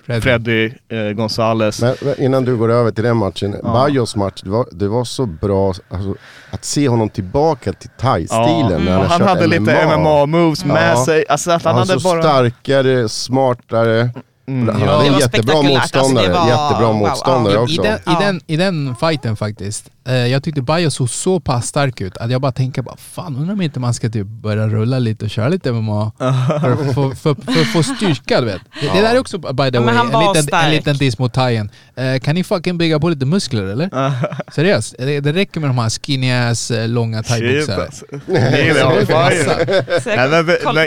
Freddy. 0.04 0.22
Freddy 0.22 0.72
eh, 0.90 1.12
Gonzales. 1.12 1.82
Men 1.82 1.96
men 2.02 2.22
innan 2.22 2.46
du 2.46 2.58
går 2.58 2.72
över 2.72 2.92
till 2.92 3.04
den 3.04 3.18
matchen, 3.18 3.56
Ja. 3.64 3.74
Bajos 3.74 4.16
match, 4.16 4.42
det 4.44 4.50
var, 4.50 4.66
det 4.72 4.88
var 4.88 5.04
så 5.04 5.26
bra 5.26 5.74
alltså, 5.90 6.16
att 6.52 6.66
se 6.66 6.89
honom 6.89 7.10
tillbaka 7.10 7.74
till 7.74 7.89
thai-stilen 7.89 8.86
när 8.86 8.97
och 8.97 9.02
han, 9.04 9.12
han 9.12 9.20
kört 9.20 9.28
hade 9.30 9.47
lite 9.47 9.86
MMA-moves 9.86 10.66
med 10.66 10.91
Ja. 10.91 11.06
sig. 11.06 11.26
Alltså 11.30 11.52
att 11.52 11.64
Han, 11.64 11.76
han, 11.76 11.88
hade 11.88 12.00
så 12.00 12.10
bara... 12.10 12.22
starkare, 12.22 13.10
smartare. 13.10 14.10
Mm. 14.50 14.68
Han 14.76 14.82
Ja, 14.82 14.88
hade 14.91 15.04
det 15.04 15.08
en 15.08 15.14
var 15.14 15.20
jättebra. 15.22 15.54
Alltså, 15.58 15.74
motståndare, 15.74 16.28
det 16.28 16.34
var- 16.34 16.47
jättebra 16.47 16.88
wow, 16.88 16.95
motståndare 16.95 17.58
wow. 17.58 17.70
I 17.70 17.74
också. 17.74 17.82
den, 17.82 17.95
i, 17.97 18.02
Ja. 18.06 18.20
den, 18.20 18.41
I 18.47 18.58
den 18.58 18.95
fighten 19.00 19.36
faktiskt, 19.36 19.89
eh, 20.08 20.14
jag 20.14 20.43
tyckte 20.43 20.62
Bayo 20.62 20.89
såg 20.91 21.10
så 21.10 21.39
pass 21.39 21.68
stark 21.68 22.02
ut 22.02 22.18
att 22.18 22.32
jag 22.32 22.41
bara 22.41 22.52
tänker 22.52 22.82
bara 22.82 22.97
fan 22.97 23.36
undrar 23.36 23.54
om 23.54 23.62
inte 23.62 23.80
man 23.80 23.93
ska 23.93 24.10
typ 24.10 24.28
börja 24.28 24.68
rulla 24.68 25.00
lite 25.00 25.26
och 25.26 25.32
köra 25.32 25.47
lite 25.50 25.72
MMA 25.72 26.12
för, 26.62 26.72
att 26.72 26.95
få- 26.95 27.16
för, 27.16 27.52
för 27.54 27.62
att 27.62 27.68
få 27.74 27.84
styrka 27.84 28.39
du 28.39 28.45
vet. 28.45 28.62
Det, 28.82 28.88
det 28.93 29.02
där 29.02 29.16
är 29.16 29.20
också 29.20 29.38
by 29.38 29.72
the 29.72 29.78
Ja, 29.78 29.82
way 29.82 29.95
en 29.95 30.36
liten, 30.36 30.60
en 30.60 30.72
liten 30.72 30.97
diss 30.97 31.20
mot 31.20 31.34
thaien. 31.34 31.70
Eh, 31.95 32.20
kan 32.20 32.36
ni 32.36 32.43
fucking 32.43 32.78
bygga 32.78 33.00
på 33.00 33.10
lite 33.10 33.26
muskler 33.26 33.64
eller? 33.64 33.89
Seriöst, 34.56 34.95
det, 35.00 35.20
det 35.20 35.34
räcker 35.34 35.60
med 35.60 35.70
de 35.70 35.78
här 35.78 35.89
skinny 35.89 36.32
ass 36.32 36.72
eh, 36.72 36.88
långa 36.88 37.24
Shit 37.24 37.28
thaiboxare. 37.38 37.84
alltså. 37.84 38.06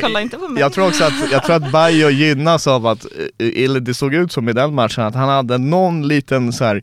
Kolla, 0.03 0.21
inte 0.21 0.39
på 0.39 0.49
mig. 0.49 0.61
Jag 0.61 0.73
tror 0.73 0.89
också 0.89 1.05
att, 1.05 1.13
jag 1.33 1.45
tror 1.45 1.57
att 1.57 1.73
Bayo 1.73 2.11
gynnas 2.11 2.67
av 2.67 2.87
att, 2.87 3.05
eh, 3.05 3.47
eller 3.57 3.81
det 3.81 3.95
såg 3.95 4.15
ut 4.15 4.33
som 4.33 4.49
i 4.49 4.53
den 4.53 4.75
matchen, 4.75 5.05
att 5.05 5.15
han 5.15 5.29
hade 5.29 5.59
någon 5.59 6.09
liten 6.09 6.53
så 6.53 6.65
här 6.65 6.83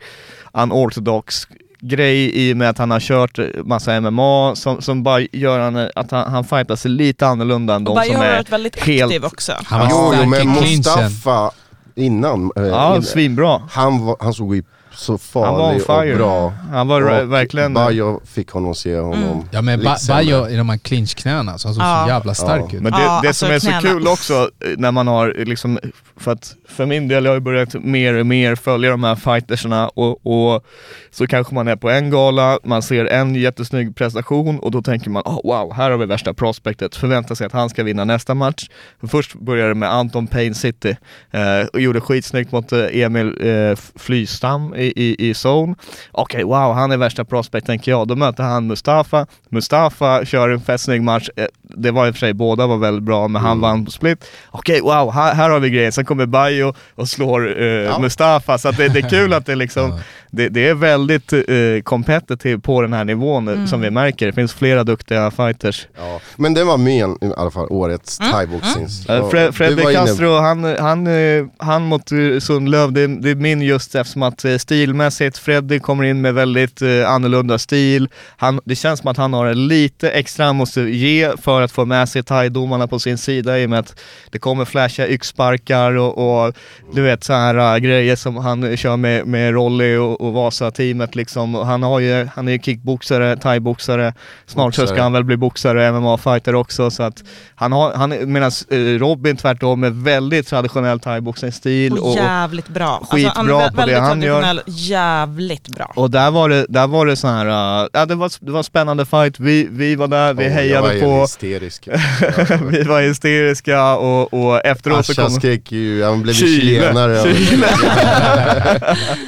unortodox 0.53 1.47
grej 1.81 2.31
i 2.33 2.53
och 2.53 2.57
med 2.57 2.69
att 2.69 2.77
han 2.77 2.91
har 2.91 2.99
kört 2.99 3.39
massa 3.63 4.01
MMA 4.01 4.55
som, 4.55 4.81
som 4.81 5.03
bara 5.03 5.21
gör 5.31 5.59
han, 5.59 5.89
att 5.95 6.11
han, 6.11 6.31
han 6.31 6.43
fightar 6.43 6.75
sig 6.75 6.91
lite 6.91 7.27
annorlunda 7.27 7.75
än 7.75 7.83
de 7.83 7.97
och 7.97 8.05
som 8.05 8.15
har 8.15 8.25
är 8.25 8.35
varit 8.35 8.51
väldigt 8.51 8.79
helt... 8.79 9.03
aktiv 9.03 9.25
också. 9.25 9.53
Han 9.65 9.79
var 9.89 10.15
Jo, 10.23 10.29
men. 10.29 10.47
Mustafa 10.47 11.51
innan, 11.95 12.51
eh, 12.55 12.63
Ja, 12.63 12.95
in- 12.95 13.03
svinbra. 13.03 13.61
han, 13.71 14.05
var, 14.05 14.17
han 14.19 14.33
såg 14.33 14.55
ju 14.55 14.63
så 14.99 15.19
Han 15.33 15.41
var 15.55 15.73
on 15.73 15.79
farlig 15.79 16.13
fire. 16.13 16.23
och 16.23 16.29
bra. 16.29 16.53
Han 16.71 16.87
var 16.87 17.01
Och 17.01 17.31
verkligen... 17.31 17.73
Bayo 17.73 18.21
fick 18.25 18.49
honom 18.51 18.75
se 18.75 18.97
honom 18.97 19.23
Mm. 19.23 19.37
Ja 19.51 19.61
men 19.61 19.83
ba. 19.83 19.95
Bayo 20.07 20.49
i 20.49 20.55
de 20.55 20.69
här 20.69 20.77
clinchknäna, 20.77 21.57
så 21.57 21.67
han 21.67 21.75
såg 21.75 21.83
Ja. 21.83 22.03
så 22.05 22.09
jävla 22.09 22.33
stark 22.33 22.65
Ja. 22.69 22.77
ut. 22.77 22.81
Men 22.83 22.91
det, 22.91 22.99
Ja, 23.01 23.19
det 23.21 23.27
alltså 23.27 23.45
som 23.45 23.55
är 23.55 23.59
så 23.59 23.67
knäna. 23.67 23.81
kul 23.81 24.07
också 24.07 24.33
eh, 24.33 24.69
när 24.77 24.91
man 24.91 25.07
har 25.07 25.33
liksom, 25.45 25.79
för 26.17 26.31
att 26.31 26.55
för 26.67 26.85
min 26.85 27.07
del, 27.07 27.23
jag 27.25 27.31
har 27.31 27.35
ju 27.35 27.41
börjat 27.41 27.73
mer 27.73 28.13
och 28.13 28.25
mer 28.25 28.55
följa 28.55 28.89
de 28.91 29.03
här 29.03 29.15
fightersna 29.15 29.87
och, 29.89 30.25
och 30.27 30.65
så 31.11 31.27
kanske 31.27 31.55
man 31.55 31.67
är 31.67 31.75
på 31.75 31.89
en 31.89 32.09
gala, 32.09 32.59
man 32.63 32.81
ser 32.81 33.05
en 33.05 33.35
jättesnygg 33.35 33.95
prestation 33.95 34.59
och 34.59 34.71
då 34.71 34.81
tänker 34.81 35.09
man 35.09 35.23
oh, 35.25 35.39
wow, 35.43 35.73
här 35.73 35.91
har 35.91 35.97
vi 35.97 36.05
värsta 36.05 36.33
prospektet, 36.33 36.95
förväntar 36.95 37.35
sig 37.35 37.45
att 37.47 37.53
han 37.53 37.69
ska 37.69 37.83
vinna 37.83 38.03
nästa 38.05 38.33
match. 38.33 38.69
För 38.99 39.07
först 39.07 39.33
började 39.35 39.69
det 39.69 39.75
med 39.75 39.93
Anton 39.93 40.27
Payne 40.27 40.55
City 40.55 40.95
eh, 41.31 41.67
och 41.73 41.79
gjorde 41.81 42.01
skitsnyggt 42.01 42.51
mot 42.51 42.71
eh, 42.71 42.79
Emil 42.93 43.47
eh, 43.47 43.75
Flystam 43.95 44.75
i, 44.75 44.88
i, 44.95 45.29
i 45.29 45.33
zone. 45.45 45.75
Okej, 46.11 46.43
wow, 46.43 46.73
han 46.73 46.91
är 46.91 46.97
värsta 46.97 47.25
prospect 47.25 47.67
tänker 47.67 47.91
jag. 47.91 48.07
Då 48.07 48.15
möter 48.15 48.43
han 48.43 48.67
Mustafa. 48.67 49.27
Mustafa 49.49 50.25
kör 50.25 50.49
en 50.49 50.61
fett 50.61 50.81
snygg 50.81 51.01
match. 51.01 51.29
Eh, 51.35 51.45
Eh, 51.69 51.75
Det 51.77 51.91
var 51.91 52.07
i 52.07 52.09
och 52.09 52.15
för 52.15 52.19
sig, 52.19 52.33
båda 52.33 52.67
var 52.67 52.77
väldigt 52.77 53.03
bra, 53.03 53.27
men 53.27 53.41
han 53.41 53.61
vann 53.61 53.85
på 53.85 53.91
split. 53.91 54.25
Okej, 54.51 54.81
wow, 54.81 55.11
här, 55.11 55.33
här 55.33 55.49
har 55.49 55.59
vi 55.59 55.69
grejen. 55.69 55.91
Sen 55.91 56.05
kommer 56.05 56.25
Bayo 56.25 56.73
och 56.95 57.07
slår 57.09 57.61
eh, 57.63 57.99
Mustafa, 57.99 58.57
så 58.57 58.69
att 58.69 58.77
det, 58.77 58.87
det 58.87 58.99
är 58.99 59.09
kul 59.09 59.33
att 59.33 59.45
det 59.45 59.55
liksom, 59.55 59.99
det, 60.31 60.49
det 60.49 60.67
är 60.67 60.73
väldigt 60.73 61.33
eh, 61.33 61.39
competitive 61.83 62.59
på 62.59 62.81
den 62.81 62.93
här 62.93 63.03
nivån 63.05 63.47
eh, 63.47 63.65
som 63.65 63.81
vi 63.81 63.89
märker. 63.91 64.25
Det 64.25 64.33
finns 64.33 64.53
flera 64.53 64.83
duktiga 64.83 65.31
fighters. 65.31 65.87
Ja. 65.97 66.19
Men 66.35 66.53
det 66.53 66.63
var 66.63 66.77
min, 66.77 67.17
i 67.21 67.31
alla 67.37 67.51
fall, 67.51 67.67
årets 67.69 68.17
thaiboxnings. 68.17 69.09
Eh, 69.09 69.19
Och 69.19 69.31
Fred, 69.31 69.55
Fredrik 69.55 69.85
Castro, 69.95 70.35
han, 70.37 70.63
han, 70.79 71.07
eh, 71.07 71.45
han 71.57 71.83
mot 71.83 72.11
eh, 72.11 72.39
Sundlöv, 72.39 72.91
det, 72.93 73.07
det 73.07 73.29
är 73.29 73.35
min 73.35 73.61
just 73.61 73.95
eftersom 73.95 74.23
att 74.23 74.45
eh, 74.45 74.57
stilmässigt, 74.57 75.37
Freddy 75.37 75.79
kommer 75.79 76.03
in 76.03 76.21
med 76.21 76.33
väldigt 76.33 76.81
eh, 76.81 77.09
annorlunda 77.11 77.57
stil. 77.57 78.09
Han, 78.37 78.59
det 78.65 78.75
känns 78.75 78.99
som 78.99 79.07
att 79.11 79.17
han 79.17 79.33
har 79.33 79.45
en 79.45 79.67
lite 79.67 80.09
extra 80.11 80.45
han 80.45 80.55
måste 80.55 80.81
ge 80.81 81.31
för 81.41 81.58
att 81.61 81.71
få 81.71 81.85
med 81.85 82.09
sig 82.09 82.23
thaidomarna 82.23 82.87
på 82.87 82.99
sin 82.99 83.17
sida 83.17 83.59
i 83.59 83.65
och 83.65 83.69
med 83.69 83.79
att 83.79 83.99
det 84.31 84.39
kommer 84.39 84.65
flasha 84.65 85.07
yxsparkar 85.07 85.91
och, 85.97 86.45
och 86.45 86.53
du 86.93 87.01
vet 87.01 87.23
så 87.23 87.33
här 87.33 87.75
äh, 87.75 87.77
grejer 87.77 88.15
som 88.15 88.37
han 88.37 88.77
kör 88.77 88.97
med, 88.97 89.27
med 89.27 89.53
Rolly 89.53 89.95
och, 89.95 90.21
och 90.21 90.33
Vasa-teamet 90.33 91.15
liksom. 91.15 91.55
Och 91.55 91.65
Han, 91.65 91.83
har 91.83 91.99
ju, 91.99 92.27
han 92.35 92.47
är 92.47 92.51
ju 92.51 92.59
kickboxare, 92.59 93.37
thaiboxare, 93.37 94.13
snart 94.45 94.75
så 94.75 94.87
ska 94.87 95.01
han 95.01 95.13
väl 95.13 95.23
bli 95.23 95.37
boxare, 95.37 95.91
MMA-fighter 95.91 96.53
också 96.55 96.91
så 96.91 97.03
att 97.03 97.23
han 97.55 97.71
har, 97.71 97.93
han, 97.93 98.31
medan 98.33 98.51
eh, 98.69 98.77
Robin 98.77 99.37
tvärtom 99.37 99.83
är 99.83 99.89
väldigt 99.89 100.47
traditionell 100.47 100.99
thaiboxningsstil 100.99 101.93
Och 101.93 102.09
och, 102.09 102.15
jävligt 102.15 102.67
bra. 102.67 103.01
skitbra 103.09 103.31
han 103.35 103.49
är 103.49 103.69
på 103.69 103.75
det 103.75 103.85
väldigt 103.85 103.99
han 103.99 104.21
gör. 104.21 104.61
jävligt 104.67 105.67
bra. 105.67 105.91
och 105.95 106.11
där 106.11 106.31
var 106.31 106.49
det, 106.49 106.65
där 106.69 106.87
var 106.87 107.05
det 107.05 107.15
så 107.15 107.27
här, 107.27 107.45
äh, 107.83 107.87
ja 107.93 108.05
det 108.05 108.15
var, 108.15 108.31
det 108.45 108.51
var 108.51 108.57
en 108.57 108.63
spännande 108.63 109.05
fight, 109.05 109.39
vi, 109.39 109.67
vi 109.71 109.95
var 109.95 110.07
där, 110.07 110.33
vi 110.33 110.43
var 110.43 110.51
hejade 110.51 110.99
på, 110.99 111.27
hysterisk. 111.49 111.87
vi 112.71 112.83
var 112.83 113.01
hysteriska 113.01 113.95
och, 113.95 114.33
och 114.33 114.65
efteråt 114.65 115.05
så 115.05 115.11
Asha 115.11 115.21
kom... 115.23 115.31
skrek 115.31 115.71
ju, 115.71 116.03
han 116.03 116.21
blev 116.21 116.33
chilenare. 116.33 117.35
Chile. 117.35 117.67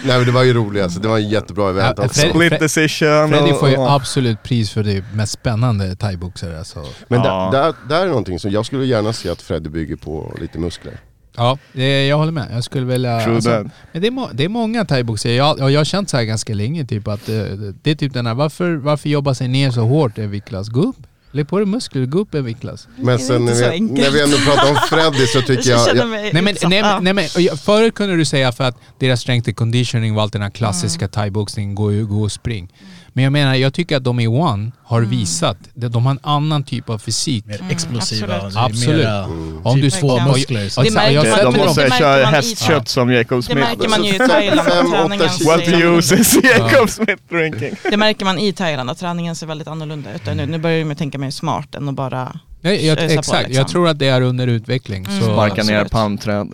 Nej 0.04 0.18
men 0.18 0.26
det 0.26 0.32
var 0.32 0.44
ju 0.44 0.54
roligt 0.54 0.84
alltså, 0.84 1.00
det 1.00 1.08
var 1.08 1.18
en 1.18 1.30
jättebra 1.30 1.70
event 1.70 1.94
Ja, 1.98 2.06
också. 2.06 2.22
Fred- 2.22 2.30
Split 2.36 2.60
decision 2.60 3.30
Freddy 3.30 3.54
får 3.54 3.70
ju 3.70 3.76
absolut 3.78 4.44
pris 4.44 4.72
för 4.72 4.84
det 4.84 5.04
mest 5.14 5.32
spännande 5.34 5.96
thaiboxare 5.96 6.58
alltså. 6.58 6.86
Men 7.08 7.20
Ja. 7.24 7.50
där, 7.54 7.62
där, 7.64 7.74
där 7.90 8.04
är 8.04 8.08
någonting 8.08 8.40
som 8.40 8.52
jag 8.52 8.66
skulle 8.66 8.86
gärna 8.86 9.14
se 9.14 9.30
att 9.30 9.42
Freddy 9.42 9.70
bygger 9.70 9.96
på 9.96 10.36
lite 10.42 10.60
muskler. 10.60 10.94
Ja, 11.38 11.58
det, 11.74 12.08
jag 12.08 12.18
håller 12.18 12.32
med. 12.32 12.48
Jag 12.54 12.64
skulle 12.64 12.86
vilja... 12.86 13.16
Alltså, 13.16 13.50
men 13.92 14.02
det, 14.02 14.08
är 14.08 14.12
må, 14.12 14.30
det 14.34 14.44
är 14.44 14.50
många 14.50 14.86
thaiboxare. 14.86 15.34
Jag, 15.34 15.62
och 15.62 15.72
jag 15.72 15.80
har 15.80 15.86
känt 15.86 16.10
så 16.10 16.18
här 16.18 16.24
ganska 16.24 16.54
länge, 16.54 16.86
typ 16.86 17.08
att 17.08 17.30
eh, 17.30 17.36
det 17.84 17.92
är 17.92 17.96
typ 17.96 18.14
den 18.14 18.28
här, 18.28 18.34
varför, 18.34 18.76
varför 18.76 19.10
jobba 19.10 19.34
sig 19.34 19.48
ner 19.48 19.72
så 19.72 19.82
hårt 19.82 20.18
en 20.18 20.32
viktklass? 20.32 20.70
Gå 20.70 20.82
upp! 20.82 20.96
Lägg 21.34 21.48
på 21.48 21.58
dig 21.58 21.66
muskler, 21.66 22.06
gå 22.06 22.20
upp 22.20 22.34
en 22.34 22.46
viktklass. 22.46 22.88
Men 22.96 23.20
sen 23.20 23.46
när 23.46 23.72
vi, 23.72 23.80
när 23.80 24.12
vi 24.12 24.22
ändå 24.22 24.38
pratar 24.38 24.70
om 24.70 24.76
Freddy 24.90 25.28
så 25.28 25.42
tycker 25.48 25.70
jag... 25.72 25.96
jag 25.96 26.10
mig 26.10 26.30
Nej 26.34 26.42
men, 26.42 26.56
nej, 26.70 26.84
nej, 27.02 27.14
men 27.14 27.26
jag- 27.38 27.60
förut 27.60 27.94
kunde 27.96 28.16
du 28.16 28.26
säga 28.26 28.52
för 28.52 28.64
att 28.64 28.78
deras 29.00 29.22
strength 29.22 29.50
and 29.50 29.56
conditioning 29.56 30.16
och 30.16 30.22
allt 30.22 30.34
den 30.34 30.42
här 30.42 30.50
klassiska 30.50 31.08
thaiboxningen, 31.08 31.76
gå, 31.76 31.92
ju- 31.94 32.06
gå 32.06 32.22
och 32.22 32.32
spring. 32.32 32.74
Men 33.14 33.24
jag 33.24 33.34
menar, 33.34 33.56
jag 33.56 33.74
tycker 33.74 33.98
att 33.98 34.04
de 34.04 34.20
i 34.20 34.28
One 34.28 34.72
har 34.84 35.02
visat, 35.02 35.58
de 35.74 35.88
de 35.88 36.06
har 36.06 36.12
en 36.12 36.20
annan 36.24 36.64
typ 36.64 36.90
av 36.90 36.98
fysik. 37.00 37.46
Mer 37.46 37.62
explosiva. 37.70 38.36
absolut. 38.36 38.56
alltså, 38.58 38.60
det 38.60 38.64
är 38.64 38.66
Absolut. 38.66 38.98
mera 39.06 39.26
Om 39.72 39.82
du 39.82 39.90
typ 39.92 40.00
får 40.00 40.22
muskler. 40.34 40.70
Så. 40.70 40.82
Det 40.82 40.92
märker 40.92 41.44
man- 41.44 41.54
De 41.54 41.60
det 41.60 41.66
måste 41.66 41.90
köra 41.98 42.26
hästkött 42.26 42.88
som 42.88 43.12
Jacob 43.12 43.38
Det 43.40 43.44
Smith. 43.44 43.60
märker 43.60 43.90
man 43.90 44.04
ju 44.04 44.16
i 44.16 44.18
Thailand. 44.28 45.22
What 45.46 45.68
uses 45.68 46.38
Jacob 46.44 46.90
Smith 46.90 47.22
drinking? 47.30 47.76
Det 47.92 47.98
märker 47.98 48.26
man 48.26 48.40
i 48.40 48.54
Thailand 48.54 48.90
att 48.90 48.98
träningen 49.00 49.36
ser 49.36 49.48
väldigt 49.48 49.68
annorlunda 49.68 50.14
ut 50.16 50.26
nu. 50.26 50.46
Nu 50.46 50.58
börjar 50.58 50.86
de 50.86 50.96
tänka 50.96 51.18
mer 51.18 51.32
smart 51.32 51.76
än 51.76 51.90
att 51.90 51.96
bara... 51.96 52.40
Nej, 52.64 52.86
jag, 52.88 52.98
på, 52.98 53.04
exakt, 53.04 53.38
liksom. 53.48 53.54
jag 53.56 53.68
tror 53.68 53.88
att 53.88 54.00
det 54.00 54.08
är 54.08 54.22
under 54.22 54.48
utveckling. 54.48 55.06
Mm. 55.06 55.20
Så, 55.20 55.26
Sparka 55.26 55.64
ner 55.64 55.74
absolut. 55.76 55.92
palmträd. 55.92 56.48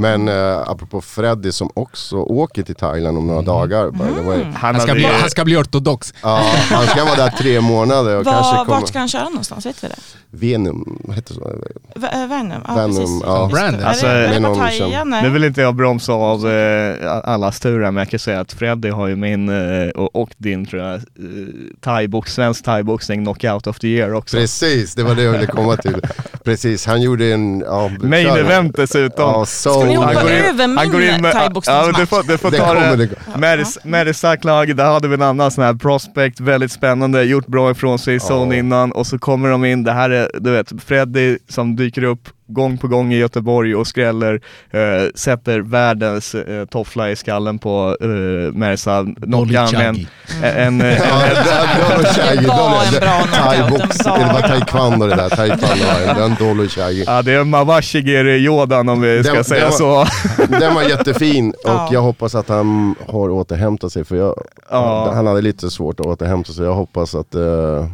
Men 0.00 0.28
eh, 0.28 0.58
apropå 0.58 1.00
Freddy 1.00 1.52
som 1.52 1.70
också 1.74 2.16
åker 2.16 2.62
till 2.62 2.74
Thailand 2.74 3.18
om 3.18 3.26
några 3.26 3.42
dagar. 3.42 3.90
By 3.90 3.98
the 3.98 4.26
way. 4.26 4.42
Han 4.42 4.74
han, 4.74 4.80
ska 4.80 4.94
bli, 4.94 5.04
han 5.04 5.30
ska 5.30 5.44
bli 5.44 5.56
ortodox. 5.56 6.14
Ja, 6.22 6.42
han 6.70 6.86
ska 6.86 7.04
vara 7.04 7.16
där 7.16 7.30
tre 7.30 7.60
månader 7.60 8.16
och 8.18 8.24
kanske 8.24 8.56
Var, 8.56 8.64
kommer... 8.64 8.80
vart 8.80 8.88
ska 8.88 8.98
han 8.98 9.08
köra 9.08 9.24
någonstans? 9.24 9.66
Vet 9.66 9.84
vi 9.84 9.88
det? 9.88 9.96
Venum, 10.30 10.98
vad 11.04 11.16
heter 11.16 11.34
det 11.34 11.40
så? 11.40 11.50
V- 11.94 12.08
äh, 12.12 12.28
Venom? 12.28 12.62
Ja, 12.68 12.74
Venom, 12.74 12.96
precis. 12.96 13.22
ja. 13.26 13.46
Det. 13.46 13.54
Brandon. 13.54 13.80
Är 13.80 13.84
Alltså, 13.84 14.06
det, 14.06 14.12
är 14.12 14.40
det 14.40 14.46
Pattaya? 14.46 15.04
Nej. 15.04 15.22
Nu 15.22 15.28
vill 15.30 15.44
inte 15.44 15.60
jag 15.60 15.74
bromsa 15.74 16.12
av 16.12 16.48
eh, 16.48 17.20
allas 17.24 17.60
turer, 17.60 17.90
men 17.90 17.96
jag 17.96 18.08
kan 18.08 18.20
säga 18.20 18.40
att 18.40 18.52
Freddy 18.52 18.90
har 18.90 19.06
ju 19.08 19.16
min 19.16 19.48
eh, 19.48 19.88
och, 19.88 20.16
och 20.16 20.30
din 20.36 20.66
tror 20.66 20.82
jag, 20.82 20.94
eh, 20.94 21.00
thaibox, 21.80 22.34
svensk 22.34 22.64
thaiboxning 22.64 23.24
knockout 23.24 23.66
of 23.66 23.78
the 23.78 23.88
year 23.88 24.14
också. 24.14 24.36
Precis, 24.36 24.94
det 24.94 25.02
var 25.02 25.14
det 25.14 25.22
jag 25.22 25.32
ville 25.32 25.46
komma 25.46 25.76
till. 25.76 25.96
Precis, 26.44 26.86
han 26.86 27.02
gjorde 27.02 27.32
en... 27.32 27.60
Ja, 27.60 27.90
Main 28.00 28.28
event 28.28 28.76
dessutom. 28.76 29.30
Ja, 29.30 29.46
så... 29.46 29.80
Han 29.96 30.14
går 30.14 30.30
in- 30.32 30.38
över 30.44 30.66
min 30.68 30.78
han 30.78 30.90
går 30.90 31.02
in 31.02 31.22
med- 31.22 31.32
thaiboxningsmatch? 31.32 31.86
Ja, 31.96 32.00
du 32.00 32.06
får, 32.06 32.22
du 32.22 32.38
får 32.38 32.50
Det 32.50 32.56
ta 32.58 32.66
kommer 32.66 32.96
det. 32.96 33.06
det. 33.06 33.38
Meris, 33.38 33.78
Merisak-lag, 33.84 34.76
där 34.76 34.84
hade 34.92 35.08
vi 35.08 35.14
en 35.14 35.22
annan 35.22 35.50
sån 35.50 35.64
här 35.64 35.74
prospect, 35.74 36.40
väldigt 36.40 36.72
spännande, 36.72 37.22
gjort 37.24 37.46
bra 37.46 37.70
ifrån 37.70 37.98
sig 37.98 38.14
i 38.14 38.18
zone 38.18 38.58
innan 38.58 38.92
och 38.92 39.06
så 39.06 39.18
kommer 39.18 39.48
de 39.50 39.64
in, 39.64 39.84
det 39.84 39.92
här 39.92 40.10
är, 40.10 40.30
du 40.40 40.50
vet, 40.50 40.72
Freddy 40.86 41.38
som 41.48 41.76
dyker 41.76 42.02
upp 42.04 42.28
gång 42.52 42.78
på 42.78 42.88
gång 42.88 43.12
i 43.12 43.16
Göteborg 43.16 43.74
och 43.76 43.86
skräller, 43.86 44.40
eh, 44.70 45.08
sätter 45.14 45.60
världens 45.60 46.34
eh, 46.34 46.64
toffla 46.64 47.10
i 47.10 47.16
skallen 47.16 47.58
på 47.58 47.96
eh, 48.00 48.06
Mersa, 48.54 49.06
knockar 49.22 49.58
han 49.60 49.74
en, 49.74 49.94
Chagi. 49.94 50.06
en, 50.42 50.80
en, 50.80 50.86
Ja, 50.90 51.22
det, 51.28 52.40
det 52.40 52.42
var. 52.42 52.42
Det 52.42 52.46
var 52.48 52.84
en 52.84 53.00
bra 53.00 53.20
knockout, 53.20 54.04
den 54.04 54.18
var- 54.18 54.20
eller 54.20 54.32
var 54.32 54.48
taekwondo 54.48 55.06
det 55.06 55.16
där. 55.16 55.28
Taekwondo 55.28 55.84
var 55.84 56.14
det. 56.14 56.20
Den 56.20 56.34
dolo 56.38 56.68
Shaggy. 56.68 57.04
Ja 57.06 57.22
det 57.22 57.32
är 57.32 57.44
Mawashigiri 57.44 58.36
Yodan 58.36 58.88
om 58.88 59.00
vi 59.00 59.24
ska 59.24 59.34
Den- 59.34 59.44
säga 59.44 59.64
den 59.64 59.72
så. 59.72 60.06
Den 60.48 60.74
var 60.74 60.82
jättefin 60.82 61.50
och 61.50 61.56
Ja. 61.64 61.88
jag 61.92 62.00
hoppas 62.02 62.34
att 62.34 62.48
han 62.48 62.94
har 63.08 63.30
återhämtat 63.30 63.92
sig 63.92 64.04
för 64.04 64.16
jag, 64.16 64.34
Ja. 64.70 65.12
han 65.14 65.26
hade 65.26 65.40
lite 65.40 65.70
svårt 65.70 66.00
att 66.00 66.06
återhämta 66.06 66.52
sig. 66.52 66.64
Jag 66.64 66.74
hoppas 66.74 67.14
att, 67.14 67.34
eh, 67.34 67.86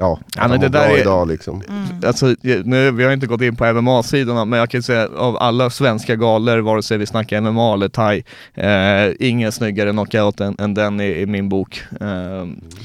ja, 0.00 0.18
att 0.36 0.50
men 0.50 0.60
det 0.60 0.68
där 0.68 0.88
är- 0.90 0.98
idag 0.98 1.28
liksom. 1.28 1.62
Alltså, 2.06 2.34
nu, 2.64 2.90
vi 2.90 3.04
har 3.04 3.12
inte 3.12 3.26
gått 3.26 3.40
in 3.40 3.56
på 3.56 3.64
MMA-sidorna, 3.64 4.44
men 4.44 4.58
jag 4.58 4.70
kan 4.70 4.82
säga 4.82 5.08
av 5.16 5.36
alla 5.36 5.70
svenska 5.70 6.16
galor, 6.16 6.58
vare 6.58 6.82
sig 6.82 6.98
vi 6.98 7.06
snackar 7.06 7.40
MMA 7.40 7.74
eller 7.74 7.88
thai, 7.88 8.24
eh, 8.54 9.28
ingen 9.28 9.52
snyggare 9.52 9.90
knockout 9.90 10.40
än, 10.40 10.56
än 10.58 10.74
den 10.74 11.00
i, 11.00 11.04
i 11.20 11.26
min 11.26 11.48
bok. 11.48 11.82
Eh, 12.00 12.06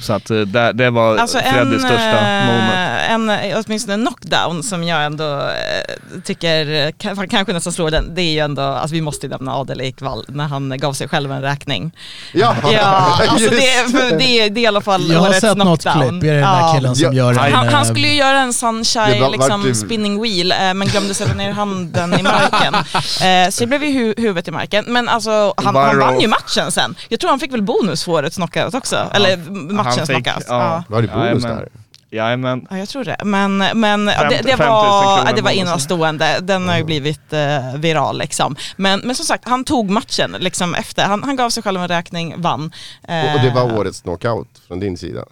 så 0.02 0.14
att 0.14 0.30
eh, 0.30 0.38
det, 0.40 0.72
det 0.74 0.90
var 0.90 1.18
Alltså 1.18 1.38
en, 1.38 1.54
Freddys 1.54 1.82
största 1.82 2.22
moment. 2.46 2.74
eh, 2.74 3.12
en, 3.12 3.30
eh, 3.30 3.64
åtminstone 3.66 3.94
en 3.94 4.02
knockdown 4.06 4.64
som 4.64 4.84
jag 4.84 5.06
ändå 5.06 5.34
eh, 5.42 6.20
tycker 6.24 6.92
kan, 6.92 7.28
kanske 7.28 7.54
nästan 7.54 7.74
slår 7.74 7.92
den, 7.92 8.16
det 8.16 8.22
är 8.22 8.32
ju 8.34 8.40
ändå, 8.40 8.62
alltså 8.62 8.94
vi 8.96 9.02
måste 9.02 9.26
ju 9.26 9.30
nämna 9.30 9.56
Adel 9.56 9.82
Ekvall 9.82 10.26
när 10.28 10.48
han 10.48 10.78
gav 10.78 10.94
sig 10.94 11.08
själv 11.08 11.32
en 11.32 11.42
räkning. 11.42 11.92
Ja, 12.34 12.56
Ja, 12.72 13.20
alltså 13.30 13.50
det, 13.50 14.10
det, 14.18 14.50
det 14.50 14.60
är 14.60 14.64
i 14.64 14.68
alla 14.68 14.82
fall 14.82 15.12
Jag 15.12 15.20
har 15.20 15.28
årets 15.30 15.42
sett 15.42 15.58
något 15.58 15.82
knockdown. 15.84 16.10
klipp, 16.20 16.24
är 16.24 16.28
det 16.28 16.34
den 16.34 16.42
där 16.42 16.60
Ja. 16.60 16.74
killen 16.76 16.96
som 16.96 17.05
Ja, 17.06 17.14
gör 17.14 17.32
en... 17.32 17.54
Han, 17.54 17.68
han 17.68 17.74
eh, 17.74 17.84
skulle 17.84 18.08
ju 18.08 18.14
göra 18.14 18.40
en 18.40 18.54
sunshine 18.54 19.32
liksom, 19.32 19.76
spinning 19.76 20.22
wheel 20.22 20.52
eh, 20.52 20.58
men 20.58 20.88
glömde 20.88 21.14
sätta 21.14 21.34
ner 21.34 21.52
handen 21.52 22.14
i 22.20 22.24
marken. 22.24 22.76
Eh, 23.26 23.50
så 23.50 23.64
det 23.64 23.68
blev 23.68 23.84
ju 23.84 23.92
hu 23.92 24.14
huvudet 24.18 24.48
i 24.48 24.52
marken. 24.52 24.86
Men 24.88 25.10
alltså 25.10 25.54
han, 25.58 25.76
han 25.76 26.00
vann 26.00 26.20
ju 26.20 26.28
matchen 26.28 26.72
sen. 26.72 26.96
Jag 27.10 27.20
tror 27.20 27.30
han 27.30 27.40
fick 27.40 27.54
väl 27.54 27.62
bonus 27.62 28.04
för 28.04 28.12
årets 28.12 28.36
knockout 28.36 28.74
också. 28.74 29.10
Eller 29.14 29.38
matchens 29.74 30.10
knockout. 30.10 30.46
ja. 30.48 30.56
Ja. 30.56 30.84
Var 30.88 31.02
det 31.02 31.08
bonus 31.08 31.44
där? 31.44 31.68
Jajamän. 32.12 32.68
Ja, 32.70 32.78
jag 32.78 32.90
tror 32.90 33.04
det. 33.04 33.18
Men, 33.24 33.58
men 33.58 34.08
ja, 34.08 34.30
det, 34.30 34.36
50 34.36 34.44
det, 34.44 34.58
000 34.58 34.70
var, 34.70 35.26
det 35.36 35.42
var 35.42 35.52
bonus. 35.52 35.68
enastående. 35.68 36.40
Den 36.42 36.68
har 36.70 36.78
ju 36.78 36.84
blivit 36.84 37.34
eh, 37.34 37.76
viral 37.78 38.18
liksom. 38.18 38.56
Men, 38.78 39.00
men 39.00 39.16
som 39.16 39.26
sagt, 39.26 39.48
han 39.48 39.64
tog 39.64 39.90
matchen 39.90 40.36
liksom 40.40 40.76
efter. 40.76 41.06
Han, 41.06 41.24
han 41.24 41.36
gav 41.36 41.50
sig 41.50 41.64
själv 41.64 41.82
en 41.82 41.88
räkning, 41.88 42.42
vann. 42.42 42.62
Och, 43.02 43.10
och 43.10 43.40
det 43.42 43.48
Eh, 43.48 43.54
var 43.54 43.78
årets 43.80 44.02
knockout 44.02 44.48
från 44.68 44.80
din 44.80 44.98
sida? 44.98 45.26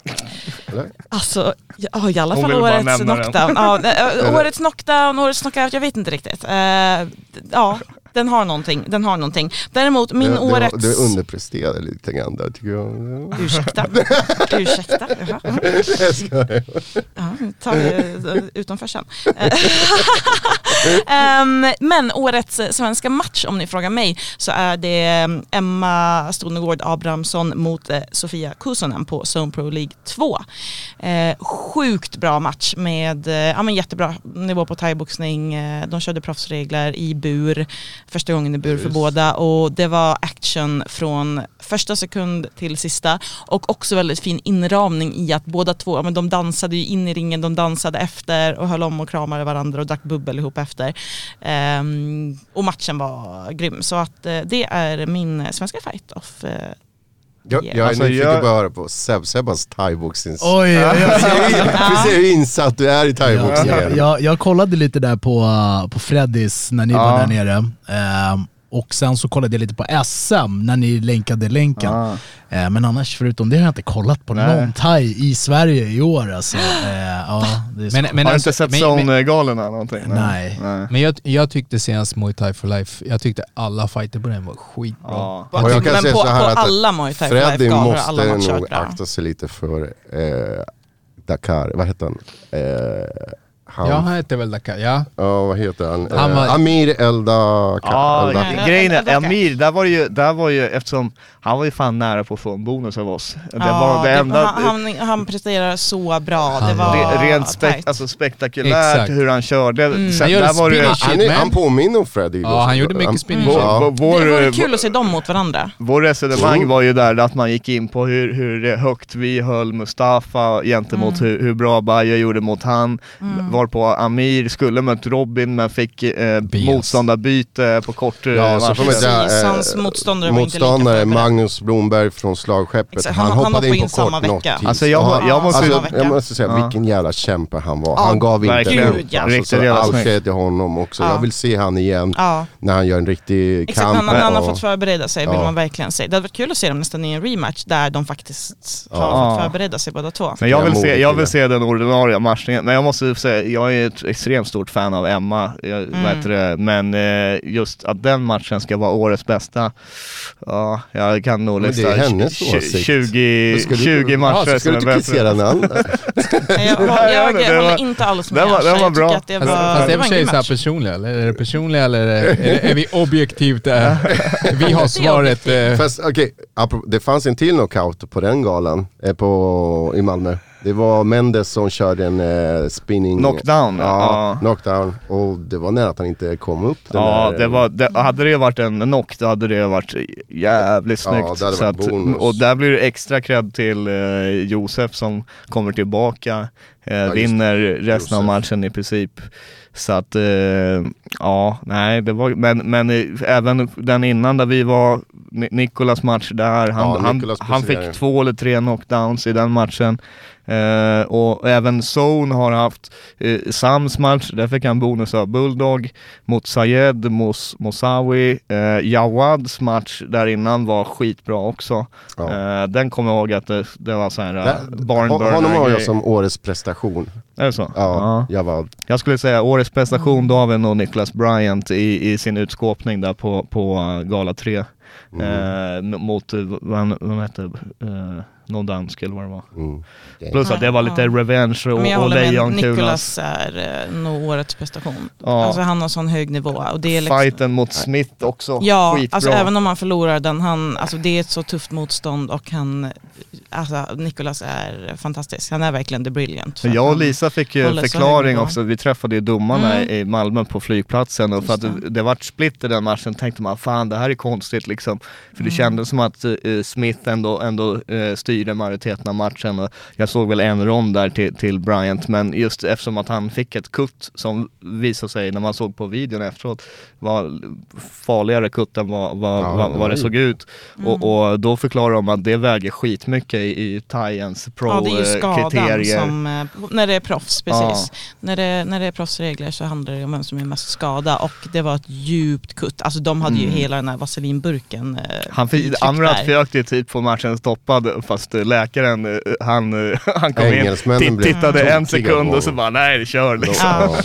Eller? 0.65 0.85
Alltså, 1.09 1.53
ja, 1.77 2.09
i 2.09 2.19
alla 2.19 2.35
Hon 2.35 2.43
fall 2.43 2.61
årets 2.61 3.01
knockdown. 3.01 3.53
Ja, 3.55 3.79
eh, 3.79 4.35
årets 4.39 4.57
knockdown, 4.57 5.19
årets 5.19 5.41
knockout, 5.41 5.73
jag 5.73 5.81
vet 5.81 5.97
inte 5.97 6.11
riktigt. 6.11 6.43
Eh, 6.43 7.07
ja, 7.51 7.79
den 8.13 8.27
har 8.27 8.45
någonting. 8.45 8.83
Den 8.87 9.03
har 9.03 9.17
någonting. 9.17 9.53
Däremot, 9.71 10.11
min 10.11 10.31
det, 10.31 10.35
det, 10.35 10.39
årets... 10.39 10.83
det 10.83 10.93
underpresterade 10.93 11.79
lite 11.79 12.13
grann 12.13 12.35
där 12.35 12.49
tycker 12.49 12.67
jag. 12.67 13.39
Ursäkta. 13.39 13.85
Ursäkta. 14.57 15.07
Jaha. 15.27 15.39
Jag 15.99 16.15
skojar. 16.15 16.63
Ja, 17.15 17.29
tar 17.59 17.75
vi 17.75 18.37
eh, 18.37 18.43
utanför 18.53 18.87
sen. 18.87 19.05
Ehm, 21.07 21.65
men 21.79 22.11
årets 22.11 22.61
svenska 22.71 23.09
match 23.09 23.45
om 23.47 23.57
ni 23.57 23.67
frågar 23.67 23.89
mig 23.89 24.17
så 24.37 24.51
är 24.51 24.77
det 24.77 25.05
ehm, 25.05 25.43
Emma 25.51 26.33
Stonegård 26.33 26.81
Abrahamsson 26.83 27.53
mot 27.55 27.89
eh, 27.89 27.99
Sofia 28.11 28.53
Kusonen 28.59 29.05
på 29.05 29.23
Zone 29.35 29.51
Pro 29.51 29.69
League 29.69 29.91
2. 30.03 30.37
Eh, 30.99 31.37
sjukt 31.39 32.17
bra 32.17 32.39
match 32.39 32.75
med 32.77 33.27
eh, 33.27 33.33
ja, 33.33 33.63
men 33.63 33.75
jättebra 33.75 34.15
nivå 34.23 34.65
på 34.65 34.75
thaiboxning. 34.75 35.53
Eh, 35.53 35.87
de 35.87 36.01
körde 36.01 36.21
proffsregler 36.21 36.95
i 36.95 37.15
bur, 37.15 37.65
första 38.07 38.33
gången 38.33 38.55
i 38.55 38.57
bur 38.57 38.77
för 38.77 38.89
båda 38.89 39.33
och 39.33 39.71
det 39.71 39.87
var 39.87 40.17
action 40.21 40.83
från 40.85 41.41
första 41.59 41.95
sekund 41.95 42.47
till 42.55 42.77
sista 42.77 43.19
och 43.47 43.69
också 43.69 43.95
väldigt 43.95 44.19
fin 44.19 44.39
inramning 44.43 45.15
i 45.15 45.33
att 45.33 45.45
båda 45.45 45.73
två, 45.73 45.97
ja, 45.97 46.01
men 46.01 46.13
de 46.13 46.29
dansade 46.29 46.75
ju 46.75 46.85
in 46.85 47.07
i 47.07 47.13
ringen, 47.13 47.41
de 47.41 47.55
dansade 47.55 47.99
efter 47.99 48.59
och 48.59 48.67
höll 48.67 48.83
om 48.83 48.99
och 48.99 49.09
kramade 49.09 49.43
varandra 49.43 49.81
och 49.81 49.87
drack 49.87 50.03
bubbel 50.03 50.39
ihop 50.39 50.57
efter. 50.57 50.93
Ehm, 51.41 52.39
och 52.53 52.63
matchen 52.63 52.97
var 52.97 53.51
grym 53.51 53.83
så 53.83 53.95
att 53.95 54.25
eh, 54.25 54.41
det 54.45 54.63
är 54.63 55.05
min 55.05 55.47
svenska 55.51 55.79
fight 55.81 56.11
off. 56.11 56.43
Jag, 57.49 57.65
jag 57.65 57.77
är 57.77 57.83
Alltså, 57.83 58.03
nyfiken 58.03 58.29
jag- 58.31 58.41
på 58.41 58.47
att 58.47 58.53
höra 58.53 58.69
på 58.69 58.89
Seb, 58.89 59.25
Sebas 59.25 59.65
thaiboxnings... 59.65 60.41
Oj, 60.43 60.51
oj, 60.77 60.85
oj. 60.85 60.95
Vi 61.91 62.09
ser 62.09 62.15
hur 62.17 62.31
insatt 62.33 62.77
du 62.77 62.89
är 62.89 63.05
i 63.05 63.07
Jag, 63.07 63.17
thaiboxningen. 63.17 63.95
jag, 63.97 64.21
jag 64.21 64.39
kollade 64.39 64.75
lite 64.75 64.99
där 64.99 65.15
på, 65.15 65.49
på 65.91 65.99
Freddys 65.99 66.71
när 66.71 66.85
ni 66.85 66.93
Ja. 66.93 67.11
var 67.11 67.19
där 67.19 67.27
nere. 67.27 67.51
Ehm, 67.87 68.47
och 68.73 68.93
sen 68.93 69.17
så 69.17 69.27
kollade 69.27 69.55
jag 69.55 69.59
lite 69.59 69.75
på 69.75 69.85
SM 70.05 70.65
när 70.65 70.77
ni 70.77 70.99
länkade 70.99 71.49
länken. 71.49 71.93
Ah. 71.93 72.17
Eh, 72.49 72.69
men 72.69 72.85
annars 72.85 73.17
förutom 73.17 73.49
det 73.49 73.55
har 73.55 73.63
jag 73.63 73.69
inte 73.69 73.81
kollat 73.81 74.25
på 74.25 74.33
Nej. 74.33 74.61
någon 74.61 74.73
thai 74.73 75.29
i 75.29 75.35
Sverige 75.35 75.87
i 75.87 76.01
år 76.01 76.31
alltså. 76.31 76.57
Eh, 76.57 76.63
ja, 77.27 77.45
det 77.77 77.85
är 77.85 77.89
så. 77.89 78.01
Men, 78.01 78.15
men, 78.15 78.25
Har 78.25 78.31
du 78.31 78.35
alltså, 78.35 78.49
inte 78.49 78.57
sett 78.57 78.71
men, 78.71 78.79
Zone-galorna 78.79 79.71
någonting? 79.71 80.03
Nej. 80.07 80.59
Nej. 80.61 80.87
men 80.91 81.01
jag, 81.01 81.15
jag 81.23 81.49
tyckte 81.49 81.79
senast 81.79 82.15
Muay 82.15 82.33
Thai 82.33 82.53
for 82.53 82.67
Life, 82.67 83.05
jag 83.07 83.21
tyckte 83.21 83.43
alla 83.53 83.87
fighter 83.87 84.19
på 84.19 84.27
den 84.29 84.45
var 84.45 84.55
skitbra. 84.55 85.11
Ja. 85.11 85.47
Och 85.51 85.71
jag 85.71 85.83
kan 85.83 85.93
men 85.93 86.13
på, 86.13 86.21
på 86.21 86.27
att 86.27 86.57
alla 86.57 86.91
Muay 86.91 87.13
Thai 87.13 87.29
for 87.29 87.35
Life-galor 87.35 87.83
måste 87.83 88.01
alla 88.01 88.23
nog 88.23 88.67
akta 88.69 89.05
sig 89.05 89.23
lite 89.23 89.47
för 89.47 89.93
eh, 90.11 90.63
Dakar, 91.25 91.71
vad 91.75 91.87
heter 91.87 92.05
han? 92.05 92.17
Eh, 92.51 93.33
han 93.73 93.87
Ja, 93.89 93.95
han 93.95 94.13
hette 94.13 94.35
väl 94.35 94.51
Dakar, 94.51 94.77
ja. 94.77 95.05
Ja, 95.15 95.45
vad 95.45 95.57
heter 95.57 95.85
han? 95.91 96.07
Han 96.11 96.31
Eh, 96.31 96.37
var- 96.37 96.47
Amir 96.55 97.01
Elda... 97.01 97.31
Ja, 97.83 98.27
Elda. 98.29 98.65
Grejen 98.67 98.91
är, 98.91 99.15
Amir, 99.15 99.55
där 99.55 99.71
var 99.71 99.85
ju, 99.85 100.07
där 100.09 100.33
var 100.33 100.49
ju, 100.49 100.65
eftersom 100.67 101.11
han 101.43 101.57
var 101.57 101.65
ju 101.65 101.71
fan 101.71 101.99
nära 101.99 102.23
på 102.23 102.33
att 102.33 102.39
få 102.39 102.53
en 102.53 102.63
bonus 102.63 102.97
av 102.97 103.09
oss. 103.09 103.35
Det 103.51 103.57
Ja, 103.57 103.79
var 103.79 104.03
det 104.05 104.09
det- 104.11 104.17
enda, 104.19 104.45
han, 104.55 104.63
han, 104.85 104.95
han 105.07 105.25
presterar 105.25 105.75
så 105.75 106.19
bra. 106.19 106.49
det 106.59 106.65
Han 106.65 106.77
var 106.77 106.85
var- 106.85 107.23
det, 107.25 107.25
rent 107.31 107.49
spe, 107.49 107.71
tajt. 107.71 107.87
alltså 107.87 108.07
spektakulärt 108.07 108.95
Exakt. 108.95 109.09
hur 109.11 109.27
han 109.27 109.41
körde. 109.41 109.85
Mm. 109.85 110.11
Sen, 110.11 110.21
Han 110.33 110.41
där 110.41 110.53
var 110.53 110.69
det. 110.69 110.87
Han, 110.99 111.29
han 111.37 111.49
påminner 111.51 111.99
om 111.99 112.05
Freddy. 112.05 112.41
Ja, 112.41 112.63
han 112.65 112.77
gjorde 112.77 112.95
mycket 112.95 113.19
spinach. 113.19 113.45
vår, 113.47 113.59
Ja. 113.61 113.79
det 113.95 114.03
vår, 114.03 114.51
kul 114.51 114.73
att 114.73 114.79
se 114.79 114.89
dem 114.89 115.07
mot 115.07 115.27
varandra. 115.27 115.71
vår 115.77 116.01
resonemang 116.01 116.55
Mm. 116.57 116.67
var 116.69 116.81
ju 116.81 116.93
där 116.93 117.17
att 117.19 117.35
man 117.35 117.51
gick 117.51 117.69
in 117.69 117.87
på 117.87 118.05
hur, 118.05 118.33
hur 118.33 118.77
högt 118.77 119.15
vi 119.15 119.41
höll 119.41 119.73
Mustafa 119.73 120.63
gentemot 120.63 121.19
Mm. 121.19 121.31
hur, 121.31 121.39
hur 121.41 121.53
bra 121.53 121.81
Bayo 121.81 122.15
gjorde 122.15 122.41
mot 122.41 122.63
han. 122.63 122.99
Mm. 123.21 123.51
Var 123.51 123.63
svar 123.63 123.67
på. 123.67 123.85
Amir 123.85 124.49
skulle 124.49 124.81
mött 124.81 125.07
Robin 125.07 125.55
men 125.55 125.69
fick 125.69 126.03
eh, 126.03 126.41
motståndarbyte 126.65 127.81
på 127.85 127.93
kort 127.93 128.27
eh, 128.27 128.33
Ja, 128.33 128.59
så 128.59 128.75
får 128.75 128.83
man 128.85 128.93
varsel. 128.93 129.45
eh, 129.45 129.51
hans 129.51 129.75
motståndare 129.75 130.31
var 130.31 130.39
inte 130.41 130.57
lika. 130.57 130.65
Magnus 131.33 131.61
Blomberg 131.61 132.11
från 132.11 132.35
slagskeppet, 132.35 132.93
Exakt, 132.99 133.15
han, 133.15 133.25
han- 133.25 133.31
han 133.37 133.37
hoppade 133.37 133.55
hoppade 133.55 133.67
in 133.67 133.89
på 133.89 134.01
in 134.01 134.11
kort 134.11 134.27
notis. 134.45 134.67
Alltså, 134.67 134.87
jag 134.87 135.01
han- 135.01 135.27
jag 135.27 135.43
måste- 135.43 135.73
alltså, 135.75 135.97
jag 135.97 136.07
måste 136.07 136.35
säga, 136.35 136.49
Ja. 136.49 136.55
vilken 136.63 136.85
jävla 136.85 137.11
kämpe 137.11 137.57
han 137.59 137.81
var. 137.81 137.93
Ja, 137.97 138.03
han 138.05 138.19
gav 138.19 138.45
inte 138.45 138.59
upp. 138.83 138.95
Ja. 139.09 139.21
Alltså, 139.21 139.55
all 139.71 139.91
cred 140.03 140.23
till 140.23 140.31
honom 140.31 140.77
också. 140.77 141.03
Ja. 141.03 141.09
Jag 141.13 141.21
vill 141.21 141.31
se 141.31 141.55
han 141.55 141.77
igen 141.77 142.13
Ja, 142.17 142.45
när 142.59 142.73
han 142.73 142.87
gör 142.87 142.97
en 142.97 143.05
riktig 143.05 143.69
exakt. 143.69 143.85
kamp. 143.87 144.09
Han, 144.09 144.15
han 144.21 144.35
har 144.35 144.41
fått 144.41 144.59
förbereda 144.59 145.07
sig 145.07 145.25
vill 145.25 145.35
Ja. 145.35 145.43
man 145.43 145.55
verkligen 145.55 145.91
säga. 145.91 146.07
Det 146.07 146.15
hade 146.15 146.23
varit 146.23 146.33
kul 146.33 146.51
att 146.51 146.57
se 146.57 146.67
dem 146.67 146.79
nästan 146.79 147.05
i 147.05 147.11
en 147.13 147.21
rematch 147.21 147.63
där 147.63 147.89
de 147.89 148.05
faktiskt 148.05 148.87
har 148.91 149.35
fått 149.35 149.43
förbereda 149.43 149.79
sig 149.79 149.93
båda 149.93 150.11
två. 150.11 150.35
Men 150.39 150.49
jag 150.49 150.61
vill, 150.65 150.75
se, 150.75 150.99
jag 151.01 151.13
vill 151.13 151.27
se 151.27 151.47
den 151.47 151.63
ordinarie 151.63 152.19
matchningen, 152.19 152.65
men 152.65 152.73
jag 152.75 152.83
måste 152.83 153.15
säga, 153.15 153.43
jag 153.43 153.73
är 153.73 153.87
ett 153.87 154.03
extremt 154.03 154.47
stort 154.47 154.69
fan 154.69 154.93
av 154.93 155.07
Emma, 155.07 155.51
jag, 155.63 155.83
Mm. 155.83 156.03
vet 156.03 156.23
det, 156.23 156.55
men 156.57 156.93
eh, 156.93 157.39
just 157.43 157.83
att 157.83 158.03
den 158.03 158.23
matchen 158.23 158.61
ska 158.61 158.77
vara 158.77 158.91
årets 158.91 159.25
bästa, 159.25 159.71
ja, 160.45 160.81
jag 160.91 161.22
kan 161.23 161.45
nog 161.45 161.61
Men 161.61 161.71
det 161.71 161.81
är 161.83 161.87
lista 161.87 162.03
hennes 162.09 162.41
tj- 162.41 162.57
åsikt. 162.57 162.85
20, 162.85 163.53
Då 163.53 163.59
ska 163.59 163.69
du- 163.69 163.75
20 163.83 164.11
Ja, 164.11 164.17
matcher 164.17 164.45
ska 164.49 164.59
som 164.59 164.71
du 164.71 164.77
är 164.77 164.79
inte 164.79 164.85
bättre. 164.85 164.99
kritisera 165.01 165.33
den 165.33 165.41
andra. 165.47 165.67
Nej, 166.49 166.75
Jag, 166.79 166.87
Ja, 166.87 167.09
jag, 167.11 167.35
det 167.35 167.41
jag 167.41 167.55
var- 167.55 167.63
håller 167.71 167.79
inte 167.79 168.05
alls 168.05 168.31
med 168.31 168.43
den 168.43 168.49
var- 168.49 168.63
den 168.63 168.79
var 168.79 168.89
bra. 168.89 169.15
att 169.15 169.27
det 169.27 169.37
var, 169.39 169.45
fast 169.47 169.87
det 169.87 169.93
är 169.93 169.97
var 169.97 170.03
för 170.05 170.15
en 170.15 170.27
sig 170.27 170.43
så 170.43 170.53
personliga, 170.53 170.93
eller 170.93 171.09
är 171.09 171.25
det 171.25 171.33
personliga 171.33 171.83
eller 171.85 172.07
är, 172.07 172.73
vi 172.73 172.85
objektivt 172.91 173.63
där? 173.63 173.97
Vi 174.67 174.73
har 174.73 174.87
svaret. 174.87 175.47
eh, 175.47 175.77
Fast 175.77 175.99
okej, 175.99 176.33
det 176.87 176.99
fanns 176.99 177.25
en 177.25 177.35
till 177.35 177.49
knockout 177.53 178.09
på 178.11 178.21
den 178.21 178.41
galan 178.41 178.87
eh, 179.03 179.13
på, 179.13 179.93
i 179.97 180.01
Malmö. 180.01 180.37
Det 180.63 180.73
var 180.73 181.03
Mendes 181.03 181.49
som 181.51 181.69
körde 181.69 182.05
en 182.05 182.19
eh, 182.19 182.67
spinning... 182.69 183.17
Knockdown, 183.17 183.77
Ja, 183.77 183.83
ja. 183.83 184.37
knockdown. 184.39 184.95
Och 185.07 185.39
det 185.39 185.57
var 185.57 185.71
nära 185.71 185.89
att 185.89 185.97
han 185.97 186.07
inte 186.07 186.37
kom 186.37 186.65
upp. 186.65 186.77
Den 186.91 187.01
Ja, 187.01 187.31
där, 187.31 187.37
det 187.39 187.47
var, 187.47 187.69
det, 187.69 187.89
hade 187.97 188.23
det 188.23 188.37
varit 188.37 188.59
en 188.59 188.79
knock 188.81 189.17
då 189.19 189.25
hade 189.27 189.47
det 189.47 189.67
varit 189.67 189.93
jävligt 190.29 191.05
Ja, 191.05 191.11
snyggt. 191.11 191.39
det 191.39 191.45
hade 191.45 191.57
varit 191.57 191.79
att, 191.81 191.89
bonus. 191.89 192.17
och 192.19 192.35
där 192.35 192.55
blir 192.55 192.71
det 192.71 192.79
extra 192.79 193.21
cred 193.21 193.53
till 193.53 193.87
eh, 193.87 193.93
Josef 194.29 194.93
som 194.95 195.23
kommer 195.49 195.71
tillbaka, 195.71 196.47
eh, 196.83 197.03
just 197.03 197.15
vinner 197.15 197.55
resten 197.57 198.17
av 198.17 198.23
Josef. 198.23 198.27
matchen 198.27 198.63
i 198.63 198.69
princip. 198.69 199.21
Så 199.75 199.93
att, 199.93 200.15
eh, 200.15 200.21
ja, 201.19 201.57
nej, 201.65 202.01
det 202.01 202.13
var, 202.13 202.29
men, 202.29 202.57
men 202.57 202.89
eh, 202.89 203.05
även 203.27 203.69
den 203.75 204.03
innan 204.03 204.37
där 204.37 204.45
vi 204.45 204.63
var, 204.63 204.99
Ni- 205.31 205.47
Nikolas 205.51 206.03
match 206.03 206.31
där, 206.33 206.69
han, 206.71 206.89
Ja, 206.89 206.99
han, 207.01 207.35
han 207.39 207.63
fick 207.63 207.91
två 207.93 208.21
eller 208.21 208.33
tre 208.33 208.57
knockdowns 208.57 209.27
i 209.27 209.33
den 209.33 209.51
matchen. 209.51 209.97
Eh, 210.45 211.01
och 211.07 211.49
även 211.49 211.81
Zone 211.81 212.35
har 212.35 212.51
haft 212.51 212.93
eh, 213.17 213.39
Sams 213.51 213.99
match, 213.99 214.31
där 214.33 214.47
fick 214.47 214.65
han 214.65 214.79
bonus 214.79 215.13
av 215.13 215.27
Bulldog 215.27 215.89
mot 216.25 216.47
Sayed, 216.47 217.11
Mos, 217.11 217.55
Mosawi. 217.59 218.39
Eh, 218.47 218.87
Jawads 218.89 219.61
match 219.61 220.01
där 220.09 220.27
innan 220.27 220.65
var 220.65 220.83
skitbra 220.83 221.35
också. 221.35 221.85
Ja. 222.17 222.61
Eh, 222.61 222.67
den 222.67 222.89
kommer 222.89 223.11
jag 223.11 223.17
ihåg 223.19 223.33
att 223.33 223.47
det, 223.47 223.65
det 223.79 223.95
var 223.95 224.09
så 224.09 224.21
här 224.21 224.37
uh, 224.37 224.43
Där- 224.45 224.85
barn 224.85 225.09
Hon- 225.09 225.33
Honom 225.33 225.51
har 225.51 225.69
jag 225.69 225.81
som 225.81 226.03
årets 226.05 226.37
prestation. 226.37 227.09
Är 227.37 227.45
det 227.45 227.53
så? 227.53 227.71
Ja, 227.75 228.25
jag 228.29 228.43
var... 228.43 228.67
Jag 228.87 228.99
skulle 228.99 229.17
säga 229.17 229.41
årets 229.41 229.69
prestation, 229.69 230.27
då 230.27 230.35
har 230.35 230.47
vi 230.47 230.57
nog 230.57 230.77
Nicholas 230.77 231.13
Bryant 231.13 231.71
i, 231.71 232.11
i 232.11 232.17
sin 232.17 232.37
utskåpning 232.37 233.01
där 233.01 233.13
på, 233.13 233.43
på 233.49 233.75
uh, 233.79 234.01
Gala 234.03 234.33
3. 234.33 234.63
Mm. 235.13 235.93
Eh, 235.93 235.99
mot, 235.99 236.33
eh, 236.33 236.39
vad 236.61 236.97
vad 237.01 237.21
hette, 237.21 237.41
uh, 237.41 238.19
någon 238.45 238.65
dansk 238.65 239.01
eller 239.03 239.15
vad 239.15 239.23
det 239.23 239.29
var. 239.29 239.43
Mm. 239.57 239.83
Plus 240.31 240.51
att 240.51 240.59
det 240.59 240.71
var 240.71 240.81
lite 240.81 241.01
Ja. 241.01 241.07
revenge 241.07 241.61
och, 241.65 241.79
Men 241.81 241.91
jag 241.91 242.03
och 242.03 242.09
lejonkulas. 242.09 242.63
Nicolas 242.75 243.19
är 243.23 243.85
eh, 243.89 243.95
nog 243.97 244.23
årets 244.23 244.55
prestation. 244.55 245.09
Ja. 245.23 245.45
Alltså 245.45 245.61
han 245.61 245.81
har 245.81 245.87
sån 245.89 246.07
hög 246.07 246.29
nivå. 246.29 246.63
Och 246.73 246.79
det 246.79 246.97
är 246.97 247.01
liksom, 247.01 247.19
Fighten 247.19 247.51
mot 247.51 247.73
Smith 247.73 248.13
också, 248.19 248.59
Ja, 248.61 248.93
skitbra. 248.97 249.15
alltså 249.15 249.29
även 249.31 249.57
om 249.57 249.65
han 249.65 249.75
förlorar 249.75 250.19
den, 250.19 250.41
han, 250.41 250.77
alltså 250.77 250.97
det 250.97 251.09
är 251.17 251.19
ett 251.21 251.29
så 251.29 251.43
tufft 251.43 251.71
motstånd 251.71 252.31
och 252.31 252.51
han, 252.51 252.91
alltså 253.49 253.85
Nicolas 253.95 254.41
är 254.41 254.93
fantastisk. 254.97 255.51
Han 255.51 255.63
är 255.63 255.71
verkligen 255.71 256.03
the 256.03 256.09
brilliant. 256.09 256.59
För 256.59 256.67
Men 256.67 256.75
jag 256.75 256.89
och 256.91 256.97
Lisa 256.97 257.29
fick 257.29 257.55
ju 257.55 257.63
förklaring 257.75 258.39
också, 258.39 258.61
vi 258.61 258.77
träffade 258.77 259.15
ju 259.15 259.21
domarna 259.21 259.73
Mm. 259.73 259.89
i 259.89 260.05
Malmö 260.05 260.45
på 260.45 260.59
flygplatsen 260.59 261.33
och 261.33 261.45
för 261.45 261.53
att 261.53 261.61
det, 261.61 261.89
det 261.89 262.01
vart 262.01 262.23
split 262.23 262.63
i 262.63 262.67
den 262.67 262.83
matchen 262.83 263.13
tänkte 263.13 263.41
man 263.41 263.57
fan 263.57 263.89
det 263.89 263.97
här 263.97 264.09
är 264.09 264.15
konstigt 264.15 264.67
liksom. 264.67 264.99
För 264.99 265.37
det 265.37 265.41
Mm. 265.43 265.51
kändes 265.51 265.89
som 265.89 265.99
att 265.99 266.25
eh, 266.25 266.33
Smith 266.63 266.99
ändå, 267.09 267.41
ändå 267.41 267.79
styrde 268.15 268.32
majoriteten 268.53 269.07
av 269.07 269.15
matchen 269.15 269.59
och 269.59 269.69
jag 269.95 270.09
såg 270.09 270.29
väl 270.29 270.39
en 270.39 270.65
rond 270.65 270.93
där 270.93 271.09
till, 271.09 271.35
till 271.35 271.59
Bryant 271.59 272.07
men 272.07 272.33
just 272.33 272.63
eftersom 272.63 272.97
att 272.97 273.07
han 273.07 273.29
fick 273.31 273.55
ett 273.55 273.71
kutt 273.71 274.11
som 274.15 274.49
visade 274.59 275.09
sig 275.11 275.31
när 275.31 275.39
man 275.39 275.53
såg 275.53 275.75
på 275.75 275.87
videon 275.87 276.21
efteråt 276.21 276.61
var 276.99 277.39
farligare 277.91 278.49
kutt 278.49 278.77
än 278.77 278.87
vad, 278.87 279.17
vad, 279.17 279.43
Ja, 279.43 279.55
vad, 279.55 279.71
vad 279.71 279.89
det 279.89 279.97
såg 279.97 280.15
ut. 280.15 280.47
Mm. 280.77 280.87
Och, 280.87 281.31
och 281.31 281.39
då 281.39 281.57
förklarar 281.57 281.95
de 281.95 282.09
att 282.09 282.23
det 282.23 282.37
väger 282.37 282.69
skitmycket 282.71 283.39
i, 283.39 283.75
i 283.75 283.81
Thaiens 283.81 284.49
Ja, 284.61 284.81
det 284.81 284.89
är 284.91 284.99
ju 284.99 285.05
skadan 285.05 285.49
pro-kriterier. 285.51 285.99
som, 285.99 286.27
eh, 286.27 286.45
när 286.71 286.87
det 286.87 286.93
är 286.93 286.99
proffs, 286.99 287.41
precis. 287.41 287.91
Ja. 287.91 287.97
När, 288.19 288.35
det, 288.35 288.65
när 288.65 288.79
det 288.79 288.85
är 288.85 288.91
proffsregler 288.91 289.51
så 289.51 289.63
handlar 289.65 289.93
det 289.93 290.03
om 290.03 290.11
vem 290.11 290.23
som 290.23 290.37
är 290.37 290.45
mest 290.45 290.69
skada 290.69 291.17
och 291.17 291.31
det 291.53 291.61
var 291.61 291.75
ett 291.75 291.89
djupt 291.89 292.53
kutt. 292.53 292.81
Alltså 292.81 292.99
de 292.99 293.21
hade 293.21 293.35
ju 293.35 293.43
Mm. 293.43 293.55
hela 293.55 293.75
den 293.75 293.87
här 293.89 293.97
vaselinburken 293.97 294.95
eh, 294.95 295.01
Han 295.29 295.49
fick, 295.49 295.73
Amrat 295.81 296.19
försökte 296.19 296.57
ju 296.57 296.63
typ 296.63 296.91
få 296.91 297.01
matchen 297.01 297.37
stoppad 297.37 298.05
fast 298.07 298.22
eh, 298.35 298.45
läkaren 298.45 299.05
eh, 299.05 299.19
han, 299.39 299.91
eh, 299.91 299.99
han 300.15 300.33
kom 300.33 300.45
in, 301.03 301.21
tittade 301.23 301.61
en 301.71 301.85
sekund 301.85 302.33
och 302.35 302.43
så 302.43 302.51
bara 302.51 302.69
nej 302.69 303.05
kör 303.05 303.37
liksom. 303.37 303.55
Ja. 303.69 303.97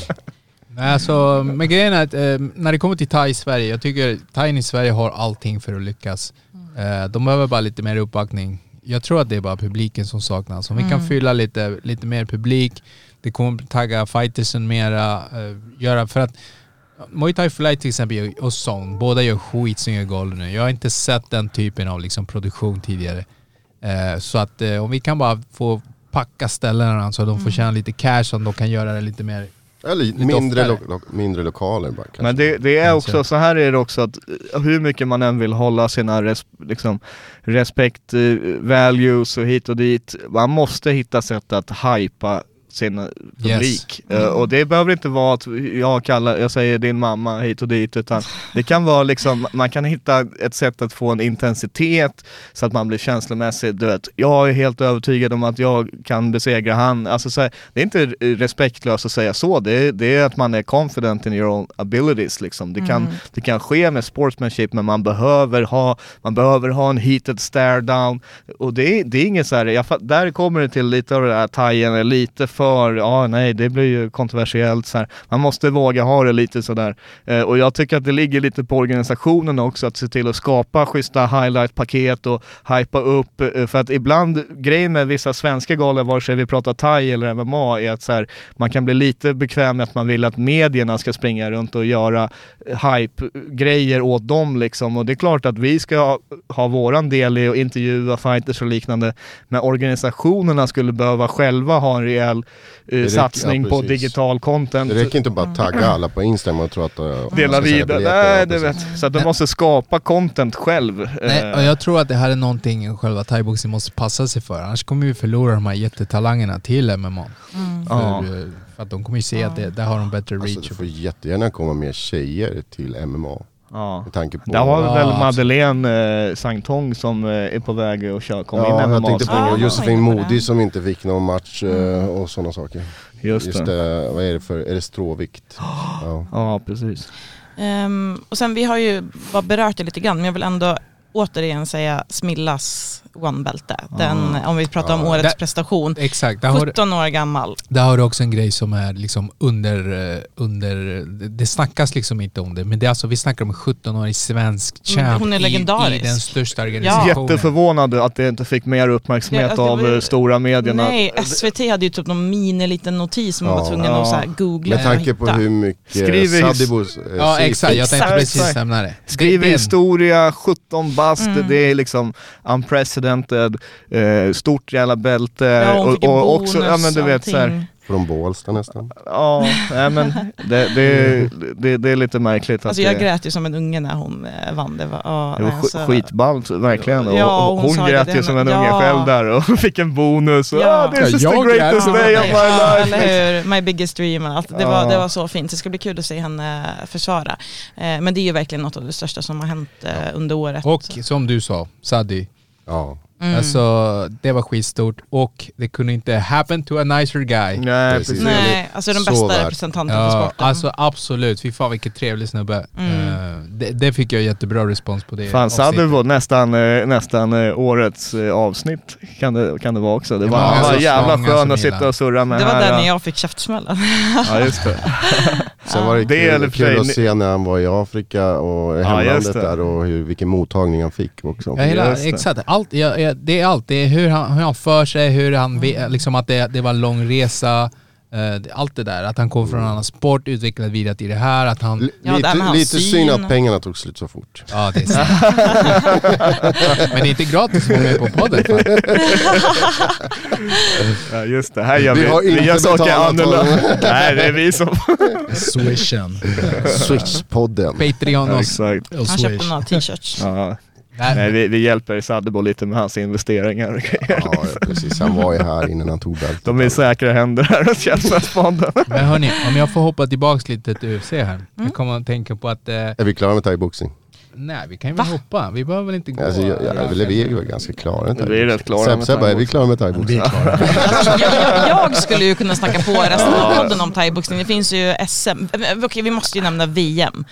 Nej, 0.69 0.93
alltså, 0.93 1.43
men 1.45 1.69
grejen 1.69 1.93
är 1.93 2.03
att 2.05 2.15
eh, 2.15 2.21
när 2.55 2.73
det 2.73 2.79
kommer 2.79 2.97
till 2.97 3.09
thai 3.09 3.31
i 3.31 3.35
Sverige, 3.35 3.67
jag 3.69 3.83
tycker 3.83 4.19
thaien 4.33 4.59
i 4.59 4.63
Sverige 4.63 4.91
har 4.91 5.11
allting 5.11 5.61
för 5.61 5.75
att 5.75 5.83
lyckas. 5.83 6.33
Eh, 6.79 7.09
de 7.11 7.25
behöver 7.25 7.47
bara 7.47 7.61
lite 7.61 7.83
mer 7.83 7.97
uppbackning. 7.97 8.59
Jag 8.83 9.03
tror 9.03 9.21
att 9.21 9.29
det 9.29 9.37
är 9.37 9.41
bara 9.41 9.57
publiken 9.57 10.07
som 10.07 10.21
saknas. 10.21 10.71
Om 10.71 10.77
vi 10.77 10.83
kan 10.83 10.93
Mm. 10.93 11.09
fylla 11.09 11.33
lite, 11.33 11.79
lite 11.83 12.07
mer 12.07 12.25
publik, 12.25 12.83
det 13.21 13.31
kommer 13.31 13.63
tagga 13.63 14.07
fightersen 14.07 14.67
mera, 14.67 15.17
eh, 15.17 15.57
göra 15.79 16.07
för 16.07 16.21
att 16.21 16.31
Muay 17.11 17.33
Thai 17.35 17.51
Flight 17.51 17.81
till 17.81 17.89
exempel 17.89 18.33
och 18.41 18.53
Song, 18.53 18.99
båda 18.99 19.23
gör 19.23 19.37
skitsnygga 19.39 20.05
galor 20.05 20.35
nu. 20.35 20.51
Jag 20.53 20.63
har 20.63 20.69
inte 20.69 20.91
sett 20.91 21.31
den 21.31 21.49
typen 21.49 21.89
av 21.89 22.01
liksom 22.01 22.27
produktion 22.27 22.81
tidigare. 22.81 23.25
Eh, 23.81 24.19
så 24.19 24.39
att 24.39 24.63
eh, 24.63 24.85
om 24.85 24.91
vi 24.91 25.01
kan 25.01 25.19
bara 25.19 25.43
få 25.53 25.83
packa 26.11 26.49
ställena 26.49 27.13
så 27.13 27.23
att 27.23 27.29
de 27.29 27.41
får 27.41 27.51
tjäna 27.51 27.71
lite 27.71 27.93
cash, 27.93 28.25
så 28.25 28.37
att 28.37 28.45
de 28.45 28.53
kan 28.53 28.71
göra 28.71 28.93
det 28.93 29.01
lite 29.01 29.25
mer 29.25 29.47
Eller 29.85 30.05
Lite 30.05 30.27
mindre, 30.27 30.69
lo, 30.69 30.79
lo, 30.89 31.01
mindre 31.11 31.43
lokaler 31.43 31.91
bara 31.91 32.05
kanske. 32.05 32.23
Men 32.23 32.37
det, 32.37 32.57
det 32.59 32.79
är 32.79 32.95
också, 32.95 33.25
så 33.25 33.37
här 33.37 33.57
är 33.57 33.73
det 33.73 33.79
också 33.79 34.01
att 34.01 34.19
eh, 34.55 34.61
hur 34.61 34.81
mycket 34.81 35.09
man 35.09 35.23
än 35.23 35.39
vill 35.39 35.53
hålla 35.53 35.89
sina 35.89 36.23
res, 36.23 36.47
liksom, 36.59 37.01
respect, 37.41 38.15
eh, 38.15 38.21
values 38.61 39.39
och 39.39 39.47
hit 39.47 39.69
och 39.69 39.77
dit, 39.77 40.15
man 40.29 40.51
måste 40.51 40.91
hitta 40.91 41.23
sätt 41.23 41.53
att 41.53 41.71
hypa 41.71 42.43
sin 42.69 43.09
publik. 43.43 44.01
Eh, 44.09 44.27
och 44.27 44.49
det 44.49 44.65
behöver 44.65 44.93
inte 44.93 45.09
vara 45.09 45.35
att 45.35 45.47
jag 45.75 46.05
kallar, 46.05 46.37
jag 46.39 46.51
säger 46.51 46.79
din 46.79 46.99
mamma 46.99 47.41
hit 47.41 47.63
och 47.63 47.69
dit, 47.69 47.97
utan 47.97 48.23
det 48.55 48.63
kan 48.63 48.85
vara 48.85 49.03
liksom, 49.03 49.47
man 49.53 49.71
kan 49.71 49.85
hitta 49.85 50.27
ett 50.41 50.55
sätt 50.55 50.83
att 50.83 50.93
få 50.93 51.11
en 51.13 51.21
intensitet 51.21 52.25
så 52.53 52.67
att 52.67 52.73
man 52.73 52.89
blir 52.89 52.99
känslomässigt, 52.99 53.79
du 53.79 53.87
vet, 53.87 54.09
jag 54.17 54.49
är 54.49 54.53
helt 54.53 54.81
övertygad 54.81 55.33
om 55.33 55.43
att 55.43 55.59
jag 55.59 55.91
kan 56.05 56.33
besegra 56.33 56.75
han. 56.75 57.07
Alltså 57.07 57.31
så 57.31 57.41
här, 57.41 57.51
det 57.73 57.81
är 57.81 57.85
inte 57.85 58.07
respektlöst 58.21 59.07
att 59.07 59.13
säga 59.13 59.35
så, 59.35 59.61
det 59.61 59.73
är, 59.73 59.93
det 59.93 60.17
är 60.17 60.25
att 60.25 60.37
man 60.37 60.55
är 60.55 60.63
confident 60.63 61.27
in 61.27 61.33
your 61.33 61.49
own 61.51 61.67
abilities 61.77 62.41
liksom. 62.41 62.73
Det 62.73 62.81
kan, 62.81 62.99
Mm. 62.99 63.13
det 63.35 63.41
kan 63.41 63.61
ske 63.61 63.91
med 63.91 64.05
sportsmanship 64.05 64.73
men 64.73 64.85
man 64.85 65.03
behöver 65.03 65.63
ha, 65.63 65.97
man 66.23 66.35
behöver 66.35 66.69
ha 66.69 66.91
en 66.91 66.97
heated 66.99 67.41
stare 67.41 67.81
down 67.81 68.21
och 68.59 68.75
det 68.75 69.01
är, 69.01 69.05
det 69.05 69.19
är 69.19 69.25
inget 69.27 69.47
så 69.47 69.57
här, 69.57 69.67
jag, 69.67 69.85
där 70.01 70.31
kommer 70.31 70.61
det 70.61 70.69
till 70.69 70.87
lite 70.87 71.17
av 71.17 71.23
det 71.23 71.29
där 71.29 71.49
thaien, 71.49 71.95
är 71.95 72.05
lite 72.05 72.47
för, 72.59 72.95
ja 72.95 73.27
nej 73.27 73.55
det 73.55 73.69
blir 73.69 73.85
ju 73.85 74.11
kontroversiellt 74.11 74.87
så 74.87 74.99
här. 74.99 75.09
Man 75.29 75.41
måste 75.41 75.71
våga 75.71 76.03
ha 76.03 76.25
det 76.25 76.33
lite 76.33 76.63
sådär. 76.63 76.97
Eh, 77.25 77.43
och 77.43 77.59
jag 77.59 77.75
tycker 77.75 77.97
att 77.97 78.05
det 78.05 78.13
ligger 78.13 78.41
lite 78.41 78.65
på 78.65 78.77
organisationen 78.77 79.59
också 79.59 79.87
att 79.87 79.97
se 79.97 80.09
till 80.09 80.29
att 80.29 80.37
skapa 80.37 80.87
schyssta 80.87 81.27
highlight-paket 81.27 82.27
och 82.27 82.43
hypa 82.69 83.01
upp, 83.01 83.41
eh, 83.41 83.67
för 83.67 83.79
att 83.79 83.91
ibland, 83.91 84.45
grejen 84.51 84.93
med 84.93 85.07
vissa 85.07 85.33
svenska 85.33 85.75
galor, 85.75 86.05
vare 86.05 86.21
sig 86.21 86.35
vi 86.35 86.47
pratar 86.47 86.75
thai 86.75 87.13
eller 87.13 87.35
MMA, 87.35 87.81
är 87.81 87.91
att 87.91 88.03
så 88.03 88.13
här, 88.13 88.27
man 88.57 88.71
kan 88.71 88.85
bli 88.85 88.95
lite 88.95 89.35
bekväm 89.35 89.77
med 89.77 89.85
att 89.85 89.95
man 89.95 90.07
vill 90.07 90.25
att 90.25 90.37
medierna 90.37 90.99
ska 90.99 91.13
springa 91.13 91.51
runt 91.51 91.75
och 91.75 91.87
göra 91.87 92.31
eh, 92.67 92.85
hype-grejer 92.85 94.01
åt 94.01 94.29
dem 94.29 94.57
liksom. 94.57 94.97
Och 94.97 95.07
det 95.07 95.13
är 95.13 95.17
klart 95.17 95.47
att 95.47 95.59
vi 95.59 95.79
ska 95.79 95.99
ha, 95.99 96.19
ha 96.49 96.69
våran 96.69 97.09
del 97.09 97.39
i 97.39 97.49
att 97.49 97.57
intervjua 97.57 98.17
fighters 98.17 98.63
och 98.63 98.69
liknande, 98.69 99.15
men 99.49 99.61
organisationerna 99.61 100.67
skulle 100.67 100.93
behöva 100.93 101.29
själva 101.29 101.79
ha 101.79 101.97
en 101.97 102.05
rejäl 102.05 102.45
eh, 102.87 103.07
satsning 103.09 103.63
ja, 103.63 103.69
på 103.69 103.83
digital 103.83 104.41
content. 104.41 104.91
Det 104.91 105.05
räcker 105.05 105.19
inte 105.19 105.31
bara 105.31 105.47
att 105.47 105.57
tagga 105.57 105.87
alla 105.87 106.09
på 106.09 106.23
Instagram 106.23 106.61
och 106.61 106.71
tro 106.71 106.83
att... 106.83 106.99
uh, 107.01 107.35
Dela 107.37 107.61
vidare, 107.61 107.99
nej 107.99 108.41
Ja, 108.41 108.47
precis. 108.47 108.63
vet. 108.93 108.99
Så 108.99 109.07
att 109.07 109.13
du 109.13 109.25
måste 109.25 109.47
skapa 109.47 110.01
content 110.01 110.55
själv. 110.57 111.11
Nej, 111.23 111.43
Eh, 111.43 111.53
och 111.59 111.63
jag 111.63 111.81
tror 111.81 112.01
att 112.01 112.09
det 112.09 112.15
här 112.15 112.31
är 112.31 112.37
någonting 112.37 112.97
själva 112.97 113.25
thaiboxning 113.25 113.71
måste 113.71 113.91
passa 113.93 114.29
sig 114.29 114.43
för. 114.43 114.63
Annars 114.63 114.85
kommer 114.85 115.07
vi 115.07 115.15
förlora 115.15 115.55
de 115.55 115.67
här 115.67 115.75
jättetalangerna 115.75 116.61
till 116.61 116.97
MMA. 116.97 117.25
Ja. 117.89 118.25
För, 118.27 118.39
eh, 118.39 118.45
för 118.77 118.83
att 118.83 118.91
de 118.91 119.05
kommer 119.05 119.19
ju 119.19 119.23
se 119.23 119.43
att 119.43 119.57
det, 119.57 119.71
där 119.71 119.85
har 119.85 119.99
de 119.99 120.11
bättre 120.11 120.37
Alltså, 120.37 120.59
reach. 120.61 120.69
det 120.69 120.75
får 120.75 120.87
jättegärna 120.87 121.51
komma 121.51 121.75
mer 121.75 121.93
tjejer 121.93 122.63
till 122.71 122.97
MMA. 123.07 123.43
Ja. 123.73 124.03
Med 124.03 124.13
tanke 124.13 124.39
på... 124.39 124.51
Där 124.51 124.59
har 124.59 124.83
vi 124.83 124.89
Ja, 124.89 124.95
väl 124.95 125.03
absolut. 125.09 125.19
Madeleine 125.19 126.29
eh, 126.29 126.35
Sangtong 126.35 126.95
som 126.95 127.25
eh, 127.25 127.31
är 127.31 127.61
på 127.61 127.73
väg 127.73 128.07
att 128.07 128.23
köra, 128.23 128.45
komma 128.45 128.67
in 128.67 128.75
i 128.75 128.77
Ja, 128.77 128.81
jag 128.81 128.91
MMA. 128.91 129.09
tänkte 129.09 129.27
på 129.27 129.33
Ah, 129.33 129.57
Josefin 129.57 130.01
Modi 130.01 130.41
som 130.41 130.61
inte 130.61 130.83
fick 130.83 131.05
någon 131.05 131.23
match 131.23 131.63
eh, 131.63 132.05
och 132.09 132.31
sådana 132.31 132.53
saker. 132.53 132.83
Just, 133.21 133.47
Just 133.47 133.65
det. 133.65 133.65
det, 133.77 134.11
vad 134.11 134.25
är 134.25 134.33
det 134.33 134.41
för, 134.41 134.59
är 134.59 134.75
det 134.75 134.81
stråvikt? 134.81 135.59
Ja. 136.03 136.27
Ja, 136.33 136.61
precis. 136.67 137.13
Ehm, 137.57 138.21
och 138.29 138.39
sen 138.39 138.55
vi 138.55 138.65
har 138.65 138.77
ju 138.79 139.03
bara 139.33 139.43
berört 139.43 139.77
det 139.77 139.85
lite 139.85 140.01
grann 140.01 140.17
men 140.17 140.25
jag 140.27 140.33
vill 140.33 140.43
ändå 140.43 140.77
återigen 141.13 141.67
säga 141.67 142.05
Smillas 142.09 142.95
one-bälte. 143.15 143.77
Den, 143.99 144.37
om 144.47 144.57
vi 144.57 144.67
pratar 144.67 144.95
om 144.95 145.01
Ja. 145.01 145.09
årets 145.11 145.23
Där- 145.23 145.39
prestation. 145.39 145.95
Exakt, 145.99 146.43
där 146.43 146.49
har, 146.49 146.61
17 146.67 146.93
år 146.93 147.09
gammal. 147.09 147.57
där 147.69 147.83
har 147.83 147.97
du 147.97 148.03
också 148.03 148.23
en 148.23 148.31
grej 148.31 148.51
som 148.51 148.73
är 148.73 148.93
liksom 148.93 149.31
under, 149.39 150.13
eh, 150.17 150.23
under 150.37 151.05
det- 151.29 151.47
snackas 151.47 151.95
liksom 151.95 152.21
inte 152.21 152.41
om 152.41 152.55
det, 152.55 152.65
men 152.65 152.79
det 152.79 152.87
är 152.87 152.89
alltså, 152.89 153.07
vi 153.07 153.17
snackar 153.17 153.45
om 153.45 153.51
en 153.51 153.55
17-årig 153.57 154.17
svensk 154.17 154.87
champ 154.87 155.21
hon 155.21 155.33
är 155.33 155.37
i, 155.37 155.41
i 155.41 155.43
legendarisk. 155.43 156.05
den 156.05 156.17
största 156.21 156.63
organisationen. 156.63 157.23
Jätteförvånad 157.27 157.95
att 157.95 158.15
det 158.17 158.29
inte 158.29 158.45
fick 158.45 158.65
mer 158.65 158.89
uppmärksamhet 158.89 159.43
Ja, 159.45 159.49
alltså, 159.49 159.63
av 159.63 159.81
var 159.83 159.95
eh, 159.95 160.01
stora 160.01 160.39
medierna. 160.39 160.83
Nej, 160.89 161.13
SVT 161.25 161.69
hade 161.71 161.85
ju 161.87 161.91
typ 161.91 162.07
någon 162.07 162.31
mini 162.31 162.67
liten 162.67 162.99
notis 162.99 163.37
som 163.37 163.47
man 163.47 163.57
Ja. 163.57 163.63
var 163.63 163.69
tvungen 163.71 163.87
Ja. 163.87 164.03
att 164.03 164.09
så 164.09 164.15
här 164.15 164.27
googla 164.27 164.77
Med 164.77 164.85
tanke 164.85 165.15
på 165.15 165.27
hur 165.27 165.51
mycket 165.51 165.91
Skriv 165.91 166.35
i- 166.35 166.41
Sadibos... 166.41 166.97
eh, 166.97 167.03
Ja 167.19 167.39
exakt, 167.39 167.75
jag 167.75 167.89
tänkte 167.91 168.07
Exakt. 168.15 168.21
precis 168.39 168.55
nämna 168.55 168.83
det. 168.83 168.95
Skriver 169.07 169.47
historia, 169.49 170.33
17 170.33 170.95
bast, 170.99 171.27
Mm. 171.27 171.49
det 171.49 171.57
är 171.57 171.75
liksom 171.75 172.13
unprecedented, 172.45 173.57
eh, 173.91 174.33
stort 174.33 174.73
jävla 174.73 174.97
bälte 174.97 175.45
Ja, 175.45 175.79
och, 175.81 175.89
och 175.89 176.01
bonus, 176.01 176.41
också, 176.55 176.65
ja 176.65 176.77
men 176.77 176.93
du 176.95 177.03
vet 177.03 177.25
så 177.25 177.37
här, 177.37 177.45
allting. 177.45 177.67
Från 177.89 178.07
Bålsta 178.07 178.53
nästan. 178.53 178.91
ja, 179.07 179.47
nej, 179.71 179.91
men 179.91 180.15
det, 180.49 180.75
det, 180.75 181.31
det, 181.57 181.77
det 181.77 181.91
är 181.91 181.97
lite 181.97 182.19
märkligt 182.19 182.61
att 182.61 182.67
Alltså 182.67 182.83
jag 182.83 182.95
det, 182.95 182.99
grät 183.01 183.27
ju 183.27 183.31
som 183.31 183.47
en 183.47 183.55
unge 183.55 183.81
när 183.81 183.95
hon 183.95 184.27
eh, 184.27 184.55
vann. 184.55 184.77
Det 184.77 184.87
var, 184.87 185.01
ja, 185.05 185.35
det 185.39 185.45
var 185.45 185.51
alltså, 185.51 185.79
sk- 185.79 185.87
skitballt 185.87 186.51
verkligen. 186.51 187.15
Ja, 187.15 187.49
och 187.49 187.61
hon 187.61 187.79
hon, 187.79 187.89
grät 187.89 188.07
det 188.07 188.13
ju 188.13 188.23
som 188.23 188.39
en 188.39 188.49
unge 188.49 188.67
ja. 188.67 188.81
själv 188.81 189.07
där 189.07 189.25
och 189.25 189.45
fick 189.61 189.79
en 189.79 189.95
bonus. 189.95 190.53
Ja. 190.53 190.85
ah, 190.85 190.91
this 190.93 191.15
is 191.15 191.23
Ja, 191.23 191.31
the 191.31 191.37
jag 191.37 191.47
greatest 191.47 191.87
day 191.87 192.17
of 192.17 192.23
my 192.27 192.33
Ja, 192.33 192.77
life. 192.85 192.97
eller 192.97 193.43
hur? 193.43 193.49
My 193.49 193.61
biggest 193.61 193.97
dream. 193.97 194.27
Allt. 194.27 194.59
Det, 194.59 194.65
var, 194.65 194.89
det 194.91 194.99
var 194.99 195.09
så 195.09 195.29
fint. 195.29 195.51
Det 195.51 195.57
ska 195.57 195.69
bli 195.69 195.79
kul 195.79 195.99
att 195.99 196.07
se 196.07 196.19
henne 196.21 196.65
försvara. 196.87 197.37
Eh, 197.77 198.01
men 198.01 198.15
det 198.15 198.21
är 198.21 198.23
ju 198.23 198.33
verkligen 198.33 198.63
något 198.63 198.77
av 198.77 198.85
det 198.85 198.93
största 198.93 199.23
som 199.23 199.41
har 199.41 199.47
hänt 199.47 199.71
eh, 199.83 199.91
under 200.15 200.35
året. 200.37 200.67
Och 200.67 200.83
som 200.83 201.27
du 201.27 201.41
sa, 201.41 201.69
Sadi. 201.83 202.29
Ja. 202.67 202.99
Mm. 203.21 203.37
Alltså 203.37 204.09
det 204.23 204.33
var 204.33 204.43
skitstort 204.43 204.97
och 205.11 205.51
det 205.57 205.69
kunde 205.69 205.93
inte 205.93 206.15
happen 206.15 206.63
to 206.63 206.79
a 206.79 206.85
nicer 206.85 207.21
guy. 207.21 207.59
Nej, 207.59 207.99
Precis. 207.99 208.21
Nej, 208.23 208.71
alltså 208.73 208.93
den 208.93 209.05
bästa 209.05 209.27
värt. 209.29 209.41
representanten 209.45 209.97
för 209.97 210.05
Ja, 210.05 210.11
sporten. 210.11 210.47
alltså 210.47 210.73
absolut. 210.77 211.41
Fy 211.41 211.53
fan 211.53 211.71
vilken 211.71 211.93
trevlig 211.93 212.29
snubbe. 212.29 212.67
Mm. 212.79 213.09
Eh, 213.09 213.39
det, 213.49 213.71
det 213.71 213.93
fick 213.93 214.13
jag 214.13 214.23
jättebra 214.23 214.67
respons 214.67 215.05
på 215.05 215.17
det 215.17 215.27
Fan, 215.29 215.45
avsnittet. 215.45 215.89
var 215.89 216.05
nästan, 216.05 216.55
eh, 216.55 216.87
nästan 216.87 217.33
eh, 217.47 217.59
årets 217.59 218.15
avsnitt. 218.35 218.97
Kan 219.21 219.35
det, 219.35 219.59
kan 219.59 219.75
det 219.75 219.81
vara 219.81 219.95
också. 219.95 220.19
Det 220.19 220.25
Det 220.25 220.31
var, 220.31 220.39
var 220.63 220.63
var 220.73 220.75
jävla 220.81 221.19
skön 221.27 221.53
att 221.53 221.61
sitta 221.61 221.89
och 221.89 221.95
surra 221.95 222.25
med 222.25 222.41
det 222.41 222.45
var 222.45 222.55
där 222.55 222.71
ja. 222.73 222.77
när 222.79 222.87
jag 222.87 223.03
fick 223.03 223.17
käftsmällen. 223.17 223.77
Ja, 224.31 224.41
just 224.41 224.65
det. 224.65 224.77
Sen 225.65 225.87
var 225.87 225.97
det, 225.97 226.05
Det 226.05 226.29
är 226.29 226.39
kul, 226.39 226.51
för 226.51 226.57
kul 226.59 226.81
att 226.81 226.87
se 226.87 227.15
när 227.15 227.31
han 227.31 227.45
var 227.45 227.59
i 227.59 227.67
Afrika 227.67 228.33
och 228.39 228.79
Ja, 228.81 228.83
hemlandet 228.89 229.33
det. 229.33 229.41
där 229.41 229.61
och 229.61 229.85
hur, 229.85 230.03
vilken 230.05 230.29
mottagning 230.29 230.83
han 230.83 230.91
fick 230.91 231.11
också. 231.23 231.55
Ja, 231.57 231.63
hela, 231.63 231.85
det. 231.91 232.09
exakt. 232.09 232.41
Allt, 232.47 232.73
ja, 232.73 232.99
ja, 232.99 233.08
det 233.15 233.41
är 233.41 233.47
allt. 233.47 233.69
Det 233.69 233.75
är 233.75 233.87
hur 233.87 234.09
han, 234.09 234.33
hur 234.33 234.43
han 234.43 234.55
för 234.55 234.85
sig, 234.85 235.11
hur 235.11 235.33
han, 235.33 235.61
ve- 235.61 235.89
liksom 235.89 236.15
att 236.15 236.27
det, 236.27 236.47
det 236.53 236.61
var 236.61 236.71
en 236.71 236.81
lång 236.81 237.11
resa. 237.11 237.71
eh, 238.13 238.19
allt 238.55 238.77
det 238.77 238.83
där. 238.85 239.03
Att 239.03 239.19
han 239.19 239.31
kom 239.31 239.49
från 239.49 239.61
en 239.61 239.67
annan 239.67 239.85
sport, 239.85 240.29
utvecklade 240.29 240.71
vidare 240.71 240.95
till 240.95 241.09
det 241.09 241.15
här. 241.15 241.47
Att 241.47 241.63
han... 241.63 241.91
Ja, 242.03 242.17
lite 242.17 242.35
lite 242.53 242.67
syn. 242.67 242.81
synd 242.81 243.11
att 243.11 243.29
pengarna 243.29 243.61
tog 243.61 243.79
slut 243.79 243.99
så 243.99 244.09
fort. 244.09 244.45
Ja, 244.51 244.71
det 244.75 244.83
är 244.83 244.87
sant. 244.87 245.09
Men 246.93 247.01
det 247.03 247.09
är 247.09 247.11
inte 247.11 247.25
gratis 247.25 247.63
att 247.65 247.71
vara 247.71 247.81
med 247.81 247.99
på 247.99 248.07
podden. 248.07 248.45
Fan. 248.45 248.63
Ja, 251.13 251.25
just 251.25 251.55
det. 251.55 251.63
Här 251.63 251.79
gör 251.79 251.95
Vi 251.95 252.01
vi, 252.01 252.07
har 252.07 252.23
vi, 252.23 252.31
inte 252.31 252.45
gör 252.45 252.59
saker 252.59 252.93
annorlunda. 252.93 253.45
Nej, 253.83 254.15
det 254.15 254.23
är 254.25 254.33
vi 254.33 254.53
som... 254.53 254.69
Swishen. 255.33 256.19
Switch-podden. 256.65 257.73
Patreon 257.93 258.29
Ja, 258.29 258.35
och... 258.35 258.41
exakt. 258.41 258.95
Och 258.95 259.07
Han 259.07 259.19
köpte 259.19 259.47
några 259.47 259.63
t-shirts. 259.63 260.19
Ja. 260.23 260.57
Nej, 260.99 261.15
Nej, 261.15 261.31
vi, 261.31 261.49
vi 261.49 261.59
hjälper 261.59 262.01
Sadebo 262.01 262.41
lite 262.41 262.67
med 262.67 262.79
hans 262.79 262.99
investeringar. 262.99 263.85
Ja, 264.09 264.45
precis. 264.61 265.01
Han 265.01 265.15
var 265.17 265.33
ju 265.33 265.39
här 265.39 265.71
innan 265.71 265.89
han 265.89 265.99
tog 265.99 266.19
bältet. 266.19 266.45
De 266.45 266.61
är 266.61 266.69
säkra 266.69 267.13
händer 267.13 267.43
här 267.43 267.65
hos 267.65 267.79
Källsmätsfonden. 267.79 268.73
Men 268.87 269.05
hörni, 269.05 269.31
om 269.49 269.57
jag 269.57 269.73
får 269.73 269.81
hoppa 269.81 270.07
tillbaks 270.07 270.49
lite 270.49 270.75
till 270.75 270.97
UFC 270.97 271.11
här. 271.11 271.41
Jag 271.55 271.75
kommer 271.75 271.97
att 271.97 272.07
tänka 272.07 272.37
på 272.37 272.49
att... 272.49 272.69
Eh, 272.69 272.75
Är 272.75 273.05
vi 273.05 273.15
klara 273.15 273.35
med 273.35 273.45
thaiboxning? 273.45 273.93
Nej, 274.39 274.67
vi 274.69 274.77
kan 274.77 274.91
ju 274.91 274.97
väl 274.97 275.07
hoppa. 275.07 275.51
Vi 275.51 275.65
behöver 275.65 275.87
väl 275.87 275.95
inte 275.95 276.13
gå... 276.13 276.25
Alltså, 276.25 276.41
jag, 276.43 276.65
jag, 276.65 276.77
eller 276.93 277.07
vi 277.07 277.23
är 277.23 277.29
ju 277.29 277.45
ganska 277.45 277.73
klara 277.73 278.15
Vi 278.15 278.41
är 278.41 278.47
rätt 278.47 278.65
klara 278.65 278.85
Seb, 278.85 278.99
med 278.99 279.07
Sebbe, 279.07 279.31
är 279.31 279.35
vi 279.35 279.47
klara 279.47 279.67
med 279.67 279.79
Vi 279.79 279.85
thaiboxning? 279.85 280.19
är 280.19 280.29
klara. 280.29 280.53
Alltså, 280.53 281.11
jag, 281.11 281.69
jag, 281.69 281.97
skulle 281.97 282.25
ju 282.25 282.35
kunna 282.35 282.55
snacka 282.55 282.79
på 282.83 282.93
resten 282.93 283.35
av 283.35 283.57
podden 283.57 283.81
om 283.81 283.93
thaiboxning. 283.93 284.39
Det 284.39 284.45
finns 284.45 284.73
ju 284.73 284.95
SM. 285.09 285.29
Eh, 285.53 285.85
Okej, 285.85 286.03
vi 286.03 286.11
måste 286.11 286.39
ju 286.39 286.45
nämna 286.45 286.67
VM. 286.67 287.25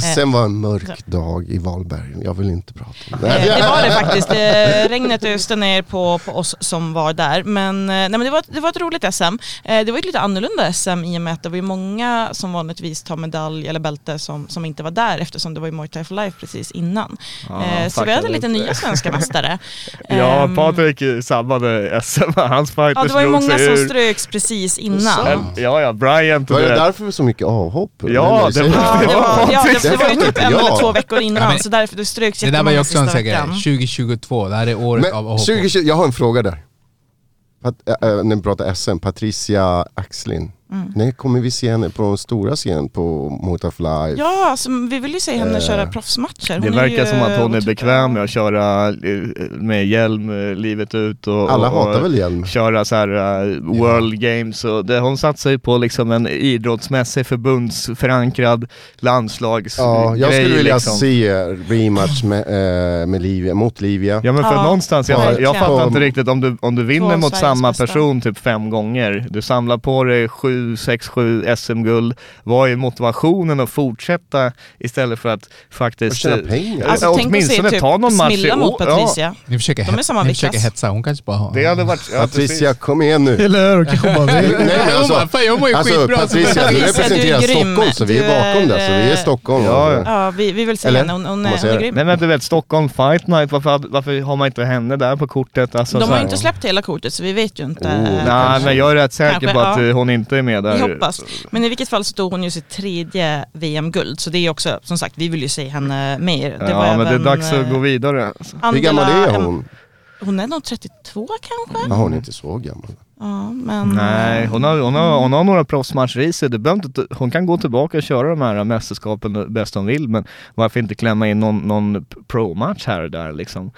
SM 0.00 0.32
var 0.32 0.44
en 0.44 0.60
mörk 0.60 1.06
dag 1.06 1.44
i 1.48 1.58
Valberg. 1.58 2.14
Jag 2.22 2.34
vill 2.34 2.48
inte 2.48 2.72
prata 2.72 2.90
om 3.12 3.18
det. 3.20 3.28
Eh, 3.28 3.56
Det 3.56 3.68
var 3.68 3.82
det 3.82 3.90
faktiskt. 3.90 4.30
Eh, 4.30 4.88
Regnet 4.88 5.24
öste 5.24 5.56
ner 5.56 5.82
på, 5.82 6.18
på 6.24 6.32
oss 6.32 6.56
som 6.60 6.92
var 6.92 7.12
där. 7.12 7.42
Men, 7.42 7.80
eh, 7.80 7.94
nej, 7.94 8.08
men 8.10 8.20
det, 8.20 8.30
var, 8.30 8.42
det 8.48 8.60
var 8.60 8.68
ett 8.68 8.80
roligt 8.80 9.14
SM. 9.14 9.22
Eh, 9.64 9.84
Det 9.84 9.92
var 9.92 9.98
ett 9.98 10.04
lite 10.04 10.20
annorlunda 10.20 10.72
SM 10.72 11.04
i 11.04 11.18
och 11.18 11.22
med 11.22 11.32
att 11.32 11.42
det 11.42 11.48
var 11.48 11.56
ju 11.56 11.62
många 11.62 12.28
som 12.32 12.52
vanligtvis 12.52 13.02
tar 13.02 13.16
medalj 13.16 13.68
eller 13.68 13.80
bälte 13.80 14.18
som, 14.18 14.48
som 14.48 14.64
inte 14.64 14.82
var 14.82 14.90
där 14.90 15.18
eftersom 15.18 15.54
det 15.54 15.60
var 15.60 15.66
ju 15.66 15.72
Muay 15.72 15.88
Thai 15.88 16.04
for 16.04 16.14
Life 16.14 16.36
precis 16.40 16.53
innan. 16.70 17.16
Ja, 17.48 17.64
Eh, 17.64 17.88
Så 17.88 18.04
vi 18.04 18.12
hade 18.12 18.28
lite 18.28 18.48
nya 18.48 18.74
svenska 18.74 19.12
mästare. 19.12 19.58
Ja, 20.08 20.42
Ehm, 20.44 20.56
Patrik 20.56 21.02
sabbade 21.24 22.00
SM. 22.04 22.22
Hans 22.36 22.70
fighters 22.70 22.94
Ja, 22.96 23.04
det 23.04 23.12
var 23.14 23.20
ju 23.20 23.28
många 23.28 23.58
som 23.58 23.76
ströks 23.76 24.26
precis 24.26 24.78
innan. 24.78 25.00
Sant. 25.00 25.58
Ja, 25.58 25.80
ja, 25.80 25.92
Bryant 25.92 26.50
och 26.50 26.54
Var 26.54 26.60
du 26.62 26.68
det 26.68 26.74
vet. 26.74 26.82
därför 26.84 27.10
så 27.10 27.22
mycket 27.22 27.46
avhopp? 27.46 27.90
Ja, 28.02 28.50
det 28.54 28.60
jag? 28.60 28.66
Ja, 28.74 29.00
det 29.00 29.14
var, 29.14 29.48
ja, 29.52 29.64
det, 29.82 29.88
det 29.90 29.96
var 29.96 30.08
ju 30.10 30.16
typ 30.20 30.38
en 30.38 30.44
eller 30.52 30.78
två 30.80 30.92
veckor 30.92 31.20
innan 31.20 31.42
Ja, 31.42 31.48
men- 31.48 31.58
så 31.58 31.68
därför 31.68 31.96
det 31.96 32.04
ströks 32.04 32.40
Det 32.40 32.50
där 32.50 32.62
var 32.62 32.70
ju 32.70 32.76
jättemånga 32.78 33.06
också 33.06 33.18
en 33.18 33.24
veckan. 33.24 33.48
2022, 33.48 34.48
det 34.48 34.56
här 34.56 34.66
är 34.66 34.74
året 34.74 35.04
av 35.04 35.10
Men 35.10 35.18
avhopp. 35.18 35.46
2020, 35.46 35.78
jag 35.84 35.94
har 35.94 36.04
en 36.04 36.12
fråga 36.12 36.42
där. 36.42 36.64
Pat, 37.62 37.74
äh, 38.02 38.08
äh, 38.08 38.24
när 38.24 38.36
vi 38.36 38.42
pratar 38.42 38.74
SM, 38.74 38.98
Patricia 38.98 39.86
Axlin. 39.94 40.52
Mm. 40.72 40.92
När 40.96 41.12
kommer 41.12 41.40
vi 41.40 41.50
se 41.50 41.70
henne 41.70 41.90
på 41.90 42.02
den 42.02 42.18
stora 42.18 42.56
scenen 42.56 42.88
på 42.88 43.28
Mota 43.42 43.70
Fly? 43.70 44.14
Ja, 44.16 44.50
alltså, 44.50 44.70
vi 44.90 44.98
vill 44.98 45.14
ju 45.14 45.20
se 45.20 45.36
henne 45.36 45.54
Eh, 45.54 45.60
köra 45.60 45.86
proffsmatcher. 45.86 46.48
Det 46.48 46.68
Hon 46.68 46.78
är 46.78 46.82
verkar 46.82 47.04
ju 47.04 47.06
som 47.06 47.18
att 47.18 47.24
hon 47.24 47.32
är 47.32 47.44
otroligt 47.44 47.64
bekväm 47.66 48.12
med 48.12 48.22
att 48.22 48.30
köra 48.30 48.88
eh, 48.88 48.94
med 49.50 49.86
hjälm 49.86 50.30
eh, 50.50 50.54
livet 50.56 50.94
ut 50.94 51.26
och, 51.26 51.52
Alla 51.52 51.70
och, 51.70 51.76
hatar 51.76 51.98
och 51.98 52.04
väl 52.04 52.18
hjälm? 52.18 52.44
köra 52.44 52.84
så 52.84 52.94
här 52.96 53.08
uh, 53.44 53.78
World 53.78 54.20
Games 54.20 54.64
och 54.64 54.86
det, 54.86 54.98
hon 54.98 55.18
satsar 55.18 55.50
ju 55.50 55.58
på 55.58 55.78
liksom 55.78 56.12
en 56.12 56.26
idrottsmässig 56.28 57.26
förbundsförankrad 57.26 58.66
landslagsgrej. 58.96 59.86
Ja, 59.86 60.16
jag 60.16 60.32
skulle 60.34 60.56
vilja 60.56 60.74
liksom. 60.74 60.92
se 60.92 61.32
rematch 61.68 62.22
med, 62.24 62.40
äh, 63.02 63.06
med 63.06 63.22
Livia, 63.22 63.54
mot 63.54 63.80
Livia. 63.80 64.20
Ja 64.24 64.32
men 64.32 64.42
för 64.42 64.54
Ja, 64.54 64.62
någonstans, 64.62 65.08
jag, 65.08 65.40
jag 65.40 65.56
fattar 65.56 65.86
inte 65.86 66.00
riktigt 66.00 66.28
om 66.28 66.40
du, 66.40 66.56
om 66.60 66.74
du 66.74 66.82
vinner 66.84 67.16
mot 67.16 67.30
Sveriges 67.36 67.40
samma 67.40 67.68
bästa. 67.70 67.86
person 67.86 68.20
typ 68.20 68.38
fem 68.38 68.70
gånger, 68.70 69.26
du 69.30 69.42
samlar 69.42 69.78
på 69.78 70.04
dig 70.04 70.28
sju, 70.28 70.53
sex, 70.76 71.08
sju 71.08 71.56
SM-guld, 71.56 72.14
vad 72.42 72.70
är 72.70 72.76
motivationen 72.76 73.60
att 73.60 73.70
fortsätta 73.70 74.52
istället 74.78 75.18
för 75.18 75.28
att 75.28 75.44
Och 75.44 75.74
faktiskt... 75.74 76.16
tjäna 76.16 76.36
eh, 76.36 76.48
pengar. 76.48 76.86
Alltså, 76.86 77.14
se 77.14 77.24
åtminstone 77.24 77.70
typ 77.70 77.80
ta 77.80 77.96
någon 77.96 78.16
match 78.16 78.32
i 78.32 78.36
Smilla 78.36 78.56
mot 78.56 78.80
år. 78.80 78.88
Ja. 78.88 78.96
Patricia. 78.96 79.34
Ni 79.46 79.58
försöker, 79.58 79.84
De 79.84 79.98
är 79.98 80.02
samma 80.02 80.22
ni 80.22 80.34
försöker 80.34 80.58
hetsa, 80.58 80.88
hon 80.88 81.02
kanske 81.02 81.24
bara 81.24 81.36
har... 81.36 81.54
Det 81.54 81.66
hade 81.66 81.84
varit... 81.84 82.10
Ja, 82.12 82.20
Patricia, 82.20 82.74
kom 82.74 83.02
igen 83.02 83.24
nu. 83.24 83.36
Eller 83.36 83.76
hur? 83.76 83.84
Kanske 83.84 84.14
bara 84.14 84.24
Nej, 84.34 84.46
vi. 84.46 84.52
men 84.52 84.68
Hon 84.68 84.96
alltså, 84.96 85.12
bara, 85.14 85.28
fan 85.28 85.44
jag 85.44 85.60
mår 85.60 85.68
ju 85.68 85.74
alltså 85.74 85.94
skitbra. 85.94 86.16
Patricia, 86.16 86.54
du 86.54 86.60
Patricia, 86.60 86.88
representerar 86.88 87.40
du. 87.40 87.46
Stockholm 87.48 87.92
så 87.92 88.04
vi 88.04 88.18
är 88.18 88.54
bakom 88.54 88.68
det. 88.68 88.86
Så 88.86 88.92
vi 88.92 89.10
är 89.10 89.16
Stockholm. 89.16 89.64
Ja, 89.64 89.92
ja. 89.92 90.02
Ja, 90.04 90.30
vi, 90.30 90.52
vi 90.52 90.64
vill 90.64 90.78
se 90.78 90.90
henne. 90.90 91.12
Hon, 91.12 91.26
hon, 91.26 91.44
hon 91.44 91.46
är 91.46 91.78
grym. 91.78 91.94
Nej 91.94 92.04
men 92.04 92.18
du 92.18 92.26
vet 92.26 92.42
Stockholm 92.42 92.88
Fight 92.88 93.26
Night, 93.26 93.52
varför, 93.52 93.80
varför 93.88 94.20
har 94.20 94.36
man 94.36 94.46
inte 94.46 94.64
henne 94.64 94.96
där 94.96 95.16
på 95.16 95.26
kortet? 95.26 95.74
Alltså, 95.74 95.98
De 95.98 96.10
har 96.10 96.16
ju 96.16 96.22
inte 96.22 96.36
släppt 96.36 96.64
hela 96.64 96.82
kortet 96.82 97.14
så 97.14 97.22
vi 97.22 97.32
vet 97.32 97.60
ju 97.60 97.64
inte. 97.64 97.88
Oh. 97.88 98.24
Nej 98.26 98.60
men 98.64 98.76
jag 98.76 98.90
är 98.90 98.94
rätt 98.94 99.12
säker 99.12 99.40
Kanske, 99.40 99.54
på 99.54 99.60
att 99.60 99.82
ja. 99.82 99.92
hon 99.92 100.10
inte 100.10 100.38
är 100.38 100.42
med 100.44 100.64
där. 100.64 100.74
Vi 100.74 100.92
hoppas. 100.92 101.20
Men 101.50 101.64
i 101.64 101.68
vilket 101.68 101.88
fall 101.88 102.04
så 102.04 102.14
tog 102.14 102.32
hon 102.32 102.44
ju 102.44 102.50
sitt 102.50 102.68
tredje 102.68 103.44
VM-guld. 103.52 104.20
Så 104.20 104.30
det 104.30 104.38
är 104.38 104.50
också, 104.50 104.80
som 104.82 104.98
sagt, 104.98 105.14
vi 105.18 105.28
vill 105.28 105.42
ju 105.42 105.48
se 105.48 105.68
henne 105.68 106.18
mer. 106.18 106.58
Det 106.58 106.70
Ja 106.70 106.78
var 106.78 106.96
men 106.96 107.06
det 107.06 107.14
är 107.14 107.18
dags 107.18 107.52
att 107.52 107.66
eh, 107.66 107.72
gå 107.72 107.78
vidare. 107.78 108.26
Alltså. 108.26 108.56
Hur 108.62 108.78
gammal 108.78 109.04
är 109.04 109.30
hon? 109.40 109.68
Hon 110.20 110.40
är 110.40 110.46
nog 110.46 110.64
32 110.64 111.28
kanske? 111.40 111.88
Ja, 111.88 111.94
hon 111.94 112.12
är 112.12 112.16
inte 112.16 112.32
så 112.32 112.56
gammal. 112.56 112.90
Ja, 113.24 113.50
men... 113.52 113.88
Nej, 113.88 114.46
hon 114.46 114.64
har, 114.64 114.78
hon 114.78 114.94
har, 114.94 115.18
hon 115.18 115.32
har 115.32 115.44
några 115.44 115.64
proffsmatcher 115.64 116.20
i 116.20 116.32
sig. 116.32 116.50
Det 116.50 116.70
inte, 116.70 117.06
hon 117.10 117.30
kan 117.30 117.46
gå 117.46 117.58
tillbaka 117.58 117.96
och 117.96 118.02
köra 118.02 118.28
de 118.28 118.40
här 118.40 118.64
mästerskapen 118.64 119.52
bäst 119.52 119.74
hon 119.74 119.86
vill, 119.86 120.08
men 120.08 120.24
varför 120.54 120.80
inte 120.80 120.94
klämma 120.94 121.28
in 121.28 121.40
någon, 121.40 121.58
någon 121.58 122.04
pro-match 122.28 122.84
här 122.86 123.00
och 123.02 123.10
där 123.10 123.32
liksom? 123.32 123.70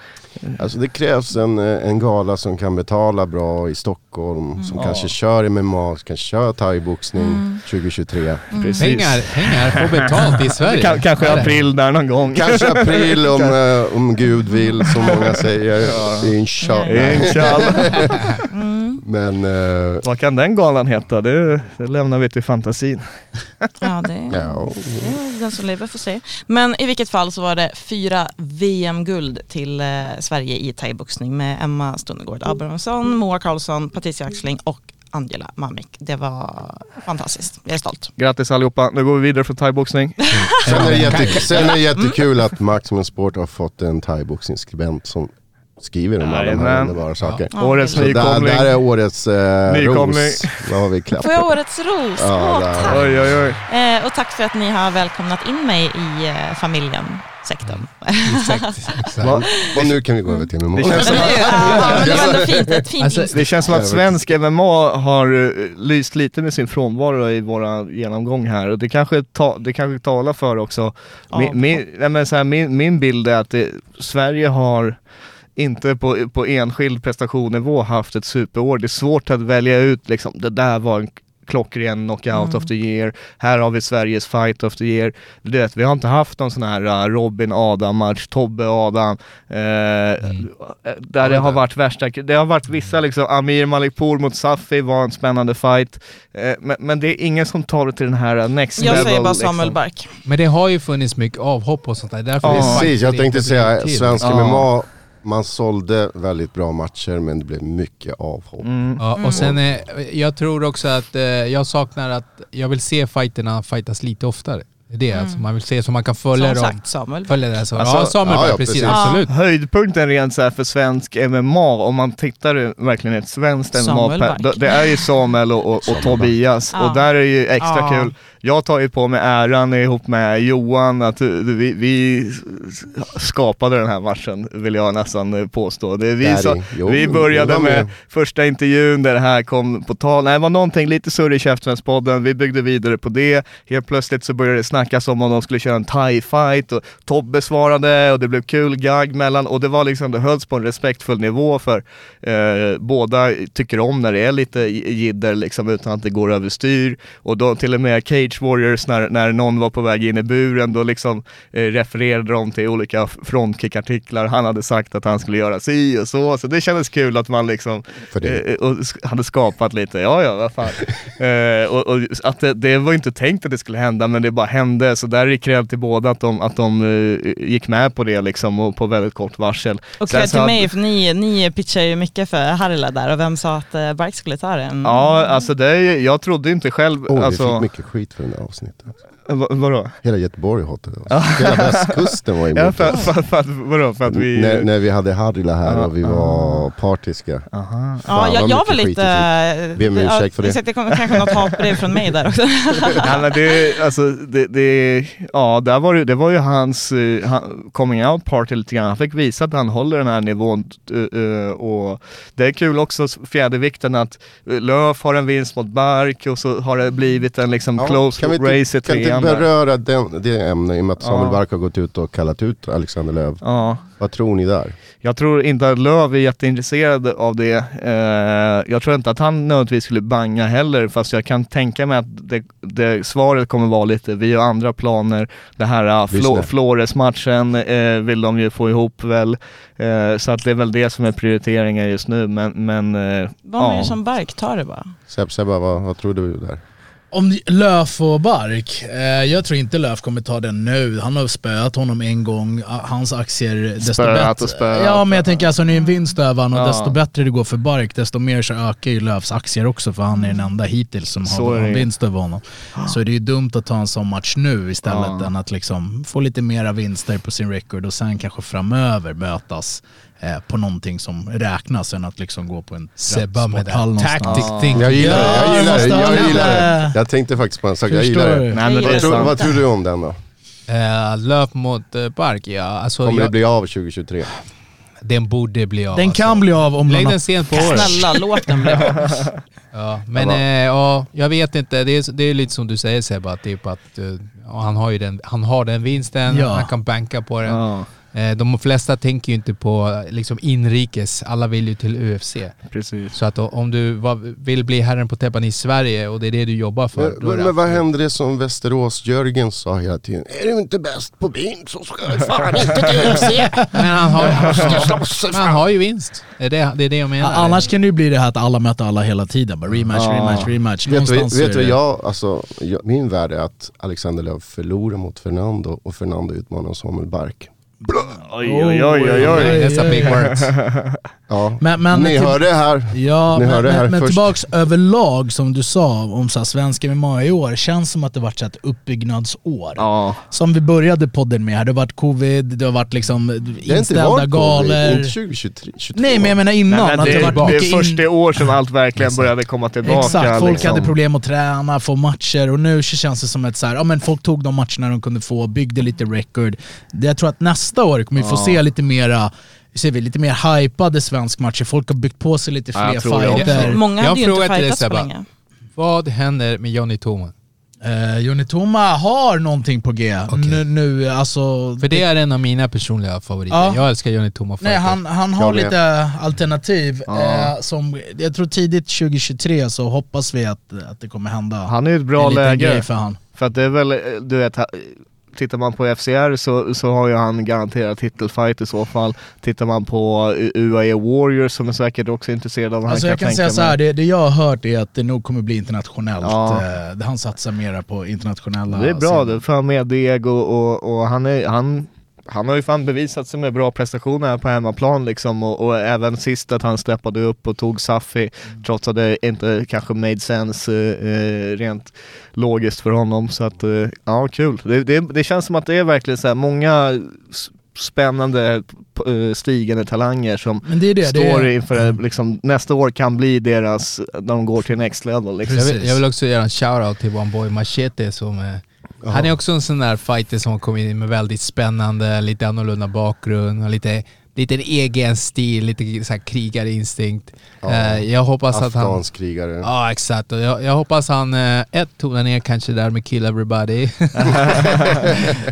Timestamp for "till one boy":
426.99-427.49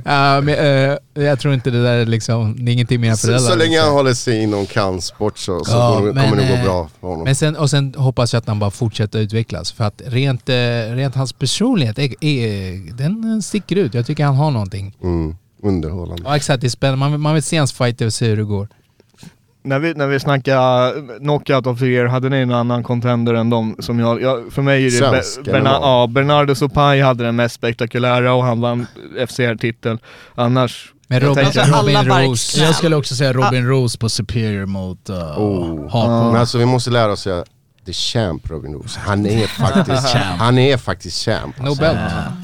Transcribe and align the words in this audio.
Ja, 0.05 0.41
men, 0.41 0.49
eh, 0.49 0.97
jag 1.23 1.39
tror 1.39 1.53
inte 1.53 1.69
det 1.69 1.83
där 1.83 1.93
är 1.93 2.05
liksom, 2.05 2.65
det 2.65 2.71
är 2.71 2.73
ingenting 2.73 3.01
mina 3.01 3.15
Så, 3.15 3.27
föräldrar. 3.27 3.49
så 3.49 3.55
länge 3.55 3.69
liksom. 3.69 3.85
han 3.87 3.95
håller 3.95 4.13
sig 4.13 4.43
inom 4.43 4.65
kampsport 4.65 5.37
så, 5.37 5.65
så 5.65 5.71
Ja, 5.71 5.95
kommer, 5.95 6.13
men, 6.13 6.29
kommer 6.29 6.43
det 6.43 6.57
gå 6.57 6.63
bra 6.63 6.89
för 6.99 7.07
honom. 7.07 7.23
Men 7.23 7.35
sen, 7.35 7.55
och 7.55 7.69
sen 7.69 7.93
hoppas 7.97 8.33
jag 8.33 8.39
att 8.39 8.47
han 8.47 8.59
bara 8.59 8.71
fortsätter 8.71 9.19
utvecklas. 9.19 9.71
För 9.71 9.83
att 9.83 10.01
rent, 10.05 10.49
rent 10.89 11.15
hans 11.15 11.33
personlighet, 11.33 11.99
är, 11.99 12.23
är, 12.23 12.93
den 12.97 13.41
sticker 13.41 13.75
ut. 13.75 13.93
Jag 13.93 14.05
tycker 14.05 14.25
han 14.25 14.35
har 14.35 14.51
någonting. 14.51 14.95
Mm, 15.03 15.35
underhållande. 15.65 16.23
Ja 16.25 16.35
exakt, 16.35 16.61
det 16.61 16.67
är 16.67 16.69
spännande. 16.69 16.99
Man, 16.99 17.11
vill- 17.11 17.19
man 17.21 17.33
vill 17.33 17.43
se 17.43 17.57
hans 17.57 17.73
fighter 17.73 18.05
och 18.05 18.13
se 18.13 18.25
hur 18.27 18.37
det 18.37 18.43
går. 18.43 18.67
När 19.63 19.79
vi, 19.79 19.93
när 19.93 20.07
vi 20.07 20.19
snackar 20.19 21.17
knockout 21.19 21.67
of 21.67 21.79
the 21.79 21.85
year, 21.85 22.05
hade 22.05 22.29
ni 22.29 22.45
någon 22.45 22.57
annan 22.57 22.83
contender 22.83 23.33
än 23.33 23.49
de 23.49 23.75
som 23.79 23.99
jag... 23.99 24.21
jag 24.21 24.53
för 24.53 24.61
mig 24.61 24.81
är 24.81 24.85
det 24.85 24.91
Svensk, 24.91 25.43
Be, 25.45 25.51
Berna, 25.51 25.69
ja, 25.69 26.07
Bernardo 26.07 26.55
Sopai 26.55 27.01
hade 27.01 27.23
den 27.23 27.35
mest 27.35 27.55
spektakulära 27.55 28.33
och 28.33 28.43
han 28.43 28.61
vann 28.61 28.87
FCR-titeln. 29.27 29.99
Annars... 30.35 30.91
Men 31.07 31.19
Robin, 31.19 31.45
Alltså, 31.45 31.61
Robin 31.61 32.05
Rose. 32.05 32.61
jag 32.63 32.75
skulle 32.75 32.95
också 32.95 33.15
säga 33.15 33.33
Robin 33.33 33.67
Rose 33.67 33.97
på 33.97 34.09
Superior 34.09 34.65
mot 34.65 35.09
uh, 35.09 35.15
Oh. 35.15 35.81
Hardcore. 35.91 36.31
Men 36.31 36.35
alltså 36.35 36.57
vi 36.57 36.65
måste 36.65 36.89
lära 36.91 37.11
oss 37.11 37.21
säga 37.21 37.43
The 37.85 37.93
Champ 37.93 38.49
Robin 38.49 38.73
Roos. 38.73 38.95
Han 38.97 39.25
är 39.25 39.47
faktiskt 39.47 40.07
Champ. 40.13 40.39
Han 40.39 40.57
är 40.57 40.77
faktiskt 40.77 41.25
champ. 41.25 41.59
No 41.59 41.75
belt. 41.75 41.99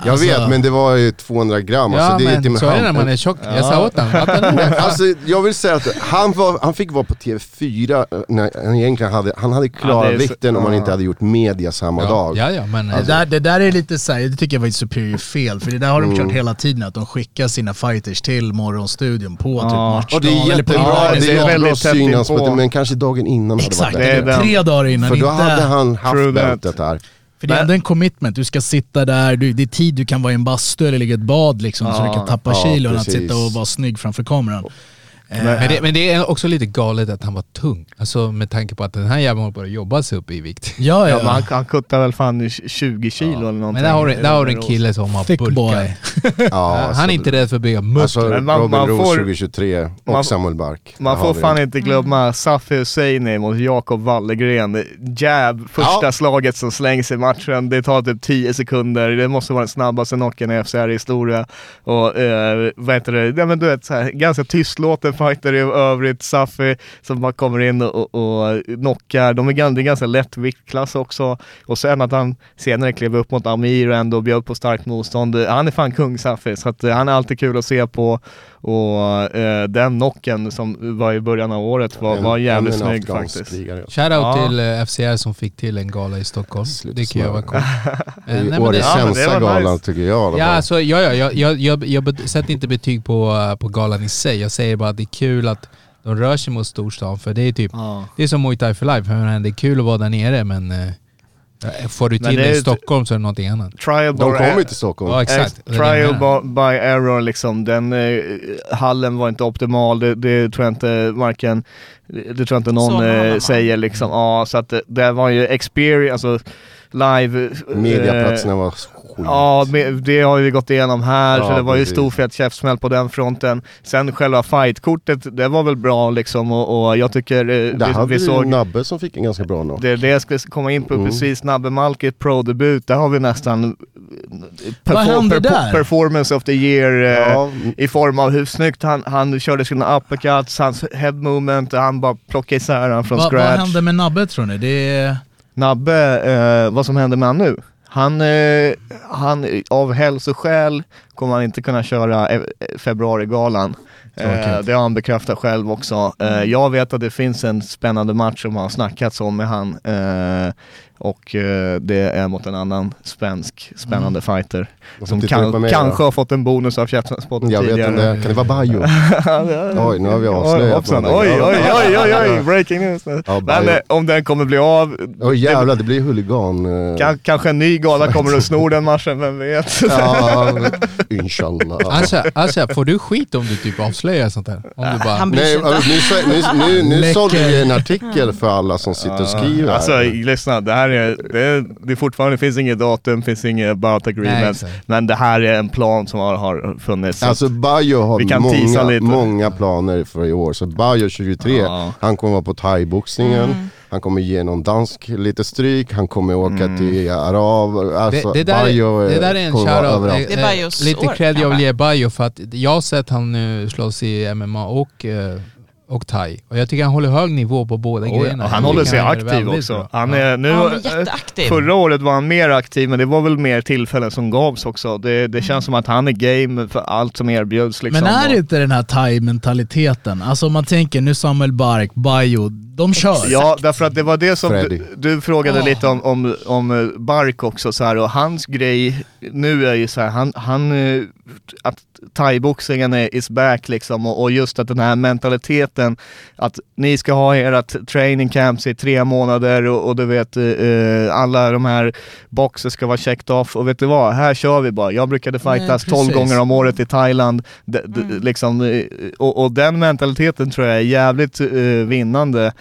Jag 0.05 0.11
Alltså- 0.11 0.25
vet 0.27 0.49
men 0.49 0.61
det 0.61 0.69
var 0.69 0.95
ju 0.95 1.11
200 1.11 1.61
gram. 1.61 1.93
Ja 1.93 1.99
alltså, 2.01 2.27
det 2.27 2.31
är 2.33 2.37
inte 2.37 2.41
men 2.49 2.51
med 2.51 2.59
så 2.59 2.65
är 2.67 2.75
det 2.75 2.81
när 2.83 2.91
man 2.91 3.09
är 3.09 3.15
tjock. 3.17 3.37
Jag 3.55 3.65
sa 3.65 3.85
åt 3.85 3.99
honom. 3.99 4.59
är- 4.59 4.75
Alltså 4.75 5.03
jag 5.25 5.41
vill 5.41 5.53
säga 5.55 5.75
att 5.75 5.87
han, 6.01 6.31
var, 6.31 6.59
han 6.61 6.73
fick 6.73 6.91
vara 6.91 7.03
på 7.03 7.13
TV4 7.13 8.05
när 8.29 8.51
han 8.65 8.75
egentligen 8.75 9.13
hade, 9.13 9.33
han 9.37 9.53
hade 9.53 9.69
klarat 9.69 10.05
Ja, 10.05 10.09
det 10.09 10.15
är 10.23 10.27
så- 10.27 10.33
vikten 10.33 10.55
om 10.55 10.63
han 10.63 10.73
ja. 10.73 10.79
inte 10.79 10.91
hade 10.91 11.03
gjort 11.03 11.21
media 11.21 11.71
samma 11.71 12.05
dag. 12.05 12.37
Ja, 12.37 12.51
ja 12.51 12.65
men... 12.65 12.87
Det 12.87 13.03
där, 13.07 13.25
det 13.25 13.39
där 13.39 13.59
är 13.59 13.71
lite 13.71 13.99
såhär, 13.99 14.19
det 14.21 14.35
tycker 14.37 14.55
jag 14.55 14.61
var 14.61 14.67
ett 14.67 14.75
superior 14.75 15.17
fel, 15.17 15.59
för 15.59 15.71
det 15.71 15.77
där 15.77 15.87
har 15.91 16.01
de 16.01 16.11
Mm. 16.11 16.23
kört 16.27 16.35
hela 16.35 16.53
tiden, 16.53 16.83
att 16.83 16.93
de 16.93 17.05
skickar 17.05 17.47
sina 17.47 17.73
fighters 17.73 18.21
till 18.21 18.53
morgonstudion 18.53 19.37
på 19.37 19.49
Ja. 19.63 19.69
typ 19.69 19.71
matchdag. 20.11 20.15
Och 20.17 20.21
det 20.21 20.27
är 20.27 20.53
eller 20.53 20.63
på 20.63 20.73
jättebra, 20.73 20.93
Ja, 21.05 21.11
det 21.13 21.19
det 21.19 21.25
är 21.25 21.29
är 21.29 21.33
jättebra 21.33 21.47
väldigt 21.47 21.81
tätt 21.83 21.91
synas 21.91 22.27
på 22.27 22.33
inpå. 22.33 22.49
det, 22.49 22.55
men 22.55 22.69
kanske 22.69 22.95
dagen 22.95 23.27
innan 23.27 23.59
hade 23.59 23.67
Exakt, 23.67 23.93
varit 23.93 24.05
Det 24.25 24.31
är 24.33 24.41
tre 24.41 24.61
dagar 24.61 24.85
innan. 24.89 25.09
För 25.09 25.15
då 25.15 25.25
inte, 25.25 25.30
hade 25.33 25.61
han 25.61 25.95
haft 25.95 26.33
bältet 26.33 26.79
här. 26.79 26.99
För 27.39 27.47
det 27.47 27.53
är 27.53 27.61
ändå 27.61 27.73
en 27.73 27.81
commitment, 27.81 28.35
du 28.35 28.43
ska 28.43 28.61
sitta 28.61 29.05
där, 29.05 29.35
du, 29.35 29.53
det 29.53 29.63
är 29.63 29.67
tid 29.67 29.93
du 29.93 30.05
kan 30.05 30.21
vara 30.21 30.31
i 30.31 30.35
en 30.35 30.43
bastu 30.43 30.87
eller 30.87 30.97
ligga 30.97 31.11
i 31.11 31.17
ett 31.17 31.19
bad 31.19 31.61
liksom, 31.61 31.87
så 31.87 31.93
Ja, 31.93 32.07
du 32.07 32.13
kan 32.13 32.27
tappa 32.27 32.51
ja, 32.51 32.63
kilon, 32.63 32.97
att 32.97 33.11
sitta 33.11 33.35
och 33.35 33.53
vara 33.53 33.65
snygg 33.65 33.99
framför 33.99 34.23
kameran. 34.23 34.65
Eh, 35.33 35.43
Men 35.43 35.69
det, 35.69 35.81
men 35.81 35.93
det 35.93 36.11
är 36.11 36.29
också 36.29 36.47
lite 36.47 36.65
galet 36.65 37.09
att 37.09 37.23
han 37.23 37.33
var 37.33 37.41
tung. 37.41 37.85
Alltså 37.97 38.31
med 38.31 38.49
tanke 38.49 38.75
på 38.75 38.83
att 38.83 38.93
den 38.93 39.07
här 39.07 39.19
jäveln 39.19 39.39
håller 39.39 39.53
på 39.53 39.61
att 39.61 39.69
jobba 39.69 40.03
sig 40.03 40.17
upp 40.17 40.31
i 40.31 40.41
vikt. 40.41 40.73
ja, 40.77 41.09
Ja, 41.09 41.19
ja. 41.23 41.29
han, 41.29 41.43
han 41.49 41.65
kuttar 41.65 41.99
väl 41.99 42.13
fan 42.13 42.41
i 42.41 42.49
20 42.49 43.11
kilo 43.11 43.31
eller 43.39 43.51
någonting. 43.51 43.73
Men 43.73 43.83
där 43.83 43.91
har, 43.91 44.07
du, 44.07 44.13
där 44.15 44.29
har 44.31 44.45
du 44.45 44.51
en 44.51 44.61
kille 44.61 44.93
som 44.93 45.15
har 45.15 45.51
boy. 45.51 45.73
Ja, 46.51 46.75
han 46.75 46.87
alltså, 46.87 47.03
är 47.03 47.09
inte 47.09 47.31
rädd 47.31 47.49
för 47.49 47.55
att 47.55 47.61
bygga 47.61 47.81
muskler. 47.81 48.01
Alltså 48.01 48.19
Men 48.35 48.45
man- 48.45 48.59
Robin 48.59 48.71
man 48.79 48.87
Roos 48.87 48.99
får- 49.09 49.15
2023 49.15 49.81
och 49.83 49.91
man- 50.05 50.23
Samuel 50.23 50.55
Bark. 50.55 50.95
Man 50.97 51.17
får 51.19 51.33
fan 51.33 51.57
inte 51.61 51.79
glömma 51.79 52.33
Safi 52.33 52.75
Husseini 52.77 53.37
mot 53.37 53.57
Jakob 53.57 54.01
Wallegren. 54.03 54.83
Jab, 55.17 55.69
första 55.69 55.99
Ja. 56.05 56.11
slaget 56.11 56.55
som 56.55 56.71
slängs 56.71 57.11
i 57.11 57.17
matchen. 57.17 57.69
Det 57.69 57.81
tar 57.83 58.01
typ 58.01 58.21
10 58.21 58.53
sekunder. 58.53 59.09
Det 59.09 59.27
måste 59.27 59.53
vara 59.53 59.61
den 59.61 59.67
snabbaste 59.67 60.15
knocken 60.15 60.51
i 60.51 60.63
FCR 60.63 60.87
historia. 60.87 61.45
Och 61.83 62.17
eh, 62.19 62.71
vad 62.75 62.95
heter 62.95 63.11
det? 63.11 63.33
Ja, 63.41 63.45
men 63.45 63.59
du 63.59 63.65
vet, 63.65 63.85
så 63.85 63.93
här, 63.93 64.11
ganska 64.11 64.43
tystlåten 64.43 65.13
fighter 65.27 65.53
i 65.53 65.59
övrigt. 65.59 66.23
Safi 66.23 66.75
som 67.01 67.21
bara 67.21 67.31
kommer 67.31 67.59
in 67.59 67.81
och, 67.81 68.15
och, 68.15 68.63
knockar. 68.65 69.33
De 69.33 69.47
är, 69.49 69.53
det 69.53 69.81
är 69.81 69.83
ganska 69.83 70.05
lätt 70.05 70.37
viktklass 70.37 70.95
också. 70.95 71.37
Och 71.65 71.77
sen 71.77 72.01
att 72.01 72.11
han 72.11 72.35
senare 72.55 72.93
klev 72.93 73.15
upp 73.15 73.31
mot 73.31 73.45
Amir 73.45 73.89
och 73.89 73.95
ändå 73.95 74.21
bjöd 74.21 74.45
på 74.45 74.55
starkt 74.55 74.85
motstånd. 74.85 75.35
Han 75.35 75.67
är 75.67 75.71
fan 75.71 75.91
kung 75.91 76.17
Safi, 76.17 76.55
så 76.55 76.69
att, 76.69 76.83
eh, 76.83 76.93
han 76.93 77.09
är 77.09 77.13
alltid 77.13 77.39
kul 77.39 77.57
att 77.57 77.65
se 77.65 77.87
på. 77.87 78.19
Och 78.61 79.35
eh, 79.35 79.67
den 79.67 79.97
knocken 79.99 80.51
som 80.51 80.97
var 80.97 81.13
i 81.13 81.19
början 81.21 81.51
av 81.51 81.61
året 81.61 82.01
var, 82.01 82.17
En- 82.17 82.23
var 82.23 82.37
jävligt 82.37 82.73
ännu 82.73 82.83
en 82.83 82.89
snygg 83.03 83.07
faktiskt. 83.07 83.51
Shoutout 83.87 84.11
Ja. 84.11 84.47
till 84.47 84.59
eh, 84.59 84.85
FCR 84.85 85.15
som 85.17 85.33
fick 85.33 85.55
till 85.55 85.77
en 85.77 85.91
gala 85.91 86.17
i 86.17 86.23
Stockholm. 86.23 86.65
Sluta 86.65 86.95
det 86.99 87.05
kan 87.13 87.21
jag 87.21 87.31
vara 87.31 87.41
cool. 87.41 87.59
Det 88.27 88.31
är 88.31 88.51
Eh, 88.53 88.61
årets 88.61 88.87
Ja, 88.95 89.01
sämsta 89.01 89.39
galan 89.39 89.73
nice. 89.73 89.85
tycker 89.85 90.01
jag. 90.01 90.37
Ja, 90.39 90.45
alltså, 90.45 90.81
ja, 90.81 91.01
ja, 91.01 91.13
jag, 91.13 91.33
jag, 91.33 91.59
jag, 91.59 91.85
jag 91.85 92.19
sätter 92.29 92.53
inte 92.53 92.67
betyg 92.67 93.05
på, 93.05 93.31
eh, 93.51 93.55
på 93.55 93.67
galan 93.67 94.03
i 94.03 94.09
sig. 94.09 94.39
Jag 94.41 94.51
säger 94.51 94.75
bara 94.75 94.89
att 94.89 94.97
det 94.97 95.03
är 95.03 95.13
kul 95.19 95.47
att 95.47 95.69
de 96.03 96.15
rör 96.15 96.37
sig 96.37 96.53
mot 96.53 96.67
storstan. 96.67 97.19
För 97.19 97.33
det 97.33 97.41
är 97.41 97.51
typ, 97.53 97.71
Ja. 97.73 98.05
det 98.17 98.23
är 98.23 98.27
som 98.27 98.41
Muay 98.41 98.57
Thai 98.57 98.73
for 98.73 98.85
Life. 98.85 99.11
Det 99.43 99.49
är 99.49 99.53
kul 99.53 99.79
att 99.79 99.85
vara 99.85 99.97
där 99.97 100.09
nere 100.09 100.43
men 100.43 100.71
eh, 100.71 100.77
får 101.89 102.09
du 102.09 102.17
till 102.17 102.35
det 102.35 102.49
i 102.49 102.55
Stockholm 102.55 103.05
så 103.05 103.13
är 103.13 103.17
det 103.17 103.21
någonting 103.21 103.47
annat. 103.47 103.77
Trial 103.77 104.15
De 104.15 104.31
kommer 104.33 104.57
ju 104.57 104.63
till 104.63 104.75
Stockholm. 104.75 105.11
Ja 105.11 105.21
exakt. 105.21 105.59
Ex- 105.67 105.77
Trial 105.77 106.41
by, 106.43 106.61
error 106.61 107.21
liksom, 107.21 107.65
den 107.65 107.93
eh, 107.93 108.23
hallen 108.71 109.17
var 109.17 109.29
inte 109.29 109.43
optimal, 109.43 109.99
det, 109.99 110.15
det 110.15 110.49
tror 110.49 110.65
jag 110.65 110.71
inte 110.71 111.11
varken, 111.11 111.63
det 112.07 112.33
tror 112.45 112.47
jag 112.49 112.59
inte 112.59 112.71
någon 112.71 113.05
eh, 113.05 113.37
säger 113.37 113.77
liksom. 113.77 114.09
Ja, 114.09 114.45
så 114.47 114.57
att 114.57 114.69
det, 114.69 114.81
det 114.87 115.11
var 115.11 115.29
ju 115.29 115.45
experience, 115.47 116.27
alltså 116.27 116.39
live... 116.91 117.45
eh, 117.69 117.75
Mediaplatserna 117.75 118.55
var 118.55 118.73
skit. 119.15 119.25
Ja, 119.25 119.65
det 120.01 120.21
har 120.21 120.39
vi 120.39 120.51
gått 120.51 120.69
igenom 120.69 121.03
här, 121.03 121.37
Ja, 121.37 121.47
så 121.47 121.55
det 121.55 121.61
var 121.61 121.75
ju 121.75 121.85
stor 121.85 122.09
fet 122.09 122.33
käftsmäll 122.33 122.77
på 122.77 122.89
den 122.89 123.09
fronten. 123.09 123.61
Sen 123.83 124.11
själva 124.11 124.43
fightkortet, 124.43 125.37
det 125.37 125.47
var 125.47 125.63
väl 125.63 125.75
bra 125.75 126.09
liksom 126.09 126.51
och, 126.51 126.87
och 126.87 126.97
jag 126.97 127.11
tycker 127.11 127.39
eh, 127.39 127.45
Där 127.77 127.87
vi, 127.87 127.93
hade 127.93 128.07
vi 128.07 128.13
vi 128.13 128.19
såg... 128.19 128.45
Nabbe 128.47 128.83
som 128.83 128.99
fick 128.99 129.17
en 129.17 129.23
ganska 129.23 129.43
bra 129.43 129.63
nå. 129.63 129.77
Det 129.77 129.95
det 129.95 130.07
jag 130.07 130.21
skulle 130.21 130.39
komma 130.39 130.71
in 130.71 130.83
på 130.83 130.93
Mm. 130.93 131.05
precis, 131.05 131.43
Nabbe 131.43 131.69
Malkit 131.69 132.19
pro-debut, 132.19 132.87
där 132.87 132.95
har 132.95 133.09
vi 133.09 133.19
nästan 133.19 133.63
eh, 133.63 134.73
Vad 134.83 134.97
hände 135.03 135.39
där? 135.39 135.71
performance 135.71 136.35
of 136.35 136.43
the 136.43 136.53
year 136.53 137.03
eh, 137.03 137.33
Ja, 137.33 137.49
i 137.77 137.87
form 137.87 138.19
av 138.19 138.29
hur 138.31 138.45
snyggt 138.45 138.83
han, 138.83 139.03
han 139.05 139.39
körde 139.39 139.65
sina 139.65 139.97
uppercuts, 139.97 140.59
hans 140.59 140.85
head 140.93 141.11
movement, 141.11 141.73
han 141.73 142.01
bara 142.01 142.15
plockade 142.29 142.55
isär 142.55 142.89
han 142.89 143.03
från 143.03 143.17
Va, 143.17 143.23
vad 143.23 143.31
scratch. 143.41 143.59
hände 143.59 143.81
med 143.81 143.95
Nabbe 143.95 144.27
tror 144.27 144.45
ni? 144.45 144.57
Det. 144.57 145.15
Nabbe, 145.53 146.21
eh, 146.65 146.73
vad 146.73 146.85
som 146.85 146.95
händer 146.95 147.17
med 147.17 147.27
han 147.27 147.37
nu? 147.37 147.55
Han, 147.93 148.21
eh, 148.21 148.73
han, 149.09 149.63
av 149.69 149.93
hälsoskäl 149.93 150.83
kommer 151.15 151.33
han 151.33 151.43
inte 151.43 151.61
kunna 151.61 151.83
köra 151.83 152.29
eh, 152.29 152.41
februarigalan. 152.77 153.75
Eh, 154.15 154.23
Tråkigt. 154.23 154.65
det 154.65 154.73
har 154.73 154.81
han 154.81 154.93
bekräftat 154.93 155.37
själv 155.39 155.71
också. 155.71 156.13
Eh, 156.19 156.43
jag 156.43 156.69
vet 156.69 156.93
att 156.93 157.01
det 157.01 157.11
finns 157.11 157.43
en 157.43 157.61
spännande 157.61 158.13
match 158.13 158.41
som 158.41 158.55
har 158.55 158.69
snackats 158.69 159.21
om 159.21 159.35
med 159.37 159.47
han. 159.47 159.69
Eh, 159.83 160.53
och 161.03 161.35
eh, 161.35 161.79
det 161.79 161.95
är 162.09 162.27
mot 162.27 162.45
en 162.45 162.55
annan 162.55 162.93
svensk 163.03 163.73
spännande 163.75 164.21
fighter. 164.21 164.67
får 164.99 165.05
Som 165.05 165.21
kan, 165.21 165.69
kanske 165.69 166.03
då. 166.03 166.07
har 166.07 166.11
fått 166.11 166.31
en 166.31 166.43
bonus 166.43 166.77
av 166.77 166.87
Käftspotten 166.87 167.49
Jag 167.49 167.61
vet 167.61 167.69
tidigare. 167.69 167.91
inte, 168.15 168.21
kan 168.27 168.29
det 168.29 168.33
vara 168.33 168.45
Bajo? 168.57 168.83
Oj, 169.89 169.99
nu 169.99 170.09
har 170.09 170.17
vi 170.19 170.27
avslöjat. 170.27 170.91
Oj, 170.91 171.07
oj, 171.09 171.41
oj, 171.41 171.97
oj, 171.97 172.15
oj, 172.37 172.43
breaking 172.43 172.79
news. 172.81 173.03
Ja, 173.25 173.39
Men 173.45 173.69
eh, 173.69 173.75
om 173.87 174.05
den 174.05 174.23
kommer 174.23 174.45
bli 174.45 174.57
av, 174.57 174.97
Åh 175.21 175.37
jävlar, 175.37 175.75
det 175.75 175.83
blir 175.83 176.01
huligan. 176.01 176.91
eh, 176.91 176.97
kan, 176.97 177.19
kanske 177.19 177.49
en 177.49 177.59
ny 177.59 177.77
gala 177.77 178.11
kommer 178.13 178.37
att 178.37 178.43
sno 178.43 178.69
den 178.69 178.83
matchen, 178.83 179.19
vem 179.19 179.39
vet? 179.39 179.81
Ja, 179.81 180.49
inshallah. 181.11 181.77
Asha, 182.03 182.23
Asha, 182.35 182.67
får 182.73 182.85
du 182.85 182.99
skit 182.99 183.35
om 183.35 183.45
du 183.45 183.55
typ 183.55 183.79
avslöjar 183.79 184.29
sånt 184.29 184.47
här? 184.47 184.61
Om 184.75 184.85
du 184.93 185.03
bara... 185.03 185.15
Han 185.15 185.29
Nej, 185.29 185.55
inte. 185.55 185.69
nu, 185.69 186.41
nu, 186.57 186.83
nu, 186.83 187.01
nu 187.01 187.03
sålde 187.13 187.47
vi 187.47 187.61
en 187.61 187.71
artikel 187.71 188.33
för 188.33 188.49
alla 188.49 188.77
som 188.77 188.95
sitter 188.95 189.21
och 189.21 189.27
skriver 189.27 189.67
här. 189.67 189.75
Alltså 189.75 189.99
lyssna, 190.01 190.61
det 190.61 190.73
här 190.73 190.89
är, 190.89 191.17
det, 191.33 191.65
det 191.87 191.95
fortfarande 191.95 192.37
finns 192.37 192.57
inget 192.57 192.79
datum, 192.79 193.21
finns 193.21 193.45
inget 193.45 193.71
about 193.71 194.05
Nej, 194.05 194.13
agreement. 194.13 194.55
exakt. 194.55 194.73
men 194.87 195.07
det 195.07 195.15
här 195.15 195.41
är 195.41 195.53
en 195.59 195.69
plan 195.69 196.07
som 196.07 196.19
har, 196.19 196.35
har 196.35 196.75
funnits. 196.79 197.23
Alltså 197.23 197.49
Bajo 197.49 198.01
har 198.01 198.17
Vi 198.19 198.25
kan 198.25 198.43
teasa 198.43 198.57
många, 198.83 198.83
lite. 198.89 199.03
många 199.03 199.51
planer 199.51 200.03
för 200.03 200.25
i 200.25 200.33
år. 200.33 200.53
Så 200.53 200.65
Bajo 200.65 201.09
23, 201.09 201.57
Ja. 201.57 201.93
han 201.99 202.17
kommer 202.17 202.33
vara 202.33 202.41
på 202.43 202.53
thai-boxningen. 202.53 203.43
Mm. 203.43 203.69
Han 203.91 204.01
kommer 204.01 204.21
ge 204.21 204.43
någon 204.43 204.63
dansk 204.63 205.07
lite 205.07 205.43
stryk, 205.43 205.93
han 205.93 206.07
kommer 206.07 206.35
åka 206.35 206.63
Mm. 206.63 206.77
till 206.77 207.11
Arab. 207.11 207.77
Alltså, 207.97 208.31
det, 208.31 208.39
det, 208.39 208.43
där, 208.43 208.63
Bajo, 208.63 208.99
är- 208.99 209.05
eh, 209.05 209.09
det 209.09 209.19
där 209.19 209.35
är 209.35 209.39
en 209.45 209.51
shoutout. 209.53 210.27
Det 210.29 210.41
Bajos 210.41 210.81
Lite 210.83 211.07
cred 211.07 211.37
jag 211.39 211.49
vill 211.49 211.59
ge 211.59 211.73
Bajo 211.73 212.09
för 212.09 212.23
att 212.23 212.39
jag 212.51 212.71
har 212.71 212.81
sett 212.81 213.09
han 213.09 213.31
nu 213.31 213.69
slåss 213.69 214.03
i 214.03 214.33
MMA 214.35 214.65
och, 214.65 215.05
eh, 215.05 215.39
och 215.89 216.07
thai. 216.07 216.39
Och 216.49 216.57
jag 216.57 216.69
tycker 216.69 216.83
han 216.83 216.93
håller 216.93 217.09
hög 217.09 217.31
nivå 217.31 217.65
på 217.65 217.77
båda 217.77 218.05
Oj, 218.05 218.19
grejerna. 218.19 218.43
och 218.43 218.49
han 218.49 218.63
håller 218.63 218.85
sig 218.85 218.99
aktiv 218.99 219.49
också. 219.49 219.73
bra. 219.73 219.89
Han 219.91 220.09
Ja. 220.09 220.17
är, 220.17 220.37
nu, 220.37 220.47
Ja, 220.47 220.55
han 220.55 220.65
är 220.71 220.75
eh, 220.75 220.99
jätteaktiv. 220.99 221.47
Förra 221.47 221.73
året 221.75 222.01
var 222.01 222.11
han 222.13 222.27
mer 222.27 222.49
aktiv, 222.49 222.89
men 222.89 222.99
det 222.99 223.05
var 223.05 223.21
väl 223.21 223.37
mer 223.37 223.61
tillfällen 223.61 224.11
som 224.11 224.29
gavs 224.29 224.65
också. 224.65 224.97
Det, 224.97 225.27
det 225.27 225.41
känns 225.41 225.65
som 225.65 225.73
att 225.73 225.87
han 225.87 226.07
är 226.07 226.11
game 226.11 226.67
för 226.67 226.79
allt 226.79 227.17
som 227.17 227.29
erbjuds. 227.29 227.83
Liksom. 227.83 228.03
Men 228.03 228.13
är 228.13 228.29
det 228.29 228.37
inte 228.37 228.59
den 228.59 228.71
här 228.71 228.83
thai-mentaliteten? 228.83 230.21
Alltså 230.21 230.45
om 230.47 230.53
man 230.53 230.63
tänker 230.65 231.01
nu 231.01 231.15
Samuel 231.15 231.51
Bark, 231.53 231.91
Bajo, 231.93 232.49
de 232.81 232.93
kör. 232.93 233.17
Ja, 233.27 233.57
därför 233.61 233.85
att 233.85 233.95
det 233.95 234.03
var 234.03 234.17
det 234.17 234.35
som 234.35 234.51
du, 234.51 234.85
du 234.97 235.21
frågade 235.21 235.59
Ja. 235.59 235.65
lite 235.65 235.87
om, 235.87 236.01
om, 236.03 236.35
om 236.45 236.71
eh, 236.71 236.99
Bark 236.99 237.43
också 237.43 237.71
så 237.71 237.83
här, 237.83 237.97
och 237.97 238.09
hans 238.09 238.45
grej 238.45 239.05
nu 239.19 239.67
är 239.67 239.73
ju 239.73 239.87
så 239.87 240.01
här, 240.01 240.09
han, 240.09 240.33
han 240.35 240.71
eh, 240.71 241.03
att 241.63 241.77
thaiboxningen 242.13 242.93
är 242.93 243.15
is 243.15 243.29
back 243.29 243.69
liksom 243.69 244.05
och, 244.05 244.21
och 244.21 244.31
just 244.31 244.59
att 244.59 244.67
den 244.67 244.79
här 244.79 244.95
mentaliteten 244.95 245.97
att 246.35 246.59
ni 246.75 246.97
ska 246.97 247.13
ha 247.13 247.35
ert 247.35 247.87
training 247.87 248.29
camps 248.29 248.67
i 248.67 248.75
tre 248.75 249.03
månader 249.03 249.63
och, 249.65 249.87
och 249.87 249.95
du 249.95 250.05
vet 250.05 250.37
eh, 250.37 251.15
alla 251.15 251.51
de 251.51 251.65
här 251.65 251.93
boxer 252.29 252.69
ska 252.69 252.87
vara 252.87 252.97
checked 252.97 253.35
off 253.35 253.55
och 253.55 253.67
vet 253.67 253.79
du 253.79 253.85
vad, 253.85 254.13
här 254.13 254.33
kör 254.33 254.61
vi 254.61 254.71
bara. 254.71 254.91
Jag 254.91 255.09
brukade 255.09 255.39
fightas 255.39 255.83
12 255.85 255.95
precis. 255.97 256.13
gånger 256.15 256.39
om 256.39 256.51
året 256.51 256.79
i 256.79 256.85
Thailand 256.85 257.43
D- 257.65 257.81
d- 257.87 258.01
liksom, 258.21 258.61
eh, 258.61 258.83
och, 259.19 259.43
och 259.43 259.51
den 259.51 259.79
mentaliteten 259.79 260.51
tror 260.51 260.67
jag 260.67 260.75
är 260.77 260.81
jävligt 260.81 261.39
eh, 261.41 261.47
vinnande 261.87 262.45
eh, 262.45 262.51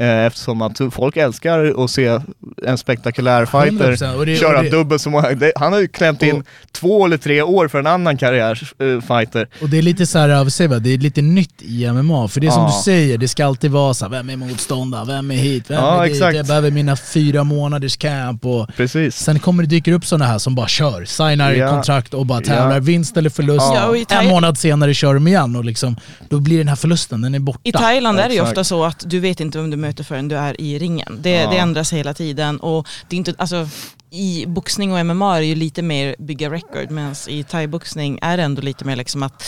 eftersom 0.00 0.62
att 0.62 0.80
folk 0.90 1.16
älskar 1.16 1.84
att 1.84 1.90
se 1.90 2.18
en 2.66 2.78
spektakulär 2.78 3.46
fighter 3.46 3.92
100%. 3.92 4.16
Och 4.16 4.26
det- 4.26 4.36
köra 4.36 4.58
och 4.58 4.64
det- 4.64 4.70
dubbelt 4.70 5.02
så 5.02 5.10
många. 5.10 5.30
Det, 5.30 5.52
han 5.56 5.72
har 5.72 5.80
ju 5.80 5.88
klämt 5.88 6.22
in 6.22 6.44
två 6.72 7.04
eller 7.06 7.16
tre 7.16 7.42
år 7.42 7.68
för 7.68 7.78
en 7.78 7.86
annan 7.86 8.16
karriärfighter. 8.16 9.48
Och 9.62 9.68
det 9.68 9.78
är 9.78 9.82
lite 9.82 10.06
så 10.06 10.18
här, 10.18 10.28
vad 10.28 10.52
säger 10.52 10.80
det 10.80 10.90
är 10.94 10.98
lite 10.98 11.22
nytt 11.22 11.62
i 11.62 11.86
MMA. 11.92 12.28
För 12.28 12.40
det 12.40 12.46
är 12.46 12.50
som 12.50 12.62
Ja. 12.62 12.68
du 12.76 12.82
säger, 12.84 13.18
det 13.18 13.28
ska 13.28 13.46
alltid 13.46 13.70
vara 13.70 13.94
så 13.94 14.04
här, 14.04 14.10
vem 14.10 14.30
är 14.30 14.36
motståndare, 14.36 15.04
vem 15.06 15.30
är 15.30 15.34
hit, 15.34 15.64
vem 15.68 15.78
Ja, 15.78 16.02
är 16.02 16.06
dit, 16.06 16.14
exakt. 16.16 16.36
jag 16.36 16.46
behöver 16.46 16.70
mina 16.70 16.96
fyra 16.96 17.44
månaders 17.44 17.96
camp 17.96 18.46
och 18.46 18.68
Precis. 18.76 19.16
Sen 19.16 19.38
kommer 19.38 19.62
det 19.62 19.68
dyka 19.68 19.92
upp 19.94 20.06
sådana 20.06 20.24
här 20.24 20.38
som 20.38 20.54
bara 20.54 20.68
kör, 20.68 21.04
signar 21.04 21.52
Ja. 21.52 21.70
kontrakt 21.70 22.14
och 22.14 22.26
bara 22.26 22.40
tävlar, 22.40 22.74
Ja. 22.74 22.80
vinst 22.80 23.16
eller 23.16 23.30
förlust. 23.30 23.66
En 24.12 24.28
månad 24.28 24.58
senare 24.58 24.94
kör 24.94 25.14
de 25.14 25.26
igen 25.28 25.56
och 25.56 25.64
liksom, 25.64 25.96
då 26.28 26.40
blir 26.40 26.58
den 26.58 26.68
här 26.68 26.76
förlusten, 26.76 27.20
den 27.22 27.34
är 27.34 27.38
borta. 27.38 27.60
I 27.62 27.72
Thailand 27.72 28.20
är 28.20 28.28
det 28.28 28.34
ju 28.34 28.40
ofta 28.40 28.64
så 28.64 28.84
att 28.84 29.02
du 29.06 29.20
vet 29.20 29.40
inte 29.40 29.58
vem 29.58 29.70
du 29.70 29.76
möter 29.76 29.89
förrän 30.04 30.28
du 30.28 30.36
är 30.36 30.60
i 30.60 30.78
ringen. 30.78 31.18
Det, 31.20 31.30
Ja. 31.30 31.50
det 31.50 31.56
ändras 31.58 31.92
hela 31.92 32.14
tiden 32.14 32.60
och 32.60 32.88
det 33.08 33.16
är 33.16 33.18
inte, 33.18 33.34
alltså, 33.38 33.68
i 34.10 34.46
boxning 34.46 34.92
och 34.92 35.06
MMA 35.06 35.36
är 35.36 35.40
det 35.40 35.46
ju 35.46 35.54
lite 35.54 35.82
mer 35.82 36.16
bygga 36.18 36.50
record 36.50 36.90
medan 36.90 37.14
i 37.28 37.44
thaiboxning 37.44 38.18
är 38.22 38.36
det 38.36 38.42
ändå 38.42 38.62
lite 38.62 38.84
mer 38.84 38.96
liksom 38.96 39.22
att 39.22 39.42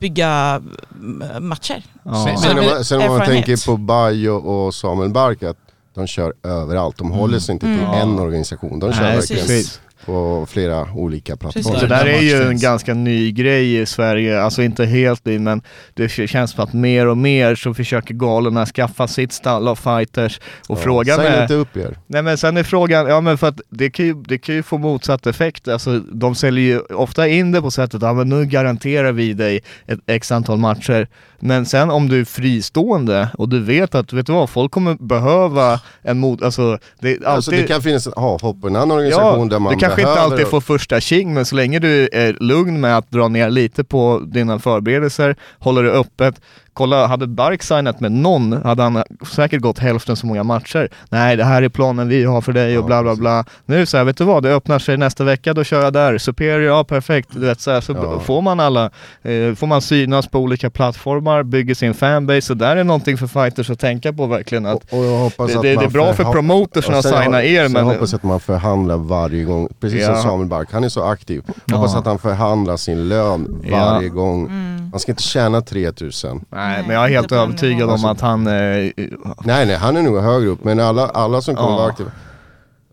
bygga 0.00 0.62
mm, 1.00 1.48
matcher. 1.48 1.82
Ja. 2.02 2.36
Sen 2.42 2.58
om 2.58 2.64
man, 2.64 2.84
sen 2.84 3.00
om 3.00 3.18
man 3.18 3.26
tänker 3.26 3.66
på 3.66 3.76
Bajo 3.76 4.34
och 4.34 4.74
Samuel 4.74 5.10
Bark, 5.10 5.42
att 5.42 5.56
de 5.94 6.06
kör 6.06 6.32
överallt. 6.42 6.96
De 6.98 7.10
håller 7.10 7.38
sig 7.38 7.52
inte 7.52 7.66
till 7.66 7.74
Mm. 7.84 7.94
en 7.94 8.18
organisation. 8.18 8.78
De 8.80 8.92
kör 8.92 9.02
Nej, 9.02 9.16
verkligen 9.16 9.46
precis. 9.46 9.80
På 10.08 10.46
flera 10.50 10.86
olika 10.94 11.36
plattformar. 11.36 11.80
Det 11.80 11.86
där 11.86 12.06
är 12.06 12.20
ju 12.20 12.42
en 12.42 12.58
ganska 12.58 12.94
ny 12.94 13.32
grej 13.32 13.80
i 13.80 13.86
Sverige, 13.86 14.42
alltså 14.42 14.62
inte 14.62 14.84
helt 14.84 15.24
ny 15.24 15.38
men 15.38 15.62
det 15.94 16.08
känns 16.08 16.50
som 16.50 16.64
att 16.64 16.72
mer 16.72 17.06
och 17.06 17.16
mer 17.16 17.54
så 17.54 17.74
försöker 17.74 18.14
galorna 18.14 18.66
skaffa 18.66 19.08
sitt 19.08 19.32
stall 19.32 19.68
av 19.68 19.76
fighters 19.76 20.40
och 20.68 20.78
Ja, 20.78 20.82
frågan 20.82 21.16
Säg 21.16 21.26
är... 21.26 21.42
inte 21.42 21.54
upp 21.54 21.76
er. 21.76 21.98
Nej 22.06 22.22
men 22.22 22.38
sen 22.38 22.56
är 22.56 22.62
frågan, 22.62 23.06
ja 23.06 23.20
men 23.20 23.38
för 23.38 23.46
att 23.46 23.60
det 23.70 23.90
kan 23.90 24.06
ju, 24.06 24.14
det 24.14 24.38
kan 24.38 24.54
ju 24.54 24.62
få 24.62 24.78
motsatt 24.78 25.26
effekt, 25.26 25.68
alltså 25.68 25.98
de 25.98 26.34
säljer 26.34 26.64
ju 26.64 26.80
ofta 26.80 27.28
in 27.28 27.52
det 27.52 27.60
på 27.62 27.70
sättet, 27.70 28.02
ja 28.02 28.12
men 28.12 28.28
nu 28.28 28.46
garanterar 28.46 29.12
vi 29.12 29.32
dig 29.32 29.60
ett 29.86 30.00
x 30.06 30.32
antal 30.32 30.58
matcher. 30.58 31.08
Men 31.40 31.66
sen 31.66 31.90
om 31.90 32.08
du 32.08 32.20
är 32.20 32.24
fristående 32.24 33.28
och 33.38 33.48
du 33.48 33.60
vet 33.60 33.94
att, 33.94 34.12
vet 34.12 34.26
du 34.26 34.32
vad, 34.32 34.50
folk 34.50 34.72
kommer 34.72 34.94
behöva 34.94 35.80
en 36.02 36.18
mot, 36.18 36.42
alltså 36.42 36.78
det 37.00 37.10
alltid... 37.10 37.26
Alltså 37.26 37.50
det 37.50 37.62
kan 37.62 37.82
finnas 37.82 38.06
avhopp 38.06 38.60
på 38.60 38.66
en 38.66 38.76
annan 38.76 38.90
organisation 38.90 39.48
där 39.48 39.58
man 39.58 39.78
du 39.78 39.80
kanske 40.02 40.12
inte 40.12 40.20
alltid 40.20 40.46
får 40.46 40.60
första 40.60 41.00
tjing, 41.00 41.34
men 41.34 41.46
så 41.46 41.54
länge 41.56 41.78
du 41.78 42.08
är 42.12 42.36
lugn 42.40 42.80
med 42.80 42.96
att 42.96 43.10
dra 43.10 43.28
ner 43.28 43.50
lite 43.50 43.84
på 43.84 44.22
dina 44.26 44.58
förberedelser, 44.58 45.36
håller 45.58 45.82
det 45.82 45.90
öppet. 45.90 46.40
Kolla, 46.78 47.06
hade 47.06 47.26
Bark 47.26 47.62
signat 47.62 48.00
med 48.00 48.12
någon 48.12 48.52
hade 48.64 48.82
han 48.82 49.02
säkert 49.32 49.60
gått 49.62 49.78
hälften 49.78 50.16
så 50.16 50.26
många 50.26 50.42
matcher. 50.42 50.88
Nej, 51.08 51.36
det 51.36 51.44
här 51.44 51.62
är 51.62 51.68
planen 51.68 52.08
vi 52.08 52.24
har 52.24 52.40
för 52.40 52.52
dig 52.52 52.78
och 52.78 52.82
Ja, 52.84 52.86
bla 52.86 53.02
bla 53.02 53.14
bla. 53.16 53.44
Nu 53.66 53.86
så 53.86 53.96
här, 53.96 54.04
vet 54.04 54.16
du 54.16 54.24
vad, 54.24 54.42
det 54.42 54.54
öppnar 54.54 54.78
sig 54.78 54.96
nästa 54.96 55.24
vecka, 55.24 55.54
då 55.54 55.64
kör 55.64 55.82
jag 55.84 55.92
där. 55.92 56.18
Superior, 56.18 56.62
ja 56.62 56.84
perfekt. 56.84 57.28
Du 57.32 57.40
vet, 57.40 57.60
så 57.60 57.70
här, 57.70 57.80
så 57.80 57.92
Ja. 57.92 58.20
får 58.20 58.42
man 58.42 58.60
alla, 58.60 58.84
eh, 59.22 59.54
får 59.56 59.66
man 59.66 59.82
synas 59.82 60.26
på 60.28 60.38
olika 60.38 60.70
plattformar, 60.70 61.42
bygger 61.42 61.74
sin 61.74 61.94
fanbase. 61.94 62.42
Så 62.42 62.54
där 62.54 62.76
är 62.76 62.84
någonting 62.84 63.16
för 63.18 63.26
fighters 63.26 63.70
att 63.70 63.80
tänka 63.80 64.12
på 64.12 64.26
verkligen. 64.26 64.66
Att 64.66 64.92
Och, 64.92 64.98
och 64.98 65.04
jag 65.04 65.18
hoppas 65.18 65.50
det, 65.50 65.56
att 65.56 65.62
det, 65.62 65.68
det 65.68 65.74
man 65.76 65.84
är 65.84 65.88
bra 65.90 66.12
för 66.14 66.24
och 66.24 66.98
att 66.98 67.04
signa 67.04 67.44
er, 67.44 67.62
sen 67.62 67.72
men... 67.72 67.84
hoppas 67.84 68.12
jag 68.12 68.18
att 68.18 68.22
man 68.22 68.40
förhandlar 68.40 68.96
varje 68.96 69.44
gång, 69.44 69.68
precis 69.80 70.00
Ja. 70.02 70.14
som 70.14 70.22
Samuel 70.22 70.48
Bark, 70.48 70.68
han 70.72 70.84
är 70.84 70.88
så 70.88 71.04
aktiv. 71.04 71.42
Hoppas 71.72 71.94
att 71.94 72.06
han 72.06 72.18
förhandlar 72.18 72.76
sin 72.76 73.08
lön 73.08 73.62
Ja. 73.70 73.76
varje 73.76 74.08
gång. 74.08 74.50
Han 74.90 75.00
ska 75.00 75.12
inte 75.12 75.22
tjäna 75.22 75.60
3000. 75.60 76.44
Nej, 76.50 76.67
men 76.86 76.90
jag 76.90 77.04
är 77.04 77.08
helt 77.08 77.32
övertygad 77.32 77.90
om 77.90 78.04
att 78.04 78.20
han... 78.20 78.46
Eh, 78.46 78.52
Nej 78.52 79.66
nej, 79.66 79.76
han 79.76 79.96
är 79.96 80.02
nog 80.02 80.18
högre 80.20 80.48
upp, 80.48 80.64
men 80.64 80.80
alla, 80.80 81.08
alla 81.08 81.40
som 81.40 81.56
kommer 81.56 81.70
Ja. 81.70 81.76
vara 81.76 81.88
aktiva. 81.88 82.10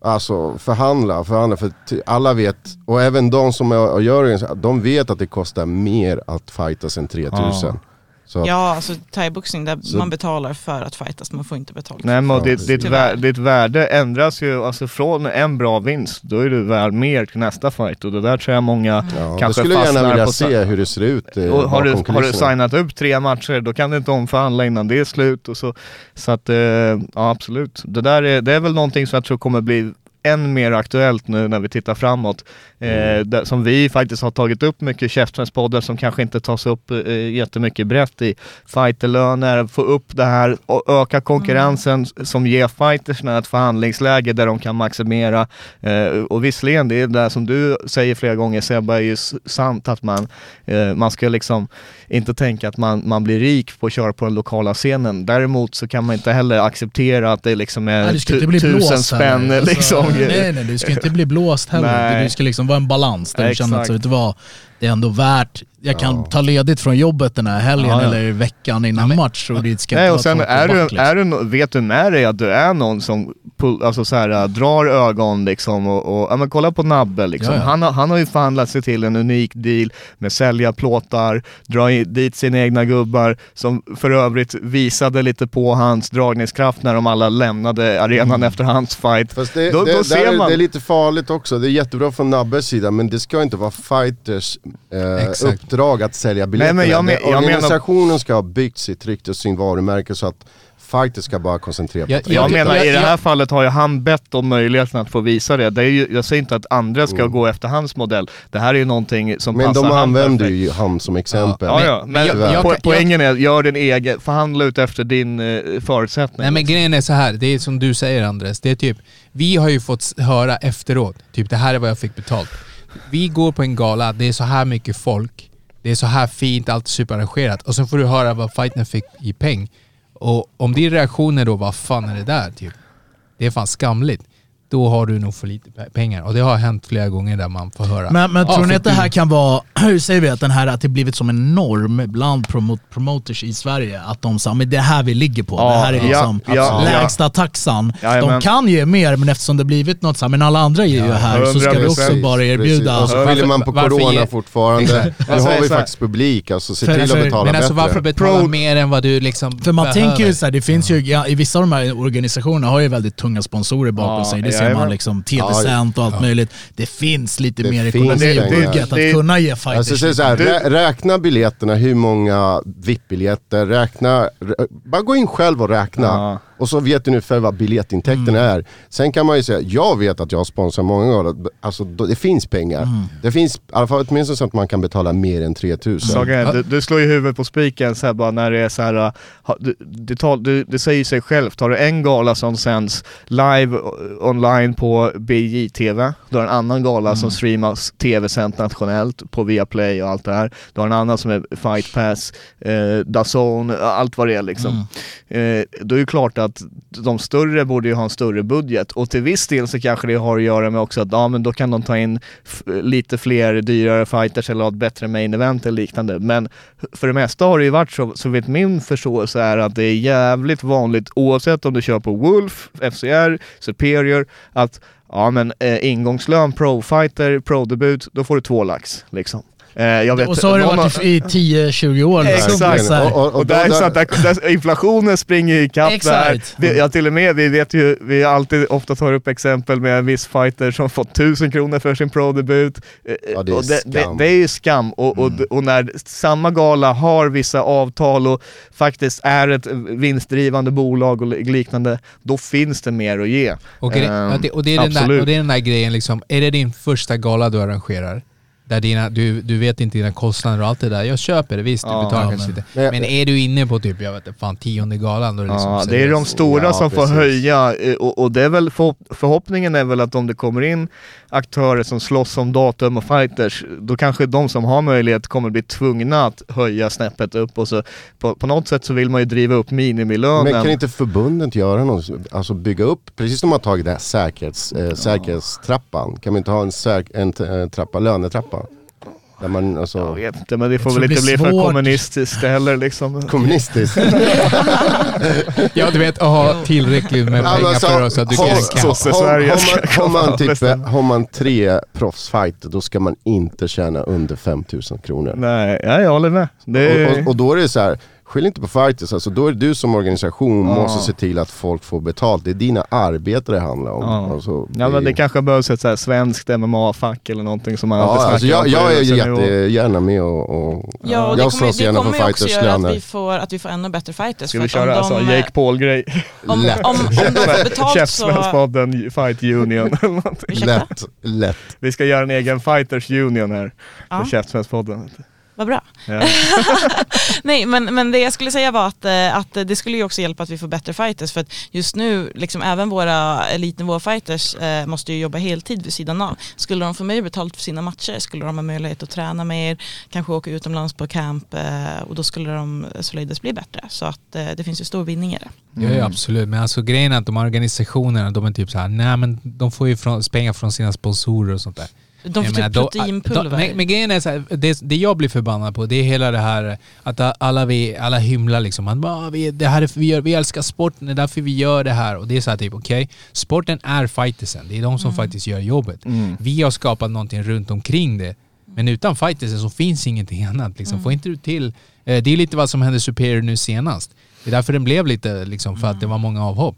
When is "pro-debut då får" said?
227.40-228.36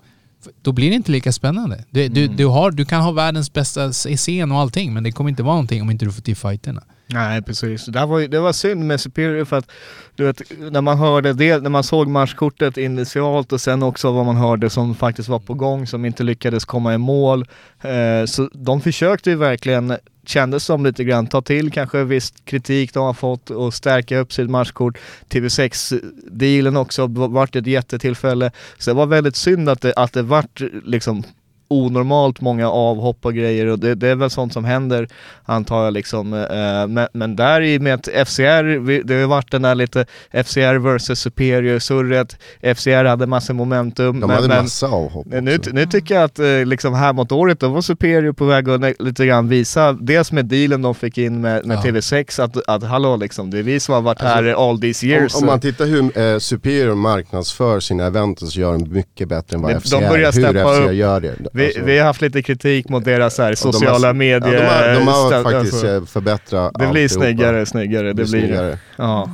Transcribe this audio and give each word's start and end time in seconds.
Då 0.61 0.71
blir 0.71 0.89
det 0.89 0.95
inte 0.95 1.11
lika 1.11 1.31
spännande. 1.31 1.83
Du, 1.89 2.07
du, 2.07 2.27
du, 2.27 2.45
har, 2.45 2.71
du 2.71 2.85
kan 2.85 3.01
ha 3.01 3.11
världens 3.11 3.53
bästa 3.53 3.91
scen 3.91 4.51
och 4.51 4.57
allting, 4.57 4.93
men 4.93 5.03
det 5.03 5.11
kommer 5.11 5.29
inte 5.29 5.43
vara 5.43 5.55
någonting 5.55 5.81
om 5.81 5.91
inte 5.91 6.05
du 6.05 6.11
får 6.11 6.21
till 6.21 6.35
fighterna. 6.35 6.83
Nej 7.09 7.41
precis, 7.41 7.85
det, 7.85 8.05
var, 8.05 8.19
ju- 8.19 8.27
det 8.27 8.39
var 8.39 8.53
synd 8.53 8.85
med 8.87 8.99
Superior 9.01 9.45
för 9.45 9.57
att 9.57 9.71
du 10.15 10.23
vet, 10.23 10.41
när 10.71 10.81
man 10.81 10.97
hörde 10.97 11.33
det, 11.33 11.63
när 11.63 11.69
man 11.69 11.83
såg 11.83 12.07
matchkortet 12.07 12.77
initialt 12.77 13.51
och 13.53 13.61
sen 13.61 13.83
också 13.83 14.11
vad 14.11 14.25
man 14.25 14.35
hörde 14.35 14.69
som 14.69 14.95
faktiskt 14.95 15.29
var 15.29 15.39
på 15.39 15.53
gång 15.53 15.87
som 15.87 16.05
inte 16.05 16.23
lyckades 16.23 16.65
komma 16.65 16.93
i 16.93 16.97
mål. 16.97 17.45
Eh, 17.81 18.25
så 18.25 18.49
de 18.53 18.81
försökte 18.81 19.29
ju 19.29 19.35
verkligen, 19.35 19.97
kändes 20.25 20.63
som 20.63 20.85
lite 20.85 21.03
grann, 21.03 21.27
ta 21.27 21.41
till 21.41 21.71
kanske 21.71 22.03
viss 22.03 22.33
kritik 22.45 22.93
de 22.93 22.99
har 23.05 23.13
fått 23.13 23.49
och 23.49 23.73
stärka 23.73 24.17
upp 24.17 24.33
sitt 24.33 24.49
matchkort. 24.49 24.97
TV6-dealen 25.29 26.77
också 26.77 27.07
vart 27.07 27.55
ett 27.55 27.67
jättetillfälle. 27.67 28.51
Så 28.77 28.89
det 28.89 28.93
var 28.93 29.05
väldigt 29.05 29.35
synd 29.35 29.69
att 29.69 29.81
det, 29.81 29.93
att 29.95 30.13
det 30.13 30.21
vart 30.21 30.61
liksom 30.85 31.23
onormalt 31.67 32.41
många 32.41 32.69
avhopp 32.69 33.25
och 33.25 33.33
grejer 33.33 33.65
och 33.65 33.79
det, 33.79 33.95
det 33.95 34.07
är 34.07 34.15
väl 34.15 34.29
sånt 34.29 34.53
som 34.53 34.65
händer 34.65 35.07
antar 35.45 35.83
jag 35.83 35.93
liksom. 35.93 36.33
Eh, 36.33 36.87
men, 36.87 37.07
men 37.13 37.35
där 37.35 37.61
i 37.61 37.79
med 37.79 37.93
att 37.93 38.27
FCR, 38.27 38.63
vi- 38.79 39.01
det 39.01 39.13
har 39.13 39.21
ju 39.21 39.27
varit 39.27 39.51
den 39.51 39.61
där 39.61 39.75
lite 39.75 40.05
FCR 40.31 40.75
versus 40.75 41.19
Superior 41.19 41.79
surret. 41.79 42.37
FCR 42.75 43.05
hade 43.05 43.27
massa 43.27 43.53
momentum. 43.53 44.19
De 44.19 44.27
men, 44.27 44.35
hade 44.35 44.47
men, 44.47 44.63
massa 44.63 44.87
avhopp 44.87 45.25
men 45.29 45.45
nu, 45.45 45.59
nu 45.71 45.85
tycker 45.85 46.15
jag 46.15 46.23
att 46.23 46.39
eh, 46.39 46.45
liksom 46.65 46.93
här 46.93 47.13
mot 47.13 47.31
året, 47.31 47.59
då 47.59 47.67
var 47.67 47.81
Superior 47.81 48.33
på 48.33 48.45
väg 48.45 48.69
att 48.69 49.01
lite 49.01 49.25
grann 49.25 49.49
visa, 49.49 49.93
dels 49.93 50.31
med 50.31 50.45
dealen 50.45 50.81
de 50.81 50.95
fick 50.95 51.17
in 51.17 51.41
med, 51.41 51.65
med 51.65 51.77
Ja. 51.77 51.81
TV6, 51.91 52.43
att, 52.43 52.67
att 52.67 52.83
hallå 52.83 53.15
liksom, 53.15 53.49
det 53.51 53.59
är 53.59 53.63
vi 53.63 53.79
som 53.79 53.93
har 53.93 54.01
varit 54.01 54.21
Alltså, 54.21 54.35
här 54.35 54.69
all 54.69 54.81
these 54.81 55.05
years. 55.07 55.35
Om, 55.35 55.41
om 55.41 55.45
man 55.47 55.59
tittar 55.59 55.85
hur 55.85 56.19
eh, 56.19 56.37
Superior 56.39 56.95
marknadsför 56.95 57.79
sina 57.79 58.05
event 58.05 58.39
så 58.39 58.59
gör 58.59 58.71
de 58.71 58.93
mycket 58.93 59.27
bättre 59.27 59.55
än 59.55 59.61
vad 59.61 59.71
De- 59.75 59.79
FCR. 59.79 60.01
de 60.01 60.07
börjar 60.09 60.31
hur 60.31 60.41
FCR 60.53 60.87
upp. 60.87 60.93
gör 60.93 61.19
det. 61.19 61.35
Vi, 61.57 61.65
Alltså, 61.65 61.81
vi 61.81 61.97
har 61.97 62.05
haft 62.05 62.21
lite 62.21 62.41
kritik 62.41 62.89
mot 62.89 63.05
deras 63.05 63.37
här, 63.37 63.45
och 63.45 63.49
de 63.49 63.55
sociala 63.55 64.13
medier. 64.13 64.53
Ja, 64.53 64.59
de 64.59 64.65
har, 64.67 64.93
de 64.93 65.07
har 65.07 65.43
faktiskt 65.43 65.73
alltså, 65.73 65.87
eh, 65.87 66.05
förbättrat 66.05 66.71
det 66.73 66.87
blir 66.87 67.03
alltihopa. 67.03 67.25
snyggare, 67.25 67.65
snyggare. 67.65 68.07
Det 68.07 68.13
blir 68.13 68.25
snyggare. 68.25 68.77
Ja. 68.95 69.29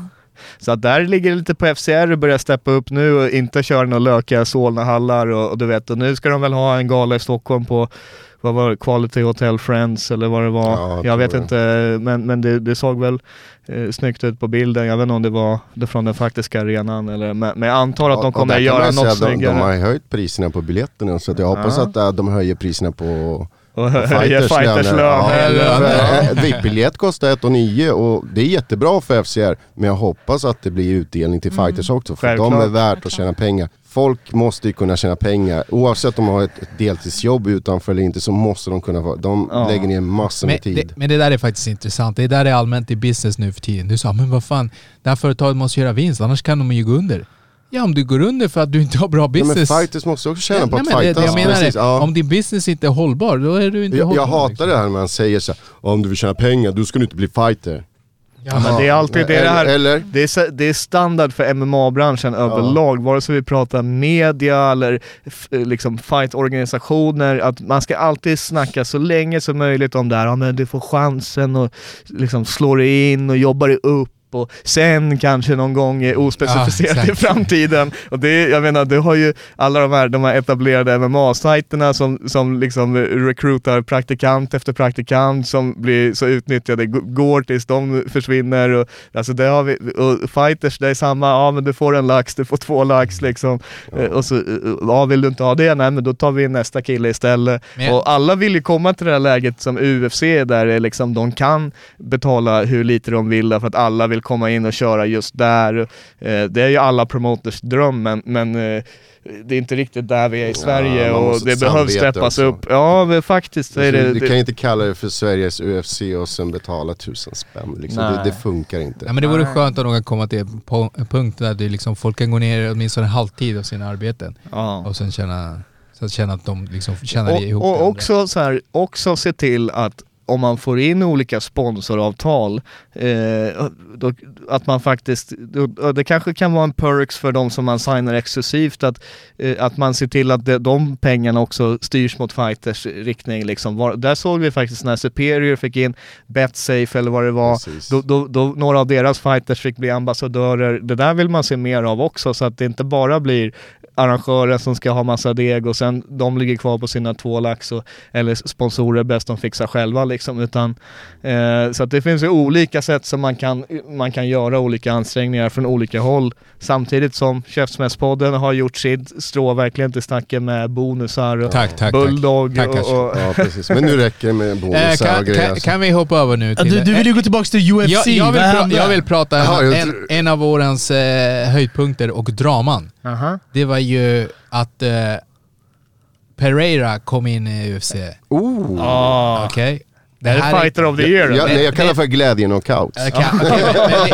Så 0.58 0.72
att 0.72 0.82
där 0.82 1.02
ligger 1.02 1.30
det 1.30 1.36
lite 1.36 1.56
på 1.56 1.66
FCR 1.76 2.12
att 2.12 2.20
börja 2.20 2.40
steppa 2.40 2.72
upp 2.72 2.90
nu 2.90 3.14
och 3.14 3.30
inte 3.30 3.64
köra 3.64 3.84
några 3.84 4.00
lökiga 4.00 4.46
Solna-hallar 4.46 5.28
och, 5.28 5.50
och 5.52 5.58
du 5.58 5.66
vet, 5.66 5.90
och 5.90 5.98
nu 5.98 6.16
ska 6.16 6.30
de 6.30 6.42
väl 6.42 6.54
ha 6.54 6.78
en 6.78 6.88
gala 6.88 7.16
i 7.16 7.20
Stockholm 7.20 7.66
på 7.66 7.88
vad 8.42 8.54
var 8.54 8.70
det, 8.70 8.78
Quality 8.78 9.22
Hotel 9.22 9.60
Friends 9.60 10.12
eller 10.12 10.28
vad 10.28 10.44
det 10.44 10.50
var. 10.50 10.72
Ja, 10.72 10.96
jag 10.96 11.06
jag 11.06 11.18
vet 11.18 11.32
tror 11.32 11.44
inte, 11.44 11.98
men, 12.02 12.26
men 12.26 12.42
det, 12.42 12.60
det 12.60 12.76
såg 12.76 13.00
väl 13.00 13.20
eh, 13.66 13.92
snyggt 13.92 14.24
ut 14.24 14.40
på 14.40 14.48
bilden. 14.48 14.86
Jag 14.86 14.98
vet 14.98 15.04
inte 15.04 15.14
om 15.14 15.22
det 15.22 15.30
var 15.30 15.60
det 15.74 15.88
från 15.88 16.06
den 16.06 16.14
faktiska 16.14 16.62
arenan 16.62 17.10
eller, 17.10 17.34
men, 17.34 17.54
men 17.60 17.70
jag 17.70 17.78
antar 17.78 18.10
att 18.10 18.18
Och- 18.18 18.24
de 18.24 18.28
och 18.28 18.34
kommer 18.34 18.60
göra 18.60 18.92
säga 18.92 19.04
något 19.04 19.14
att 19.14 19.20
de, 19.20 19.26
snyggare. 19.26 19.54
de 19.54 19.62
har 19.62 19.74
höjt 19.74 20.10
priserna 20.10 20.50
på 20.50 20.62
biljetterna 20.62 21.20
så 21.20 21.32
att 21.32 21.40
jag 21.40 21.48
hoppas 21.48 21.78
Ja. 21.78 21.84
att 21.84 21.96
eh, 21.96 22.12
de 22.12 22.28
höjer 22.28 22.56
priserna 22.56 22.92
på 22.92 23.48
och 23.74 23.92
höja 23.92 24.42
fighters 24.42 24.92
löner. 24.92 26.30
eh, 26.36 26.44
VIP-biljett 26.44 26.98
kostar 26.98 27.32
1 27.34 27.44
9 27.44 27.92
och 27.92 28.24
det 28.34 28.42
är 28.42 28.46
jättebra 28.46 29.02
för 29.02 29.24
FCR 29.24 29.56
men 29.74 29.88
jag 29.88 29.96
hoppas 29.96 30.46
att 30.46 30.62
det 30.62 30.72
blir 30.72 30.92
utdelning 30.94 31.42
till 31.42 31.52
fighters 31.52 31.90
också 31.90 32.16
för 32.16 32.28
de 32.28 32.34
är 32.54 32.58
Självklart. 32.60 32.72
värt 32.98 33.06
att 33.06 33.12
tjäna 33.12 33.34
pengar. 33.34 33.70
Folk 33.90 34.34
måste 34.34 34.68
ju 34.68 34.74
kunna 34.74 34.98
tjäna 34.98 35.16
pengar 35.16 35.64
oavsett 35.70 36.20
om 36.20 36.26
de 36.26 36.32
har 36.32 36.44
ett, 36.44 36.52
deltidsjobb 36.78 37.48
utanför 37.48 37.92
eller 37.92 38.02
inte 38.02 38.22
så 38.22 38.32
måste 38.32 38.70
de 38.70 38.82
kunna 38.82 39.02
vara, 39.02 39.16
de 39.16 39.50
Ja. 39.52 39.68
lägger 39.68 39.88
ner 39.88 40.02
massor 40.02 40.48
Men 40.48 40.54
med 40.54 40.62
tid. 40.64 40.76
det, 40.88 40.98
men 40.98 41.10
det 41.10 41.18
där 41.18 41.32
är 41.32 41.38
faktiskt 41.38 41.68
intressant. 41.68 42.18
Det 42.18 42.28
där 42.28 42.46
är 42.46 42.54
allmänt 42.54 42.92
i 42.92 42.96
business 42.96 43.38
nu 43.38 43.54
för 43.54 43.62
tiden. 43.62 43.88
Du 43.88 43.98
sa, 43.98 44.14
men 44.14 44.30
vad 44.30 44.44
fan, 44.44 44.72
det 45.04 45.10
här 45.10 45.16
företaget 45.16 45.56
måste 45.58 45.80
göra 45.80 45.92
vinst, 45.94 46.22
annars 46.22 46.42
kan 46.42 46.60
de 46.60 46.72
ju 46.72 46.86
gå 46.86 46.92
under. 46.92 47.26
Ja, 47.76 47.84
om 47.84 47.94
du 47.94 48.04
går 48.04 48.22
under 48.22 48.48
för 48.48 48.62
att 48.62 48.72
du 48.72 48.82
inte 48.82 48.98
har 48.98 49.08
bra 49.08 49.22
Ja, 49.24 49.28
men 49.34 49.48
business. 49.48 49.70
fighters 49.80 50.06
måste 50.06 50.30
också 50.30 50.42
tjäna 50.42 50.68
på 50.68 50.78
Ja, 50.78 50.82
att 50.82 50.86
men 50.88 50.98
det, 50.98 51.04
det 51.04 51.14
fightas. 51.14 51.26
jag 51.26 51.36
menar 51.36 51.52
Precis, 51.60 51.76
är, 51.76 51.80
ja. 51.80 52.00
om 52.02 52.14
din 52.14 52.28
business 52.28 52.68
inte 52.68 52.88
är 52.88 52.92
hållbar, 52.92 53.38
då 53.38 53.56
är 53.56 53.70
du 53.72 53.86
inte 53.86 53.98
jag, 53.98 54.06
hållbar. 54.06 54.24
jag 54.24 54.28
hatar 54.28 54.50
liksom. 54.50 54.70
det 54.70 54.76
här 54.76 54.84
när 54.84 54.90
man 54.90 55.08
säger 55.10 55.40
så 55.40 55.52
här, 55.52 55.62
om 55.82 56.02
du 56.02 56.10
vill 56.10 56.18
tjäna 56.18 56.34
pengar 56.34 56.72
då 56.72 56.86
ska 56.86 57.00
du 57.00 57.06
inte 57.06 57.16
bli 57.16 57.28
fighter. 57.28 57.84
Ja, 58.46 58.60
men 58.60 58.76
det 58.82 58.88
är 58.88 58.94
alltid 58.94 59.28
det, 59.28 59.42
det 59.42 59.50
här. 59.50 59.66
Eller? 59.66 60.04
Det 60.12 60.22
är, 60.38 60.52
det 60.52 60.66
är 60.66 60.74
standard 60.74 61.34
för 61.34 61.54
MMA-branschen 61.54 62.34
överlag, 62.34 63.04
vare 63.04 63.22
sig 63.22 63.36
vi 63.36 63.42
pratar 63.42 63.82
media 63.82 64.72
eller 64.72 65.00
f- 65.26 65.48
liksom 65.52 65.98
fightorganisationer, 65.98 67.40
att 67.40 67.60
man 67.62 67.82
ska 67.82 67.98
alltid 67.98 68.40
snacka 68.40 68.86
så 68.86 68.98
länge 68.98 69.42
som 69.42 69.58
möjligt 69.58 69.96
om 69.96 70.10
det 70.10 70.16
här, 70.16 70.26
ja 70.26 70.36
men 70.36 70.56
du 70.56 70.66
får 70.66 70.80
chansen 70.80 71.56
och 71.56 71.74
liksom 72.06 72.46
slår 72.46 72.78
dig 72.78 73.12
in 73.14 73.30
och 73.30 73.38
jobbar 73.38 73.68
dig 73.68 73.80
upp 73.84 74.10
och 74.36 74.52
sen 74.64 75.18
kanske 75.18 75.56
någon 75.56 75.74
gång 75.74 76.16
ospecificerat 76.16 76.98
Ja, 77.08 77.14
i 77.14 77.16
framtiden. 77.16 77.92
Och 78.10 78.20
det, 78.20 78.50
jag 78.50 78.64
menar, 78.64 78.86
du 78.86 79.00
har 79.00 79.16
ju 79.16 79.34
alla 79.56 79.80
de 79.80 79.92
här, 79.92 80.08
de 80.10 80.24
här 80.24 80.36
etablerade 80.36 80.98
MMA-sajterna 80.98 81.94
som, 81.94 82.20
som 82.26 82.60
liksom 82.60 82.98
recruitar 82.98 83.82
praktikant 83.82 84.54
efter 84.54 84.74
praktikant 84.74 85.48
som 85.48 85.82
blir 85.82 86.14
så 86.14 86.26
utnyttjade, 86.26 86.86
går 86.86 87.42
tills 87.42 87.66
de 87.66 88.04
försvinner. 88.10 88.70
Och, 88.70 88.88
alltså 89.14 89.34
det 89.34 89.44
har 89.46 89.64
vi, 89.64 89.78
och 89.98 90.30
fighters, 90.30 90.78
det 90.78 90.88
är 90.90 90.94
samma, 90.94 91.28
ja 91.30 91.52
men 91.52 91.64
du 91.64 91.74
får 91.74 91.96
en 91.96 92.08
lax, 92.08 92.36
du 92.36 92.46
får 92.46 92.58
två 92.58 92.84
lax 92.84 93.22
liksom. 93.22 93.60
Eh, 93.98 94.06
Och 94.06 94.26
så, 94.26 94.42
ja 94.82 95.06
vill 95.06 95.22
du 95.22 95.28
inte 95.28 95.44
ha 95.44 95.56
det, 95.56 95.76
nej 95.76 95.92
men 95.92 96.04
då 96.04 96.14
tar 96.14 96.32
vi 96.32 96.48
nästa 96.48 96.82
kille 96.82 97.10
istället. 97.10 97.62
Jag- 97.78 97.96
Och 97.98 98.10
alla 98.10 98.36
vill 98.36 98.54
ju 98.56 98.62
komma 98.62 98.94
till 98.94 99.06
det 99.06 99.12
här 99.12 99.20
läget 99.20 99.62
som 99.62 99.78
UFC 99.78 100.22
där 100.46 100.66
det 100.66 100.80
liksom, 100.80 101.14
de 101.14 101.32
kan 101.32 101.72
betala 101.98 102.64
hur 102.64 102.84
lite 102.84 103.12
de 103.12 103.30
vill 103.30 103.50
för 103.60 103.68
att 103.68 103.76
alla 103.76 104.08
vill 104.08 104.22
komma 104.24 104.50
in 104.52 104.66
och 104.66 104.74
köra 104.74 105.06
just 105.06 105.38
där. 105.38 105.80
Eh, 106.20 106.44
Det 106.50 106.62
är 106.62 106.70
ju 106.70 106.78
alla 106.78 107.06
promoters 107.06 107.62
dröm 107.62 108.04
men, 108.04 108.22
men 108.26 108.56
eh, 108.56 108.84
det 109.46 109.56
är 109.56 109.58
inte 109.58 109.76
riktigt 109.76 110.08
där 110.08 110.30
vi 110.30 110.44
är 110.44 110.48
i 110.50 110.54
Sverige 110.54 111.12
man 111.12 111.24
och 111.24 111.46
det 111.46 111.60
behövs 111.60 111.94
steppas 111.94 112.38
också. 112.38 112.44
upp. 112.44 112.66
Ja 112.70 113.06
men 113.06 113.22
faktiskt 113.22 113.78
är 113.78 113.92
det... 113.92 114.14
du 114.14 114.20
kan 114.20 114.30
ju 114.30 114.40
inte 114.40 114.54
kalla 114.54 114.84
det 114.86 114.96
för 114.96 115.10
Sveriges 115.10 115.62
UFC 115.62 116.02
och 116.02 116.30
sen 116.30 116.52
betala 116.52 116.94
tusen 116.94 117.36
spänn. 117.36 117.78
Liksom. 117.80 118.04
Nej. 118.04 118.18
Det, 118.18 118.24
det 118.24 118.36
funkar 118.36 118.80
inte. 118.80 119.06
Ja, 119.06 119.14
men 119.14 119.22
det 119.22 119.28
vore 119.28 119.46
skönt 119.46 119.80
att 119.80 119.86
någon 119.86 120.04
komma 120.04 120.28
till 120.28 120.40
en 120.40 121.06
punkt 121.10 121.38
där 121.38 121.54
det 121.54 121.70
liksom, 121.70 121.96
folk 121.96 122.18
kan 122.18 122.32
gå 122.32 122.40
ner 122.40 122.72
åtminstone 122.72 123.08
en 123.08 123.12
halvtid 123.12 123.58
av 123.58 123.64
sina 123.64 123.88
arbeten 123.88 124.38
ja. 124.52 124.78
och 124.88 124.96
sen 124.96 125.12
känna, 125.12 125.62
så 125.94 126.06
att 126.06 126.12
känna 126.12 126.34
att 126.34 126.46
de 126.46 126.66
liksom 126.66 126.96
tjänar 126.96 127.32
och, 127.32 127.42
ihop 127.42 127.64
och 127.64 127.74
andra. 127.74 127.86
också 127.86 128.28
så 128.28 128.40
här, 128.40 128.62
också 128.72 129.16
se 129.16 129.34
till 129.34 129.70
att 129.70 130.04
om 130.26 130.42
man 130.42 130.58
får 130.58 130.80
in 130.80 131.04
olika 131.04 131.42
sponsoravtal, 131.42 132.62
eh, 132.94 133.68
då, 133.96 134.14
att 134.50 134.68
man 134.68 134.80
faktiskt, 134.80 135.34
det 135.96 136.04
kanske 136.04 136.34
kan 136.34 136.54
vara 136.54 136.64
en 136.64 136.74
perks 136.74 137.18
för 137.18 137.32
de 137.32 137.50
som 137.50 137.66
man 137.66 137.80
signar 137.80 138.14
exklusivt, 138.14 138.84
att, 138.84 139.04
eh, 139.38 139.56
att 139.60 139.78
man 139.78 139.94
ser 139.94 140.08
till 140.08 140.32
att 140.32 140.64
de, 140.64 140.98
pengarna 140.98 141.42
också 141.42 141.78
styrs 141.82 142.20
mot 142.20 142.34
fighters 142.34 142.86
riktning. 142.86 143.46
Liksom. 143.46 143.94
Där 143.98 144.16
såg 144.16 144.40
vi 144.40 144.52
faktiskt 144.52 144.84
när 144.84 144.96
Superior 144.96 145.56
fick 145.56 145.76
in 145.76 145.94
Betsafe 146.28 147.00
eller 147.00 147.12
vad 147.12 147.24
det 147.24 147.32
var, 147.32 147.60
då, 147.92 148.02
då, 148.02 148.28
då 148.28 148.54
några 148.58 148.80
av 148.80 148.88
deras 148.88 149.20
fighters 149.20 149.62
fick 149.62 149.78
bli 149.78 149.90
ambassadörer. 149.90 150.80
Det 150.80 150.96
där 150.96 151.14
vill 151.14 151.30
man 151.30 151.44
se 151.44 151.58
mer 151.58 151.84
av 151.84 152.02
också, 152.02 152.34
så 152.34 152.46
att 152.46 152.58
det 152.58 152.66
inte 152.66 152.84
bara 152.84 153.20
blir 153.20 153.54
arrangören 153.96 154.60
som 154.60 154.76
ska 154.76 154.92
ha 154.92 155.04
massa 155.04 155.34
deg 155.34 155.68
och 155.68 155.76
sen 155.76 156.04
de 156.10 156.38
ligger 156.38 156.56
kvar 156.56 156.78
på 156.78 156.88
sina 156.88 157.14
två 157.14 157.40
lax 157.40 157.72
och, 157.72 157.84
eller 158.12 158.36
sponsorer 158.36 159.04
bäst 159.04 159.28
de 159.28 159.38
fixar 159.38 159.68
själva 159.68 160.06
liksom. 160.06 160.40
Utan, 160.40 160.76
eh, 161.22 161.72
så 161.72 161.84
att 161.84 161.92
det 161.92 162.02
finns 162.02 162.24
ju 162.24 162.30
olika 162.30 162.82
sätt 162.82 163.06
som 163.06 163.22
man 163.22 163.36
kan, 163.36 163.66
man 163.90 164.12
kan 164.12 164.28
göra 164.34 164.60
olika 164.60 164.92
ansträngningar 164.94 165.50
från 165.50 165.66
olika 165.66 166.00
håll. 166.02 166.34
Samtidigt 166.60 167.16
som 167.16 167.44
Käftsmällspodden 167.48 168.34
har 168.34 168.54
gjort 168.54 168.78
sitt 168.78 169.24
strå 169.24 169.54
verkligen 169.54 169.92
till 169.92 170.02
stacken 170.02 170.46
med 170.46 170.70
bonusar 170.70 171.38
och 171.38 171.52
Tack, 171.52 171.70
tack, 171.70 171.80
tack. 171.80 171.92
Bulldog 171.92 172.56
Tack, 172.56 172.68
och, 172.68 172.78
Ashton. 172.80 173.10
och 173.10 173.18
Ja, 173.18 173.34
precis. 173.36 173.70
Men 173.70 173.84
nu 173.84 173.98
räcker 173.98 174.28
det 174.28 174.34
med 174.34 174.50
Eh, 174.52 174.56
bonusar 174.56 175.06
kan, 175.06 175.20
och 175.20 175.26
grejer. 175.26 175.42
kan, 175.42 175.52
alltså. 175.52 175.66
kan 175.70 175.80
vi 175.80 175.90
hoppa 175.90 176.18
över 176.18 176.38
nu 176.38 176.56
till... 176.56 176.70
du, 176.72 176.82
du 176.84 176.94
vill 176.94 177.08
ju 177.08 177.14
gå 177.14 177.22
tillbaka 177.22 177.44
till 177.46 177.74
UFC, 177.74 177.90
jag, 177.90 178.08
jag, 178.08 178.32
vill 178.32 178.42
pra- 178.42 178.74
jag 178.78 178.88
vill 178.88 179.04
prata 179.04 179.52
om 179.60 179.66
jag 179.66 179.80
en, 179.80 179.96
en 180.10 180.28
av 180.28 180.40
vårens 180.40 180.92
eh, 180.92 181.50
höjdpunkter 181.50 182.12
och 182.12 182.30
draman. 182.34 182.92
Aha. 183.06 183.40
Det 183.54 183.66
var 183.66 183.78
ju 183.78 184.28
att 184.50 184.82
eh, 184.82 184.90
Pereira 186.36 187.00
kom 187.00 187.28
in 187.28 187.48
i 187.48 187.74
UFC. 187.78 187.96
Oh! 188.30 188.82
Ah. 188.82 189.46
Okej? 189.46 189.82
Det 190.24 190.30
här 190.30 190.54
är 190.56 190.62
fighter 190.62 190.86
of 190.86 190.98
the 190.98 191.04
year. 191.08 191.30
Jag, 191.32 191.48
nej, 191.50 191.64
jag 191.64 191.76
kallar 191.76 191.90
det 191.90 191.96
för 191.96 192.04
glädje-knockouts. 192.04 193.08
Okej, 193.08 193.12
okej, 193.14 193.26
men, 193.34 193.50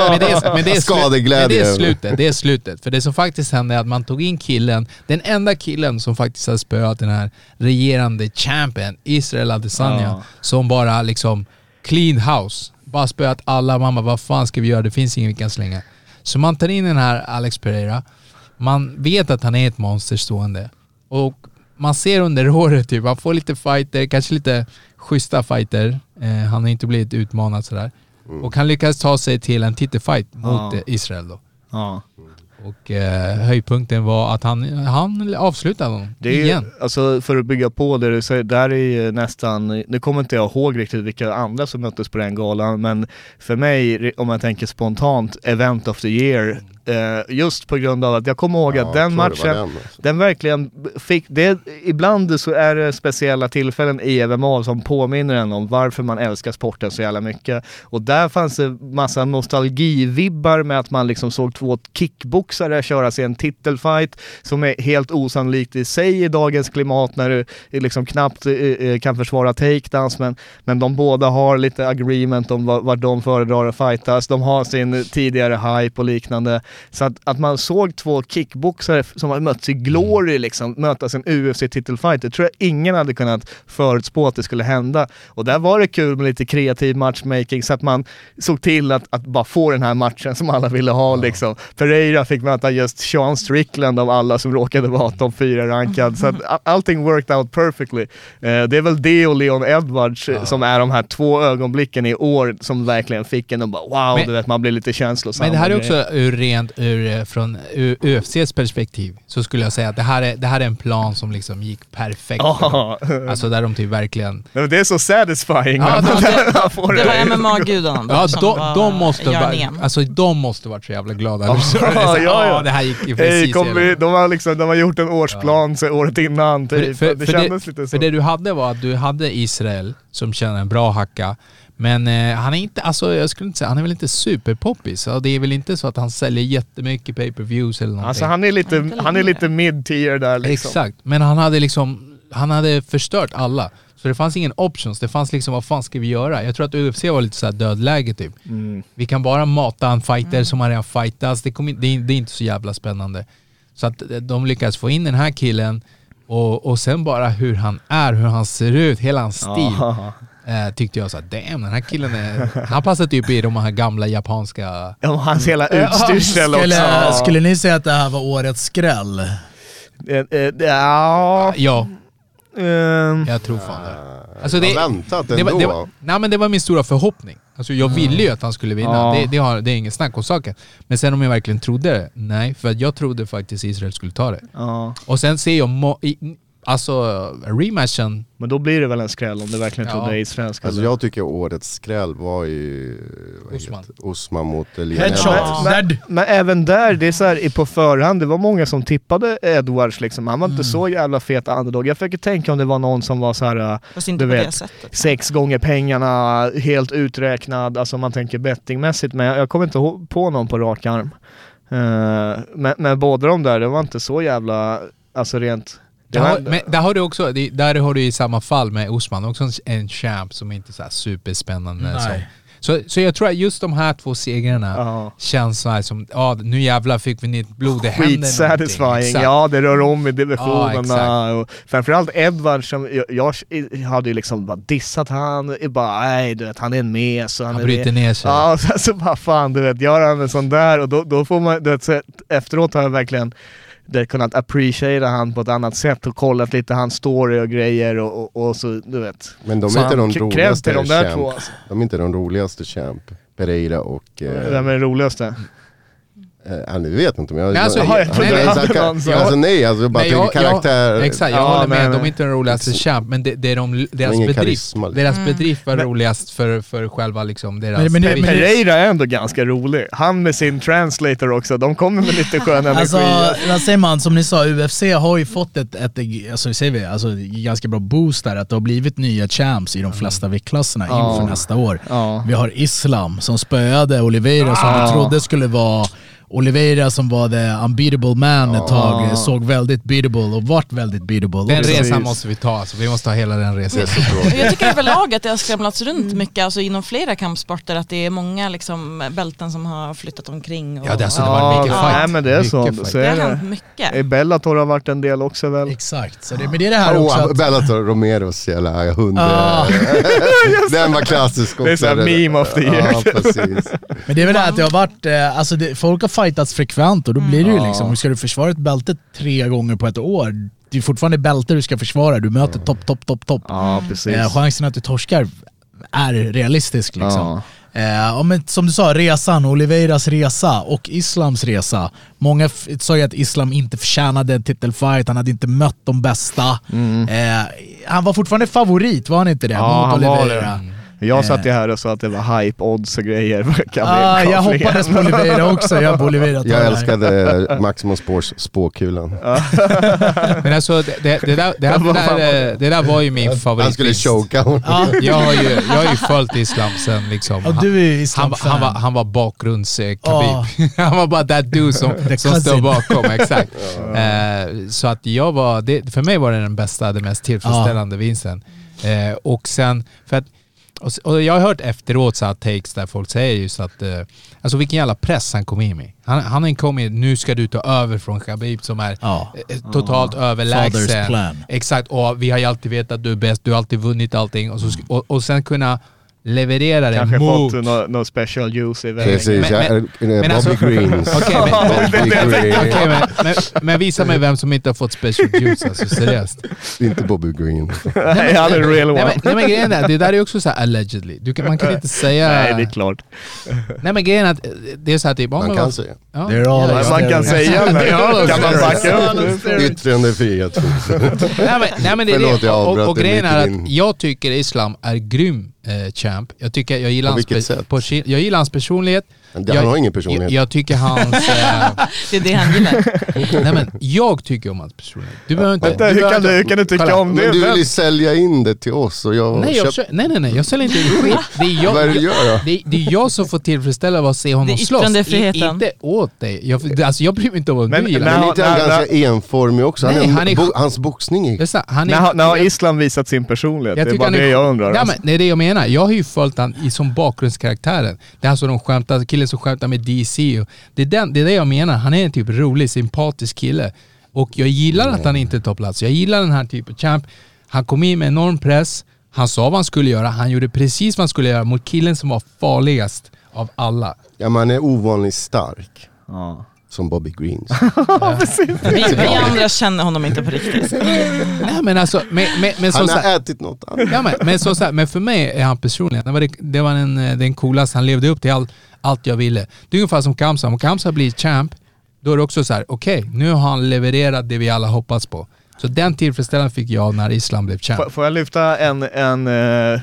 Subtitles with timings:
[0.10, 1.48] men, det- men, är, men, det är slu- Skadeglädje.
[1.48, 2.84] men det är slutet, det är slutet.
[2.84, 6.16] För det som faktiskt hände är att man tog in killen, den enda killen som
[6.16, 10.22] faktiskt har spöat den här regerande champion, Israel Adesanya, Ja.
[10.42, 11.46] som bara liksom
[11.84, 12.72] clean house.
[12.84, 14.82] Bara spöat alla, bara vad fan ska vi göra?
[14.82, 15.82] Det finns ingen vi kan slänga.
[16.24, 18.04] Så man tar in den här Alex Pereira,
[18.58, 20.70] man vet att han är ett monster stående.
[21.10, 21.34] Och
[21.78, 24.66] man ser under året typ, han får lite fighter, kanske lite
[25.00, 26.00] schyssta fighter.
[26.22, 27.92] Eh, han har inte blivit utmanad sådär.
[28.42, 30.44] Och han lyckas ta sig till en titelfight mot
[30.74, 30.74] Ja.
[30.76, 31.40] eh, Israel då.
[31.70, 32.02] Ja.
[32.66, 36.72] Och eh, höjdpunkten var att han, han avslutade honom Det är igen.
[36.82, 40.36] alltså för att bygga på det du säger, där är ju nästan, nu kommer inte
[40.36, 43.08] jag ihåg riktigt vilka andra som möttes på den galan, men
[43.40, 46.62] för mig, om jag tänker spontant, event of the year,
[47.30, 50.02] just på grund av att jag kommer ihåg Ja, att den matchen, den, alltså.
[50.02, 55.52] den verkligen fick, det, ibland så är det speciella tillfällen i MMA som påminner en
[55.52, 57.64] om varför man älskar sporten så jävla mycket.
[57.84, 63.26] Och där fanns det massa nostalgivibbar med att man liksom såg två kickboxare köra sig
[63.26, 67.46] en titelfight som är helt osannolikt i sig i dagens klimat när du
[67.80, 72.66] liksom knappt eh, eh, kan försvara takedowns men, men de båda har lite agreement om
[72.66, 74.28] vad de föredrar att fightas.
[74.28, 76.62] De har sin tidigare hype och liknande.
[76.92, 81.24] Så att, att man såg två kickboxare som har mötts i glory liksom, mötas en
[81.26, 85.08] UFC-titelfight, det tror jag ingen hade kunnat förutspå att det skulle hända.
[85.28, 88.06] Och där var det kul med lite kreativ matchmaking så att man
[88.38, 91.56] såg till att, att bara få den här matchen som alla ville ha liksom.
[91.78, 96.18] Pereira fick möta just Sean Strickland av alla som råkade vara topp 4 rankad.
[96.18, 98.02] Så att a- allting worked out perfectly.
[98.02, 98.08] Eh,
[98.42, 102.16] det är väl det och Leon Edwards eh, som är de här två ögonblicken i
[102.16, 105.46] år som verkligen fick en att bara wow, Men- du vet man blir lite känslosam.
[105.46, 107.58] Men det här är också ur rent ur, eh, från
[108.02, 111.16] UFCs perspektiv, så skulle jag säga att det här är, det här är en plan
[111.16, 112.44] som liksom gick perfekt.
[112.44, 113.00] Ja.
[113.30, 114.44] Alltså där de typ verkligen...
[114.54, 115.82] Det är så satisfying.
[115.82, 116.14] Ja, när
[116.82, 119.80] man- det- var MMA-gudarna Ja, som de, var de, måste va, görningen.
[119.82, 121.46] alltså, de måste varit så jävla glada.
[121.46, 122.48] Ja, Så ja, ja.
[122.48, 124.00] ja, det här gick ju Hej, precis kom vi, igenom.
[124.00, 126.98] de, har liksom, de har gjort en årsplan så året innan För, typ.
[126.98, 127.90] för, det för, kändes det, lite så.
[127.92, 131.36] för det du hade var att du hade Israel som känner en bra hacka.
[131.82, 135.08] Men eh, han är inte, alltså jag skulle inte säga, han är väl inte superpoppis.
[135.24, 138.08] Det är väl inte så att han säljer jättemycket pay-per-views eller någonting.
[138.08, 140.70] Alltså han är lite, han är lite mid-tier där liksom.
[140.70, 143.72] Exakt, men han hade liksom, han hade förstört alla.
[143.96, 146.44] Så det fanns ingen options, det fanns liksom vad fan ska vi göra?
[146.44, 148.34] Jag tror att UFC var lite såhär dödläge typ.
[148.46, 148.84] Mm.
[148.96, 152.14] Vi kan bara mata en fighter som har redan fightats, det, in- det, är, det
[152.14, 153.26] är inte så jävla spännande.
[153.76, 155.82] Så att eh, de lyckas få in den här killen
[156.28, 159.74] och, och sen bara hur han är, hur han ser ut, hela hans stil.
[159.80, 160.14] Ja.
[160.50, 162.50] Eh, tyckte jag såhär, damn den här killen är...
[162.66, 164.96] Han passar typ i de här gamla japanska...
[165.02, 166.70] Ja, hans hela utstyrsel också.
[166.70, 169.20] Skulle, skulle ni säga att det här var årets skräll?
[169.20, 171.88] Eh, eh, Ja, Ja,
[172.58, 173.96] ehm, jag tror fan det.
[174.44, 175.60] Alltså Jag det, har väntat det, ändå.
[175.60, 177.38] det, var, nej men det var min stora förhoppning.
[177.56, 179.16] Alltså jag ville ju att han skulle vinna, Ja.
[179.20, 180.56] det, det, har, det är ingen snack om saken.
[180.88, 182.10] Men sen om jag verkligen trodde det?
[182.14, 184.40] Nej, för att jag trodde faktiskt Israel skulle ta det.
[184.54, 184.94] ja.
[185.06, 185.70] Och sen ser jag,
[186.66, 187.02] alltså
[187.46, 189.94] rematchen, Men då blir det väl en skräll om du verkligen Ja.
[190.02, 190.70] trodde Israel skulle...
[190.70, 192.98] Alltså jag tycker årets skräll var ju
[193.56, 193.84] Osman.
[193.88, 193.94] det?
[194.04, 195.00] Osman mot Headshot.
[195.34, 195.64] Edwards.
[195.64, 195.98] Dead.
[196.08, 199.40] Men även där, det är så här, i- på förhand, det var många som tippade
[199.42, 200.28] Edwards liksom.
[200.28, 201.88] Han var inte så jävla fet underdog.
[201.88, 204.96] Jag försöker tänka om det var någon som var så här inte du vet, det
[204.98, 209.14] sex gånger pengarna, helt uträknad, alltså om man tänker bettingmässigt.
[209.14, 211.10] Men jag, jag kommer inte ihåg- på någon på rak arm.
[211.72, 214.80] Eh, men, men båda de där, det var inte så jävla,
[215.14, 215.80] alltså rent...
[216.12, 219.26] Där har, men där har du också, där har du i samma fall med Osman,
[219.26, 221.84] också en, champ som inte är så superspännande.
[221.94, 222.02] Nej.
[222.02, 222.22] Som,
[222.62, 225.14] Så, så jag tror att just de här två segrarna Ja.
[225.18, 228.18] känns så som, ja nu jävlar fick vi nytt blod, det händer
[228.98, 229.24] Exakt.
[229.24, 231.32] ja det rör om i Ja, divisionerna.
[231.34, 233.36] och framförallt Edward som, jag, jag
[233.90, 237.56] hade ju liksom bara dissat han, bara nej du vet han är en mes han,
[237.56, 238.32] Han bryter ner sig.
[238.32, 241.04] Ja, och sen så bara fan du vet, gör han en sån där och då,
[241.04, 243.34] då får man, du vet, så efteråt har jag verkligen
[243.92, 247.98] det, kunnat appreciera han på ett annat sätt och kollat lite hans story och grejer
[247.98, 249.36] och, och, och så du vet.
[249.46, 251.16] Men de Så är inte han- de roligaste de där champ.
[251.16, 251.52] två, alltså.
[251.70, 253.04] De är inte de roligaste champ.
[253.36, 254.22] Pereira och...
[254.22, 255.36] Eh, Vem är det roligaste?
[256.46, 257.54] Eh, ja, nu vet jag inte om jag...
[257.54, 259.84] Nej, alltså, jag, jag- jag, nej, nej, jag, hade jag, någon så- alltså nej, alltså
[259.84, 260.94] jag bara Nej, jag- karaktär.
[260.94, 261.78] Jag, exakt, jag Ja, håller med.
[261.78, 262.08] nej, De är nej.
[262.08, 264.40] inte den roligaste champ, men det, det är de, deras bedrift.
[264.40, 265.04] karisma, liksom.
[265.04, 265.26] Deras Mm.
[265.26, 267.80] bedrift var Men- roligast för, för själva liksom deras...
[267.82, 269.86] Men- men men Pereira är ändå ganska rolig.
[269.92, 272.80] Han med sin translator också, de kommer med lite skön energi.
[272.82, 273.00] Alltså,
[273.50, 274.00] vad säger man?
[274.00, 276.00] Som ni sa, UFC har ju fått ett, ett
[276.32, 279.82] alltså, säger vi, alltså, ganska bra boost där, att det har blivit nya champs i
[279.82, 281.14] de flesta viktklasserna Ja.
[281.14, 281.80] inför nästa år.
[281.90, 282.24] Ja.
[282.28, 284.86] Vi har Islam som spöade Oliveira som Ja.
[284.86, 285.86] vi trodde skulle vara
[286.32, 291.54] Oliveira som var the unbeatable man ett tag, såg väldigt beatable och vart väldigt beatable.
[291.54, 291.72] Den också.
[291.72, 292.78] resan måste vi ta, alltså.
[292.78, 293.82] vi måste ha hela den resan.
[294.38, 298.06] Jag tycker överlag att det har skramlats runt mycket alltså inom flera kampsporter att det
[298.06, 300.82] är många liksom, bälten som har flyttat omkring.
[300.82, 301.94] Och, Ja, det, alltså, det var mycket fight.
[301.94, 302.86] nej, men det är mycket så.
[302.86, 303.36] så det är har det.
[303.36, 304.06] hänt mycket.
[304.06, 305.70] Bellator har varit en del också väl?
[305.72, 309.20] Exakt, så det, men det är det här också Oh, att, Bellator Romeros jävla hund.
[309.20, 309.68] Ah.
[310.72, 311.64] Den var klassisk också.
[311.64, 312.92] Det är så här meme of the year.
[313.06, 313.72] Ja, precis.
[314.06, 316.54] Men det är väl det att det har varit, eh, alltså det, folk har fightats
[316.54, 317.68] frekvent och då blir det ju Ja.
[317.68, 321.54] liksom, ska du försvara ett bälte tre gånger på ett år, det är fortfarande bälte
[321.54, 323.44] du ska försvara, du möter topp, topp, topp, topp.
[323.48, 324.16] Ja, precis.
[324.16, 325.28] Eh, chansen att du torskar
[325.92, 327.42] är realistisk liksom.
[327.74, 327.80] Ja.
[327.82, 331.92] Eh, men som du sa, resan, Oliveiras resa och Islams resa.
[332.18, 336.44] Många sa ju att Islam inte förtjänade en titelfight, han hade inte mött de bästa.
[336.50, 337.46] Eh,
[337.88, 339.54] han var fortfarande favorit, var han inte det?
[339.54, 339.66] Mm.
[339.66, 340.52] Ja, mot han var Oliveira.
[340.52, 340.74] det.
[341.00, 343.44] Jag satt ju här och sa att det var hype odds och grejer.
[343.74, 348.34] för Ah, jag hoppades på Oliveira också, jag på Oliveira tar Jag älskade Maximum Sports
[348.38, 349.10] spåkulan.
[350.44, 353.12] Men alltså det, det, det, där, det, här, det, där, eh, det där var ju
[353.12, 353.64] min favorit.
[353.64, 354.62] Han skulle choka honom.
[354.68, 354.88] Ja.
[355.02, 357.44] Jag har ju, jag har ju följt Islam sen liksom.
[357.46, 358.52] Han, var- Islam-fan.
[358.52, 360.46] han, var, han var bakgrunds eh, Ja.
[360.58, 360.70] Khabib.
[360.78, 363.06] han var bara that dude som, som står bakom.
[363.12, 363.52] Exakt.
[363.96, 367.98] Eh, så att jag var, det, för mig var det den bästa, den mest tillfredsställande
[367.98, 368.44] vinsten.
[368.84, 370.26] Eh, och sen, för att,
[370.82, 373.90] och, och jag har hört efteråt så här takes där folk säger just att, eh,
[374.42, 375.92] alltså vilken jävla press han kom in med.
[376.06, 379.34] Han, han har kommit, nu ska du ta över från Khabib som är Ja.
[379.50, 381.06] eh, totalt Father's överlägsen.
[381.08, 381.44] plan.
[381.48, 384.16] Exakt, och vi har ju alltid vetat att du är bäst, du har alltid vunnit
[384.16, 384.52] allting.
[384.52, 385.80] Och, så, och, och sen kunna
[386.24, 387.52] leverera det Kanske mot...
[387.52, 389.14] fått något no special juice i vägen.
[389.14, 391.16] Precis, Men- jag, men- men Bobby alltså- Greens.
[391.16, 391.36] Okej,
[393.62, 396.46] men, visa mig vem som inte har fått special juice, alltså seriöst.
[396.80, 397.72] Inte Bobby Green.
[397.96, 399.04] Nej, han är real one.
[399.24, 401.18] nej, men grejen är, det där är också så här allegedly.
[401.22, 402.28] Du kan, man kan inte säga...
[402.30, 403.02] Nej, det är klart.
[403.82, 405.30] Nej men grejen är att eh, det är så här typ...
[405.32, 405.94] Man kan säga.
[406.14, 408.54] Ja, They're all ja, Man, Ja, man kan det- säga, men Det är kan man
[408.54, 409.66] backa upp det?
[409.66, 410.58] Yttrandefrihet.
[411.38, 412.48] Nej men, nej, men det är Förlåt, det.
[412.48, 415.92] jag Och, och, avbröt och dig grejen är att jag tycker Islam är grym eh,
[415.94, 416.34] champ.
[416.38, 417.68] Jag, tycker, jag, gillar På hans sätt?
[417.68, 419.06] på jag gillar hans personlighet.
[419.34, 420.32] Det- jag, han har ingen personlighet.
[420.32, 421.14] Jag, jag tycker hans...
[421.30, 423.44] Eh, Det är det han gillar.
[423.44, 425.16] nej men, jag tycker om hans personlighet.
[425.28, 425.70] Du behöver inte...
[425.70, 426.96] Vänta, hur kan du, hur kan du tycka Kolla.
[426.98, 427.22] om det?
[427.24, 429.94] Men du vill ju sälja in det till oss och jag Nej, jag, köpt- kö-
[429.96, 431.18] nej, nej, nej, jag säljer inte in skit.
[431.40, 432.40] Det är jag, Vad är det du gör då?
[432.46, 434.82] Det, är- det är jag som får tillfredsställa att se honom Det är slåss.
[434.82, 435.50] Yttrandefriheten.
[435.50, 436.50] inte åt dig.
[436.50, 438.06] Jag, alltså, jag bryr mig inte om vad Men- du gillar.
[438.12, 439.86] men- Men inte han ganska enformig också?
[439.88, 441.38] Han Nej, är, han är- bo, hans boxning är...
[441.38, 443.76] Det är han När, har- när har Islam visat sin personlighet?
[443.90, 444.86] Det är bara han det jag undrar.
[444.86, 445.66] Men det är det jag menar.
[445.66, 447.98] Jag har ju följt han i, som bakgrundskaraktären.
[448.20, 450.40] Det är alltså de skämtar, killen som skämtar med DC.
[450.42, 451.78] Och det, är den, det är det jag menar.
[451.78, 453.74] Han är en typ rolig, sympatisk kille.
[454.14, 455.82] Och jag gillar att han inte tar plats.
[455.82, 457.06] Jag gillar den här typen av champ.
[457.48, 458.86] Han kom in med enorm press.
[459.12, 460.08] Han sa vad han skulle göra.
[460.08, 463.96] Han gjorde precis vad han skulle göra mot killen som var farligast av alla.
[464.18, 465.90] Ja, man är ovanligt stark.
[466.08, 466.46] Ja.
[466.70, 467.52] Som Bobby Greens.
[468.64, 470.72] Vi, vi andra känner honom inte på riktigt.
[471.42, 473.88] Nej men alltså, men, men, men Han har ätit något annat.
[473.92, 476.32] Ja, men, men, så, så här, men för mig är han personligen, det var, det,
[476.40, 478.48] det var den, eh, den coolaste, han levde upp till all,
[478.82, 479.48] allt jag ville.
[479.70, 481.56] Det är ungefär som Kamsa, om Kamsa blir champ,
[482.02, 485.06] då är det också så här: okej, nu har han levererat det vi alla hoppats
[485.06, 485.28] på.
[485.62, 487.84] Så den tillfredsställelsen fick jag när Islam blev champ.
[487.84, 489.82] Får, får jag lyfta en, en eh,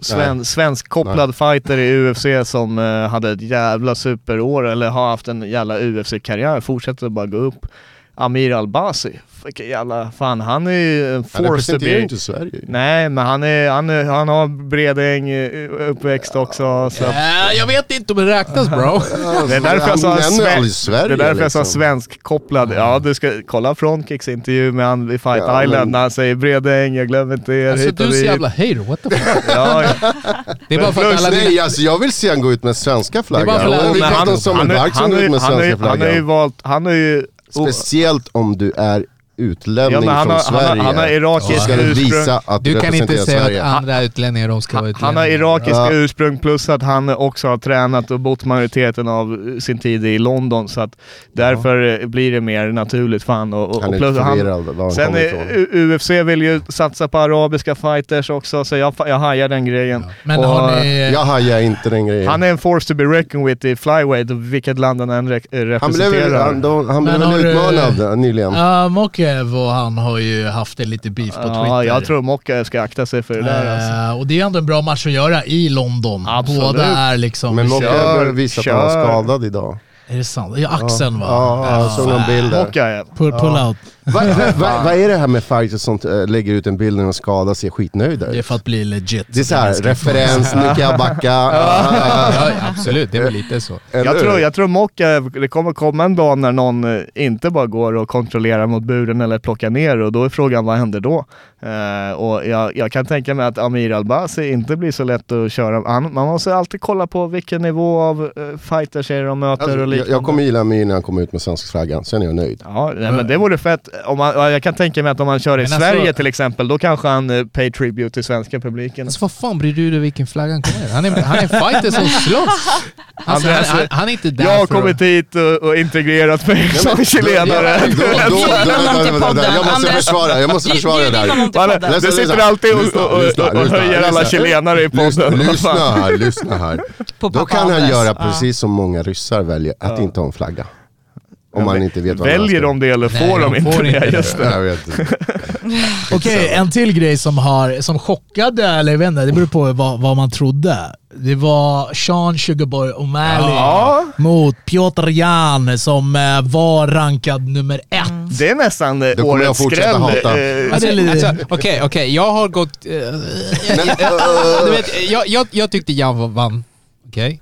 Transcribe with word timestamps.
sven, 0.00 0.44
svensk 0.44 0.88
kopplad 0.88 1.34
fighter 1.36 1.78
i 1.78 2.10
UFC 2.10 2.26
som 2.44 2.78
eh, 2.78 3.08
hade 3.08 3.30
ett 3.30 3.40
jävla 3.42 3.94
superår 3.94 4.66
eller 4.66 4.90
har 4.90 5.10
haft 5.10 5.28
en 5.28 5.42
jävla 5.42 5.78
UFC-karriär, 5.78 6.60
fortsätter 6.60 7.08
bara 7.08 7.26
gå 7.26 7.36
upp. 7.36 7.66
Amir 8.14 8.52
Albasi. 8.54 9.20
Vilken 9.44 9.68
jävla, 9.68 10.10
fan 10.18 10.40
han 10.40 10.66
är 10.66 10.70
ju 10.70 11.08
en 11.08 11.14
Han 11.14 11.24
force 11.24 11.42
to 11.46 11.52
representerar 11.52 11.90
ju 11.90 11.96
be. 11.96 12.02
inte 12.02 12.16
Sverige. 12.16 12.50
Nej, 12.62 13.08
men 13.08 13.26
han, 13.26 13.42
är, 13.42 13.70
han, 13.70 13.90
är, 13.90 14.04
han 14.04 14.28
har 14.28 14.68
Bredäng 14.68 15.30
eh, 15.30 15.70
uppväxt 15.90 16.36
också. 16.36 16.90
Så. 16.90 17.04
att- 17.04 17.10
Äh, 17.14 17.58
jag 17.58 17.66
vet 17.66 17.90
inte 17.90 18.12
om 18.12 18.18
det 18.18 18.26
räknas 18.26 18.68
bro. 18.68 18.78
Det 19.48 19.56
är 19.56 19.60
därför 19.60 19.88
jag 19.88 19.98
sa, 19.98 20.08
Han 20.10 20.22
sven- 20.22 20.70
Sverige, 20.70 21.08
det 21.08 21.14
är 21.14 21.18
därför 21.18 21.42
jag 21.42 21.52
sa 21.52 21.58
liksom. 21.58 21.80
svensk 21.80 22.22
kopplad. 22.22 22.72
Ja, 22.76 22.98
du 22.98 23.14
ska 23.14 23.30
kolla 23.46 23.74
Frontkicks 23.74 24.28
intervju 24.28 24.72
med 24.72 24.86
han 24.86 25.12
i 25.12 25.18
Fight 25.18 25.42
Ja, 25.46 25.64
Island 25.64 25.80
men- 25.84 25.90
när 25.90 26.00
han 26.00 26.10
säger 26.10 26.34
Bredäng, 26.34 26.94
jag 26.94 27.08
glömmer 27.08 27.34
inte 27.34 27.52
er. 27.52 27.70
Alltså 27.72 27.90
du 27.90 28.04
är 28.04 28.08
så 28.08 28.12
dit." 28.14 28.24
jävla 28.24 28.48
hater, 28.48 28.88
what 28.88 29.02
the 29.02 29.10
fuck? 29.10 29.44
Ja, 29.48 29.82
ja. 30.00 30.12
Det 30.68 30.74
är 30.74 30.78
bara 30.80 30.92
för 30.92 31.10
att 31.12 31.18
alla 31.18 31.30
Nej, 31.30 31.60
alltså 31.60 31.82
jag 31.82 31.98
vill 32.00 32.12
se 32.12 32.28
han 32.28 32.40
gå 32.40 32.52
ut 32.52 32.62
med 32.64 32.76
svenska 32.76 33.22
Det 33.28 33.34
är 33.40 33.44
bara 33.44 33.58
flaggan. 33.60 33.82
för 33.94 33.98
med 34.00 34.08
han, 34.08 34.28
han 35.40 35.52
har 35.54 35.64
ju 35.64 35.76
flaggan. 35.76 36.26
valt, 36.26 36.54
han 36.62 36.86
har 36.86 36.92
ju... 36.92 37.26
Speciellt 37.54 38.28
om 38.32 38.58
du 38.58 38.72
är 38.76 39.06
utlänning 39.36 39.92
Ja, 39.94 40.00
från 40.00 40.08
har- 40.08 40.16
han 40.16 40.30
har- 40.30 40.38
Sverige. 40.38 40.82
han 40.82 40.96
har 40.96 41.08
irakiskt 41.08 41.66
du 41.66 41.72
ursprung. 41.74 41.94
visa 42.04 42.42
att 42.44 42.64
du, 42.64 42.80
kan 42.80 42.94
inte 42.94 43.06
representerar 43.12 43.24
säga 43.24 43.40
Sverige. 43.44 43.62
att 43.62 43.76
andra 43.76 44.02
utlänningar 44.02 44.48
de 44.48 44.62
ska 44.62 44.76
vara 44.80 44.90
utlänningar. 44.90 45.06
han 45.06 45.16
har 45.30 45.38
irakiska 45.38 45.76
Ja. 45.78 45.92
ursprung 45.92 46.38
plus 46.38 46.68
att 46.68 46.82
han 46.82 47.08
också 47.08 47.48
har 47.48 47.58
tränat 47.58 48.10
och 48.10 48.20
bott 48.20 48.44
majoriteten 48.44 49.08
av 49.08 49.38
sin 49.60 49.78
tid 49.78 50.06
i 50.06 50.18
London 50.18 50.68
så 50.68 50.80
att 50.80 50.90
därför 51.32 52.00
eh, 52.02 52.06
blir 52.06 52.32
det 52.32 52.40
mer 52.40 52.68
naturligt 52.72 53.22
för 53.22 53.32
han. 53.32 53.52
Och, 53.52 53.76
och, 53.76 53.82
Han 53.82 53.94
är 53.94 53.98
plus 53.98 54.18
han, 54.18 54.38
var 54.76 54.82
han 54.84 54.90
Sen 54.92 55.14
är, 55.14 55.94
UFC 55.94 56.10
vill 56.10 56.42
ju 56.42 56.60
satsa 56.68 57.08
på 57.08 57.18
arabiska 57.18 57.74
fighters 57.74 58.30
också 58.30 58.64
så 58.64 58.76
jag, 58.76 58.94
jag 58.98 59.18
hajar 59.18 59.48
den 59.48 59.64
grejen. 59.64 60.04
Men 60.24 60.38
Och, 60.38 60.44
har 60.46 60.80
ni... 60.80 61.10
Jag 61.12 61.24
hajar 61.24 61.60
inte 61.60 61.90
den 61.90 62.06
grejen. 62.06 62.28
Han 62.28 62.42
är 62.42 62.50
en 62.50 62.58
force 62.58 62.88
to 62.88 62.94
be 62.94 63.04
reckoned 63.04 63.46
with 63.46 63.66
i 63.66 63.76
flyweight, 63.76 64.30
vilket 64.30 64.78
land 64.78 65.00
han 65.00 65.10
än 65.10 65.28
re- 65.32 65.46
eh, 65.50 65.80
Han 65.80 65.92
blev, 65.92 66.12
representerar. 66.12 66.44
han, 66.44 66.88
han 66.88 67.04
blev 67.04 67.20
väl 67.20 67.42
du- 67.42 67.48
utmanad 67.50 68.18
nyligen. 68.18 68.52
Ja, 68.52 68.88
Mokev 69.22 69.56
och 69.56 69.70
han 69.70 69.98
har 69.98 70.18
ju 70.18 70.46
haft 70.46 70.80
en 70.80 70.90
lite 70.90 71.10
beef 71.10 71.34
på 71.34 71.42
Twitter. 71.42 71.66
ja, 71.66 71.84
jag 71.84 72.04
tror 72.04 72.22
Mocka 72.22 72.64
ska 72.64 72.82
akta 72.82 73.06
sig 73.06 73.22
för 73.22 73.34
det 73.34 73.42
där 73.42 73.74
alltså. 73.74 73.92
Eh, 73.92 74.20
och 74.20 74.26
det 74.26 74.40
är 74.40 74.46
ändå 74.46 74.58
en 74.58 74.66
bra 74.66 74.82
match 74.82 75.06
att 75.06 75.12
göra 75.12 75.44
i 75.44 75.68
London. 75.68 76.24
Absolut. 76.28 76.62
Båda 76.62 76.84
är 76.84 77.16
liksom... 77.16 77.56
Men 77.56 77.68
Mocke 77.68 77.82
kör, 77.82 78.14
började 78.14 78.32
visa 78.32 78.60
att 78.60 78.66
han 78.66 78.76
var 78.76 79.04
skadad 79.04 79.44
idag. 79.44 79.78
Är 80.06 80.16
det 80.16 80.24
sant? 80.24 80.58
Ja, 80.58 80.68
axeln 80.68 81.20
va? 81.20 81.26
Ja, 81.28 81.80
jag 81.80 81.90
såg 81.90 82.08
någon 82.08 82.26
bild 82.26 82.50
där. 82.50 83.04
Pull, 83.16 83.32
pull 83.32 83.66
out. 83.66 83.76
Vad 84.04 84.26
va, 84.26 84.82
vad 84.84 84.94
är 84.94 85.08
det 85.08 85.16
här 85.16 85.26
med 85.26 85.44
fighters 85.44 85.80
som 85.80 85.98
äh, 86.04 86.26
lägger 86.26 86.52
ut 86.52 86.66
en 86.66 86.76
bild 86.76 86.96
när 86.96 87.04
de 87.04 87.12
skadar 87.12 87.54
ser 87.54 87.70
skitnöjda 87.70 88.30
Det 88.30 88.38
är 88.38 88.42
för 88.42 88.54
att 88.54 88.64
bli 88.64 88.84
legit. 88.84 89.26
Det 89.28 89.40
är 89.40 89.44
såhär, 89.44 89.74
referens, 89.74 90.54
nu 90.54 90.62
kan 90.62 90.78
jag 90.78 90.98
backa. 90.98 91.32
Ja, 91.52 92.52
absolut, 92.70 93.12
det 93.12 93.18
är 93.18 93.22
väl 93.22 93.32
lite 93.32 93.60
så. 93.60 93.78
Jag 93.90 94.18
tror, 94.18 94.40
jag 94.40 94.54
tror 94.54 94.66
Mocka, 94.66 95.20
det 95.20 95.48
kommer 95.48 95.72
komma 95.72 96.04
en 96.04 96.16
dag 96.16 96.38
när 96.38 96.52
någon 96.52 96.96
eh, 96.96 97.02
inte 97.14 97.50
bara 97.50 97.66
går 97.66 97.92
och 97.92 98.08
kontrollerar 98.08 98.66
mot 98.66 98.82
buren 98.82 99.20
eller 99.20 99.38
plockar 99.38 99.70
ner 99.70 99.98
och 99.98 100.12
då 100.12 100.24
är 100.24 100.28
frågan 100.28 100.64
vad 100.64 100.76
händer 100.76 101.00
då? 101.00 101.24
Eh, 101.62 102.12
och 102.12 102.46
jag, 102.46 102.76
jag 102.76 102.92
kan 102.92 103.06
tänka 103.06 103.34
mig 103.34 103.46
att 103.46 103.58
Amir 103.58 103.92
Albasi 103.92 104.50
inte 104.52 104.76
blir 104.76 104.90
så 104.90 105.04
lätt 105.04 105.32
att 105.32 105.52
köra. 105.52 105.82
Han, 105.92 106.14
man 106.14 106.26
måste 106.26 106.54
alltid 106.54 106.80
kolla 106.80 107.06
på 107.06 107.26
vilken 107.26 107.62
nivå 107.62 108.00
av 108.00 108.22
uh, 108.22 108.56
fighters 108.58 109.10
är 109.10 109.24
de 109.24 109.38
möter 109.38 109.62
Alltså, 109.62 109.76
och 109.76 109.82
jag, 109.82 109.88
liknande. 109.88 110.12
jag 110.12 110.24
kommer 110.24 110.42
gilla 110.42 110.60
Amir 110.60 110.84
när 110.84 110.94
han 110.94 111.02
kommer 111.02 111.22
ut 111.22 111.32
med 111.32 111.42
svenska 111.42 111.70
flaggan, 111.70 112.04
sen 112.04 112.22
är 112.22 112.26
jag 112.26 112.34
nöjd. 112.34 112.62
Ja, 112.64 112.92
nej, 112.96 113.12
men 113.12 113.26
det 113.26 113.36
vore 113.36 113.58
fett. 113.58 113.88
Om 114.04 114.18
man, 114.18 114.34
ja, 114.36 114.50
jag 114.50 114.62
kan 114.62 114.74
tänka 114.74 115.02
mig 115.02 115.12
att 115.12 115.20
om 115.20 115.26
man 115.26 115.38
kör 115.40 115.58
i 115.58 115.62
alltså- 115.62 115.78
Sverige 115.78 116.12
till 116.12 116.26
exempel, 116.26 116.68
då 116.68 116.78
kanske 116.78 117.08
han 117.08 117.30
uh, 117.30 117.46
pay 117.46 117.70
tribute 117.70 118.10
till 118.14 118.24
svenska 118.24 118.60
publiken. 118.60 119.06
Alltså 119.06 119.20
vad 119.20 119.32
fan 119.32 119.58
bryr 119.58 119.72
du 119.72 119.90
dig 119.90 120.00
vilken 120.00 120.26
flagga 120.26 120.52
han 120.52 120.62
kommer 120.62 120.88
Han 120.88 121.04
är, 121.04 121.10
han 121.22 121.36
är 121.38 121.42
en 121.42 121.48
fighter 121.48 121.90
som 121.90 122.08
slåss. 122.08 122.68
Alltså, 123.24 123.48
han, 123.50 123.64
han, 123.64 123.86
han 123.90 124.08
är 124.08 124.12
inte 124.12 124.30
där 124.30 124.44
jag 124.44 124.50
har 124.50 124.56
för 124.66 124.74
att- 124.74 124.80
kommit 124.80 125.00
hit 125.00 125.34
och, 125.34 125.68
och 125.68 125.76
integrerat 125.76 126.46
mig 126.46 126.68
som 126.68 127.04
chilenare. 127.04 127.80
Jag 129.54 129.64
måste 129.64 129.92
försvara, 129.92 130.40
jag 130.40 130.50
måste 130.50 130.70
försvara 130.70 131.02
det 131.02 131.10
där. 131.10 132.00
Du 132.00 132.12
sitter 132.12 132.38
alltid 132.38 132.74
och, 132.74 133.66
höjer 133.68 134.02
alla 134.02 134.24
chilenare 134.24 134.80
i 134.82 134.88
Lyssna, 134.88 135.24
podden. 135.24 135.38
lyssna 135.46 135.72
här, 135.72 136.16
lyssna 136.18 136.56
här. 136.58 136.80
Då 137.18 137.46
kan 137.46 137.70
han 137.70 137.88
göra 137.88 138.06
Ja. 138.06 138.14
precis 138.14 138.58
som 138.58 138.70
många 138.70 139.02
ryssar 139.02 139.42
väljer, 139.42 139.74
att 139.80 139.98
inte 140.00 140.20
ha 140.20 140.26
en 140.26 140.32
flagga. 140.32 140.66
Om 141.54 141.64
man 141.64 141.82
inte 141.82 142.00
vet 142.00 142.18
vad 142.18 142.28
Väljer 142.28 142.62
de 142.62 142.80
det 142.80 142.88
eller 142.90 143.08
Nej, 143.12 143.28
får 143.28 143.38
de 143.40 143.52
de 143.52 143.56
inte 143.58 143.72
får 143.72 143.82
det? 143.82 143.88
inte 143.88 144.00
det. 144.00 144.16
Just 144.16 144.38
det. 144.38 144.44
Jag 144.50 144.60
vet 144.60 144.86
inte. 144.88 145.06
Okej, 146.12 146.48
en 146.48 146.70
till 146.70 146.92
grej 146.92 147.18
som, 147.18 147.38
har, 147.38 147.80
som 147.80 147.98
chockade, 147.98 148.66
eller 148.66 148.92
jag 148.92 148.98
vet 148.98 149.08
inte, 149.08 149.24
det 149.24 149.32
beror 149.32 149.46
på 149.46 149.72
vad, 149.72 150.00
vad 150.00 150.16
man 150.16 150.30
trodde. 150.30 150.76
Det 151.14 151.34
var 151.34 151.94
Sean 151.94 152.38
Sugarboy 152.38 152.90
O'Malley 152.92 153.50
Ja. 153.56 154.04
mot 154.16 154.56
Piotr 154.66 155.08
Jan 155.08 155.78
som 155.78 156.16
eh, 156.16 156.42
var 156.42 156.86
rankad 156.88 157.48
nummer 157.48 157.80
ett. 157.90 158.38
Det 158.38 158.48
är 158.48 158.54
nästan 158.54 159.02
eh, 159.02 159.24
årets 159.24 159.58
fortsätta 159.62 160.08
skräll. 160.08 160.66
eh, 160.68 160.74
Alltså, 160.74 161.44
Okej, 161.48 161.80
okej, 161.82 162.14
jag 162.14 162.32
har 162.32 162.48
gått... 162.48 162.86
eh, 162.86 162.92
vet, 164.70 165.10
jag, 165.10 165.28
jag, 165.28 165.46
jag 165.50 165.70
tyckte 165.70 165.92
Jan 165.92 166.18
var- 166.18 166.28
vann, 166.28 166.64
okej? 167.08 167.40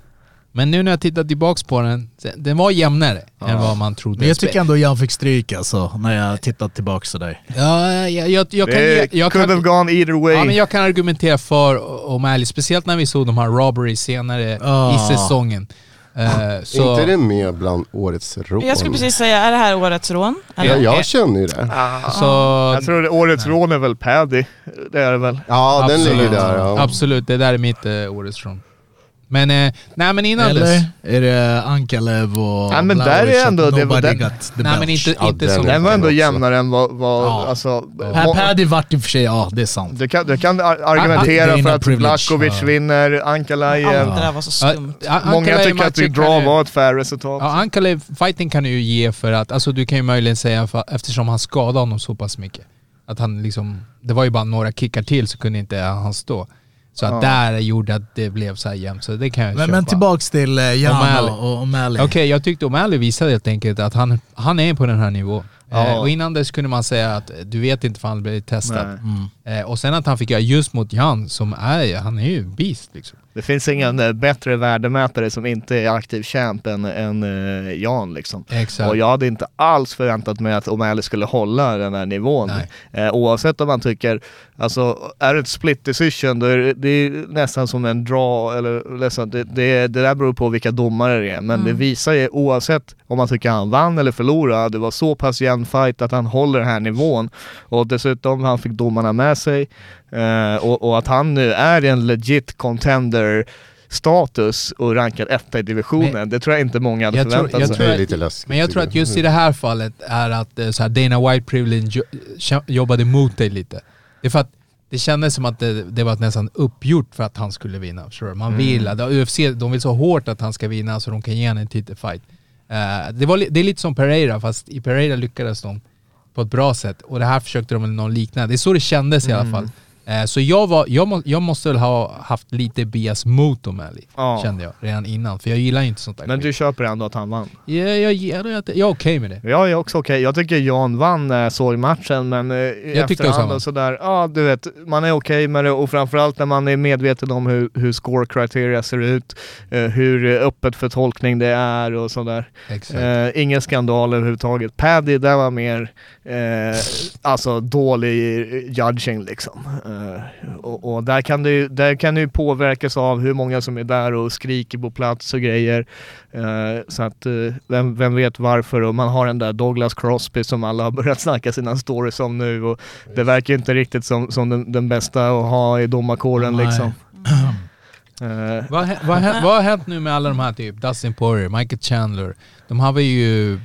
Men 0.53 0.71
nu 0.71 0.83
när 0.83 0.91
jag 0.91 1.01
tittar 1.01 1.23
tillbaks 1.23 1.63
på 1.63 1.81
den, 1.81 2.09
den 2.35 2.57
var 2.57 2.71
jämnare 2.71 3.21
än 3.47 3.57
vad 3.61 3.77
man 3.77 3.95
trodde. 3.95 4.19
Men 4.19 4.27
jag 4.27 4.39
tycker 4.39 4.59
ändå 4.59 4.77
Jan 4.77 4.97
fick 4.97 5.11
stryk 5.11 5.51
alltså, 5.53 5.91
när 5.97 6.29
jag 6.29 6.41
tittat 6.41 6.75
tillbaka 6.75 7.05
sådär. 7.05 7.39
Ja, 7.57 7.93
jag, 8.09 8.29
jag, 8.29 8.47
jag 8.49 8.67
kan... 8.69 8.77
Det 8.77 8.95
Jag, 8.97 9.07
jag 9.13 9.31
could 9.31 9.49
have 9.49 9.53
kan 9.63 9.71
gone 9.71 9.91
either 9.91 10.21
way. 10.21 10.33
Ja, 10.33 10.43
men 10.43 10.55
jag 10.55 10.69
kan 10.69 10.81
argumentera 10.83 11.37
för 11.37 11.77
O'Malley, 12.07 12.45
speciellt 12.45 12.85
när 12.85 12.95
vi 12.97 13.05
såg 13.05 13.25
de 13.25 13.37
här 13.37 13.47
robbery 13.47 13.95
senare 13.95 14.59
Ah. 14.61 14.95
i 14.95 15.15
säsongen. 15.15 15.67
Eh, 16.15 16.63
så, 16.63 16.91
inte 16.91 17.05
det 17.05 17.17
med 17.17 17.53
bland 17.53 17.85
årets 17.91 18.37
rån? 18.37 18.65
Jag 18.67 18.77
skulle 18.77 18.91
precis 18.91 19.15
säga, 19.15 19.37
är 19.37 19.51
det 19.51 19.57
här 19.57 19.75
årets 19.75 20.11
rån? 20.11 20.35
Eller? 20.55 20.75
Ja, 20.75 20.95
jag 20.95 21.05
känner 21.05 21.39
ju 21.39 21.47
det. 21.47 21.69
så, 22.19 22.25
Jag 22.75 22.85
tror 22.85 23.01
det 23.01 23.09
årets 23.09 23.45
rån 23.45 23.71
är 23.71 23.77
väl 23.77 23.95
Paddy. 23.95 24.43
Det 24.91 24.99
är 25.03 25.11
det 25.11 25.17
väl. 25.17 25.39
Ja, 25.47 25.85
den 25.87 25.95
Absolut. 25.99 26.17
ligger 26.17 26.31
där. 26.31 26.57
Ja. 26.57 26.81
Absolut, 26.81 27.27
det 27.27 27.37
där 27.37 27.53
är 27.53 27.57
mitt 27.57 27.85
eh, 27.85 28.13
årets 28.13 28.45
rån. 28.45 28.61
Men, 29.33 29.51
eh, 29.51 29.73
nej 29.95 30.13
men 30.13 30.25
innan 30.25 30.49
Eller 30.49 30.61
dess. 30.61 30.83
är 31.03 31.21
det 31.21 31.61
Ankalev 31.63 32.39
och 32.39 32.73
Ja, 32.73 32.81
men 32.81 32.97
där 32.97 33.27
är 33.27 33.47
ändå- 33.47 33.71
det 33.71 33.85
var 33.85 34.01
den- 34.01 34.17
Nej 34.17 34.29
men 34.55 34.79
belch? 34.79 35.07
inte, 35.07 35.19
Ja, 35.23 35.29
inte 35.29 35.45
den 35.45 35.65
Den 35.65 35.83
var 35.83 35.91
ändå 35.93 36.07
också. 36.07 36.13
jämnare 36.15 36.57
än 36.57 36.69
vad... 36.69 36.91
vad 36.91 37.25
Ja. 37.27 37.45
alltså, 37.47 37.83
Här 38.13 38.25
må- 38.25 38.33
Paddy 38.33 38.65
vart 38.65 38.93
i 38.93 38.97
och 38.97 39.01
för 39.01 39.09
sig, 39.09 39.21
ja 39.23 39.49
det 39.51 39.61
är 39.61 39.65
sant. 39.65 39.99
du 39.99 40.07
kan, 40.07 40.27
du 40.27 40.37
kan 40.37 40.59
Ah, 40.59 40.63
argumentera 40.63 41.57
för 41.63 41.69
att 41.69 41.87
Ja. 42.61 42.65
vinner, 42.65 43.21
Ankalaev. 43.25 43.83
det 44.07 44.21
där 44.21 44.31
var 44.31 44.41
så 44.41 44.65
Ja, 44.65 44.71
skumt. 44.73 44.93
Många 45.25 45.45
tycker 45.45 45.57
att 45.59 45.63
det 45.67 45.73
matchen 45.73 46.13
kan 46.13 46.23
draw 46.23 46.45
var 46.45 46.61
ett 46.61 46.69
fair 46.69 46.93
resultat. 46.95 47.39
Ja, 47.43 47.47
Ankalev 47.61 48.01
fighting 48.19 48.49
kan 48.49 48.63
du 48.63 48.69
ju 48.69 48.81
ge 48.81 49.11
för 49.11 49.31
att, 49.31 49.51
alltså 49.51 49.71
du 49.71 49.85
kan 49.85 49.95
ju 49.97 50.01
möjligen 50.03 50.35
säga 50.35 50.67
för, 50.67 50.83
eftersom 50.87 51.27
han 51.27 51.39
skadade 51.39 51.79
honom 51.79 51.99
så 51.99 52.15
pass 52.15 52.37
mycket. 52.37 52.65
Att 53.07 53.19
han 53.19 53.41
liksom, 53.43 53.81
det 54.01 54.13
var 54.13 54.23
ju 54.23 54.29
bara 54.29 54.43
några 54.43 54.71
kickar 54.71 55.03
till 55.03 55.27
så 55.27 55.37
kunde 55.37 55.59
inte 55.59 55.77
han 55.77 56.13
stå. 56.13 56.47
Så 56.93 57.05
att 57.05 57.11
Ja. 57.11 57.19
där 57.29 57.59
gjorde 57.59 57.95
att 57.95 58.15
det 58.15 58.29
blev 58.29 58.55
så 58.55 58.69
här 58.69 58.75
jämnt, 58.75 59.03
så 59.03 59.15
det 59.15 59.29
kan 59.29 59.43
jag 59.43 59.55
Men, 59.55 59.65
köpa. 59.65 59.71
men 59.77 59.85
tillbaks 59.85 60.29
till 60.29 60.59
eh, 60.59 60.63
Jan 60.73 60.93
O'Malley. 60.95 61.29
och, 61.37 61.65
O'Malley. 61.65 62.03
Okej, 62.05 62.27
jag 62.27 62.43
tyckte 62.43 62.65
O'Malley 62.65 62.97
visade 62.97 63.31
helt 63.31 63.47
enkelt 63.47 63.79
att 63.79 63.93
han, 63.93 64.19
han 64.33 64.59
är 64.59 64.73
på 64.73 64.85
den 64.85 64.99
här 64.99 65.11
nivån. 65.11 65.43
Ja. 65.69 65.87
Eh, 65.87 65.97
och 65.99 66.09
innan 66.09 66.33
dess 66.33 66.51
kunde 66.51 66.67
man 66.69 66.83
säga 66.83 67.15
att 67.15 67.31
du 67.45 67.59
vet 67.59 67.83
inte 67.83 67.99
för 67.99 68.07
han 68.07 68.23
blev 68.23 68.41
testad. 68.41 68.87
Nej. 68.87 68.97
Eh, 69.51 69.61
och 69.61 69.79
sen 69.79 69.93
att 69.93 70.05
han 70.05 70.17
fick 70.17 70.29
göra 70.29 70.41
just 70.41 70.73
mot 70.73 70.93
Jan 70.93 71.29
som 71.29 71.53
är, 71.53 71.95
han 71.95 72.19
är 72.19 72.29
ju 72.29 72.43
beast 72.43 72.89
liksom. 72.93 73.19
Det 73.33 73.41
finns 73.41 73.67
ingen 73.67 73.99
eh, 73.99 74.13
bättre 74.13 74.55
värdemätare 74.55 75.29
som 75.29 75.45
inte 75.45 75.75
är 75.75 75.89
aktiv 75.89 76.23
champ 76.23 76.67
än, 76.67 76.85
än 76.85 77.23
eh, 77.23 77.73
Jan 77.73 78.13
liksom. 78.13 78.45
Exakt. 78.49 78.89
Och 78.89 78.97
jag 78.97 79.09
hade 79.09 79.27
inte 79.27 79.47
alls 79.55 79.95
förväntat 79.95 80.39
mig 80.39 80.53
att 80.53 80.67
O'Malley 80.67 81.01
skulle 81.01 81.25
hålla 81.25 81.77
den 81.77 81.93
här 81.93 82.05
nivån. 82.05 82.51
Eh, 82.91 83.13
oavsett 83.13 83.61
om 83.61 83.67
man 83.67 83.79
tycker, 83.79 84.21
alltså 84.57 84.97
är 85.19 85.33
det 85.33 85.39
ett 85.39 85.47
split 85.47 85.85
decision 85.85 86.39
då 86.39 86.45
är 86.45 86.57
det, 86.57 86.73
det 86.73 86.89
är 86.89 87.09
nästan 87.09 87.67
som 87.67 87.85
en 87.85 88.05
draw 88.05 88.57
eller 88.57 88.97
ledsen, 88.97 89.29
det, 89.29 89.43
det, 89.43 89.87
det 89.87 90.01
där 90.01 90.15
beror 90.15 90.33
på 90.33 90.49
vilka 90.49 90.71
domare 90.71 91.19
det 91.19 91.29
är. 91.29 91.41
Men 91.41 91.65
det 91.65 91.73
visar 91.73 92.13
ju 92.13 92.27
oavsett 92.27 92.95
om 93.07 93.17
man 93.17 93.27
tycker 93.27 93.49
han 93.49 93.69
vann 93.69 93.97
eller 93.97 94.11
förlorade, 94.11 94.69
det 94.69 94.77
var 94.77 94.91
så 94.91 95.15
pass 95.15 95.41
jämn 95.41 95.65
fight 95.65 96.01
att 96.01 96.11
han 96.11 96.25
håller 96.25 96.59
den 96.59 96.67
här 96.67 96.79
nivån. 96.79 97.29
Och 97.59 97.87
dessutom 97.87 98.43
han 98.43 98.59
fick 98.59 98.71
domarna 98.71 99.13
med 99.13 99.37
sig. 99.41 99.67
Eh, 100.11 100.55
och, 100.55 100.81
och 100.83 100.97
att 100.97 101.07
han 101.07 101.33
nu 101.33 101.53
är 101.53 101.81
en 101.85 102.07
legit 102.07 102.57
contender 102.57 103.45
status 103.89 104.71
och 104.77 104.95
rankad 104.95 105.27
etta 105.29 105.59
i 105.59 105.61
divisionen, 105.61 106.11
Men- 106.13 106.29
det 106.29 106.39
tror 106.39 106.53
jag 106.55 106.61
inte 106.61 106.79
många 106.79 107.07
hade 107.07 107.17
Jag 107.17 107.25
tror- 107.25 107.35
förväntat 107.35 107.59
jag 107.59 107.67
sig. 107.67 107.77
tror 107.77 107.85
Det 107.85 107.91
är 107.91 107.93
att- 107.95 107.99
lite 107.99 108.17
läskigt. 108.17 108.49
Men 108.49 108.57
jag 108.57 108.71
tror 108.71 108.83
att 108.83 108.95
just 108.95 109.17
i 109.17 109.21
det 109.21 109.29
här 109.29 109.53
fallet 109.53 109.93
är 110.07 110.29
att 110.29 110.59
eh, 110.59 110.69
så 110.71 110.83
här, 110.83 110.89
Dana 110.89 111.29
White 111.31 111.45
Privilege 111.45 112.01
jo- 112.39 112.61
jobbade 112.67 113.05
mot 113.05 113.37
dig 113.37 113.49
lite. 113.49 113.81
Det 114.21 114.27
är 114.27 114.29
för 114.29 114.39
att 114.39 114.51
det 114.89 114.97
kändes 114.97 115.33
som 115.35 115.45
att 115.45 115.59
det, 115.59 115.83
det 115.83 116.03
var 116.03 116.15
nästan 116.15 116.49
uppgjort 116.53 117.15
för 117.15 117.23
att 117.23 117.37
han 117.37 117.51
skulle 117.51 117.79
vinna. 117.79 118.03
Du? 118.19 118.33
Man 118.33 118.57
vill, 118.57 118.87
att 118.87 118.99
UFC 119.11 119.37
de 119.55 119.71
vill 119.71 119.81
så 119.81 119.93
hårt 119.93 120.27
att 120.27 120.41
han 120.41 120.53
ska 120.53 120.67
vinna 120.67 120.99
så 120.99 121.11
de 121.11 121.21
kan 121.21 121.37
ge 121.37 121.47
honom 121.47 121.61
en 121.61 121.67
titelfight. 121.67 122.21
Eh, 122.69 123.11
det, 123.13 123.25
var, 123.25 123.37
det 123.49 123.59
är 123.59 123.63
lite 123.63 123.81
som 123.81 123.95
Pereira, 123.95 124.39
fast 124.39 124.69
i 124.69 124.81
Pereira 124.81 125.15
lyckades 125.15 125.61
de 125.61 125.81
på 126.35 126.41
ett 126.41 126.49
bra 126.51 126.73
sätt. 126.73 127.01
Och 127.01 127.19
det 127.19 127.25
här 127.25 127.39
försökte 127.39 127.75
de 127.75 127.81
med 127.81 127.89
någon 127.91 128.13
liknande. 128.13 128.47
Det 128.51 128.55
är 128.55 128.57
så 128.57 128.73
det 128.73 128.79
kändes 128.79 129.27
i 129.27 129.31
alla 129.31 129.51
fall. 129.51 129.69
Eh, 130.05 130.25
så 130.25 130.41
jag, 130.41 130.67
var, 130.67 130.85
jag, 130.87 131.07
må, 131.07 131.21
jag 131.25 131.41
måste 131.41 131.69
väl 131.69 131.77
ha 131.77 132.15
haft 132.21 132.51
lite 132.51 132.85
bias 132.85 133.25
mot 133.25 133.67
O'Malley, 133.67 134.03
Ja. 134.17 134.39
kände 134.43 134.63
jag 134.63 134.73
redan 134.79 135.05
innan. 135.05 135.39
För 135.39 135.49
jag 135.49 135.59
gillar 135.59 135.81
ju 135.81 135.87
inte 135.87 136.01
sånt 136.01 136.17
där 136.17 136.27
Men 136.27 136.37
skit. 136.37 136.43
du 136.43 136.53
köper 136.53 136.83
ändå 136.83 137.05
att 137.05 137.13
han 137.13 137.29
vann? 137.29 137.49
Ja, 137.65 137.75
jag, 137.75 138.13
jag, 138.13 138.45
jag, 138.47 138.63
jag 138.65 138.77
är 138.77 138.83
okej 138.83 139.19
med 139.19 139.29
det. 139.29 139.49
Jag 139.49 139.71
är 139.71 139.75
också 139.75 139.97
okej. 139.97 140.21
Jag 140.21 140.35
tycker 140.35 140.57
Jan 140.57 140.97
vann 140.97 141.29
jag 141.29 141.51
såg 141.51 141.77
matchen 141.79 142.29
men 142.29 142.51
eh, 142.51 142.57
i 142.57 142.93
Jag 142.95 143.07
tyckte 143.07 143.23
efterhand 143.23 143.35
samma. 143.35 143.53
och 143.53 143.61
sådär, 143.61 143.97
ja 144.01 144.27
du 144.33 144.43
vet, 144.43 144.67
man 144.87 145.03
är 145.03 145.11
okej 145.11 145.47
med 145.47 145.65
det 145.65 145.71
och 145.71 145.89
framförallt 145.89 146.39
när 146.39 146.45
man 146.45 146.67
är 146.67 146.77
medveten 146.77 147.31
om 147.31 147.47
hur, 147.47 147.69
hur 147.73 147.91
score 147.91 148.25
criteria 148.25 148.83
ser 148.83 149.01
ut, 149.01 149.35
eh, 149.69 149.79
hur 149.81 150.25
eh, 150.41 150.47
öppet 150.47 150.75
för 150.75 150.89
tolkning 150.89 151.39
det 151.39 151.47
är 151.47 151.93
och 151.93 152.11
sådär. 152.11 152.49
Exakt. 152.69 152.99
Eh, 152.99 153.41
ingen 153.41 153.61
skandal 153.61 154.13
överhuvudtaget. 154.13 154.77
Paddy, 154.77 155.17
det 155.17 155.35
var 155.35 155.51
mer 155.51 155.91
eh, 156.23 156.79
alltså 157.21 157.59
dålig 157.59 158.17
judging 158.77 159.23
liksom. 159.23 159.59
Eh, 159.85 160.49
och, 160.57 160.93
och 160.93 161.03
där 161.03 161.21
kan 161.21 161.43
det 161.43 161.49
ju 161.49 161.67
där 161.67 161.95
kan 161.95 162.17
ju 162.17 162.27
påverkas 162.27 162.97
av 162.97 163.19
hur 163.19 163.33
många 163.33 163.61
som 163.61 163.77
är 163.77 163.83
där 163.83 164.13
och 164.13 164.31
skriker 164.31 164.77
på 164.77 164.91
plats 164.91 165.33
och 165.33 165.41
grejer. 165.41 165.85
Eh, 166.31 166.83
så 166.87 167.03
att 167.03 167.25
eh, 167.25 167.31
vem, 167.67 167.95
vem 167.95 168.15
vet 168.15 168.39
varför 168.39 168.81
och 168.81 168.95
man 168.95 169.07
har 169.07 169.27
den 169.27 169.39
där 169.39 169.53
Douglas 169.53 169.93
Crosby 169.93 170.43
som 170.43 170.63
alla 170.63 170.83
har 170.83 170.91
börjat 170.91 171.19
snacka 171.21 171.51
sina 171.51 171.77
stories 171.77 172.19
om 172.19 172.37
nu 172.37 172.63
och 172.63 172.81
det 173.15 173.23
verkar 173.23 173.53
inte 173.53 173.73
riktigt 173.73 174.05
som, 174.05 174.31
som 174.31 174.49
den, 174.49 174.71
den 174.71 174.89
bästa 174.89 175.27
att 175.27 175.49
ha 175.49 175.79
i 175.81 175.87
domarkåren 175.87 176.55
Nej. 176.55 176.65
liksom. 176.65 176.93
Eh, 178.21 178.65
Vad, 178.69 178.89
vad, 179.03 179.21
vad 179.43 179.55
har 179.55 179.61
hänt 179.61 179.87
nu 179.87 179.99
med 179.99 180.13
alla 180.13 180.29
de 180.29 180.39
här 180.39 180.53
typ 180.53 180.81
Dustin 180.81 181.13
Poirier, 181.13 181.49
Michael 181.49 181.79
Chandler? 181.81 182.35
De 182.67 182.79
här 182.79 182.91
var 182.91 183.01
ju... 183.01 183.59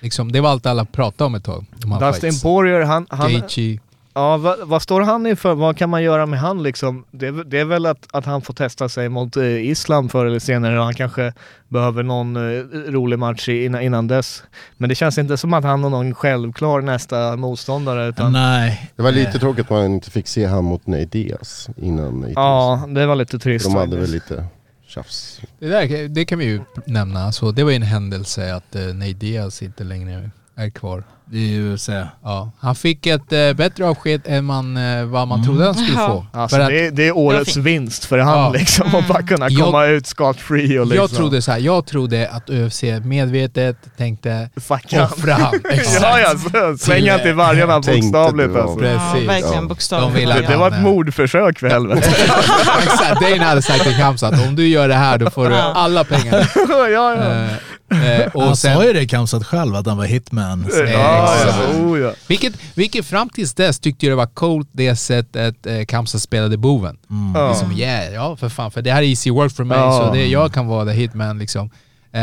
Liksom, 0.00 0.32
det 0.32 0.40
var 0.40 0.50
allt 0.50 0.66
alla 0.66 0.84
pratade 0.84 1.26
om 1.26 1.34
ett 1.34 1.44
tag. 1.44 1.66
Dustin 2.00 2.12
fights. 2.30 2.42
Poirier, 2.42 2.80
han, 2.80 3.06
han, 3.10 3.32
Gaethje. 3.32 3.78
Ja, 4.14 4.36
vad, 4.36 4.58
vad 4.68 4.82
står 4.82 5.00
han 5.00 5.26
i 5.26 5.36
för? 5.36 5.54
Vad 5.54 5.76
kan 5.76 5.90
man 5.90 6.02
göra 6.02 6.26
med 6.26 6.40
han 6.40 6.62
liksom? 6.62 7.04
Det, 7.10 7.26
är- 7.26 7.44
det 7.44 7.58
är 7.58 7.64
väl 7.64 7.86
att, 7.86 8.06
att 8.12 8.24
han 8.24 8.42
får 8.42 8.54
testa 8.54 8.88
sig 8.88 9.08
mot 9.08 9.36
eh, 9.36 9.44
Islam 9.70 10.08
förr 10.08 10.26
eller 10.26 10.38
senare 10.38 10.78
och 10.78 10.84
han 10.84 10.94
kanske 10.94 11.32
behöver 11.68 12.02
någon 12.02 12.36
eh, 12.36 12.64
rolig 12.90 13.18
match 13.18 13.48
innan, 13.48 13.82
innan 13.82 14.08
dess. 14.08 14.42
Men 14.76 14.88
det 14.88 14.94
känns 14.94 15.18
inte 15.18 15.36
som 15.36 15.54
att 15.54 15.64
han 15.64 15.82
har 15.82 15.90
någon 15.90 16.14
självklar 16.14 16.80
nästa 16.80 17.36
motståndare 17.36 18.08
utan... 18.08 18.32
Nej. 18.32 18.90
Det 18.96 19.02
var 19.02 19.12
lite 19.12 19.38
tråkigt 19.38 19.64
att 19.64 19.70
man 19.70 19.86
inte 19.86 20.10
fick 20.10 20.28
se 20.28 20.46
han 20.46 20.64
mot 20.64 20.86
Nate 20.86 21.04
Diaz 21.04 21.68
innan 21.76 22.20
Diaz. 22.20 22.32
Ja, 22.36 22.82
det 22.88 23.06
var 23.06 23.14
lite 23.14 23.38
trist 23.38 23.64
De 23.64 23.74
hade 23.74 23.96
väl 23.96 24.10
lite 24.10 24.44
tjafs. 24.90 25.40
Det, 25.58 25.68
där, 25.68 26.08
det 26.08 26.24
kan 26.24 26.38
vi 26.38 26.44
ju 26.44 26.60
nämna. 26.84 27.32
Så 27.32 27.52
det 27.52 27.64
var 27.64 27.70
ju 27.70 27.76
en 27.76 27.82
händelse 27.82 28.54
att 28.54 28.76
uh, 28.76 29.14
Diaz 29.14 29.62
inte 29.62 29.84
längre 29.84 30.30
är 30.54 30.70
kvar. 30.70 31.04
Det 31.32 31.38
är 31.38 31.42
ju 31.48 31.74
UFC. 31.74 31.88
Ja, 32.24 32.50
han 32.60 32.74
fick 32.74 33.06
ett 33.06 33.32
eh, 33.32 33.52
bättre 33.52 33.84
avsked 33.88 34.20
än 34.24 34.44
man, 34.44 34.76
eh, 34.76 35.04
vad 35.04 35.28
man 35.28 35.44
trodde 35.44 35.64
han 35.64 35.74
skulle 35.74 35.92
Ja. 35.98 36.06
få. 36.32 36.38
Alltså 36.38 36.56
För 36.56 36.62
att 36.62 36.68
det, 36.68 36.86
är- 36.86 36.90
det 36.90 37.08
är 37.08 37.16
årets 37.16 37.56
vinst 37.56 38.04
för 38.04 38.18
han 38.18 38.38
Ja. 38.38 38.50
liksom, 38.50 38.94
att 38.94 39.08
bara 39.08 39.22
kunna 39.22 39.48
Jag- 39.48 39.64
komma 39.64 39.86
ut 39.86 40.06
scot-free 40.06 40.78
och 40.78 40.86
liksom... 40.86 40.96
Jag 40.96 41.10
trodde 41.10 41.42
så 41.42 41.52
här, 41.52 41.58
jag 41.58 41.86
trodde 41.86 42.28
att 42.32 42.50
UFC 42.50 42.82
medvetet 43.04 43.76
tänkte 43.96 44.48
Fuck 44.56 44.92
han. 44.92 45.02
offra 45.04 45.32
han. 45.34 45.54
Exakt. 45.70 46.02
Ja, 46.02 46.20
ja, 46.20 46.28
så- 46.38 46.78
slänga 46.78 47.18
till 47.18 47.34
vargarna 47.34 47.82
Tänkte 47.82 48.10
bokstavligt 48.12 48.56
alltså. 48.56 48.76
Precis. 48.78 49.00
Ja, 49.22 49.26
verkligen 49.32 49.62
Ja. 49.62 49.68
bokstavligt. 49.68 50.12
De 50.14 50.20
vill 50.20 50.28
Det, 50.28 50.34
att 50.34 50.46
det 50.46 50.56
var 50.56 50.68
ett 50.68 50.74
eh, 50.74 50.80
mordförsök 50.80 51.58
för 51.58 51.68
helvete. 51.68 52.08
Exakt, 52.82 53.20
Dane 53.20 53.44
hade 53.44 53.62
sagt 53.62 53.82
till 53.84 53.96
Kamsa 53.96 54.26
att 54.28 54.46
om 54.48 54.56
du 54.56 54.68
gör 54.68 54.88
det 54.88 54.94
här 54.94 55.18
då 55.18 55.30
får 55.30 55.48
du 55.48 55.54
Ja. 55.56 55.72
alla 55.76 56.04
pengar. 56.04 56.50
ja, 56.68 56.88
ja. 56.88 57.14
Eh, 57.14 58.20
eh, 58.20 58.26
och 58.34 58.42
han 58.42 58.56
sen, 58.56 58.76
sa 58.76 58.84
ju 58.84 58.92
det 58.92 59.06
Kamsat 59.06 59.46
själv, 59.46 59.74
att 59.76 59.86
han 59.86 59.96
var 59.96 60.04
hitman. 60.04 60.66
Så- 60.70 60.84
Ja, 60.84 61.19
ja, 61.22 61.80
oh, 61.80 61.98
ja. 61.98 62.12
vilket, 62.28 62.52
vilket 62.74 63.06
fram 63.06 63.28
tills 63.28 63.54
dess 63.54 63.78
tyckte 63.80 64.06
jag 64.06 64.12
det 64.12 64.16
var 64.16 64.26
coolt 64.26 64.68
det 64.72 64.96
sättet 64.96 65.66
eh, 65.66 65.84
Kamsa 65.84 66.18
spelade 66.18 66.56
boven. 66.56 66.98
Ja. 67.34 67.48
Liksom, 67.48 67.72
yeah, 67.72 68.12
ja 68.14 68.36
för 68.36 68.48
fan, 68.48 68.70
för 68.70 68.82
det 68.82 68.92
här 68.92 69.02
är 69.02 69.06
easy 69.06 69.30
work 69.30 69.52
för 69.52 69.64
mig 69.64 69.78
Ja. 69.78 69.92
så 70.06 70.12
det, 70.14 70.26
jag 70.26 70.52
kan 70.52 70.66
vara 70.66 70.84
the 70.84 70.90
hitman 70.92 71.38
liksom. 71.38 71.70
Eh, 72.12 72.20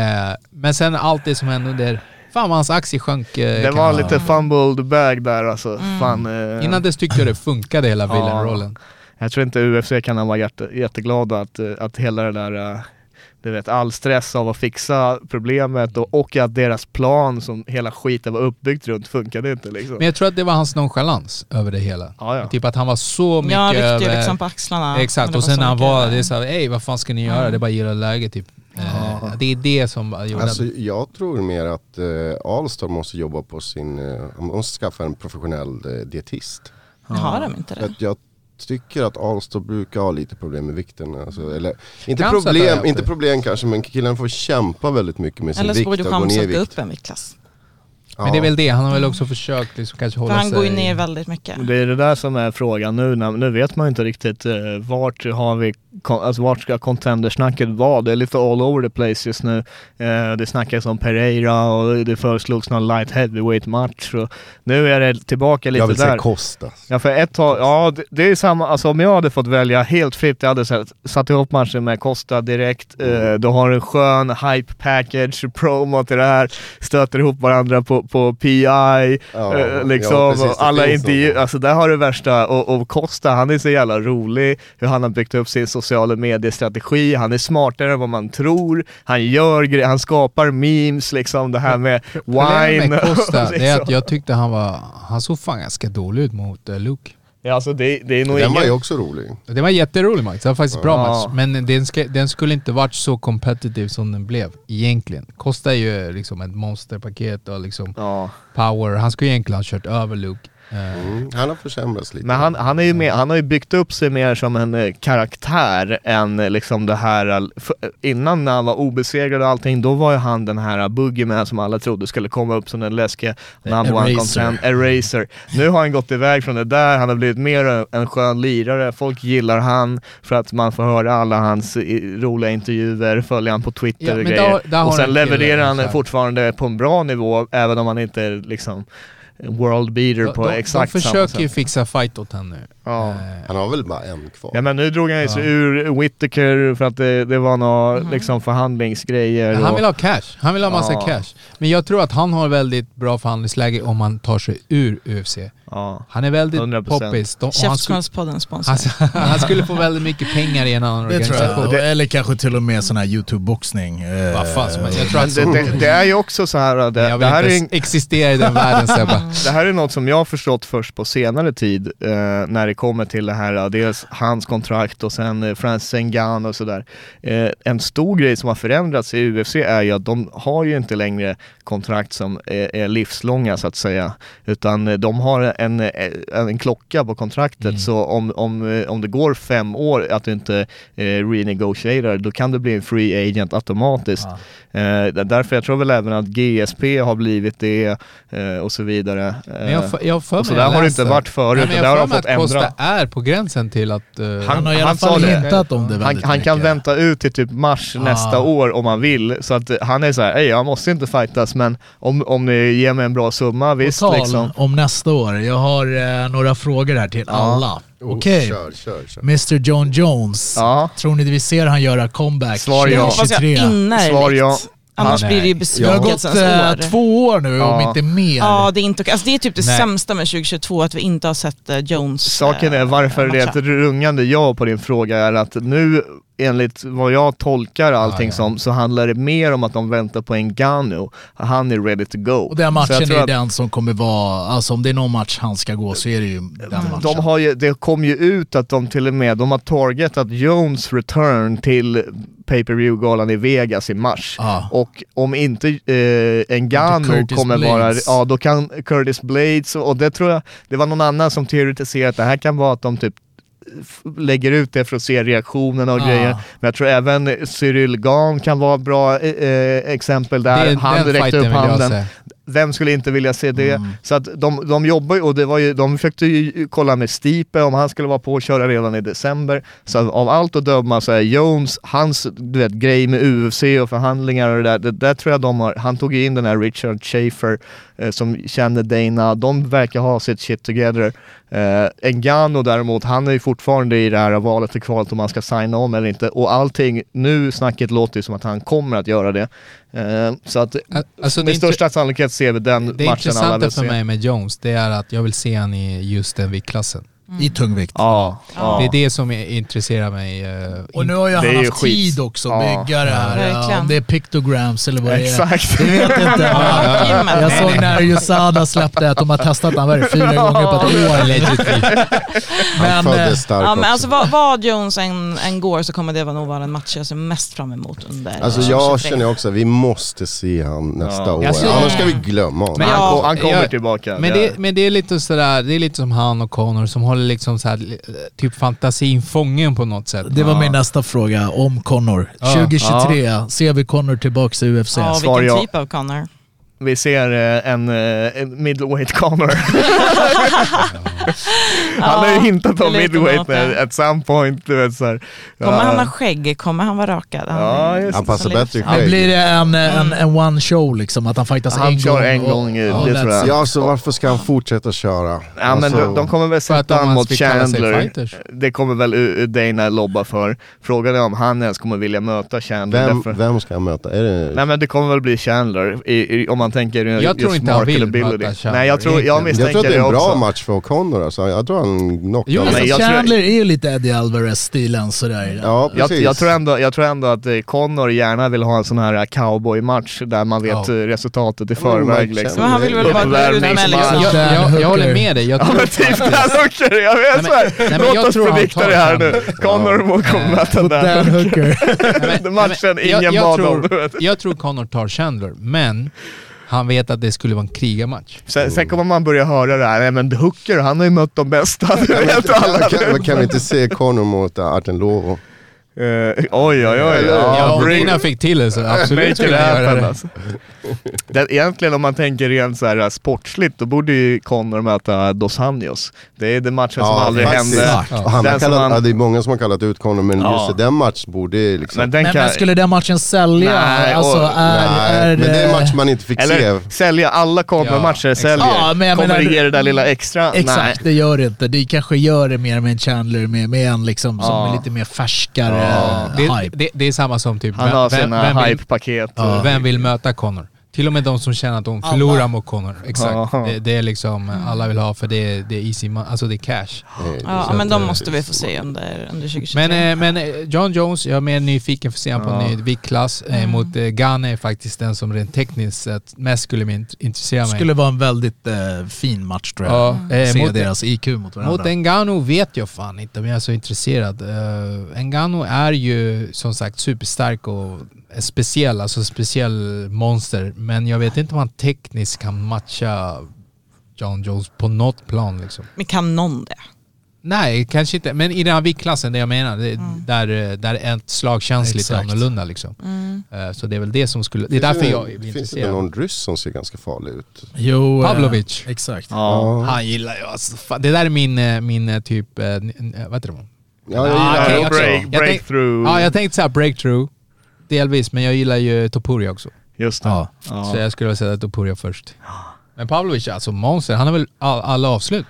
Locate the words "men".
0.50-0.74, 19.96-20.06, 43.66-43.82, 48.18-48.32, 101.34-101.66, 112.26-112.36, 144.62-144.76, 151.58-151.70, 165.36-165.52, 199.46-199.72, 201.68-201.76, 211.54-211.78, 266.30-266.68, 323.04-323.06, 323.74-323.84, 332.78-332.88, 334.18-334.32, 334.58-334.74, 365.74-365.84, 374.66-374.80, 392.62-392.70, 395.76-395.86, 397.78-397.88, 405.58-406.10, 410.10-410.32, 412.46-412.54, 430.22-430.40, 432.00-432.10, 432.34-432.48, 435.36-435.40, 438.96-439.08, 457.76-457.88, 459.88-460.10, 460.16-460.36, 480.76-481.06, 485.94-486.04, 488.32-488.50, 508.32-508.42, 512.94-513.08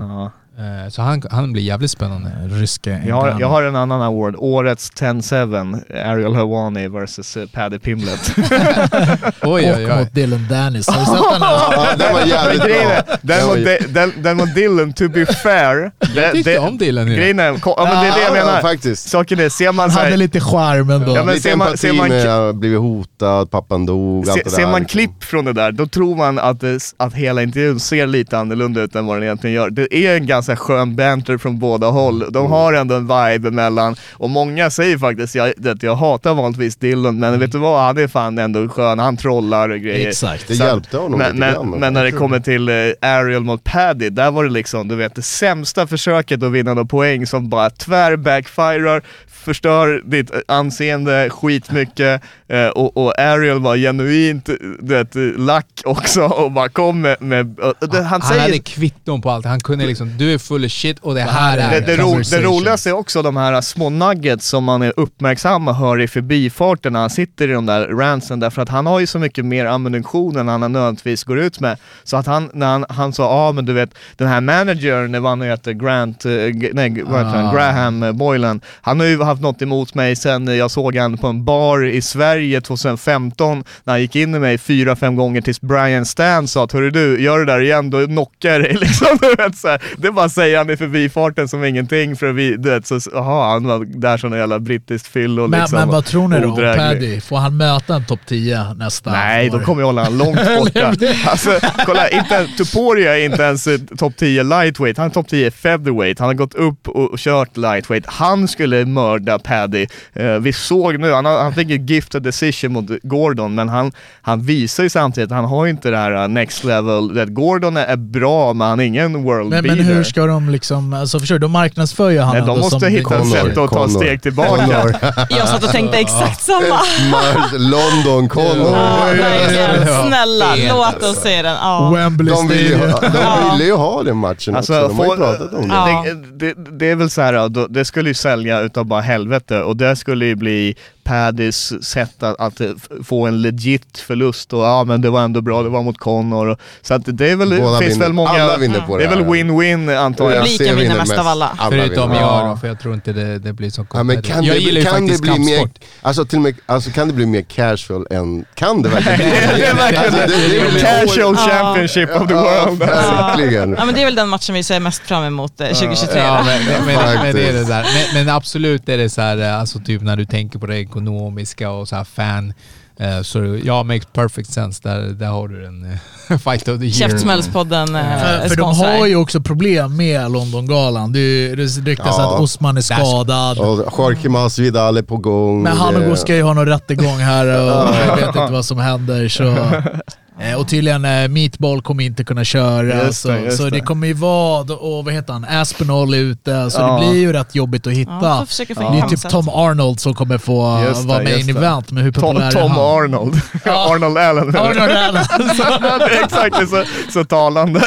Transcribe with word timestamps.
Ja. 0.00 0.30
Eh, 0.58 0.88
Så 0.90 1.02
han, 1.02 1.22
han 1.30 1.52
blir 1.52 1.62
jävligt 1.62 1.90
spännande. 1.90 2.30
Ryska 2.50 2.98
Jag 3.06 3.14
har, 3.14 3.36
jag 3.40 3.48
har 3.48 3.62
en 3.62 3.76
annan 3.76 4.02
award. 4.02 4.34
Årets 4.38 4.90
10-7, 4.92 5.82
Ariel 6.12 6.34
Hawani 6.34 6.88
vs 6.88 7.36
eh, 7.36 7.46
Paddy 7.46 7.78
Pimlet. 7.78 8.34
Oj, 8.36 8.42
Och 9.42 9.52
oj, 9.52 9.74
oj. 9.76 9.96
mot 9.98 10.14
Dylan 10.14 10.46
Dennis. 10.50 10.88
Har 10.88 11.00
du 11.00 11.06
sett 11.06 11.30
den? 11.32 11.40
Ja, 11.40 11.94
den 11.98 12.12
var 12.14 12.20
jävligt 12.26 12.62
bra. 12.62 13.16
den, 13.22 13.58
ju- 13.58 13.64
de- 13.64 13.86
den, 13.88 14.12
den 14.22 14.38
var 14.38 14.46
Dylan, 14.46 14.92
to 14.92 15.08
be 15.08 15.26
fair. 15.26 15.90
Jag 16.14 16.32
tyckte 16.32 16.58
om 16.58 16.78
Dylan 16.78 17.06
den. 17.06 17.16
Grejen 17.16 17.38
är, 17.38 17.44
ja, 17.44 17.88
men 17.92 18.04
det 18.04 18.08
är 18.10 18.14
det 18.14 18.22
jag 18.22 18.36
Ja, 18.36 18.44
menar. 18.44 18.60
faktiskt. 18.60 19.08
Saken 19.08 19.40
är, 19.40 19.48
ser 19.48 19.72
man 19.72 19.90
Han 19.90 20.04
hade 20.04 20.16
lite 20.16 20.40
charm 20.40 20.90
ändå. 20.90 21.16
Ja, 21.16 21.24
men 21.24 21.34
Lite 21.34 21.48
ser 21.48 21.56
man- 21.56 21.66
empati 21.66 21.78
ser 21.78 21.92
man- 21.92 22.08
med 22.08 22.26
att 22.48 22.54
blivit 22.54 22.78
hotad, 22.80 23.50
pappan 23.50 23.86
dog, 23.86 24.28
allt 24.28 24.38
se, 24.38 24.42
det 24.44 24.50
ser 24.50 24.62
där. 24.62 24.66
man 24.70 24.80
liksom. 24.80 24.98
klipp 24.98 25.24
från 25.24 25.44
det 25.44 25.52
där, 25.52 25.72
då 25.72 25.86
tror 25.86 26.16
man 26.16 26.38
att, 26.38 26.60
det, 26.60 26.80
att 26.96 27.14
hela 27.14 27.42
intervjun 27.42 27.80
ser 27.80 28.06
lite 28.06 28.38
annorlunda 28.38 28.80
ut 28.80 28.94
än 28.94 29.06
vad 29.06 29.16
den 29.16 29.22
egentligen 29.22 29.56
gör. 29.56 29.70
Det 29.70 29.94
är 29.96 30.16
en 30.16 30.26
ganska 30.26 30.43
skön 30.56 30.96
banter 30.96 31.38
från 31.38 31.58
båda 31.58 31.86
håll. 31.86 32.22
Mm. 32.22 32.32
De 32.32 32.50
har 32.50 32.72
ändå 32.72 32.94
en 32.94 33.02
vibe 33.06 33.48
emellan. 33.48 33.96
Och 34.12 34.30
många 34.30 34.70
säger 34.70 34.98
faktiskt 34.98 35.34
jag, 35.34 35.68
att 35.68 35.82
jag 35.82 35.94
hatar 35.94 36.34
vanligtvis 36.34 36.76
Dylan, 36.76 37.18
men 37.18 37.38
vet 37.40 37.52
du 37.52 37.58
vad? 37.58 37.80
Han 37.82 37.98
är 37.98 38.08
fan 38.08 38.38
ändå 38.38 38.68
skön. 38.68 38.98
Han 38.98 39.16
trollar 39.16 39.68
och 39.68 39.78
grejer. 39.80 40.08
Exakt. 40.08 40.48
Det 40.48 40.54
Så- 40.54 40.64
hjälpte 40.64 40.96
honom 40.96 41.18
men, 41.18 41.26
lite 41.32 41.38
men, 41.40 41.54
grann. 41.54 41.70
men 41.80 41.92
när 41.92 42.04
det 42.04 42.12
kommer 42.12 42.40
till 42.40 42.68
eh, 42.68 42.74
Ariel 43.00 43.42
mot 43.44 43.64
Paddy, 43.64 44.10
där 44.10 44.30
var 44.30 44.44
det 44.44 44.50
liksom, 44.50 44.88
du 44.88 44.96
vet, 44.96 45.14
det 45.14 45.22
sämsta 45.22 45.86
försöket 45.86 46.42
att 46.42 46.52
vinna 46.52 46.74
några 46.74 46.86
poäng 46.88 47.26
som 47.26 47.48
bara 47.48 47.70
tvär 47.70 48.16
backfirar, 48.16 49.02
förstör 49.28 50.02
ditt 50.04 50.30
eh, 50.34 50.38
anseende 50.48 51.30
skitmycket 51.30 52.22
eh, 52.48 52.66
och, 52.66 52.96
och 52.96 53.18
Ariel 53.18 53.58
var 53.60 53.76
genuint, 53.76 54.48
eh, 54.48 54.54
du 54.80 54.94
vet, 54.94 55.16
eh, 55.16 55.22
lack 55.22 55.66
också 55.84 56.22
och 56.24 56.52
bara 56.52 56.68
kom 56.68 57.00
med, 57.00 57.22
med 57.22 57.58
och 57.58 57.88
det, 57.88 57.96
han, 57.96 58.06
Han 58.06 58.22
säger 58.22 58.42
hade 58.42 58.58
kvitton 58.58 59.22
på 59.22 59.30
allt. 59.30 59.46
Han 59.46 59.60
kunde 59.60 59.86
liksom, 59.86 60.16
du 60.18 60.33
är 60.34 60.38
full 60.38 60.64
of 60.64 60.70
shit 60.72 60.98
och 60.98 61.14
det 61.14 61.20
här 61.20 61.56
Det- 61.56 61.62
är... 61.62 61.80
det, 61.80 61.86
det, 61.86 61.96
ro, 61.96 62.20
det 62.30 62.40
roligaste 62.42 62.88
är 62.90 62.92
också 62.92 63.22
de 63.22 63.36
här 63.36 63.60
små 63.60 63.90
nuggets 63.90 64.48
som 64.48 64.64
man 64.64 64.82
är 64.82 64.92
uppmärksam 64.96 65.68
och 65.68 65.74
hör 65.76 66.00
i 66.00 66.08
förbifarten 66.08 66.92
när 66.92 67.00
han 67.00 67.10
sitter 67.10 67.48
i 67.48 67.52
de 67.52 67.66
där 67.66 67.88
rantsen 67.88 68.40
därför 68.40 68.62
att 68.62 68.68
han 68.68 68.86
har 68.86 69.00
ju 69.00 69.06
så 69.06 69.18
mycket 69.18 69.44
mer 69.44 69.66
ammunition 69.66 70.36
än 70.36 70.48
han 70.48 70.60
nödvändigtvis 70.60 71.24
går 71.24 71.38
ut 71.38 71.60
med. 71.60 71.78
Så 72.04 72.16
att 72.16 72.26
han, 72.26 72.50
när 72.52 72.66
han, 72.66 72.84
han 72.88 73.12
sa, 73.12 73.22
ja 73.22 73.28
ah, 73.48 73.52
men 73.52 73.64
du 73.66 73.72
vet 73.72 73.90
den 74.16 74.28
här 74.28 74.40
managern, 74.40 75.22
vad 75.22 75.30
han 75.32 75.38
nu 75.38 75.46
heter, 75.46 75.72
Grant, 75.72 76.24
eh, 76.24 76.30
nej 76.72 77.02
vad 77.06 77.18
heter 77.26 77.38
han, 77.38 77.46
Ah. 77.46 77.52
Graham 77.54 78.02
eh, 78.02 78.12
Boylan, 78.12 78.60
han 78.80 79.00
har 79.00 79.06
ju 79.06 79.22
haft 79.22 79.42
något 79.42 79.62
emot 79.62 79.94
mig 79.94 80.16
sen 80.16 80.46
jag 80.58 80.70
såg 80.70 80.96
han 80.96 81.18
på 81.18 81.26
en 81.26 81.44
bar 81.44 81.84
i 81.84 82.02
Sverige 82.02 82.60
2015 82.60 83.64
när 83.84 83.92
han 83.92 84.00
gick 84.00 84.16
in 84.16 84.34
i 84.34 84.38
mig 84.38 84.58
fyra, 84.58 84.96
fem 84.96 85.16
gånger 85.16 85.40
tills 85.40 85.60
Brian 85.60 86.04
Stan 86.06 86.48
sa 86.48 86.64
att 86.64 86.72
hörru 86.72 86.90
du, 86.90 87.22
gör 87.22 87.38
det 87.38 87.44
där 87.44 87.60
igen 87.60 87.90
då 87.90 88.06
knockar 88.06 88.50
jag 88.50 88.60
dig 88.62 88.74
liksom. 88.80 89.06
Du 89.20 89.34
vet, 89.34 89.56
så 89.56 89.68
här. 89.68 89.82
Det 89.96 90.10
bara 90.24 90.28
säger 90.28 90.58
han 90.58 90.70
i 90.70 90.76
förbifarten 90.76 91.48
som 91.48 91.64
ingenting 91.64 92.16
för 92.16 92.32
vi, 92.32 92.56
du 92.56 92.70
vet, 92.70 92.86
så, 92.86 92.98
aha, 93.14 93.52
han 93.52 93.66
var 93.66 93.84
där 93.84 94.16
som 94.16 94.32
en 94.32 94.38
jävla 94.38 94.58
brittiskt 94.58 95.06
fyll 95.06 95.40
och 95.40 95.50
Men, 95.50 95.60
liksom 95.60 95.78
men 95.78 95.88
vad 95.88 96.04
tror 96.04 96.28
ni 96.28 96.40
då 96.40 96.48
om. 96.48 96.56
Paddy? 96.56 97.20
Får 97.20 97.36
han 97.36 97.56
möta 97.56 97.94
en 97.94 98.04
topp 98.04 98.20
10 98.26 98.74
nästa 98.74 99.10
Nej, 99.12 99.50
år? 99.50 99.58
då 99.58 99.64
kommer 99.64 99.82
jag 99.82 99.86
hålla 99.86 100.04
han 100.04 100.18
långt 100.18 100.36
borta. 100.58 100.94
alltså, 101.26 101.50
kolla, 101.86 102.08
inte, 102.08 102.46
Tuporia 102.58 103.18
är 103.18 103.24
inte 103.24 103.42
ens 103.42 103.66
eh, 103.66 103.78
topp 103.98 104.16
10 104.16 104.42
lightweight, 104.42 104.98
han 104.98 105.06
är 105.06 105.10
topp 105.10 105.28
10 105.28 105.50
featherweight. 105.50 106.18
Han 106.18 106.28
har 106.28 106.34
gått 106.34 106.54
upp 106.54 106.88
och, 106.88 107.18
kört 107.18 107.56
lightweight. 107.56 108.06
Han 108.06 108.48
skulle 108.48 108.84
mörda 108.86 109.38
Paddy. 109.38 109.86
Eh, 110.12 110.32
vi 110.32 110.52
såg 110.52 110.98
nu, 110.98 111.12
han, 111.12 111.24
han 111.24 111.54
fick 111.54 111.70
ett 111.70 111.90
gifted 111.90 112.22
decision 112.22 112.72
mot 112.72 112.90
Gordon, 113.02 113.54
men 113.54 113.68
han, 113.68 113.92
han 114.22 114.42
visar 114.42 114.82
ju 114.82 114.88
samtidigt 114.90 115.30
att 115.30 115.36
han 115.36 115.44
har 115.44 115.64
ju 115.64 115.70
inte 115.70 115.90
det 115.90 115.96
här 115.96 116.22
uh, 116.22 116.28
next 116.28 116.64
level. 116.64 117.14
Det, 117.14 117.26
Gordon 117.26 117.76
är, 117.76 117.86
är 117.86 117.96
bra, 117.96 118.52
men 118.52 118.68
han 118.68 118.80
är 118.80 118.84
ingen 118.84 119.22
world 119.22 119.50
Men, 119.50 119.62
beater. 119.62 119.82
men 119.82 119.96
hur 119.96 120.02
ska 120.14 120.26
de 120.26 120.50
liksom, 120.50 120.92
alltså 120.94 121.20
förstår 121.20 121.34
du, 121.34 121.38
de 121.38 121.52
marknadsför 121.52 122.10
ju 122.10 122.20
han 122.20 122.34
Nej, 122.36 122.46
de 122.46 122.58
måste 122.60 122.80
som 122.80 122.88
hitta 122.88 123.18
ett 123.18 123.30
sätt 123.30 123.46
att 123.46 123.54
ta 123.54 123.66
Connor. 123.68 123.88
steg 123.88 124.22
tillbaka. 124.22 124.48
Connor. 124.66 124.96
Jag 125.30 125.48
satt 125.48 125.64
och 125.64 125.70
tänkte 125.70 125.98
exakt 125.98 126.40
samma. 126.42 126.80
Mars, 127.10 127.52
London, 127.52 128.28
Connor. 128.28 128.72
Ja, 128.72 129.04
verkligen. 129.06 129.86
Ja. 129.86 130.04
Snälla, 130.06 130.54
låt 130.74 131.02
oss 131.02 131.22
se 131.22 131.42
den. 131.42 131.54
Ja. 131.54 131.90
Wembley 131.94 132.34
De 132.34 132.48
ville 132.48 132.62
ju, 132.68 132.78
de 132.78 133.52
ville 133.52 133.64
ju 133.64 133.74
ha 133.74 134.02
den 134.02 134.16
matchen 134.16 134.56
Alltså, 134.56 134.74
också, 134.84 134.88
de 134.88 134.98
har 134.98 135.04
ju 135.04 135.16
pratat 135.16 135.52
om 135.54 135.68
det. 135.68 135.74
Ja. 135.74 136.04
det, 136.32 136.54
det, 136.54 136.78
det 136.78 136.90
är 136.90 136.96
väl 136.96 137.10
så 137.10 137.22
här, 137.22 137.48
då, 137.48 137.66
det 137.66 137.84
skulle 137.84 138.10
ju 138.10 138.14
sälja 138.14 138.60
utav 138.60 138.84
bara 138.84 139.00
helvete 139.00 139.62
och 139.62 139.76
det 139.76 139.96
skulle 139.96 140.26
ju 140.26 140.34
bli 140.34 140.76
Paddys 141.04 141.84
sätt 141.84 142.22
att, 142.22 142.40
att 142.40 142.60
eh, 142.60 142.68
få 143.04 143.26
en 143.26 143.42
legit 143.42 143.98
förlust 143.98 144.52
och 144.52 144.64
ja 144.64 144.84
men 144.84 145.00
det 145.00 145.10
var 145.10 145.22
ändå 145.22 145.40
bra, 145.40 145.62
det 145.62 145.68
var 145.68 145.82
mot 145.82 145.98
Connor. 145.98 146.46
och- 146.48 146.58
Så 146.82 146.94
att 146.94 147.02
det 147.04 147.30
är 147.30 147.36
väl, 147.36 147.60
Båda 147.60 147.78
finns 147.78 147.92
vinner. 147.94 148.04
väl 148.06 148.12
många, 148.12 148.30
Alla 148.30 148.56
vinner 148.56 148.80
på 148.80 148.98
det 148.98 149.04
är 149.04 149.08
det 149.08 149.14
väl 149.16 149.24
här. 149.24 149.30
win-win 149.32 149.96
antar 149.98 150.30
jag. 150.30 150.42
Publiken 150.44 150.76
vinner 150.76 150.96
mest 150.96 151.18
av 151.18 151.26
alla. 151.26 151.58
Förutom 151.70 152.10
vinner. 152.10 152.22
jag 152.22 152.30
Ja. 152.44 152.48
då, 152.50 152.56
för 152.56 152.68
jag 152.68 152.80
tror 152.80 152.94
inte 152.94 153.12
det, 153.12 153.38
det 153.38 153.52
blir 153.52 153.70
så 153.70 153.86
Ja, 153.92 154.02
men 154.02 154.22
kan 154.22 154.44
Jag 154.44 154.56
det, 154.56 154.60
gillar 154.60 154.80
ju 154.80 154.84
kan 154.86 154.94
det 154.94 155.00
faktiskt 155.00 155.22
bli 155.22 155.38
mer, 155.38 155.58
kampsport. 155.58 155.84
alltså, 156.02 156.24
till 156.24 156.38
och 156.38 156.42
med, 156.42 156.54
alltså 156.66 156.90
kan 156.90 157.08
det 157.08 157.14
bli 157.14 157.26
mer 157.26 157.42
casual 157.42 158.06
än, 158.10 158.44
kan 158.54 158.82
det 158.82 158.88
verkligen 158.88 159.18
bli 159.18 159.26
Det 159.56 159.66
är 159.66 159.74
verkligen 159.74 160.04
Alltså, 160.04 160.38
det- 160.38 160.48
det 160.48 160.60
är 160.60 160.64
väl 160.64 160.80
casual 161.06 161.34
Ja. 161.38 161.48
championship 161.48 162.10
of 162.20 162.28
the 162.28 162.34
Ja, 162.34 162.64
world. 162.66 162.78
verkligen. 162.78 163.74
Ja 163.78 163.84
men 163.84 163.94
det 163.94 164.00
är 164.00 164.04
väl 164.04 164.14
den 164.14 164.28
matchen 164.28 164.54
vi 164.54 164.62
ser 164.62 164.80
mest 164.80 165.02
fram 165.02 165.24
emot 165.24 165.60
eh, 165.60 165.66
2023. 165.68 166.20
Ja, 166.20 166.38
då. 166.38 166.44
men, 166.44 166.64
men, 166.64 166.86
men, 166.86 167.14
men 167.22 167.34
det 167.34 167.48
är 167.48 167.52
det 167.52 167.64
där. 167.64 167.86
Men, 168.14 168.24
men 168.26 168.34
absolut 168.34 168.88
är 168.88 168.98
det 168.98 169.10
så 169.10 169.20
här, 169.20 169.38
eh, 169.38 169.60
alltså 169.60 169.78
typ 169.78 170.02
när 170.02 170.16
du 170.16 170.24
tänker 170.24 170.58
på 170.58 170.66
det 170.66 170.84
ekonomiska 170.98 171.70
och 171.70 171.88
så 171.88 171.96
här 171.96 172.04
fan. 172.04 172.52
eh, 172.98 173.22
Så 173.22 173.58
ja, 173.64 173.82
makes 173.82 174.06
perfect 174.12 174.52
sense. 174.52 174.80
Där, 174.82 175.00
där 175.00 175.26
har 175.26 175.48
du 175.48 175.66
en 175.66 175.84
eh, 176.30 176.38
fight 176.38 176.68
of 176.68 176.78
the 176.78 176.84
year. 176.86 176.90
Käftsmällspodden 176.92 177.96
eh, 177.96 178.18
För, 178.18 178.48
för 178.48 178.56
de 178.56 178.74
har 178.74 179.06
ju 179.06 179.16
också 179.16 179.40
problem 179.40 179.96
med 179.96 180.30
Londongalan. 180.30 181.12
Det, 181.12 181.54
ryktas 181.54 182.14
Ja. 182.18 182.34
att 182.34 182.40
Osman 182.40 182.76
är 182.76 182.80
skadad. 182.80 183.58
Och 183.58 183.84
Jorge 183.98 184.28
Masvidal 184.30 184.96
är 184.96 185.02
på 185.02 185.16
gång. 185.16 185.62
Men 185.62 185.72
Det- 185.76 185.78
Hanogo 185.82 186.16
ska 186.16 186.34
ju 186.36 186.42
ha 186.42 186.52
någon 186.52 186.66
rättegång 186.66 187.18
här 187.18 187.46
och 187.46 187.94
jag 188.08 188.16
vet 188.16 188.26
inte 188.36 188.52
vad 188.52 188.64
som 188.64 188.78
händer. 188.78 189.28
Så. 189.28 189.44
Eh, 190.40 190.54
Och 190.60 190.68
tydligen 190.68 191.04
eh, 191.04 191.28
Meatball 191.28 191.82
kommer 191.82 192.04
inte 192.04 192.24
kunna 192.24 192.44
köra. 192.44 193.04
Just 193.06 193.20
så 193.20 193.28
det, 193.28 193.40
just 193.40 193.56
så 193.56 193.64
det 193.64 193.70
det. 193.70 193.80
kommer 193.80 194.06
ju 194.06 194.12
vara, 194.12 194.74
och 194.74 195.04
vad 195.04 195.14
heter 195.14 195.32
han, 195.32 195.44
Aspinall 195.44 196.14
är 196.14 196.18
ute. 196.18 196.70
Så 196.70 196.80
Ja. 196.80 196.86
det 196.92 196.98
blir 197.08 197.20
ju 197.20 197.32
rätt 197.32 197.54
jobbigt 197.54 197.86
att 197.86 197.92
Ja, 197.92 197.98
hitta. 197.98 198.46
få 198.46 198.64
det 198.66 198.72
är 198.96 199.00
Kamsat. 199.00 199.22
typ 199.22 199.30
Tom 199.30 199.48
Arnold 199.48 200.00
som 200.00 200.14
kommer 200.14 200.38
få 200.38 200.60
vara 201.06 201.22
med 201.22 201.38
i 201.40 201.50
event, 201.50 201.90
men 201.90 202.04
hur 202.04 202.12
Tom, 202.12 202.22
populär 202.22 202.46
är 202.46 202.50
Tom 202.52 202.70
han? 202.70 202.80
Arnold. 202.80 203.40
Arnold 203.64 204.18
Allen. 204.18 204.56
Arnold 204.56 204.78
Allen. 204.80 205.24
det 205.98 206.16
är 206.18 206.24
exakt, 206.24 206.56
det 206.58 206.62
är 206.62 206.66
så, 206.66 207.12
så 207.12 207.24
talande. 207.24 207.80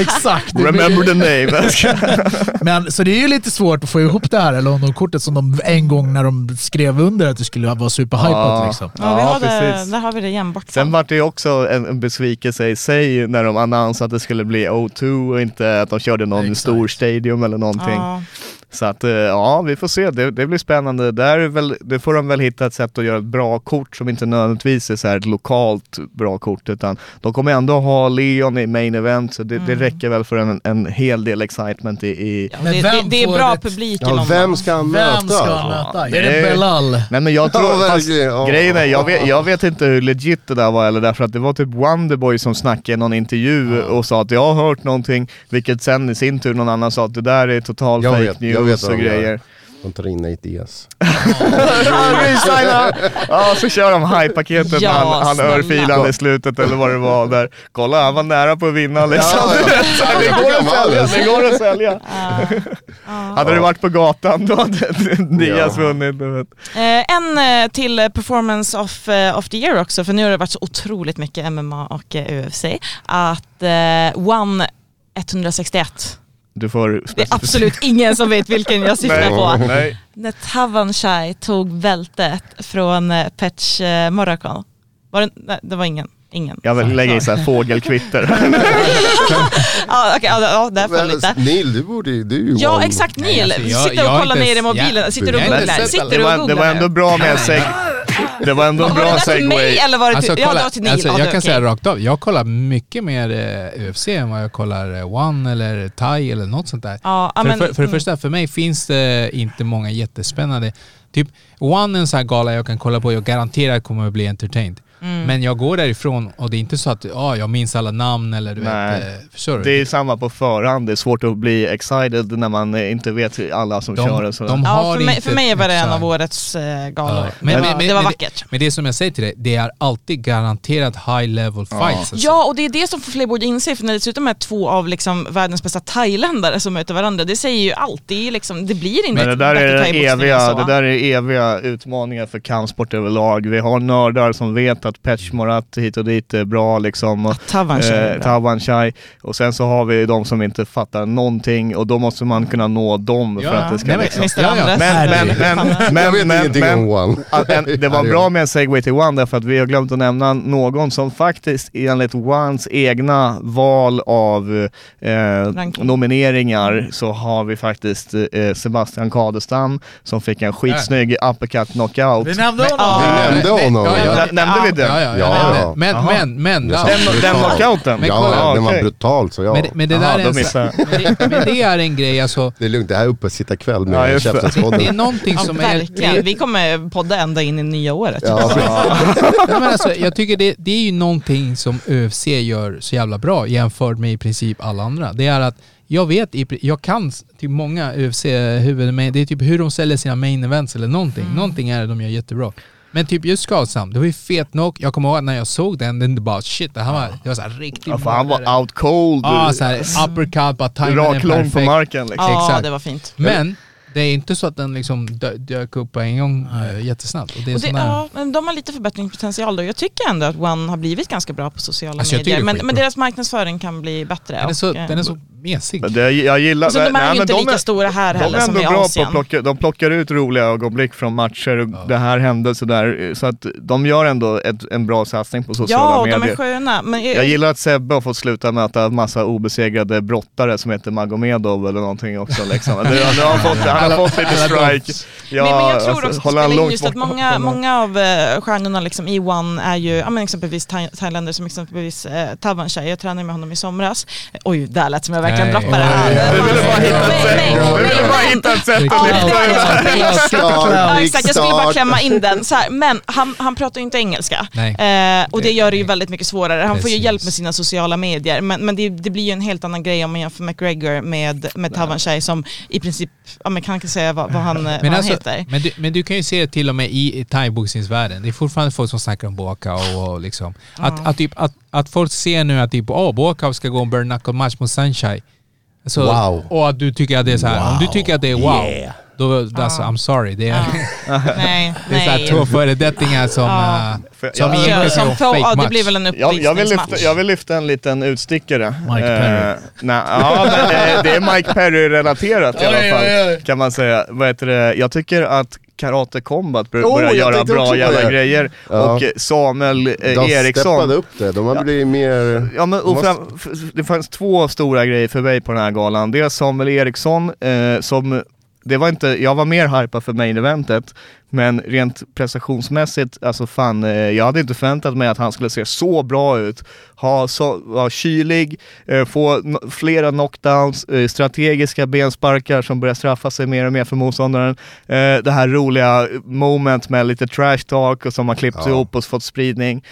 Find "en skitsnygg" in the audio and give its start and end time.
170.42-171.16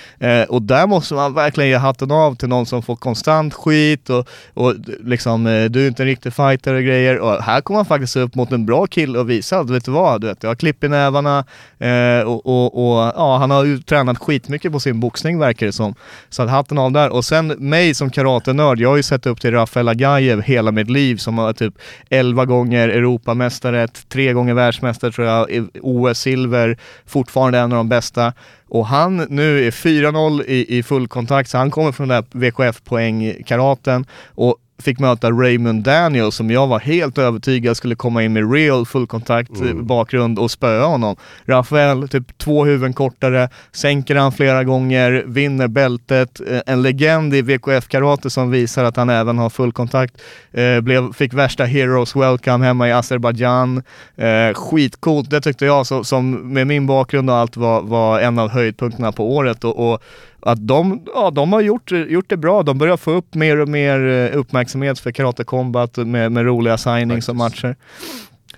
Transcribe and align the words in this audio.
Och 0.48 0.62
där 0.62 0.86
måste 0.86 1.14
man 1.14 1.34
verkligen 1.34 1.70
ge 1.70 1.76
hatten 1.76 2.10
av 2.10 2.34
till 2.34 2.48
någon 2.48 2.66
som 2.66 2.82
får 2.82 2.96
konstant 2.96 3.54
skit 3.54 4.10
och, 4.10 4.28
och 4.54 4.74
liksom, 5.04 5.44
du 5.70 5.84
är 5.84 5.88
inte 5.88 6.02
en 6.02 6.06
riktig 6.06 6.32
fighter 6.32 6.74
och 6.74 6.82
grejer. 6.82 7.18
Och 7.18 7.42
här 7.42 7.60
kommer 7.60 7.78
han 7.78 7.86
faktiskt 7.86 8.16
upp 8.16 8.34
mot 8.34 8.52
en 8.52 8.66
bra 8.66 8.86
kille 8.86 9.18
och 9.18 9.30
visa 9.30 9.58
att, 9.58 9.70
vet 9.70 9.84
du 9.84 9.90
vad, 9.90 10.20
du 10.20 10.26
vet, 10.26 10.42
jag 10.42 10.50
har 10.50 10.54
klipp 10.54 10.84
i 10.84 10.88
nävarna 10.88 11.31
eh, 11.78 12.20
och, 12.26 12.46
och, 12.46 12.74
och 12.74 13.12
ja, 13.16 13.36
han 13.38 13.50
har 13.50 13.64
ju 13.64 13.78
tränat 13.78 14.18
skitmycket 14.18 14.72
på 14.72 14.80
sin 14.80 15.00
boxning 15.00 15.38
verkar 15.38 15.66
det 15.66 15.72
som. 15.72 15.94
Så 16.28 16.42
att 16.42 16.50
hatten 16.50 16.78
av 16.78 16.92
där. 16.92 17.12
Och 17.12 17.24
sen 17.24 17.46
mig 17.48 17.94
som 17.94 18.10
karatenörd, 18.10 18.80
jag 18.80 18.88
har 18.88 18.96
ju 18.96 19.02
sett 19.02 19.26
upp 19.26 19.40
till 19.40 19.50
Rafael 19.50 19.88
Agajev 19.88 20.42
hela 20.42 20.72
mitt 20.72 20.90
liv 20.90 21.16
som 21.16 21.38
har 21.38 21.52
typ 21.52 21.74
11 22.10 22.44
gånger 22.44 22.88
Europamästare, 22.88 23.88
tre 23.88 24.32
gånger 24.32 24.54
världsmästare 24.54 25.12
tror 25.12 25.26
jag, 25.26 25.68
OS-silver, 25.82 26.78
fortfarande 27.06 27.58
en 27.58 27.72
av 27.72 27.76
de 27.76 27.88
bästa. 27.88 28.32
Och 28.68 28.86
han 28.86 29.16
nu 29.16 29.66
är 29.66 29.70
4-0 29.70 30.44
i, 30.46 30.78
i 30.78 30.82
full 30.82 31.08
kontakt, 31.08 31.50
så 31.50 31.58
han 31.58 31.70
kommer 31.70 31.92
från 31.92 32.08
den 32.08 32.24
där 32.32 32.38
VKF-poäng-karaten 32.38 34.06
och 34.34 34.56
fick 34.82 34.98
möta 34.98 35.30
Raymond 35.30 35.82
Daniel 35.82 36.32
som 36.32 36.50
jag 36.50 36.66
var 36.66 36.80
helt 36.80 37.18
övertygad 37.18 37.76
skulle 37.76 37.94
komma 37.94 38.22
in 38.22 38.32
med 38.32 38.52
real 38.52 38.86
fullkontakt 38.86 39.50
eh, 39.60 39.74
bakgrund 39.74 40.38
och 40.38 40.50
spöa 40.50 40.84
honom. 40.86 41.16
Rafael, 41.44 42.08
typ 42.08 42.38
två 42.38 42.64
huvuden 42.64 42.92
kortare, 42.92 43.48
sänker 43.72 44.16
han 44.16 44.32
flera 44.32 44.64
gånger, 44.64 45.24
vinner 45.26 45.68
bältet. 45.68 46.40
Eh, 46.50 46.60
En 46.66 46.82
legend 46.82 47.34
i 47.34 47.42
VKF-karate 47.42 48.30
som 48.30 48.50
visar 48.50 48.84
att 48.84 48.96
han 48.96 49.10
även 49.10 49.38
har 49.38 49.50
fullkontakt. 49.50 50.14
Eh, 50.52 50.80
blev, 50.80 51.12
fick 51.12 51.34
värsta 51.34 51.64
Heroes 51.64 52.16
Welcome 52.16 52.66
hemma 52.66 52.88
i 52.88 52.92
Azerbaijan. 52.92 53.82
Eh, 54.16 54.54
skitcoolt, 54.54 55.30
det 55.30 55.40
tyckte 55.40 55.64
jag 55.66 55.86
så, 55.86 56.04
som 56.04 56.52
med 56.52 56.66
min 56.66 56.86
bakgrund 56.86 57.30
och 57.30 57.36
allt 57.36 57.56
var, 57.56 57.82
var 57.82 58.20
en 58.20 58.38
av 58.38 58.48
höjdpunkterna 58.50 59.12
på 59.12 59.36
året. 59.36 59.64
Och, 59.64 59.92
och 59.92 60.02
att 60.42 60.66
de, 60.66 61.06
ja, 61.14 61.30
de 61.30 61.52
har 61.52 61.60
gjort, 61.60 61.90
gjort 61.90 62.28
det 62.28 62.36
bra. 62.36 62.62
De 62.62 62.78
börjar 62.78 62.96
få 62.96 63.10
upp 63.10 63.34
mer 63.34 63.60
och 63.60 63.68
mer 63.68 64.08
eh, 64.08 64.38
uppmärksamhet 64.38 64.98
för 64.98 65.12
Karate 65.12 65.44
Combat 65.44 65.96
med, 65.96 66.32
med 66.32 66.44
roliga 66.44 66.78
signings 66.78 67.28
och 67.28 67.36
matcher. 67.36 67.76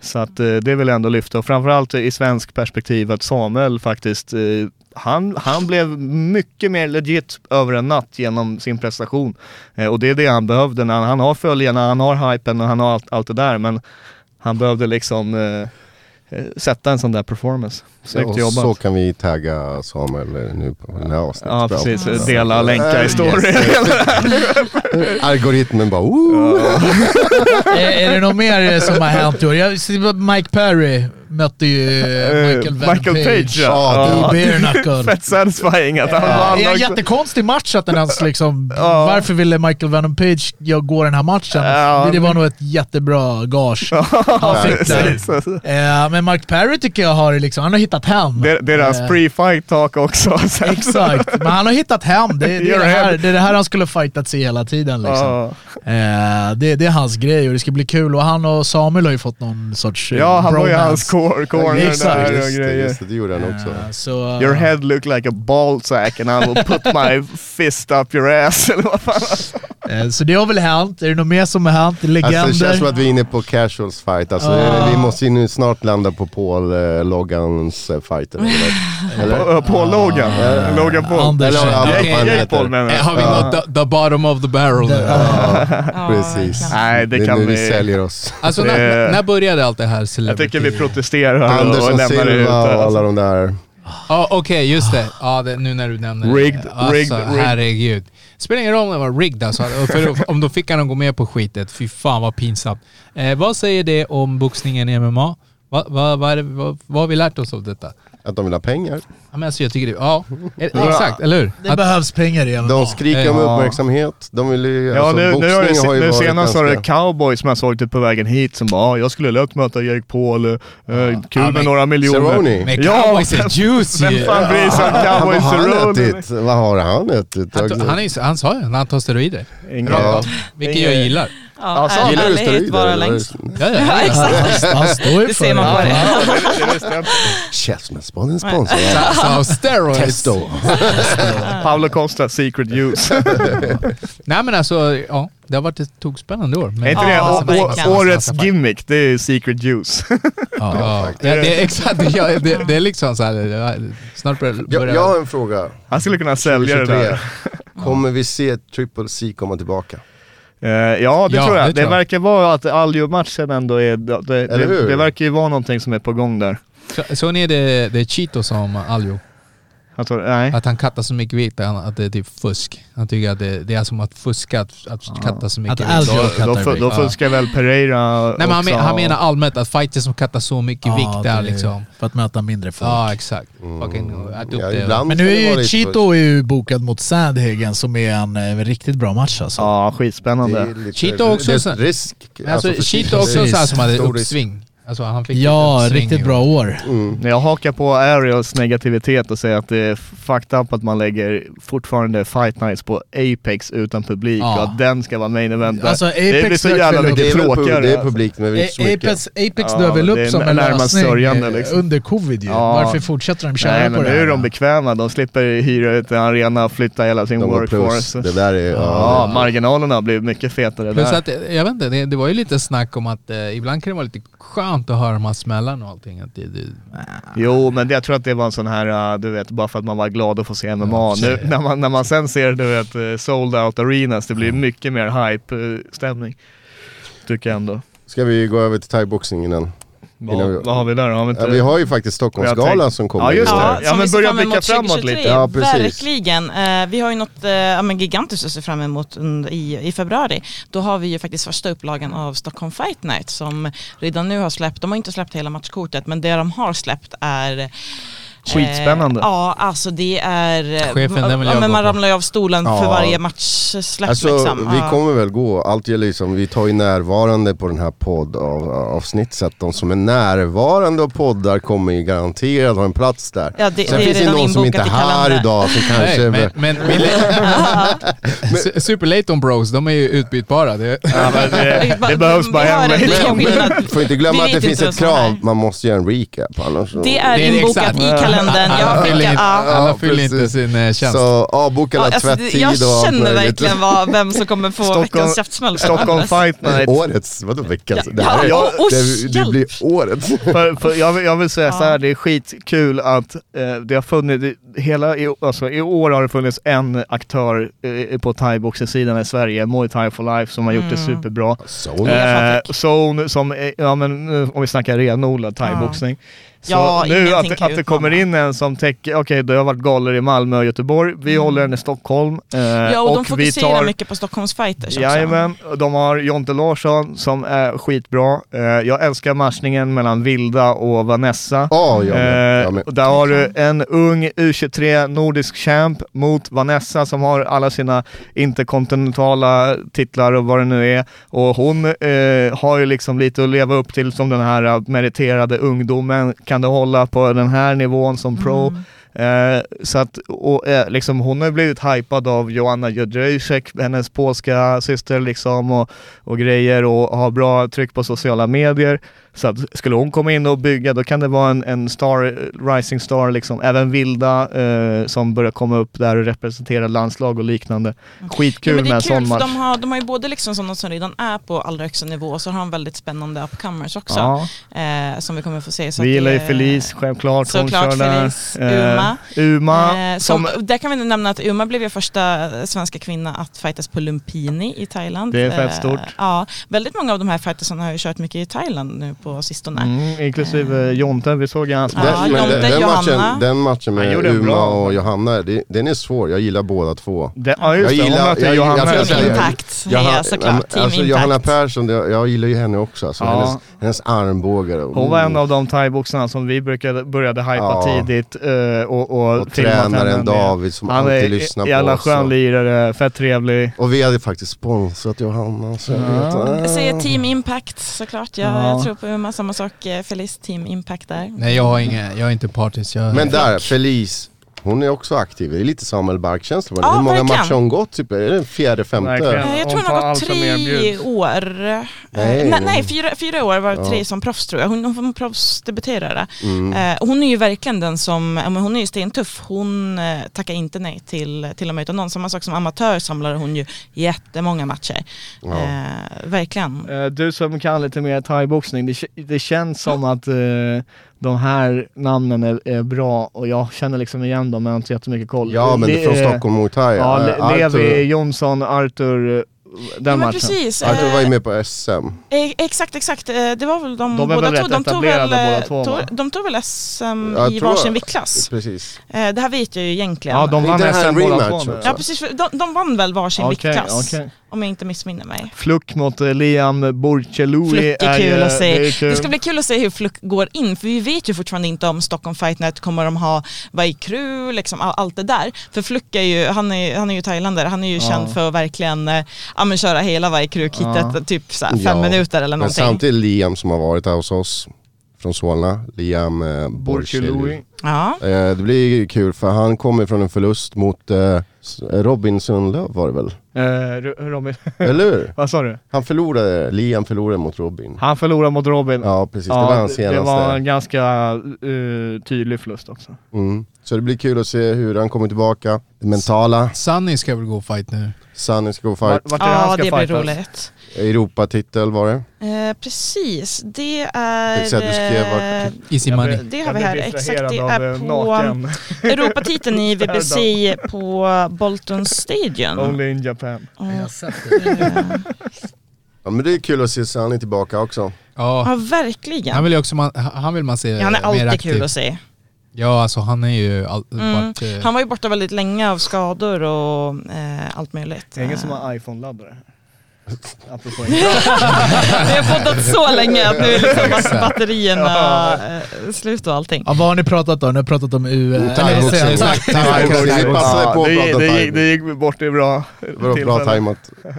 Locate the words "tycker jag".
46.78-47.14, 237.26-237.56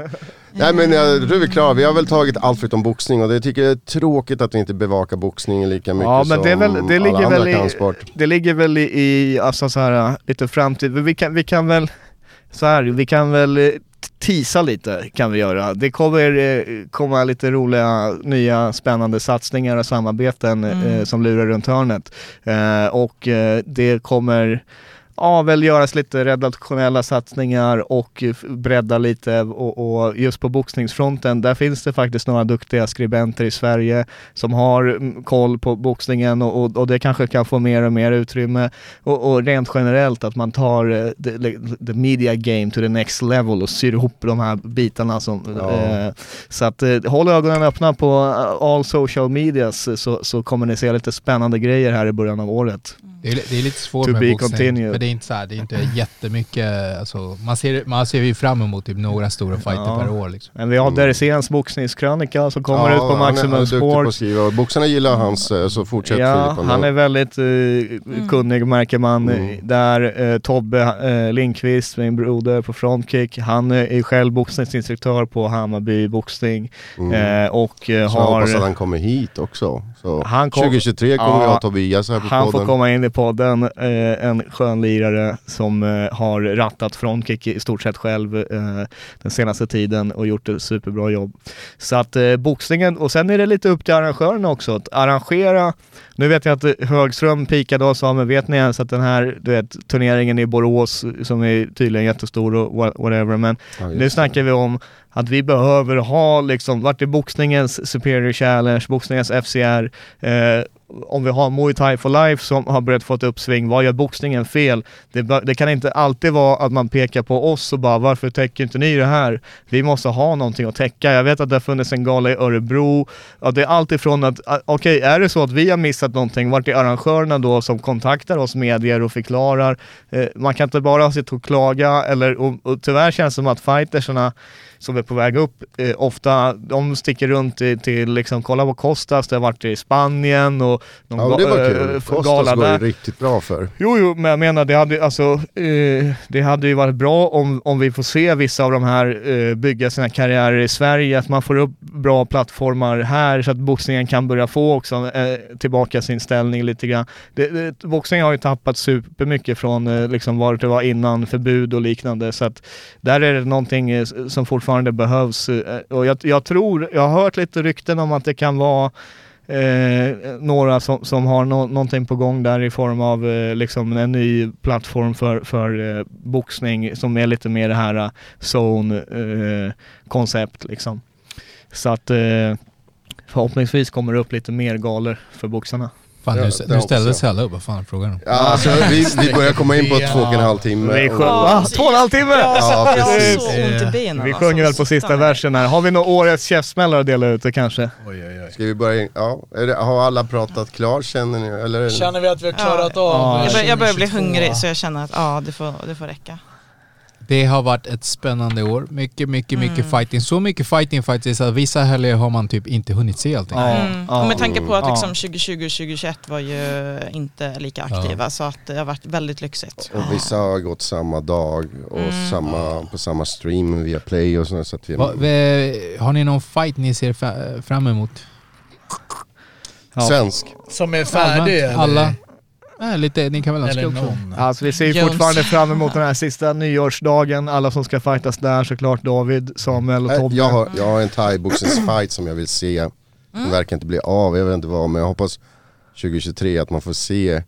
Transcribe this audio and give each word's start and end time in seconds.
Nej 0.58 0.74
men 0.74 0.92
jag 0.92 1.28
tror 1.28 1.40
vi 1.40 1.46
är 1.46 1.50
klara. 1.52 1.74
Vi 1.74 1.84
har 1.84 1.94
väl 1.94 2.08
tagit 2.08 2.38
allt 2.38 2.60
förutom 2.60 2.84
boxning 2.84 3.22
och 3.22 3.30
det 3.30 3.42
tycker 3.42 3.62
jag 3.62 3.72
är 3.72 3.76
tråkigt 3.76 4.42
att 4.42 4.56
vi 4.56 4.60
inte 4.60 4.74
bevakar 4.74 5.18
boxningen 5.18 5.70
lika 5.70 5.94
mycket 5.94 6.06
Ja 6.06 6.24
men 6.28 6.42
det, 6.42 6.50
är 6.50 6.52
som 6.52 6.60
väl, 6.60 6.74
det, 6.74 6.80
alla 6.96 7.06
ligger 7.06 7.24
andra 7.26 7.40
väl 7.40 7.48
i, 7.48 7.54
kampsport. 7.54 7.96
det 8.14 8.26
ligger 8.26 8.54
väl 8.54 8.78
i, 8.78 8.82
i 9.02 9.40
alltså 9.40 9.70
så 9.70 9.80
här, 9.80 10.18
lite 10.28 10.48
framtid. 10.48 10.92
Vi 10.92 11.16
kan, 11.16 11.34
vi 11.34 11.44
kan 11.44 11.68
väl, 11.68 11.92
så 12.52 12.66
här, 12.66 12.84
vi 12.84 13.06
kan 13.06 13.32
väl 13.32 13.72
tisa 14.20 14.62
lite 14.62 15.10
kan 15.14 15.32
vi 15.32 15.40
göra. 15.40 15.74
Det 15.74 15.92
kommer 15.92 16.38
eh, 16.38 16.64
komma 16.92 17.24
lite 17.24 17.52
roliga, 17.52 18.12
nya, 18.24 18.74
spännande 18.74 19.20
satsningar 19.20 19.78
och 19.78 19.86
samarbeten 19.86 20.64
Mm. 20.64 20.88
eh, 20.88 21.04
som 21.04 21.24
lurar 21.24 21.46
runt 21.46 21.68
hörnet. 21.68 22.14
Eh, 22.44 22.88
och 22.88 23.28
det 23.66 24.04
kommer 24.04 24.64
Ja, 25.18 25.42
väl 25.42 25.64
göras 25.64 25.96
lite 25.96 26.26
redaktionella 26.26 27.04
satsningar 27.04 27.92
och 27.92 28.24
bredda 28.50 28.98
lite 28.98 29.42
och, 29.42 30.06
och 30.06 30.18
just 30.18 30.40
på 30.40 30.50
boxningsfronten, 30.50 31.42
där 31.42 31.56
finns 31.56 31.84
det 31.84 31.94
faktiskt 31.94 32.28
några 32.28 32.44
duktiga 32.44 32.88
skribenter 32.88 33.46
i 33.46 33.52
Sverige 33.52 34.06
som 34.34 34.54
har 34.54 34.84
mm, 34.84 35.24
koll 35.24 35.60
på 35.60 35.76
boxningen 35.76 36.42
och, 36.42 36.64
och, 36.64 36.78
och 36.78 36.88
det 36.88 37.00
kanske 37.00 37.28
kan 37.28 37.46
få 37.46 37.60
mer 37.60 37.82
och 37.82 37.94
mer 37.94 38.12
utrymme. 38.12 38.70
Och, 39.04 39.32
och 39.32 39.44
rent 39.44 39.70
generellt 39.74 40.24
att 40.24 40.36
man 40.36 40.52
tar 40.52 40.90
eh, 40.90 41.10
the, 41.24 41.58
the 41.86 41.94
media 41.94 42.36
game 42.36 42.72
to 42.72 42.80
the 42.80 42.90
next 42.90 43.22
level 43.22 43.62
och 43.62 43.70
syr 43.70 43.94
ihop 43.94 44.16
de 44.20 44.40
här 44.40 44.56
bitarna 44.56 45.20
som... 45.20 45.58
Ja. 45.60 45.72
Eh, 45.72 46.14
så 46.50 46.66
att 46.66 46.84
eh, 46.84 47.00
håll 47.06 47.28
ögonen 47.28 47.64
öppna 47.64 47.94
på 47.94 48.06
eh, 48.06 48.68
all 48.68 48.84
social 48.84 49.30
medias 49.30 49.88
eh, 49.88 49.96
så, 49.96 50.20
så 50.24 50.44
kommer 50.44 50.66
ni 50.66 50.78
se 50.78 50.94
lite 50.94 51.12
spännande 51.12 51.60
grejer 51.60 51.92
här 51.92 52.06
i 52.06 52.12
början 52.12 52.40
av 52.40 52.50
året. 52.50 52.98
Det, 53.26 53.32
är, 53.32 53.44
det 53.50 53.60
är 53.60 53.64
lite 53.64 53.80
svårt 53.82 54.08
med 54.08 54.14
boxning. 54.16 54.38
continued. 54.38 54.92
För 54.92 55.00
det 55.00 55.06
är 55.06 55.10
inte 55.10 55.26
så 55.26 55.34
här, 55.34 55.46
det 55.48 55.56
är 55.56 55.60
inte 55.60 55.90
jättemycket, 55.96 57.00
alltså, 57.00 57.38
man, 57.46 57.58
ser, 57.58 57.84
man 57.86 58.06
ser 58.06 58.22
ju 58.22 58.34
fram 58.34 58.62
emot 58.62 58.86
typ 58.86 58.98
några 58.98 59.30
stora 59.30 59.56
fighter 59.56 59.74
Ja. 59.88 60.00
per 60.00 60.10
år 60.10 60.30
liksom. 60.30 60.52
Men 60.56 60.70
vi 60.70 60.78
har 60.78 60.88
Mm. 60.88 60.96
Dersens 61.08 61.50
boxningskrönika 61.50 62.52
som 62.52 62.64
kommer 62.64 62.92
ut 62.94 63.00
på 63.00 63.06
han 63.06 63.12
är- 63.14 63.16
han 63.18 63.26
är 63.28 63.32
Maximum 63.32 63.60
duktig 63.60 63.80
på 63.80 63.92
Sport. 63.92 64.08
att 64.08 64.16
skriva 64.16 64.52
boxarna 64.52 64.86
gillar 64.86 65.16
hans 65.16 65.52
eh, 65.52 65.68
så 65.68 65.86
fortsätt 65.86 66.18
Ja, 66.20 66.54
Filip. 66.56 66.72
han 66.72 66.84
är 66.84 66.92
väldigt 66.92 67.38
eh, 67.38 68.28
kunnig 68.30 68.68
märker 68.68 68.98
man 68.98 69.30
eh, 69.30 69.36
Mm. 69.40 69.68
där. 69.68 70.22
Eh, 70.34 70.38
Tobbe 70.40 70.82
eh, 71.28 71.34
Lindqvist, 71.34 71.98
min 71.98 72.16
broder 72.16 72.62
på 72.62 72.74
Frontkick, 72.74 73.38
han 73.38 73.72
eh, 73.72 73.98
är 73.98 74.04
själv 74.04 74.32
boxningsinstruktör 74.34 75.26
på 75.26 75.48
Hammarby 75.48 76.08
boxning 76.08 76.72
mm. 76.98 77.44
eh, 77.46 77.50
och 77.52 77.74
Så 77.86 77.92
jag 77.92 78.10
hoppas 78.10 78.50
att 78.50 78.56
har 78.56 78.62
han 78.62 78.76
kommer 78.76 78.98
hit 78.98 79.38
också. 79.38 79.82
Så 80.02 80.24
Han 80.26 80.52
kom- 80.52 80.64
2023 80.64 81.18
kommer 81.18 81.30
Ja, 81.32 81.40
vi 81.40 81.46
ha 81.46 81.60
Tobias 81.60 82.10
här 82.10 82.20
på 82.20 82.28
han 82.28 82.46
får 82.46 82.52
podden. 82.52 82.68
komma 82.68 82.92
in 82.92 83.04
i 83.04 83.10
podden, 83.16 83.64
eh, 83.64 84.26
en 84.26 84.44
skön 84.50 84.82
lirare 84.82 85.38
som 85.46 85.84
eh, 85.84 86.18
har 86.18 86.42
rattat 86.42 86.96
Frontkick 86.96 87.48
i 87.48 87.60
stort 87.60 87.82
sett 87.82 87.98
själv 87.98 88.36
eh, 88.38 88.46
den 89.22 89.32
senaste 89.32 89.68
tiden 89.68 90.12
och 90.12 90.28
gjort 90.28 90.50
ett 90.50 90.62
superbra 90.62 91.10
jobb. 91.10 91.34
Så 91.78 91.96
att 91.96 92.16
eh, 92.16 92.36
boxningen, 92.38 92.98
och 92.98 93.12
sen 93.12 93.30
är 93.30 93.38
det 93.38 93.46
lite 93.46 93.70
upp 93.70 93.86
till 93.86 93.94
arrangörerna 93.94 94.50
också 94.50 94.76
att 94.76 94.88
arrangera, 94.92 95.74
nu 96.16 96.28
vet 96.28 96.46
jag 96.46 96.54
att 96.66 96.80
Högström 96.90 97.46
pikade 97.46 97.86
och 97.86 97.98
sa, 97.98 98.14
men 98.14 98.28
vet 98.28 98.48
ni 98.48 98.58
ens 98.58 98.80
att 98.80 98.90
den 98.90 99.02
här 99.02 99.38
du 99.42 99.52
vet, 99.52 99.88
turneringen 99.88 100.40
i 100.40 100.46
Borås 100.46 101.06
som 101.24 101.44
är 101.44 101.68
tydligen 101.76 102.06
jättestor 102.06 102.56
och 102.56 102.74
wha- 102.74 102.94
whatever, 103.04 103.38
men 103.38 103.58
Ja, 103.80 103.88
nu 103.88 104.10
snackar 104.10 104.44
vi 104.44 104.52
om 104.52 104.80
att 105.10 105.30
vi 105.30 105.44
behöver 105.44 105.96
ha 105.96 106.42
liksom, 106.42 106.82
vart 106.82 107.02
är 107.02 107.06
boxningens 107.06 107.88
Superior 107.90 108.32
Challenge, 108.34 108.86
boxningens 108.90 109.32
FCR, 109.32 109.92
eh, 110.20 110.64
om 110.88 111.24
vi 111.24 111.32
har 111.32 111.50
Muay 111.50 111.74
Thai 111.74 111.98
for 111.98 112.10
Life 112.10 112.44
som 112.44 112.68
har 112.68 112.82
börjat 112.82 113.04
få 113.04 113.14
ett 113.14 113.24
uppsving, 113.24 113.68
vad 113.68 113.84
gör 113.84 113.94
boxningen 113.94 114.46
fel? 114.46 114.84
Det, 115.12 115.22
det 115.22 115.56
kan 115.56 115.70
inte 115.70 115.92
alltid 115.92 116.34
vara 116.34 116.66
att 116.66 116.72
man 116.72 116.90
pekar 116.90 117.22
på 117.22 117.52
oss 117.52 117.74
och 117.74 117.80
bara 117.80 117.98
varför 117.98 118.30
täcker 118.30 118.64
inte 118.64 118.78
ni 118.78 118.96
det 118.96 119.06
här? 119.06 119.42
Vi 119.70 119.84
måste 119.84 120.10
ha 120.10 120.36
någonting 120.36 120.66
att 120.66 120.76
täcka. 120.76 121.12
Jag 121.12 121.24
vet 121.24 121.40
att 121.40 121.50
det 121.50 121.56
har 121.56 121.60
funnits 121.60 121.94
en 121.94 122.04
gala 122.04 122.32
i 122.32 122.34
Örebro. 122.34 123.08
Ja, 123.42 123.52
det 123.52 123.62
är 123.62 123.68
alltifrån 123.68 124.24
att, 124.24 124.40
okej, 124.40 124.62
okej, 124.66 125.02
är 125.02 125.20
det 125.20 125.30
så 125.30 125.44
att 125.44 125.52
vi 125.52 125.70
har 125.70 125.78
missat 125.78 126.14
någonting, 126.14 126.50
vart 126.50 126.68
är 126.68 126.76
arrangörerna 126.76 127.40
då 127.40 127.62
som 127.62 127.80
kontaktar 127.80 128.38
oss 128.38 128.56
medier 128.56 129.02
och 129.02 129.12
förklarar? 129.12 129.78
Eh, 130.10 130.26
man 130.36 130.54
kan 130.54 130.64
inte 130.64 130.82
bara 130.82 131.12
sitta 131.12 131.36
och 131.36 131.44
klaga, 131.44 132.04
eller, 132.04 132.42
och, 132.42 132.54
och 132.64 132.82
tyvärr 132.82 133.12
känns 133.12 133.34
det 133.34 133.36
som 133.36 133.48
att 133.48 133.60
fightersarna 133.60 134.34
som 134.78 134.98
är 134.98 135.02
på 135.02 135.14
väg 135.16 135.36
upp, 135.38 135.64
eh, 135.78 135.92
ofta 135.98 136.54
de 136.54 136.96
sticker 136.96 137.28
runt 137.28 137.58
till, 137.58 137.80
till 137.80 138.14
liksom, 138.14 138.44
kolla 138.44 138.66
på 138.66 138.74
Kostas, 138.74 139.28
det 139.28 139.36
har 139.36 139.42
varit 139.42 139.66
i 139.66 139.76
Spanien 139.76 140.62
och 140.62 140.84
någon 141.08 141.32
Ja, 141.32 141.38
det 141.38 141.46
var 141.46 141.70
kul. 141.70 141.96
eh, 141.96 142.02
Kostas 142.02 142.26
gala 142.26 142.56
går 142.56 142.64
det 142.64 142.78
riktigt 142.78 143.20
bra 143.20 143.42
för. 143.42 143.70
Jo, 143.78 143.98
jo, 144.00 144.16
men 144.16 144.30
jag 144.30 144.40
menar 144.40 144.66
det 144.66 144.74
hade, 144.76 145.04
alltså, 145.04 145.24
eh, 145.56 146.14
det 146.28 146.42
hade 146.42 146.68
ju 146.68 146.74
varit 146.74 146.96
bra 146.96 147.28
om, 147.28 147.62
om 147.66 147.80
vi 147.80 147.92
får 147.92 148.04
se 148.04 148.36
vissa 148.36 148.64
av 148.64 148.72
de 148.72 148.84
här 148.84 149.30
eh, 149.30 149.56
bygga 149.56 149.90
sina 149.90 150.10
karriärer 150.10 150.58
i 150.60 150.68
Sverige, 150.68 151.20
att 151.20 151.30
man 151.30 151.42
får 151.42 151.56
upp 151.56 151.72
bra 151.80 152.26
plattformar 152.26 153.00
här 153.00 153.42
så 153.42 153.52
att 153.52 153.58
boxningen 153.58 154.08
kan 154.08 154.28
börja 154.28 154.48
få 154.48 154.74
också 154.76 155.12
eh, 155.14 155.58
tillbaka 155.58 156.02
sin 156.02 156.20
ställning 156.20 156.64
lite 156.64 156.88
grann. 156.88 157.06
Det, 157.34 157.48
det, 157.50 157.88
boxningen 157.88 158.26
har 158.26 158.32
ju 158.32 158.38
tappat 158.38 158.78
supermycket 158.78 159.58
från 159.58 159.88
eh, 159.88 160.08
liksom 160.10 160.38
vad 160.38 160.60
det 160.60 160.68
var 160.68 160.82
innan 160.82 161.28
förbud 161.28 161.74
och 161.74 161.82
liknande 161.82 162.32
så 162.32 162.46
att 162.46 162.62
där 163.02 163.22
är 163.22 163.34
det 163.34 163.46
någonting 163.46 164.06
som 164.30 164.46
fortfarande 164.46 164.75
behövs 164.84 165.50
eh, 165.50 165.80
och 165.90 166.06
jag, 166.06 166.18
jag 166.22 166.44
tror, 166.44 166.90
jag 166.94 167.08
har 167.08 167.22
hört 167.22 167.38
lite 167.38 167.62
rykten 167.62 168.00
om 168.00 168.12
att 168.12 168.26
det 168.26 168.34
kan 168.34 168.58
vara 168.58 168.92
eh, 169.48 170.16
några 170.40 170.80
som, 170.80 171.06
som 171.06 171.26
har 171.26 171.46
no 171.46 171.68
någonting 171.68 172.06
på 172.06 172.16
gång 172.16 172.44
där 172.44 172.62
i 172.62 172.70
form 172.70 173.02
av 173.02 173.30
eh, 173.30 173.56
liksom 173.56 173.98
en 173.98 174.12
ny 174.12 174.52
plattform 174.62 175.14
för, 175.14 175.40
för 175.40 175.98
eh, 175.98 176.04
boxning 176.10 176.96
som 176.96 177.18
är 177.18 177.28
lite 177.28 177.50
mer 177.50 177.70
det 177.70 177.76
här 177.76 177.96
eh, 177.96 178.10
zone-koncept 178.40 180.66
eh, 180.66 180.70
liksom. 180.70 181.02
Så 181.72 181.90
att 181.90 182.10
eh, 182.10 182.54
förhoppningsvis 183.28 183.90
kommer 183.90 184.14
det 184.14 184.20
upp 184.20 184.32
lite 184.32 184.52
mer 184.52 184.78
galor 184.78 185.18
för 185.32 185.48
boxarna. 185.48 185.90
Fan, 186.26 186.36
nu, 186.38 186.50
det 186.68 186.76
nu 186.76 186.82
ställde 186.82 187.14
sig 187.14 187.30
alla 187.30 187.42
upp, 187.42 187.52
vad 187.52 187.64
fan 187.64 187.80
är 187.80 187.84
frågan? 187.84 188.20
Ja, 188.26 188.32
alltså, 188.32 188.70
vi, 188.90 189.06
vi 189.18 189.34
börjar 189.34 189.54
komma 189.54 189.76
in 189.78 189.90
på 189.90 189.96
två 190.14 190.20
och 190.20 190.34
en 190.34 190.40
halv 190.40 190.58
timme. 190.60 190.94
Vi 190.94 191.10
och- 191.10 191.14
sjöng, 191.14 191.28
va? 191.28 191.66
Två 191.76 191.84
och 191.84 191.90
en 191.92 191.98
halv 191.98 192.10
timme! 192.10 192.36
Ja, 192.40 192.94
precis. 192.96 193.44
så 193.44 193.50
ont 193.50 193.82
i 193.82 193.86
benen. 193.92 194.26
Vi 194.26 194.32
alltså. 194.34 194.46
sjunger 194.46 194.64
väl 194.64 194.74
på 194.74 194.86
sista 194.86 195.16
versen 195.16 195.56
här. 195.56 195.68
Har 195.68 195.82
vi 195.82 195.92
några 195.92 196.08
årets 196.08 196.46
käftsmällar 196.46 197.00
att 197.00 197.06
dela 197.06 197.28
ut 197.28 197.44
det 197.44 197.52
kanske? 197.52 197.90
Oj, 198.08 198.24
oj, 198.28 198.42
oj. 198.46 198.52
Ska 198.54 198.64
vi 198.64 198.76
börja 198.76 199.02
in? 199.02 199.10
Ja, 199.14 199.40
är 199.56 199.68
det, 199.68 199.76
har 199.76 200.02
alla 200.04 200.24
pratat 200.24 200.72
klart 200.72 201.06
känner 201.06 201.40
ni? 201.40 201.48
Eller? 201.48 201.90
Känner 201.90 202.20
vi 202.22 202.28
att 202.28 202.42
vi 202.42 202.46
har 202.46 202.54
klarat 202.54 202.92
Ja. 202.96 203.02
av 203.02 203.38
Ja. 203.40 203.44
Jag, 203.46 203.54
bör, 203.54 203.64
jag 203.70 203.80
börjar 203.80 203.94
bli 203.94 204.08
2022? 204.08 204.18
hungrig 204.18 204.58
så 204.58 204.68
jag 204.68 204.76
känner 204.76 205.04
att 205.04 205.12
ja, 205.14 205.42
det 205.46 205.52
får, 205.52 205.74
det 205.88 205.96
får 205.96 206.06
räcka. 206.08 206.40
Det 207.28 207.46
har 207.46 207.62
varit 207.62 207.88
ett 207.88 208.04
spännande 208.04 208.64
år. 208.64 208.88
Mycket, 208.90 209.30
mycket, 209.30 209.60
mycket 209.60 209.78
Mm. 209.78 209.90
fighting. 209.92 210.22
Så 210.22 210.40
mycket 210.40 210.68
fighting 210.68 211.04
faktiskt 211.04 211.42
att 211.42 211.54
vissa 211.54 211.82
helger 211.84 212.16
har 212.16 212.30
man 212.30 212.48
typ 212.48 212.68
inte 212.68 212.94
hunnit 212.94 213.20
se 213.20 213.36
allting. 213.36 213.58
Ja, 213.58 213.76
Mm. 213.76 214.10
Och 214.10 214.28
med 214.28 214.38
tanke 214.38 214.62
på 214.62 214.76
att 214.76 214.90
liksom 214.90 215.10
2020 215.16 215.54
och 215.66 215.72
2021 215.72 216.30
var 216.30 216.40
ju 216.40 217.00
inte 217.12 217.60
lika 217.60 217.84
aktiva 217.84 218.30
så 218.30 218.44
att 218.44 218.60
det 218.68 218.78
har 218.78 218.86
varit 218.86 219.06
väldigt 219.06 219.42
lyxigt. 219.42 219.92
Och 219.94 220.14
vissa 220.14 220.36
har 220.38 220.60
gått 220.60 220.82
samma 220.82 221.22
dag 221.22 221.66
och 221.92 222.00
Mm. 222.00 222.30
samma, 222.30 222.86
på 222.92 222.98
samma 222.98 223.26
stream 223.26 223.84
via 223.84 224.00
play 224.00 224.40
och 224.40 224.48
sådär. 224.48 224.64
Så 224.64 224.76
att 224.76 224.90
vi, 224.90 224.96
Va, 224.96 225.06
har 226.06 226.14
ni 226.14 226.24
någon 226.24 226.42
fight 226.42 226.78
ni 226.78 226.94
ser 226.94 227.14
fram 227.62 227.88
emot? 227.88 228.24
Ja. 229.94 230.02
Svensk. 230.02 230.46
Som 230.70 230.94
är 230.94 231.06
färdig 231.06 231.62
Alla? 231.64 231.84
alla? 231.84 232.14
Nej, 232.80 232.98
lite, 232.98 233.30
ni 233.30 233.42
kan 233.42 233.54
väl 233.54 233.64
önska 233.64 233.80
Eller 233.80 233.90
också? 233.90 234.18
Alltså 234.38 234.66
vi 234.66 234.72
ser 234.72 234.86
ju 234.86 234.92
Jones. 234.94 235.08
fortfarande 235.12 235.44
fram 235.44 235.72
emot 235.72 235.94
den 235.94 236.02
här 236.02 236.14
sista 236.14 236.54
nyårsdagen, 236.54 237.50
alla 237.50 237.72
som 237.72 237.84
ska 237.84 238.00
fightas 238.00 238.38
där 238.38 238.64
såklart, 238.64 239.04
David, 239.04 239.52
Samuel 239.56 240.04
och 240.04 240.08
Nej, 240.08 240.20
Tobbe. 240.20 240.36
Jag 240.36 240.50
har, 240.50 240.70
jag 240.78 240.86
har 240.86 241.02
en 241.02 241.10
thaiboxningsfight 241.10 242.12
som 242.12 242.28
jag 242.28 242.36
vill 242.36 242.48
se. 242.48 242.90
Den 243.32 243.52
verkar 243.52 243.76
inte 243.76 243.86
bli 243.86 244.00
av, 244.00 244.38
jag 244.38 244.46
vet 244.46 244.56
inte 244.56 244.68
vad, 244.68 244.90
men 244.90 245.00
jag 245.02 245.08
hoppas 245.08 245.40
2023 246.02 246.58
att 246.58 246.70
man 246.70 246.82
får 246.82 246.94
se 246.94 247.44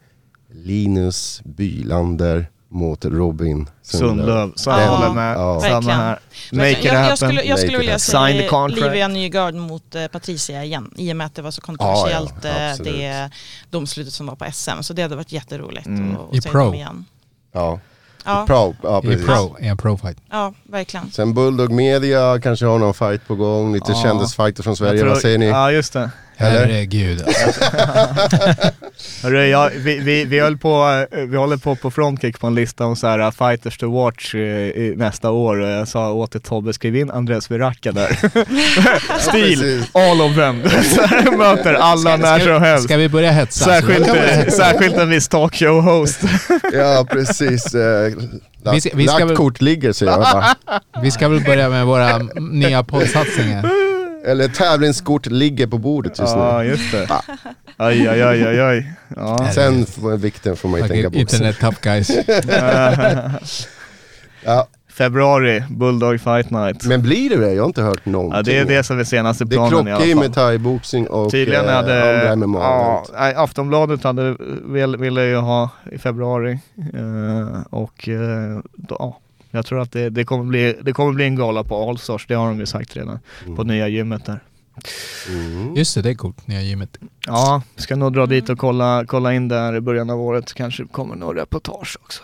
Linus 0.52 1.42
Bylander 1.46 2.50
mot 2.70 3.06
Robin 3.06 3.70
Sundlöv, 3.82 4.52
så 4.56 4.70
jag 4.70 4.82
Ja, 4.82 4.86
håller 4.88 5.14
med. 5.14 5.36
ja. 5.38 5.60
Samma 5.62 5.74
Verkligen. 5.74 6.00
här. 6.00 6.20
Make 6.52 6.72
it 6.72 6.84
jag, 6.84 6.94
jag, 6.96 7.00
happen. 7.00 7.18
skulle, 7.18 7.44
jag 7.44 7.60
skulle 7.60 7.78
vilja 7.78 7.98
happen. 8.14 8.48
Contract. 8.50 8.82
Livia 8.82 9.08
Nygard 9.08 9.54
mot 9.56 9.96
eh, 9.96 10.08
Patricia 10.08 10.64
igen 10.64 10.92
i 10.96 11.12
och 11.14 11.16
med 11.18 11.26
att 11.28 11.36
det 11.36 11.42
var 11.42 11.52
så 11.52 11.60
Ja, 11.62 11.66
kontroversiellt 11.66 12.34
ja, 12.42 12.50
eh, 12.50 12.72
absolut. 12.72 12.94
det 12.94 13.30
domslutet 13.70 14.14
som 14.14 14.26
var 14.28 14.36
på 14.36 14.46
SM. 14.54 14.82
Så 14.82 14.94
det 14.94 15.02
hade 15.02 15.16
varit 15.16 15.32
jätteroligt 15.32 15.86
Mm. 15.86 16.16
att, 16.18 16.36
I 16.36 16.38
att 16.38 16.44
se 16.44 16.50
pro. 16.50 16.60
dem 16.64 16.74
igen. 16.74 17.06
Ja, 17.54 17.80
Ja, 18.26 18.44
pro, 18.48 18.76
ja 18.84 19.00
I 19.04 19.18
pro, 19.18 19.58
i 19.60 19.68
en 19.68 19.78
pro-fight. 19.78 20.18
ja 20.32 20.54
verkligen. 20.64 21.12
Sen 21.12 21.34
Bulldog 21.34 21.72
Media 21.72 22.40
kanske 22.42 22.66
har 22.66 22.80
någon 22.80 22.94
fight 22.94 23.28
på 23.28 23.36
gång, 23.36 23.74
lite 23.74 23.92
Ja. 23.92 24.02
kändisfighter 24.04 24.64
från 24.64 24.76
Sverige, 24.76 25.00
tror- 25.00 25.10
vad 25.10 25.18
säger 25.18 25.38
ni? 25.38 25.46
Ja 25.48 25.72
just 25.72 25.94
det. 25.94 26.10
Eller? 26.40 26.60
Herregud 26.60 27.24
alltså. 27.28 27.64
Hörru, 29.24 29.46
jag, 29.48 29.70
vi, 29.70 30.00
vi, 30.00 30.26
vi, 30.26 30.40
höll 30.40 30.58
på, 30.58 31.06
eh, 31.12 31.20
vi 31.20 31.38
håller 31.38 31.58
på 31.58 31.76
på 31.76 31.92
frontkick 31.92 32.40
på 32.40 32.48
en 32.48 32.56
lista 32.56 32.86
om 32.86 32.96
så 32.96 33.08
här 33.08 33.20
uh, 33.20 33.32
fighters 33.32 33.78
to 33.78 33.92
watch 33.92 34.36
eh, 34.36 34.42
i 34.42 34.94
nästa 34.98 35.32
år 35.32 35.58
och 35.60 35.70
jag 35.70 35.88
sa 35.88 36.12
åt 36.12 36.44
Tobbe, 36.44 36.74
skriv 36.74 36.96
in 36.96 37.12
Andres 37.12 37.52
Viracka 37.52 37.92
där. 37.92 38.08
Stil, 39.20 39.60
precis. 39.60 39.96
all 39.96 40.22
of 40.22 40.36
them. 40.36 40.58
Möter 41.38 41.74
alla 41.74 42.18
när 42.18 42.40
som 42.40 42.62
helst. 42.62 42.84
Ska 42.84 42.98
vi 42.98 43.10
börja 43.10 43.32
hetsa? 43.32 43.66
Särskilt, 43.66 44.08
eh, 44.08 44.48
särskilt 44.48 44.98
en 44.98 45.10
viss 45.10 45.30
talkshow-host. 45.30 46.20
Ja 46.74 47.06
precis, 47.10 47.76
eh, 47.76 48.10
lagt, 48.64 48.76
Vi 48.76 48.82
ska- 48.82 48.90
vi 48.98 49.08
ska 49.08 49.18
lagt 49.18 49.30
väl- 49.30 49.36
kort 49.38 49.62
ligger 49.62 49.94
säger 49.94 50.12
jag 50.12 50.22
bara. 50.22 50.56
Vi 51.02 51.12
ska 51.12 51.28
väl 51.30 51.44
börja 51.44 51.70
med 51.70 51.86
våra 51.86 52.18
nya 52.52 52.84
poddsatsningar. 52.84 53.87
Eller 54.28 54.48
tävlingskort 54.48 55.26
ligger 55.26 55.68
på 55.68 55.78
bordet 55.78 56.20
just 56.20 56.36
Ja, 56.36 56.58
nu. 56.62 56.70
just 56.70 56.92
det. 56.92 57.08
Aj, 57.78 58.08
aj, 58.08 58.22
aj, 58.22 58.44
aj, 58.44 58.60
aj. 58.60 58.94
Ja. 59.16 59.52
Sen 59.54 59.86
får, 59.86 60.18
vikten 60.18 60.56
får 60.56 60.70
man 60.70 60.82
ju 60.82 60.88
tänka 60.88 61.10
på. 61.10 61.16
internet 61.18 61.60
tough 61.60 61.78
guys. 61.82 62.12
Ja, 64.46 64.68
Februari, 64.90 65.64
Bulldog 65.70 66.20
Fight 66.22 66.50
Night. 66.52 66.86
men 66.86 67.02
blir 67.02 67.30
det 67.30 67.38
det? 67.38 67.54
Jag 67.54 67.62
har 67.64 67.68
inte 67.68 67.82
hört 67.82 68.06
någonting. 68.06 68.36
Ja, 68.38 68.42
det 68.44 68.58
är 68.58 68.78
det 68.78 68.84
som 68.84 69.00
är 69.00 69.04
senaste 69.04 69.46
Det 69.46 69.56
planen 69.56 69.72
i 69.72 69.76
krockar 69.76 69.96
alla 69.96 70.06
ju 70.06 70.16
med 70.16 70.34
thaiboxning 70.34 71.08
och 71.08 71.32
Tydligen 71.32 71.66
eh, 71.66 71.72
hade, 71.72 72.32
andra 72.32 72.48
MMA. 72.48 72.60
ja, 72.60 73.06
nej, 73.20 73.36
Aftonbladet 73.36 74.04
hade, 74.04 74.36
vill, 74.66 74.98
ville 74.98 75.26
ju 75.26 75.36
ha 75.36 75.70
i 75.92 75.98
februari 75.98 76.60
eh, 76.94 77.62
och 77.70 78.10
eh, 78.10 78.60
då, 78.76 78.96
ja, 79.00 79.20
jag 79.52 79.66
tror 79.66 79.80
att 79.82 79.92
det, 79.92 80.10
det, 80.10 80.24
kommer 80.24 80.44
bli, 80.44 80.76
det 80.82 80.94
kommer 80.94 81.14
bli 81.14 81.26
en 81.26 81.36
gala 81.36 81.64
på 81.64 81.90
Allstars, 81.90 82.26
det 82.28 82.34
har 82.36 82.48
de 82.48 82.60
ju 82.60 82.66
sagt 82.66 82.96
redan, 82.98 83.20
på 83.56 83.64
nya 83.64 83.88
gymmet 83.88 84.26
där. 84.26 84.40
Mm. 85.30 85.76
Just 85.76 85.96
det, 85.96 86.02
det 86.02 86.10
är 86.10 86.16
coolt. 86.16 86.48
Nya 86.48 86.62
gymmet. 86.62 86.98
Ja, 87.28 87.62
ska 87.76 87.96
nog 87.96 88.14
dra 88.14 88.26
dit 88.26 88.50
och 88.50 88.58
kolla, 88.58 89.04
kolla 89.08 89.34
in 89.34 89.48
där 89.48 89.76
i 89.76 89.82
början 89.82 90.10
av 90.10 90.22
året, 90.22 90.54
kanske 90.54 90.86
kommer 90.86 91.16
några 91.16 91.42
reportage 91.42 91.98
också. 92.04 92.24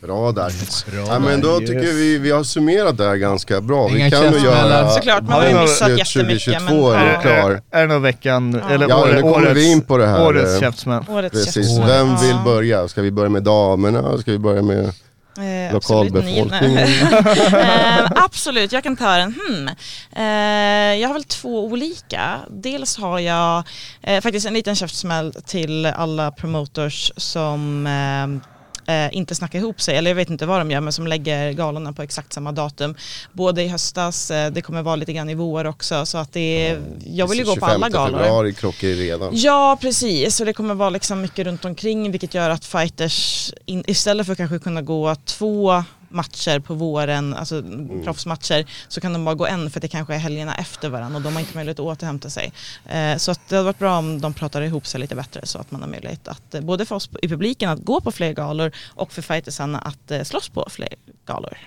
Bra 0.00 0.32
där. 0.32 0.52
Bra. 0.90 1.14
Ja, 1.14 1.18
men 1.18 1.40
då 1.40 1.48
Yes. 1.60 1.70
tycker 1.70 1.92
vi 1.92 2.18
vi 2.18 2.30
har 2.30 2.42
summerat 2.44 2.96
det 2.98 3.04
här 3.04 3.16
ganska 3.16 3.60
bra. 3.60 3.90
Inga 3.90 4.04
vi 4.04 4.10
kan 4.10 4.24
nog 4.24 4.40
göra... 4.40 4.88
Såklart, 4.90 5.22
man 5.22 5.32
har 5.32 5.48
ju 5.48 5.60
missat 5.60 5.98
jättemycket. 5.98 6.44
2022 6.44 6.90
är 6.90 7.04
det 7.04 7.12
ja. 7.12 7.20
klart. 7.20 7.62
Är, 7.70 7.78
är 7.78 7.86
det 7.86 7.92
någon 7.92 8.02
veckan, 8.02 8.60
Ja. 8.62 8.74
eller 8.74 8.88
Ja, 8.88 9.02
året, 9.02 9.14
nu 9.14 9.20
kommer 9.20 9.54
vi 9.54 9.72
in 9.72 9.80
på 9.82 9.98
det 9.98 10.06
här. 10.06 10.26
årets 10.26 10.54
eh, 10.54 10.60
käftsmäll? 10.60 11.04
Precis, 11.30 11.78
vem 11.78 12.08
vill 12.16 12.36
börja? 12.44 12.88
Ska 12.88 13.02
vi 13.02 13.10
börja 13.10 13.28
med 13.28 13.42
damerna? 13.42 14.18
Ska 14.18 14.30
vi 14.30 14.38
börja 14.38 14.62
med 14.62 14.92
Eh, 15.70 15.74
lokalbefolkningen? 15.74 16.88
absolut, 16.90 17.52
nej. 17.52 18.00
eh, 18.04 18.12
absolut, 18.14 18.72
jag 18.72 18.82
kan 18.82 18.96
ta 18.96 19.16
den. 19.16 19.34
Hmm. 19.34 19.68
Eh, 20.16 21.00
jag 21.00 21.08
har 21.08 21.14
väl 21.14 21.24
två 21.24 21.64
olika. 21.66 22.38
Dels 22.50 22.98
har 22.98 23.18
jag 23.18 23.62
eh, 24.02 24.20
faktiskt 24.20 24.46
en 24.46 24.54
liten 24.54 24.76
käftsmäll 24.76 25.32
till 25.46 25.86
alla 25.86 26.30
promoters 26.30 27.12
som 27.16 27.86
eh, 27.86 28.50
eh, 28.90 29.16
inte 29.16 29.34
snackar 29.34 29.58
ihop 29.58 29.80
sig, 29.80 29.96
eller 29.96 30.10
jag 30.10 30.14
vet 30.14 30.30
inte 30.30 30.46
vad 30.46 30.60
de 30.60 30.70
gör, 30.70 30.80
men 30.80 30.92
som 30.92 31.06
lägger 31.06 31.52
galorna 31.52 31.92
på 31.92 32.02
exakt 32.02 32.32
samma 32.32 32.52
datum. 32.52 32.94
Både 33.32 33.62
i 33.62 33.68
höstas, 33.68 34.30
eh, 34.30 34.52
det 34.52 34.62
kommer 34.62 34.82
vara 34.82 34.96
lite 34.96 35.12
grann 35.12 35.30
i 35.30 35.34
vår 35.34 35.66
också, 35.66 36.06
så 36.06 36.18
att 36.18 36.32
det 36.32 36.68
är, 36.68 36.82
jag 37.04 37.28
vill 37.28 37.38
ju 37.38 37.44
gå 37.44 37.56
på 37.56 37.66
alla 37.66 37.86
25 37.86 37.92
galor. 37.92 38.18
februari 38.18 38.52
krockar 38.52 38.88
redan. 38.88 39.30
Ja 39.32 39.78
precis 39.80 40.40
och 40.40 40.46
det 40.46 40.52
kommer 40.52 40.74
vara 40.74 40.90
liksom 40.90 41.20
mycket 41.20 41.46
runt 41.46 41.64
omkring 41.64 42.10
vilket 42.10 42.34
gör 42.34 42.50
att 42.50 42.64
fighters 42.64 43.52
in, 43.66 43.84
istället 43.86 44.26
för 44.26 44.32
att 44.32 44.38
kanske 44.38 44.58
kunna 44.58 44.82
gå 44.82 45.14
två 45.14 45.84
matcher 46.10 46.58
på 46.60 46.74
våren, 46.74 47.34
alltså 47.34 47.58
Mm. 47.58 48.04
proffsmatcher, 48.04 48.66
så 48.88 49.00
kan 49.00 49.12
de 49.12 49.24
bara 49.24 49.34
gå 49.34 49.46
en 49.46 49.70
för 49.70 49.80
det 49.80 49.88
kanske 49.88 50.14
är 50.14 50.18
helgerna 50.18 50.54
efter 50.54 50.88
varandra 50.88 51.16
och 51.16 51.22
de 51.22 51.32
har 51.32 51.40
inte 51.40 51.56
möjlighet 51.56 51.78
att 51.78 51.84
återhämta 51.86 52.30
sig. 52.30 52.52
Eh, 52.88 53.16
så 53.16 53.30
att 53.30 53.40
det 53.48 53.56
hade 53.56 53.64
varit 53.66 53.78
bra 53.78 53.98
om 53.98 54.20
de 54.20 54.34
pratar 54.34 54.62
ihop 54.62 54.86
sig 54.86 55.00
lite 55.00 55.14
bättre 55.14 55.46
så 55.46 55.58
att 55.58 55.70
man 55.70 55.80
har 55.82 55.88
möjlighet 55.88 56.28
att, 56.28 56.54
eh, 56.54 56.60
både 56.60 56.86
för 56.86 56.94
oss 56.94 57.10
i 57.22 57.28
publiken 57.28 57.70
att 57.70 57.84
gå 57.84 58.00
på 58.00 58.12
fler 58.12 58.32
galor 58.32 58.72
och 58.88 59.12
för 59.12 59.22
fightersarna 59.22 59.78
att 59.78 60.10
eh, 60.10 60.22
slåss 60.22 60.48
på 60.48 60.66
fler 60.70 60.94
galor. 61.26 61.58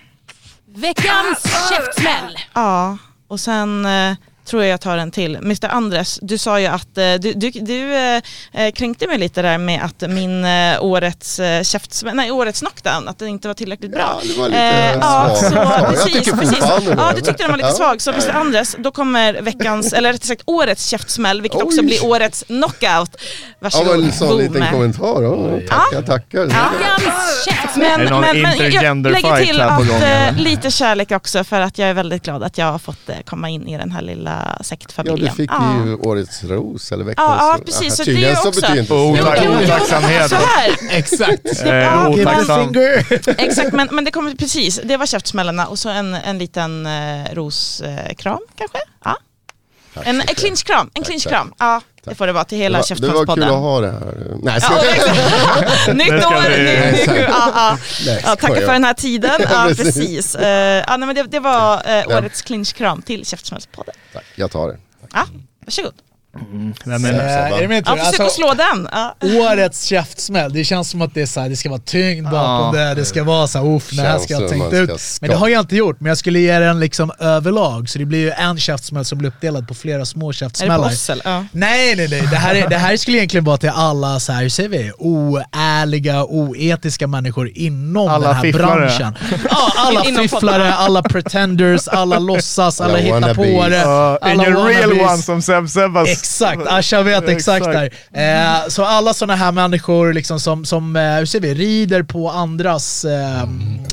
Veckans 0.65 1.43
käftsmäll! 1.71 2.37
Ja, 2.53 2.97
och 3.27 3.39
sen 3.39 3.85
eh, 3.85 4.15
tror 4.45 4.63
jag 4.63 4.71
jag 4.73 4.81
tar 4.81 4.97
en 4.97 5.11
till. 5.11 5.35
Mr 5.35 5.67
Andres, 5.69 6.19
du 6.21 6.37
sa 6.37 6.59
ju 6.59 6.65
att 6.67 6.97
eh, 6.97 7.13
du, 7.13 7.33
du, 7.33 7.49
du 7.51 7.95
eh, 7.95 8.21
eh, 8.53 8.71
kränkte 8.71 9.07
mig 9.07 9.17
lite 9.17 9.41
där 9.41 9.57
med 9.57 9.81
att 9.83 10.09
min 10.11 10.45
eh, 10.45 10.83
årets 10.83 11.39
eh, 11.39 11.63
käftsmäll, 11.63 12.15
nej 12.15 12.31
årets 12.31 12.59
knockdown, 12.59 13.07
att 13.07 13.19
den 13.19 13.27
inte 13.27 13.47
var 13.47 13.55
tillräckligt 13.55 13.91
bra. 13.91 14.19
Ja, 14.23 14.27
det 14.33 14.39
var 14.39 14.47
lite 14.47 14.59
Eh, 14.59 14.97
ja, 15.01 15.35
så, 15.35 15.55
Ja, 15.55 15.87
precis, 15.89 16.31
precis. 16.31 16.65
Ja, 16.97 17.11
du 17.15 17.21
tyckte 17.21 17.43
den 17.43 17.51
var 17.51 17.57
lite 17.57 17.69
Ja. 17.69 17.75
svag. 17.75 18.01
Så 18.01 18.11
Mr 18.11 18.29
Andres, 18.31 18.75
då 18.79 18.91
kommer 18.91 19.33
veckans, 19.41 19.93
eller 19.93 20.13
rättare 20.13 20.27
sagt 20.27 20.43
årets 20.45 20.87
käftsmäll, 20.87 21.41
vilket 21.41 21.59
Oj. 21.61 21.63
också 21.65 21.83
blir 21.83 22.05
årets 22.05 22.43
knockout. 22.47 22.81
Ja 22.83 23.25
Varsågod, 23.59 23.95
men 23.97 24.05
en 24.05 24.13
sån 24.13 24.27
boom. 24.27 24.37
liten 24.39 24.67
kommentar. 24.71 25.23
Ja, 25.23 25.59
tackar, 25.69 26.01
tackar. 26.01 26.45
Veckans 26.45 27.45
käftsmäll! 27.45 28.09
Men, 28.09 28.21
men, 28.21 28.41
men 28.41 28.57
jag 28.59 29.03
lägger 29.11 29.45
till 29.45 29.61
att 29.61 30.39
lite 30.39 30.71
kärlek 30.71 31.11
också 31.11 31.43
för 31.43 31.59
att 31.61 31.77
jag 31.77 31.89
är 31.89 31.93
väldigt 31.93 32.23
glad 32.23 32.43
att 32.43 32.57
jag 32.57 32.65
har 32.71 32.79
fått 32.79 33.09
komma 33.25 33.49
in 33.49 33.67
i 33.67 33.77
den 33.77 33.91
här 33.91 34.01
lilla 34.01 34.32
Ja, 34.57 34.63
sektfamiljen. 34.63 35.29
du 35.29 35.35
fick 35.35 35.51
Ja. 35.51 35.85
ju 35.85 35.95
årets 35.95 36.43
ros 36.43 36.91
eller 36.91 37.03
veckans 37.05 37.25
Ja, 37.29 37.47
ja, 37.51 37.57
ros. 37.57 37.65
precis, 37.65 37.95
så 37.95 38.03
det 38.03 38.11
är 38.11 38.13
Tydligen 38.13 38.29
ju 38.29 38.35
så 38.35 38.47
också- 38.49 38.61
betyder 38.61 38.81
inte 38.81 38.93
Otacksamhet. 39.63 40.33
Exakt! 40.89 41.61
Eh, 41.65 41.75
Ja, 41.75 42.07
otacksam. 42.09 42.73
exakt, 43.37 43.71
men, 43.73 43.87
men 43.91 44.03
det 44.05 44.11
kommer 44.11 44.31
precis, 44.35 44.79
det 44.83 44.97
var 44.97 45.05
käftsmällarna 45.05 45.67
och 45.67 45.79
så 45.79 45.89
en, 45.89 46.13
en 46.13 46.37
liten 46.37 46.85
eh, 46.85 47.33
roskram 47.33 48.39
kanske? 48.57 48.77
Ja. 49.05 49.17
En, 50.03 50.21
en 50.21 50.27
clinchkram, 50.27 50.89
en 50.93 51.03
clinchkram. 51.03 51.53
Ja, 51.59 51.81
det 52.03 52.09
Tack. 52.09 52.17
får 52.17 52.27
det 52.27 52.33
vara 52.33 52.43
till 52.43 52.57
Det 52.57 52.63
hela 52.63 52.77
var, 52.77 53.01
det 53.01 53.07
var 53.07 53.35
kul 53.35 53.43
att 53.43 53.49
ha 53.49 53.81
det 53.81 53.91
här. 53.91 54.13
Nej, 54.41 54.53
Ja, 54.53 54.59
ska 54.59 54.85
exakt. 54.93 55.87
Nytt 55.93 56.11
år, 56.11 56.49
vi- 56.49 56.57
ny, 56.57 57.13
ny, 57.13 57.19
ja, 57.19 57.51
ja. 57.55 57.77
Ja, 58.23 58.35
skojar. 58.35 58.61
för 58.65 58.73
den 58.73 58.83
här 58.83 58.93
tiden. 58.93 59.31
Ja, 59.39 59.47
Ja, 59.51 59.65
precis. 59.67 59.85
precis. 59.95 60.35
Eh, 60.35 60.83
ja, 60.87 60.97
nej, 60.97 61.07
men 61.07 61.15
det, 61.15 61.23
det 61.23 61.39
var 61.39 61.81
eh, 61.85 62.07
årets 62.17 62.41
clinchkram 62.41 63.01
till 63.01 63.25
Käftsmällspodden. 63.25 63.93
Tack, 64.13 64.23
Jag 64.35 64.51
tar 64.51 64.67
det. 64.67 64.77
Ja, 65.13 65.25
varsågod. 65.65 65.93
Nej, 66.83 66.99
men, 66.99 67.15
Eh, 67.15 67.21
är 67.57 67.61
det 67.61 67.67
min 67.67 67.83
tur? 67.83 67.91
Ja, 67.91 67.97
försök 67.97 68.19
Alltså, 68.19 68.23
att 68.23 68.31
slå 68.31 68.53
den. 68.53 68.89
Ja. 68.91 69.15
Årets 69.51 69.83
käftsmäll, 69.83 70.53
det 70.53 70.63
känns 70.63 70.89
som 70.89 71.01
att 71.01 71.13
det, 71.13 71.21
är 71.21 71.25
så 71.25 71.39
här, 71.39 71.49
det 71.49 71.55
ska 71.55 71.69
vara 71.69 71.79
tyngd 71.79 72.23
bakom 72.29 72.75
Ja. 72.77 72.85
det, 72.85 72.93
det 72.93 73.05
ska 73.05 73.23
vara 73.23 73.47
så 73.47 73.57
här, 73.59 73.75
uff, 73.75 73.89
det 73.91 74.01
här 74.01 74.19
ska 74.19 74.33
jag 74.33 74.49
som 74.49 74.59
tänkt 74.59 74.73
ut. 74.73 74.89
Men 75.21 75.29
det 75.29 75.35
har 75.35 75.47
jag 75.47 75.59
inte 75.59 75.75
gjort, 75.75 75.99
men 75.99 76.09
jag 76.09 76.17
skulle 76.17 76.39
ge 76.39 76.59
den 76.59 76.79
liksom 76.79 77.11
överlag, 77.19 77.89
så 77.89 77.99
det 77.99 78.05
blir 78.05 78.19
ju 78.19 78.31
en 78.31 78.57
käftsmäll 78.57 79.05
som 79.05 79.17
blir 79.17 79.29
uppdelad 79.29 79.67
på 79.67 79.73
flera 79.73 80.05
små 80.05 80.29
Är 80.29 80.33
det 80.33 80.33
på 80.33 80.33
käftsmällar. 80.33 80.87
oss 80.87 81.09
eller? 81.09 81.23
Ja. 81.27 81.45
Nej 81.51 81.95
nej 81.95 82.07
nej, 82.09 82.21
det 82.21 82.37
här, 82.37 82.55
är, 82.55 82.67
det 82.69 82.77
här 82.77 82.97
skulle 82.97 83.17
egentligen 83.17 83.43
vara 83.43 83.57
till 83.57 83.69
alla, 83.69 84.19
så 84.19 84.31
här, 84.31 84.41
hur 84.41 84.49
säger 84.49 84.69
vi, 84.69 84.91
oärliga, 84.97 86.23
oetiska 86.25 87.07
människor 87.07 87.51
inom 87.55 88.07
Alla 88.07 88.27
den 88.27 88.35
här 88.35 88.41
fifflare. 88.41 88.75
branschen. 88.79 89.17
Ja, 89.49 89.71
alla 89.77 90.03
fifflare, 90.21 90.73
alla 90.73 91.03
pretenders, 91.03 91.87
alla 91.87 92.19
låtsas, 92.19 92.81
alla 92.81 92.97
det. 92.97 93.83
uh, 93.83 94.17
alla 94.21 94.33
ingen 94.33 94.57
real 94.65 94.91
one 94.91 95.17
som 95.17 95.41
Seb 95.41 95.69
Sebas 95.69 96.22
Exakt, 96.23 96.61
Asha 96.67 97.01
vet 97.01 97.29
exakt 97.29 97.65
där. 97.65 97.89
Eh, 98.13 98.67
så 98.67 98.83
alla 98.83 99.13
sådana 99.13 99.35
här 99.35 99.51
människor 99.51 100.13
liksom 100.13 100.39
som, 100.39 100.65
som 100.65 100.95
eh, 100.95 101.01
hur 101.01 101.25
säger 101.25 101.41
vi, 101.41 101.53
rider 101.53 102.03
på 102.03 102.29
andras 102.29 103.05
eh, 103.05 103.43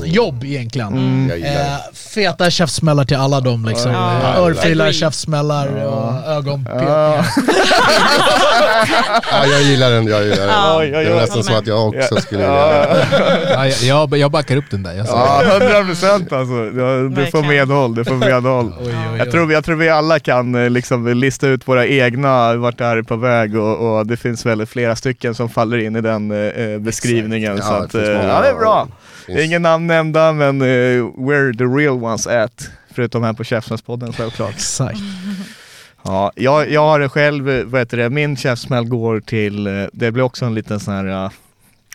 jobb 0.03 0.43
egentligen. 0.43 1.27
Det. 1.27 1.47
Eh, 1.47 1.95
feta 2.13 2.49
käftsmällar 2.49 3.05
till 3.05 3.17
alla 3.17 3.39
dem 3.39 3.65
liksom. 3.65 3.91
Ja. 3.91 4.19
Eh, 4.21 4.39
Örfilar, 4.39 4.91
käftsmällar 4.91 5.67
och 5.67 6.31
ögonpekningar. 6.31 6.87
Ja. 6.87 7.23
Ja, 9.31 9.45
jag 9.45 9.61
gillar 9.61 9.91
den, 9.91 10.07
jag 10.07 10.23
gillar 10.23 10.47
den. 10.47 10.91
Det 10.91 11.09
är 11.09 11.15
nästan 11.15 11.43
så 11.43 11.53
att 11.53 11.67
jag 11.67 11.87
också 11.87 12.15
skulle 12.21 12.41
vilja 12.41 12.51
Ja, 13.49 13.67
Ja, 13.67 13.67
jag, 13.67 14.17
jag, 14.17 14.31
backar 14.31 14.57
upp 14.57 14.71
den 14.71 14.83
där. 14.83 14.93
Jag. 14.93 15.07
Ja, 15.07 15.43
hundra 15.45 15.83
procent 15.83 16.33
alltså. 16.33 16.69
Du 17.09 17.25
får 17.31 17.47
medhåll, 17.47 17.95
du 17.95 18.05
får 18.05 18.15
medhåll. 18.15 18.73
Oj, 18.79 18.87
oj, 18.87 18.95
oj. 19.13 19.17
Jag 19.17 19.31
tror, 19.31 19.53
jag 19.53 19.65
tror 19.65 19.75
vi 19.75 19.89
alla 19.89 20.19
kan 20.19 20.55
eh, 20.55 20.69
liksom 20.69 21.07
lista 21.07 21.47
ut 21.47 21.67
våra 21.67 21.87
egna, 21.87 22.20
vart 22.57 22.77
det 22.77 22.83
här 22.85 22.97
är 22.97 23.01
på 23.01 23.15
väg 23.15 23.55
och, 23.57 23.97
och 23.97 24.07
det 24.07 24.17
finns 24.17 24.45
väl 24.45 24.65
flera 24.65 24.95
stycken 24.95 25.35
som 25.35 25.49
faller 25.49 25.77
in 25.77 25.95
i 25.95 26.01
den 26.01 26.31
eh, 26.31 26.79
beskrivningen. 26.79 27.57
Ja, 27.57 27.63
så 27.63 27.71
det 27.73 27.79
att, 27.79 27.91
finns 27.91 28.07
eh, 28.07 28.17
många. 28.17 28.27
ja, 28.27 28.41
det 28.41 28.47
är 28.49 28.55
bra. 28.55 28.87
Finns- 29.25 29.39
Ingen 29.39 29.61
namn 29.61 29.87
nämnda, 29.87 30.33
men 30.33 30.61
eh, 30.61 30.67
where 31.27 31.53
the 31.57 31.63
real 31.63 32.03
ones 32.03 32.27
at. 32.27 32.69
Förutom 32.93 33.23
här 33.23 33.33
på 33.33 33.43
Käftsmällspodden 33.43 34.13
självklart. 34.13 34.49
Exakt. 34.51 34.99
Ja, 36.03 36.31
jag, 36.35 36.71
jag 36.71 36.81
har 36.81 36.99
det 36.99 37.09
själv, 37.09 37.49
eh, 37.49 37.63
vad 37.65 37.81
heter 37.81 37.97
det, 37.97 38.09
min 38.09 38.37
käftsmäll 38.37 38.85
går 38.85 39.19
till, 39.19 39.67
eh, 39.67 39.73
det 39.93 40.11
blir 40.11 40.23
också 40.23 40.45
en 40.45 40.55
liten 40.55 40.79
sån 40.79 40.93
här 40.93 41.25
eh, 41.25 41.31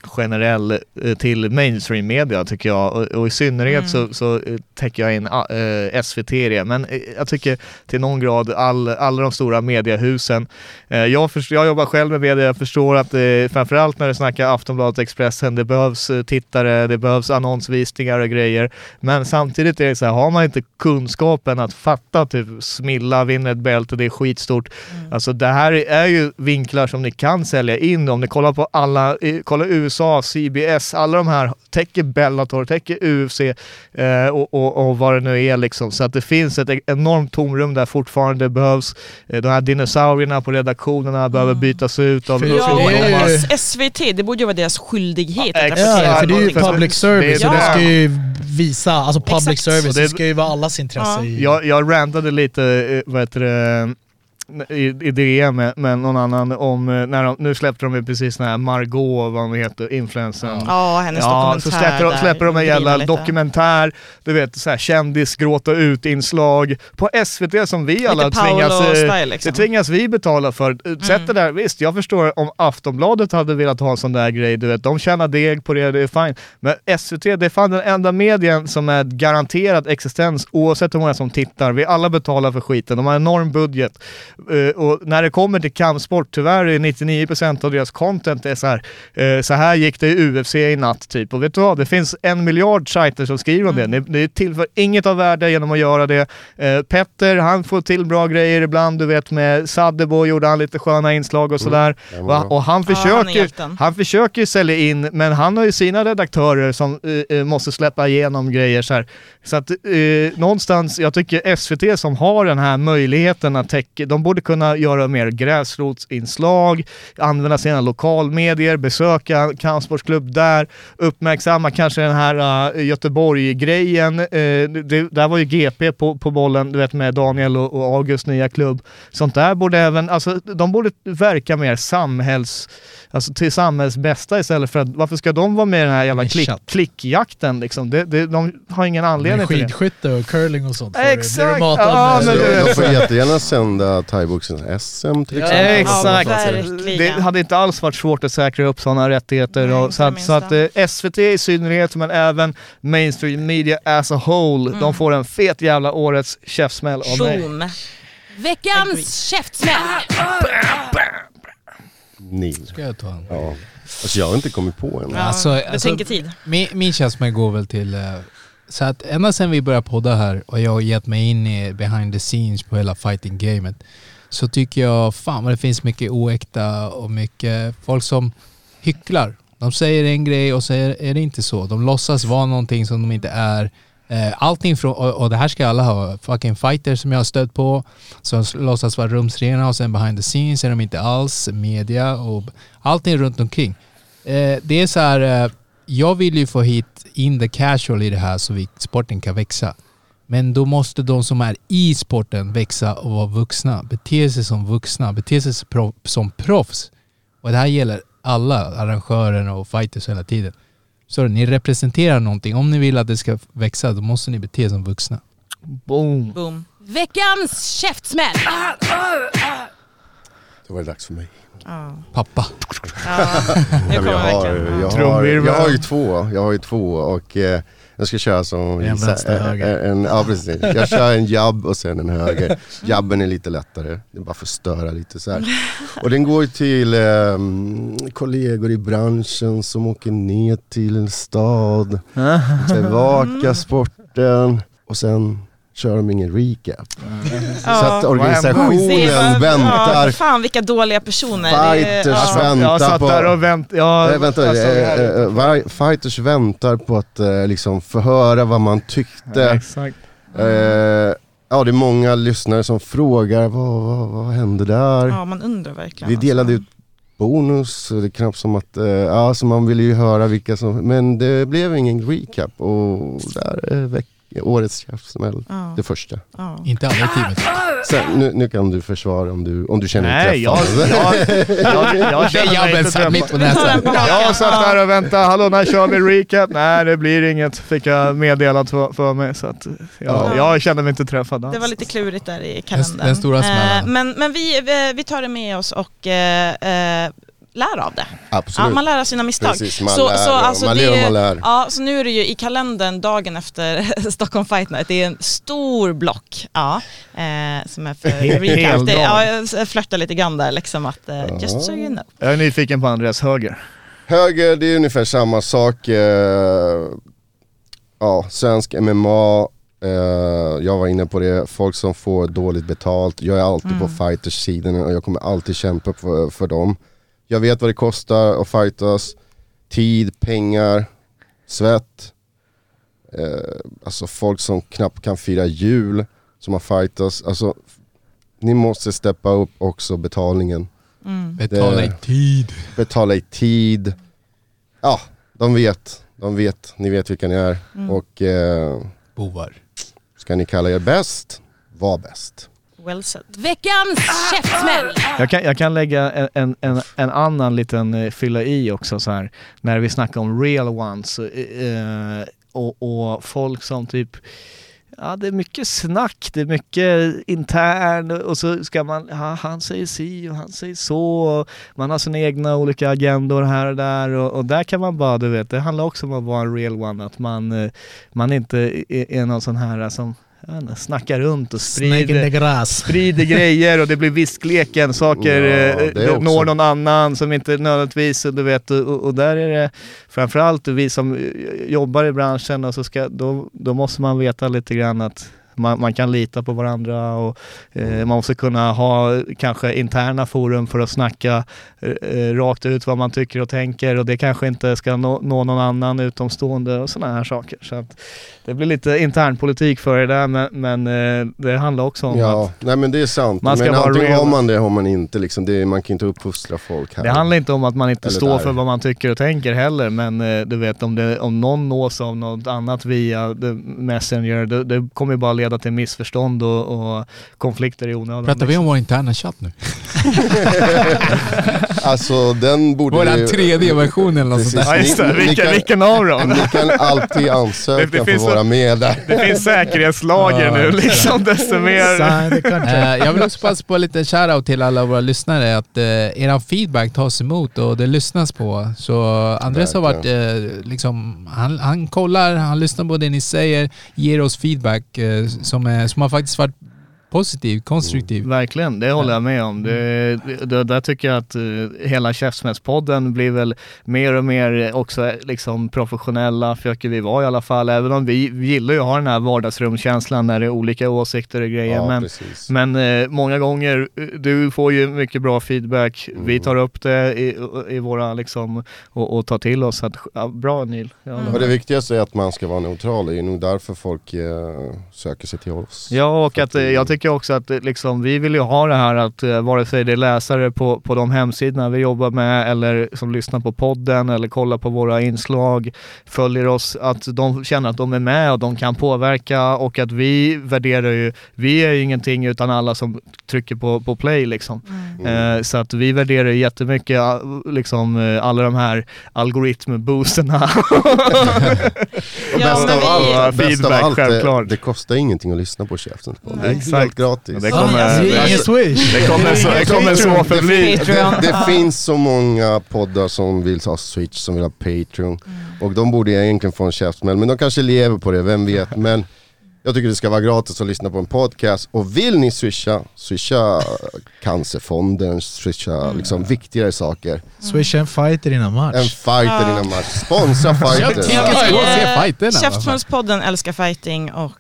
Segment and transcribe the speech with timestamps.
[0.06, 2.92] generell eh, till mainstream media tycker jag.
[2.92, 6.64] Och, och i synnerhet så, så eh, täcker jag in ah, eh, SVT det.
[6.64, 6.86] Men
[7.16, 10.46] jag tycker till någon grad all, alla de stora mediehusen
[10.88, 13.20] eh, jag, först, jag jobbar själv med media, jag förstår att eh,
[13.52, 18.70] framförallt när det snackar Aftonbladet Expressen det behövs eh, tittare, det behövs annonsvisningar och grejer.
[19.00, 23.52] Men samtidigt är det så här, har man inte kunskapen att fatta typ Smilla vinner
[23.52, 24.68] ett bälte, det är skitstort.
[25.10, 28.68] Alltså det här är ju vinklar som ni kan sälja in om ni kollar på
[28.72, 34.98] alla, kolla USA, CBS, alla de här täcker Bellator, täcker UFC eh, och, och, och
[34.98, 35.92] vad det nu är liksom.
[35.92, 38.94] Så att det finns ett enormt tomrum där fortfarande behövs.
[39.26, 42.54] Eh, de här dinosaurierna på redaktionerna behöver bytas ut av Ja,
[42.88, 46.40] det är SVT, det borde ju vara deras skyldighet Ja, att Ja, för det är
[46.40, 47.70] ju public service Det- det Ja.
[47.72, 48.10] ska ju
[48.56, 49.62] visa, alltså public Exakt.
[49.62, 51.24] service, det, det- ska ju vara allas intresse Ja.
[51.24, 51.42] i...
[51.42, 53.94] Jag, jag rantade lite, eh, vad heter det,
[54.68, 58.02] i, i DM med, med någon annan om, eh, när de, nu släppte de ju
[58.02, 60.60] precis den här Margot, vad hon heter, influensen.
[60.66, 63.12] Ja, hennes Ja, dokumentär så släpper de, släpper de en jävla lite.
[63.12, 63.92] dokumentär,
[64.24, 68.94] du vet så här kändis gråta ut inslag på SVT som vi alla tvingas, eh,
[68.94, 69.52] style, liksom.
[69.52, 71.02] det tvingas vi betala för.
[71.04, 74.56] Sätt det där, visst jag förstår om Aftonbladet hade velat ha en sån där grej,
[74.56, 76.34] du vet de tjänar deg på det, det är fine.
[76.60, 81.14] Men SVT, det är fan den enda medien som är garanterad existens oavsett hur många
[81.14, 81.72] som tittar.
[81.72, 83.98] Vi alla betalar för skiten, de har en enorm budget.
[84.50, 88.66] Eh, och när det kommer till kampsport, tyvärr är 99% av deras content är så
[88.66, 88.82] här,
[89.14, 91.34] eh, så här gick det i UFC i natt typ.
[91.34, 93.86] Och vet du vad, det finns en miljard sajter som skriver om det.
[93.86, 96.28] Ni, ni tillför inget av värde genom att göra det.
[96.56, 100.78] Eh, Petter, han får till bra grejer ibland, du vet med Sadebo gjorde han lite
[100.78, 101.96] sköna inslag och sådär.
[102.10, 105.64] det var och, han Ja, han försöker, han försöker ju sälja in, men han har
[105.64, 109.06] ju sina redaktörer som eh, måste släppa igenom grejer så här.
[109.44, 114.22] Så att eh, någonstans, jag tycker SVT som har den här möjligheten att täcka, de
[114.26, 116.82] borde kunna göra mer gräsrotsinslag,
[117.18, 122.34] använda sina lokalmedier, besöka kampsportsklubb där, uppmärksamma kanske den här
[122.76, 124.20] uh, Göteborg-grejen.
[124.20, 124.26] Uh,
[124.68, 128.26] det, där var ju GP på, på bollen, du vet med Daniel och, och August
[128.26, 128.82] nya klubb.
[129.10, 132.68] Sånt där borde även, alltså de borde verka mer samhälls,
[133.16, 136.04] alltså till samhälls bästa istället för att, varför ska de vara med i den här
[136.04, 137.90] jävla klick, klickjakten liksom?
[137.90, 139.64] Det, det, de har ingen anledning till det.
[139.64, 140.96] skidskytte och curling och sånt.
[140.98, 141.60] Exakt.
[141.60, 146.20] Matad Ja, men du De, får jättegärna sända thaiboxen SM till Ja, exempel.
[146.20, 146.98] Exakt!
[146.98, 149.66] Det hade inte alls varit svårt att säkra upp sådana rättigheter.
[149.66, 153.78] Nej, och, så, det att, så att eh, SVT i synnerhet, men även mainstream media
[153.84, 157.18] as a whole, de får en fet jävla årets käftsmäll av
[157.50, 157.70] mig.
[158.38, 159.72] Veckans käftsmäll!
[162.30, 162.66] Nil.
[162.66, 163.26] Ska jag ta en?
[163.30, 163.54] Ja.
[164.02, 165.10] Alltså jag har inte kommit på en.
[165.10, 166.30] Ja, Alltså, det alltså- tänker tid.
[166.44, 167.94] Min, min käftsmäll går väl till...
[167.94, 168.00] eh,
[168.68, 171.72] så att ända sedan vi började podda här och jag har gett mig in i
[171.72, 173.76] behind the scenes på hela fighting-gamet
[174.28, 178.32] så tycker jag fan vad det finns mycket oäkta och mycket folk som
[178.80, 179.36] hycklar.
[179.58, 181.66] De säger en grej och så är är det inte så.
[181.66, 183.70] De låtsas vara någonting som de inte är.
[184.08, 187.54] Eh, allting från, och, det här ska alla ha, fucking fighters som jag har stött
[187.54, 187.84] på,
[188.22, 192.42] som låtsas vara rumsrena och sen behind the scenes är de inte alls, media och
[192.80, 193.74] allting runt omkring.
[194.24, 195.50] Eh, det är så här, eh,
[195.86, 199.34] jag vill ju få hit in the casual i det här så vi, sporten kan
[199.34, 199.74] växa.
[200.26, 204.66] Men då måste de som är i sporten växa och vara vuxna, bete sig som
[204.66, 205.52] vuxna, bete sig
[206.04, 206.90] som proffs.
[207.40, 210.52] Och det här gäller alla arrangörer och fighters hela tiden.
[211.06, 212.56] Så ni representerar någonting.
[212.56, 215.20] Om ni vill att det ska växa, då måste ni bete er som vuxna.
[215.60, 216.32] Boom!
[216.32, 216.64] Boom.
[216.80, 218.36] Veckans käftsmäll!
[220.68, 221.28] Då var det dags för mig.
[221.64, 222.02] Ja.
[222.12, 222.46] Pappa.
[223.04, 223.40] Ja,
[223.88, 224.46] nu kommer jag, har,
[224.80, 227.60] jag, har, jag har ju två, jag har ju två och eh,
[227.96, 229.78] jag ska köra som En vänster, höger.
[229.78, 232.58] En, en, ja precis, jag kör en jabb och sen en höger.
[232.84, 235.44] Jabben är lite lättare, det är bara för att störa lite så här.
[236.02, 237.38] Och den går ju till eh,
[238.12, 242.00] kollegor i branschen som åker ner till en stad,
[242.68, 245.38] bevaka sporten och sen
[245.76, 246.92] kör de ingen recap.
[246.92, 247.98] Så Ja.
[247.98, 251.72] att organisationen är- Ja, väntar, fan vilka dåliga personer.
[251.72, 252.42] Fighters ja.
[252.42, 253.08] väntar Jag satt på...
[253.08, 257.18] där och vänt, ja, Nej, vänta, alltså, eh, eh, eh, var- fighters väntar på att
[257.20, 259.40] eh, liksom förhöra vad man tyckte.
[259.40, 259.96] ja, exakt.
[260.38, 260.44] Eh,
[261.48, 265.08] ja, det är många lyssnare som frågar vad, vad, vad hände där?
[265.08, 266.08] Ja, man undrar verkligen.
[266.10, 266.62] Vi delade alltså.
[266.62, 266.68] ut
[267.18, 270.56] bonus, så det är knappt som att, eh, ja så man ville ju höra vilka
[270.56, 274.06] som, men det blev ingen recap och där är veck,
[274.42, 275.72] årets käftsmäll, Ja.
[275.76, 276.18] det första.
[276.38, 276.62] Ja.
[276.64, 277.40] Inte teamet.
[277.90, 281.14] Sen, nu, nu kan du försvara om du, om du känner dig Nej, jag, träffad.
[281.48, 283.80] jag, jag, jag känner mig Jabben inte satt mitt på näsan.
[283.84, 286.50] Jag satt där och väntade, hallå när kör vi recap?
[286.50, 289.66] Nej det blir inget, fick jag meddelat för, för mig så att
[289.98, 290.36] jag, Ja.
[290.36, 291.54] jag känner mig inte träffad alls.
[291.54, 293.06] Det var lite klurigt där i kalendern.
[293.06, 293.78] den stora smällen.
[293.84, 297.10] Eh, men men vi, vi, vi tar det med oss och eh, eh,
[297.56, 298.06] lär av det.
[298.30, 298.68] Absolut.
[298.68, 299.50] Ja, man lär av sina misstag.
[299.50, 301.38] Precis, man lär och- man det är- man lär.
[301.42, 304.88] Ja, så nu är det ju i kalendern dagen efter Stockholm Fight Night.
[304.88, 306.74] Det är en stor block ja,
[307.14, 308.08] eh, som är för
[308.40, 308.88] recap.
[308.88, 312.04] Ja, jag flörtar lite grann där liksom att eh, just so you know.
[312.18, 313.58] Jag är nyfiken på Andreas Höger.
[314.06, 315.88] Höger, det är ungefär samma sak.
[315.88, 316.84] Eh,
[318.00, 319.48] ja, svensk MMA,
[319.84, 319.90] eh,
[320.64, 323.22] jag var inne på det, folk som får dåligt betalt.
[323.22, 326.76] Jag är alltid på fighters sidan och jag kommer alltid kämpa för, för dem.
[327.26, 329.16] Jag vet vad det kostar att fightas.
[329.68, 330.84] Tid, pengar,
[331.46, 332.12] svett.
[333.12, 336.06] Eh, alltså folk som knappt kan fira jul,
[336.38, 337.22] som har fightats.
[337.22, 337.54] Alltså,
[338.40, 340.68] ni måste steppa upp också betalningen.
[341.38, 342.52] Betala i tid.
[342.76, 343.94] betala i tid.
[344.80, 345.00] Ja,
[345.32, 346.02] de vet.
[346.16, 346.74] De vet.
[346.76, 347.58] Ni vet vilka ni är.
[347.90, 348.82] Och eh,
[349.14, 349.52] Bovar.
[350.16, 351.42] ska ni kalla er bäst,
[351.78, 352.50] var bäst.
[352.86, 353.24] Well said.
[353.36, 353.98] Veckans
[354.30, 354.92] käftsmäll!
[355.18, 359.10] Jag kan, jag kan lägga en, en, en, annan liten eh, fylla i också så
[359.10, 364.16] här när vi snackar om real ones eh, eh, och, och folk som typ
[364.98, 369.60] Ja det är mycket snack, det är mycket intern och så ska man, ja, han
[369.60, 373.76] säger si och han säger så och man har sina egna olika agendor här och
[373.76, 376.40] där och, och där kan man bara, du vet, det handlar också om att vara
[376.40, 377.70] en real one, att man,
[378.12, 378.58] man inte
[378.88, 380.14] är, är någon sån här som
[380.76, 386.20] snackar runt och sprider sprider grejer och det blir viskleken, saker Ja, eh, också.
[386.20, 389.70] når någon annan som inte nödvändigtvis, du vet, och, och där är det
[390.08, 391.20] framförallt vi som eh,
[391.68, 395.80] jobbar i branschen och så ska, då, då måste man veta lite grann att man,
[395.80, 397.38] man kan lita på varandra och
[397.72, 401.44] eh, man måste kunna ha kanske interna forum för att snacka
[401.80, 405.20] eh, eh, rakt ut vad man tycker och tänker och det kanske inte ska nå,
[405.22, 407.58] nå någon annan utomstående och sådana här saker.
[407.62, 407.96] Så att
[408.44, 412.44] det blir lite internpolitik för det där men, men eh, det handlar också om Ja,
[412.44, 413.42] att nej men det är sant.
[413.42, 414.18] Man ska men antingen real.
[414.18, 415.18] har man det har man inte.
[415.18, 415.44] Liksom.
[415.44, 417.02] Det, man kan inte uppfostra folk här.
[417.04, 418.38] Det handlar inte om att man inte Eller står där.
[418.38, 421.68] för vad man tycker och tänker heller, men eh, du vet om, det, om någon
[421.68, 426.98] nås av något annat via Messenger, det, det kommer ju bara leda till missförstånd och,
[426.98, 427.06] och
[427.38, 428.24] konflikter i onödan.
[428.24, 429.52] Pratar vi om vår interna chatt nu?
[431.82, 434.74] Alltså den borde Våran ju- 3D-version eller något sånt där.
[434.74, 436.28] Ja just det, vilken, kan- vilken av dem?
[436.28, 438.96] Ni kan alltid ansöka Det- det för finns att vara så- med där.
[439.08, 442.00] Det finns säkerhetslager nu liksom, desto mer...
[442.00, 445.82] Eh, jag vill också passa på lite shoutout till alla våra lyssnare att uh,
[446.22, 448.72] eran feedback tas emot och det lyssnas på.
[448.78, 449.04] Så
[449.40, 454.20] Andres har varit eh, liksom, han, han kollar, han lyssnar på det ni säger, ger
[454.20, 456.54] oss feedback eh, som, är, som har faktiskt varit
[457.16, 458.26] positiv, konstruktiv.
[458.26, 459.62] Verkligen, det håller jag med om.
[459.62, 461.42] Det, det, där tycker jag att eh,
[461.88, 463.54] hela Käftsmällspodden blir väl
[463.84, 467.68] mer och mer också eh, liksom professionella, försöker vi vara i alla fall.
[467.68, 470.90] Även om vi, vi gillar ju att ha den här vardagsrumskänslan när det är olika
[470.90, 471.76] åsikter och grejer.
[471.76, 472.50] Ja, men precis.
[472.50, 473.88] men eh, många gånger,
[474.18, 476.08] du får ju mycket bra feedback.
[476.12, 476.26] Mm.
[476.26, 477.36] Vi tar upp det i,
[477.68, 479.82] i våra liksom, och, och tar till oss.
[479.82, 480.94] Att, ja, bra Neil.
[481.02, 481.34] Ja, Mm.
[481.34, 483.06] Och det viktigaste är att man ska vara neutral.
[483.06, 485.88] Det är nog därför folk eh, söker sig till oss.
[485.90, 488.66] Ja och För att, eh, jag tycker också att eh, liksom, vi vill ju ha
[488.66, 492.10] det här att eh, vare sig det är läsare på, på de hemsidorna vi jobbar
[492.10, 495.70] med eller som lyssnar på podden eller kollar på våra inslag,
[496.06, 499.92] följer oss, att de känner att de är med och de kan påverka och att
[499.92, 504.60] vi värderar ju, vi är ju ingenting utan alla som trycker på, på play liksom.
[505.00, 505.36] Mm.
[505.36, 510.50] Eh, så att vi värderar ju jättemycket eh, liksom, alla de här algoritmboosterna.
[512.36, 514.48] Och Ja, bäst av allt, bäst av allt det, självklart.
[514.48, 516.38] det kostar ingenting att lyssna på Käftens podd.
[516.42, 516.76] Det är Exakt.
[516.76, 517.42] helt gratis.
[517.42, 518.92] Det kommer- alltså, det swish.
[518.94, 520.76] det kommer så, det kommer så förbli.
[520.86, 525.18] Det, det finns så många poddar som vill ha Switch, som vill ha Patreon.
[525.60, 528.76] Och de borde egentligen få en käftsmäll, men de kanske lever på det, vem vet.
[528.76, 529.04] Men
[529.66, 531.68] jag tycker det ska vara gratis att lyssna på en podcast.
[531.72, 533.62] Och vill ni swisha, swisha
[534.22, 537.22] Cancerfonden, swisha liksom viktigare saker.
[537.38, 538.94] Swisha en fighter innan En match.
[538.94, 539.86] fighter innan match.
[540.04, 541.02] Sponsra Jag fighter.
[541.02, 542.40] tycker- ska gå och se fighterna, va?
[542.40, 544.32] Käftsmällspodden älskar fighting och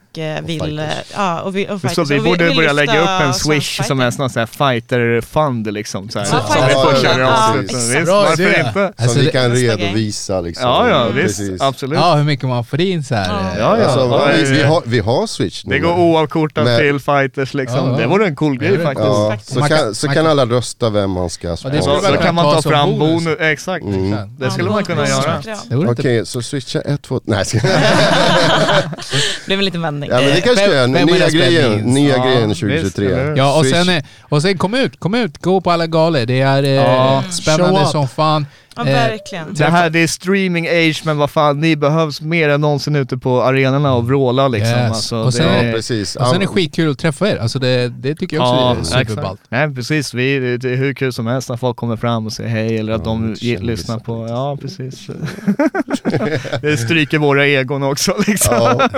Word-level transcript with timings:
vill... 0.44 0.60
fighters. 0.60 0.78
eh, 0.78 1.04
Ja, 1.16 1.40
och 1.40 1.56
vi, 1.56 1.66
och 1.68 1.80
Så 1.80 1.88
fighters. 1.88 2.10
vi 2.10 2.18
Och 2.18 2.24
borde 2.24 2.54
börja 2.54 2.72
lägga 2.72 3.00
upp 3.02 3.20
en 3.26 3.34
swish 3.34 3.80
som 3.84 4.00
är 4.00 4.10
sån 4.10 4.30
här 4.36 4.46
fighter-fund 4.46 5.72
liksom. 5.72 6.08
Så 6.08 6.18
här, 6.18 6.26
Ja, 6.32 6.40
som 6.40 6.66
vi 6.68 6.74
pushar 6.74 7.20
ja, 7.20 7.54
precis. 7.60 7.94
Visst, 7.94 8.04
Bra 8.06 8.20
varför 8.22 8.58
inte? 8.58 8.72
Som 8.72 8.92
Alltså, 9.04 9.18
vi 9.18 9.30
kan 9.30 9.50
redovisa 9.52 10.40
liksom. 10.40 10.68
Ja, 10.68 10.88
ja, 10.88 11.06
Precis. 11.12 11.50
visst. 11.50 11.62
Absolut. 11.62 11.98
Ja, 11.98 12.14
hur 12.14 12.24
mycket 12.24 12.48
man 12.48 12.64
får 12.64 12.80
in 12.80 13.04
så 13.04 13.14
här. 13.14 13.28
Ja. 13.28 13.40
eh, 13.52 13.58
Ja, 13.58 13.78
ja. 13.78 13.84
Alltså, 13.84 14.00
Ja, 14.00 14.28
vi, 14.36 14.44
vi, 14.44 14.60
ja. 14.60 14.68
har, 14.68 14.82
vi 14.86 14.98
har 14.98 15.26
switch 15.26 15.64
nu. 15.64 15.74
Det 15.74 15.80
går 15.80 15.92
oavkortat 15.98 16.78
till 16.78 17.00
fighters 17.00 17.54
liksom. 17.54 17.78
Ja, 17.78 17.90
ja. 17.92 17.96
Det 17.98 18.06
vore 18.06 18.26
en 18.26 18.36
cool 18.36 18.58
grej 18.58 18.74
Ja, 18.74 18.84
faktiskt. 18.84 19.08
Ja, 19.08 19.36
så 19.54 19.58
Man 19.60 19.68
kan, 19.68 19.94
så 19.94 20.08
kan 20.08 20.26
alla 20.26 20.46
rösta 20.46 20.90
vem 20.90 21.10
man 21.10 21.30
ska 21.30 21.48
Ja, 21.48 21.68
det 21.70 21.82
Så, 21.82 22.00
så 22.00 22.16
kan 22.16 22.34
man 22.34 22.54
ta 22.54 22.62
fram 22.70 22.98
bonus. 22.98 23.36
Exakt. 23.40 23.84
Mm. 23.84 24.16
Det 24.38 24.50
skulle 24.50 24.70
man 24.70 24.84
kunna 24.84 25.08
göra. 25.08 25.42
Okej, 25.90 26.26
så 26.26 26.42
switcha 26.42 26.80
ett, 26.80 27.02
två... 27.02 27.20
Nej, 27.24 27.44
ja 27.52 27.60
Det 27.62 29.46
blev 29.46 29.58
en 29.58 29.64
liten 29.64 29.82
vändning. 29.82 30.05
Men 30.10 30.24
det 30.34 30.40
kanske 30.40 30.64
är 30.64 30.70
Vem- 30.70 30.92
vem 30.92 31.06
nya 31.06 31.28
grejen, 31.28 31.78
nya 31.80 32.16
Ja, 32.16 32.24
grejen 32.24 32.48
visst, 32.48 32.60
2023. 32.60 33.06
eller 33.06 33.24
hur? 33.24 33.36
Ja, 33.36 33.58
och 33.58 33.66
sen, 33.66 33.88
eh, 33.88 34.02
och 34.22 34.42
sen 34.42 34.58
kom 34.58 34.74
ut, 34.74 35.00
kom 35.00 35.14
ut, 35.14 35.38
gå 35.38 35.60
på 35.60 35.70
alla 35.70 35.86
galor. 35.86 36.26
Det 36.26 36.40
är 36.40 36.62
eh, 36.62 36.70
Ja. 36.70 37.22
spännande 37.30 37.86
som 37.86 38.08
fan. 38.08 38.46
Ja, 38.76 38.86
Eh, 38.86 38.92
verkligen. 38.94 39.54
Det 39.54 39.64
här 39.64 39.90
det 39.90 39.98
är 39.98 40.06
streaming 40.06 40.66
age 40.68 41.02
men 41.04 41.18
vad 41.18 41.30
fan, 41.30 41.60
ni 41.60 41.76
behövs 41.76 42.20
mer 42.20 42.48
än 42.48 42.60
någonsin 42.60 42.96
ute 42.96 43.18
på 43.18 43.42
arenorna 43.42 43.94
och 43.94 44.06
vråla 44.06 44.48
liksom. 44.48 44.70
Yes. 44.78 44.90
Alltså, 44.90 45.16
Och 45.16 45.34
sen- 45.34 45.46
det 45.46 45.52
Ja, 45.56 45.62
är- 45.62 45.72
precis. 45.72 46.16
Och 46.16 46.26
sen 46.26 46.34
är 46.34 46.38
det 46.38 46.44
Ja, 46.44 46.50
skitkul 46.50 46.90
att 46.90 46.98
träffa 46.98 47.28
er. 47.28 47.36
Alltså 47.36 47.58
det, 47.58 47.88
det 47.88 48.14
tycker 48.14 48.36
jag 48.36 48.76
också 48.78 48.94
är 48.94 49.04
superballt. 49.04 49.40
Nej 49.48 49.74
precis, 49.74 50.14
vi, 50.14 50.56
det 50.56 50.70
är 50.70 50.76
hur 50.76 50.94
kul 50.94 51.12
som 51.12 51.26
helst 51.26 51.48
när 51.48 51.56
folk 51.56 51.76
kommer 51.76 51.96
fram 51.96 52.26
och 52.26 52.32
säger 52.32 52.50
hej 52.50 52.78
eller 52.78 52.92
att 52.92 53.00
Ja, 53.06 53.10
de 53.10 53.34
lyssnar 53.66 53.98
på, 53.98 54.26
ja 54.28 54.58
precis. 54.60 55.06
det 56.60 56.76
stryker 56.76 57.18
våra 57.18 57.46
egon 57.46 57.82
också 57.82 58.16
liksom. 58.26 58.54
Ja. 58.54 58.88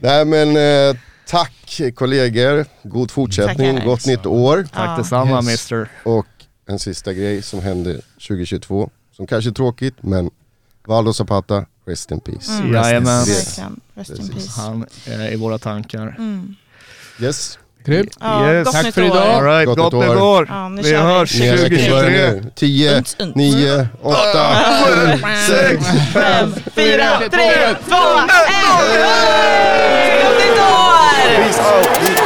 Nej 0.00 0.24
men 0.24 0.56
eh, 0.56 0.96
tack 1.26 1.80
kollegor, 1.94 2.64
god 2.82 3.10
fortsättning, 3.10 3.74
Tackar. 3.74 3.86
gott 3.88 4.06
nytt 4.06 4.26
år. 4.26 4.66
Tack 4.74 4.88
Ja. 4.88 4.96
detsamma 4.98 5.36
Yes. 5.36 5.46
mister. 5.46 5.88
Och 6.04 6.26
en 6.68 6.78
sista 6.78 7.12
grej 7.12 7.42
som 7.42 7.60
hände 7.60 8.00
2022, 8.28 8.90
som 9.18 9.26
kanske 9.26 9.50
är 9.50 9.54
tråkigt, 9.54 9.94
men 10.00 10.30
Valdo 10.86 11.12
Zapata, 11.12 11.64
rest 11.86 12.10
in 12.10 12.20
peace. 12.20 12.52
Mm. 12.52 12.74
Jajamän. 12.74 13.24
Verkligen. 13.24 13.80
Rest 13.94 14.10
in 14.10 14.28
peace. 14.28 14.60
Han 14.60 14.86
är 15.06 15.32
i 15.32 15.36
våra 15.36 15.58
tankar. 15.58 16.14
Mm. 16.18 16.54
Yes, 17.20 17.58
Grymt. 17.84 18.16
Ja, 18.20 18.52
Yes. 18.52 18.72
Tack 18.72 18.94
för 18.94 19.02
idag. 19.02 19.16
All 19.34 19.44
right, 19.44 19.66
Gott 19.66 19.78
gott 19.78 19.92
nytt 19.92 20.10
år. 20.10 20.22
år! 20.22 20.46
Ja, 20.50 20.68
Vi 20.82 20.94
hörs 20.94 21.40
ni 21.40 21.50
alla 21.50 21.58
kan 21.58 21.68
börja 21.70 22.30
2023! 22.30 22.40
nu. 22.42 22.50
10, 22.54 22.96
Uns, 22.98 23.16
uns. 23.20 23.34
9, 23.36 23.88
8, 24.02 24.18
7, 24.86 25.18
6, 25.48 25.84
Fem, 26.12 26.52
fyra, 26.74 27.18
tre, 27.18 27.74
två, 27.88 27.96
ett! 28.28 28.68
Gott 30.22 30.38
nytt 30.38 30.58
år! 30.58 32.17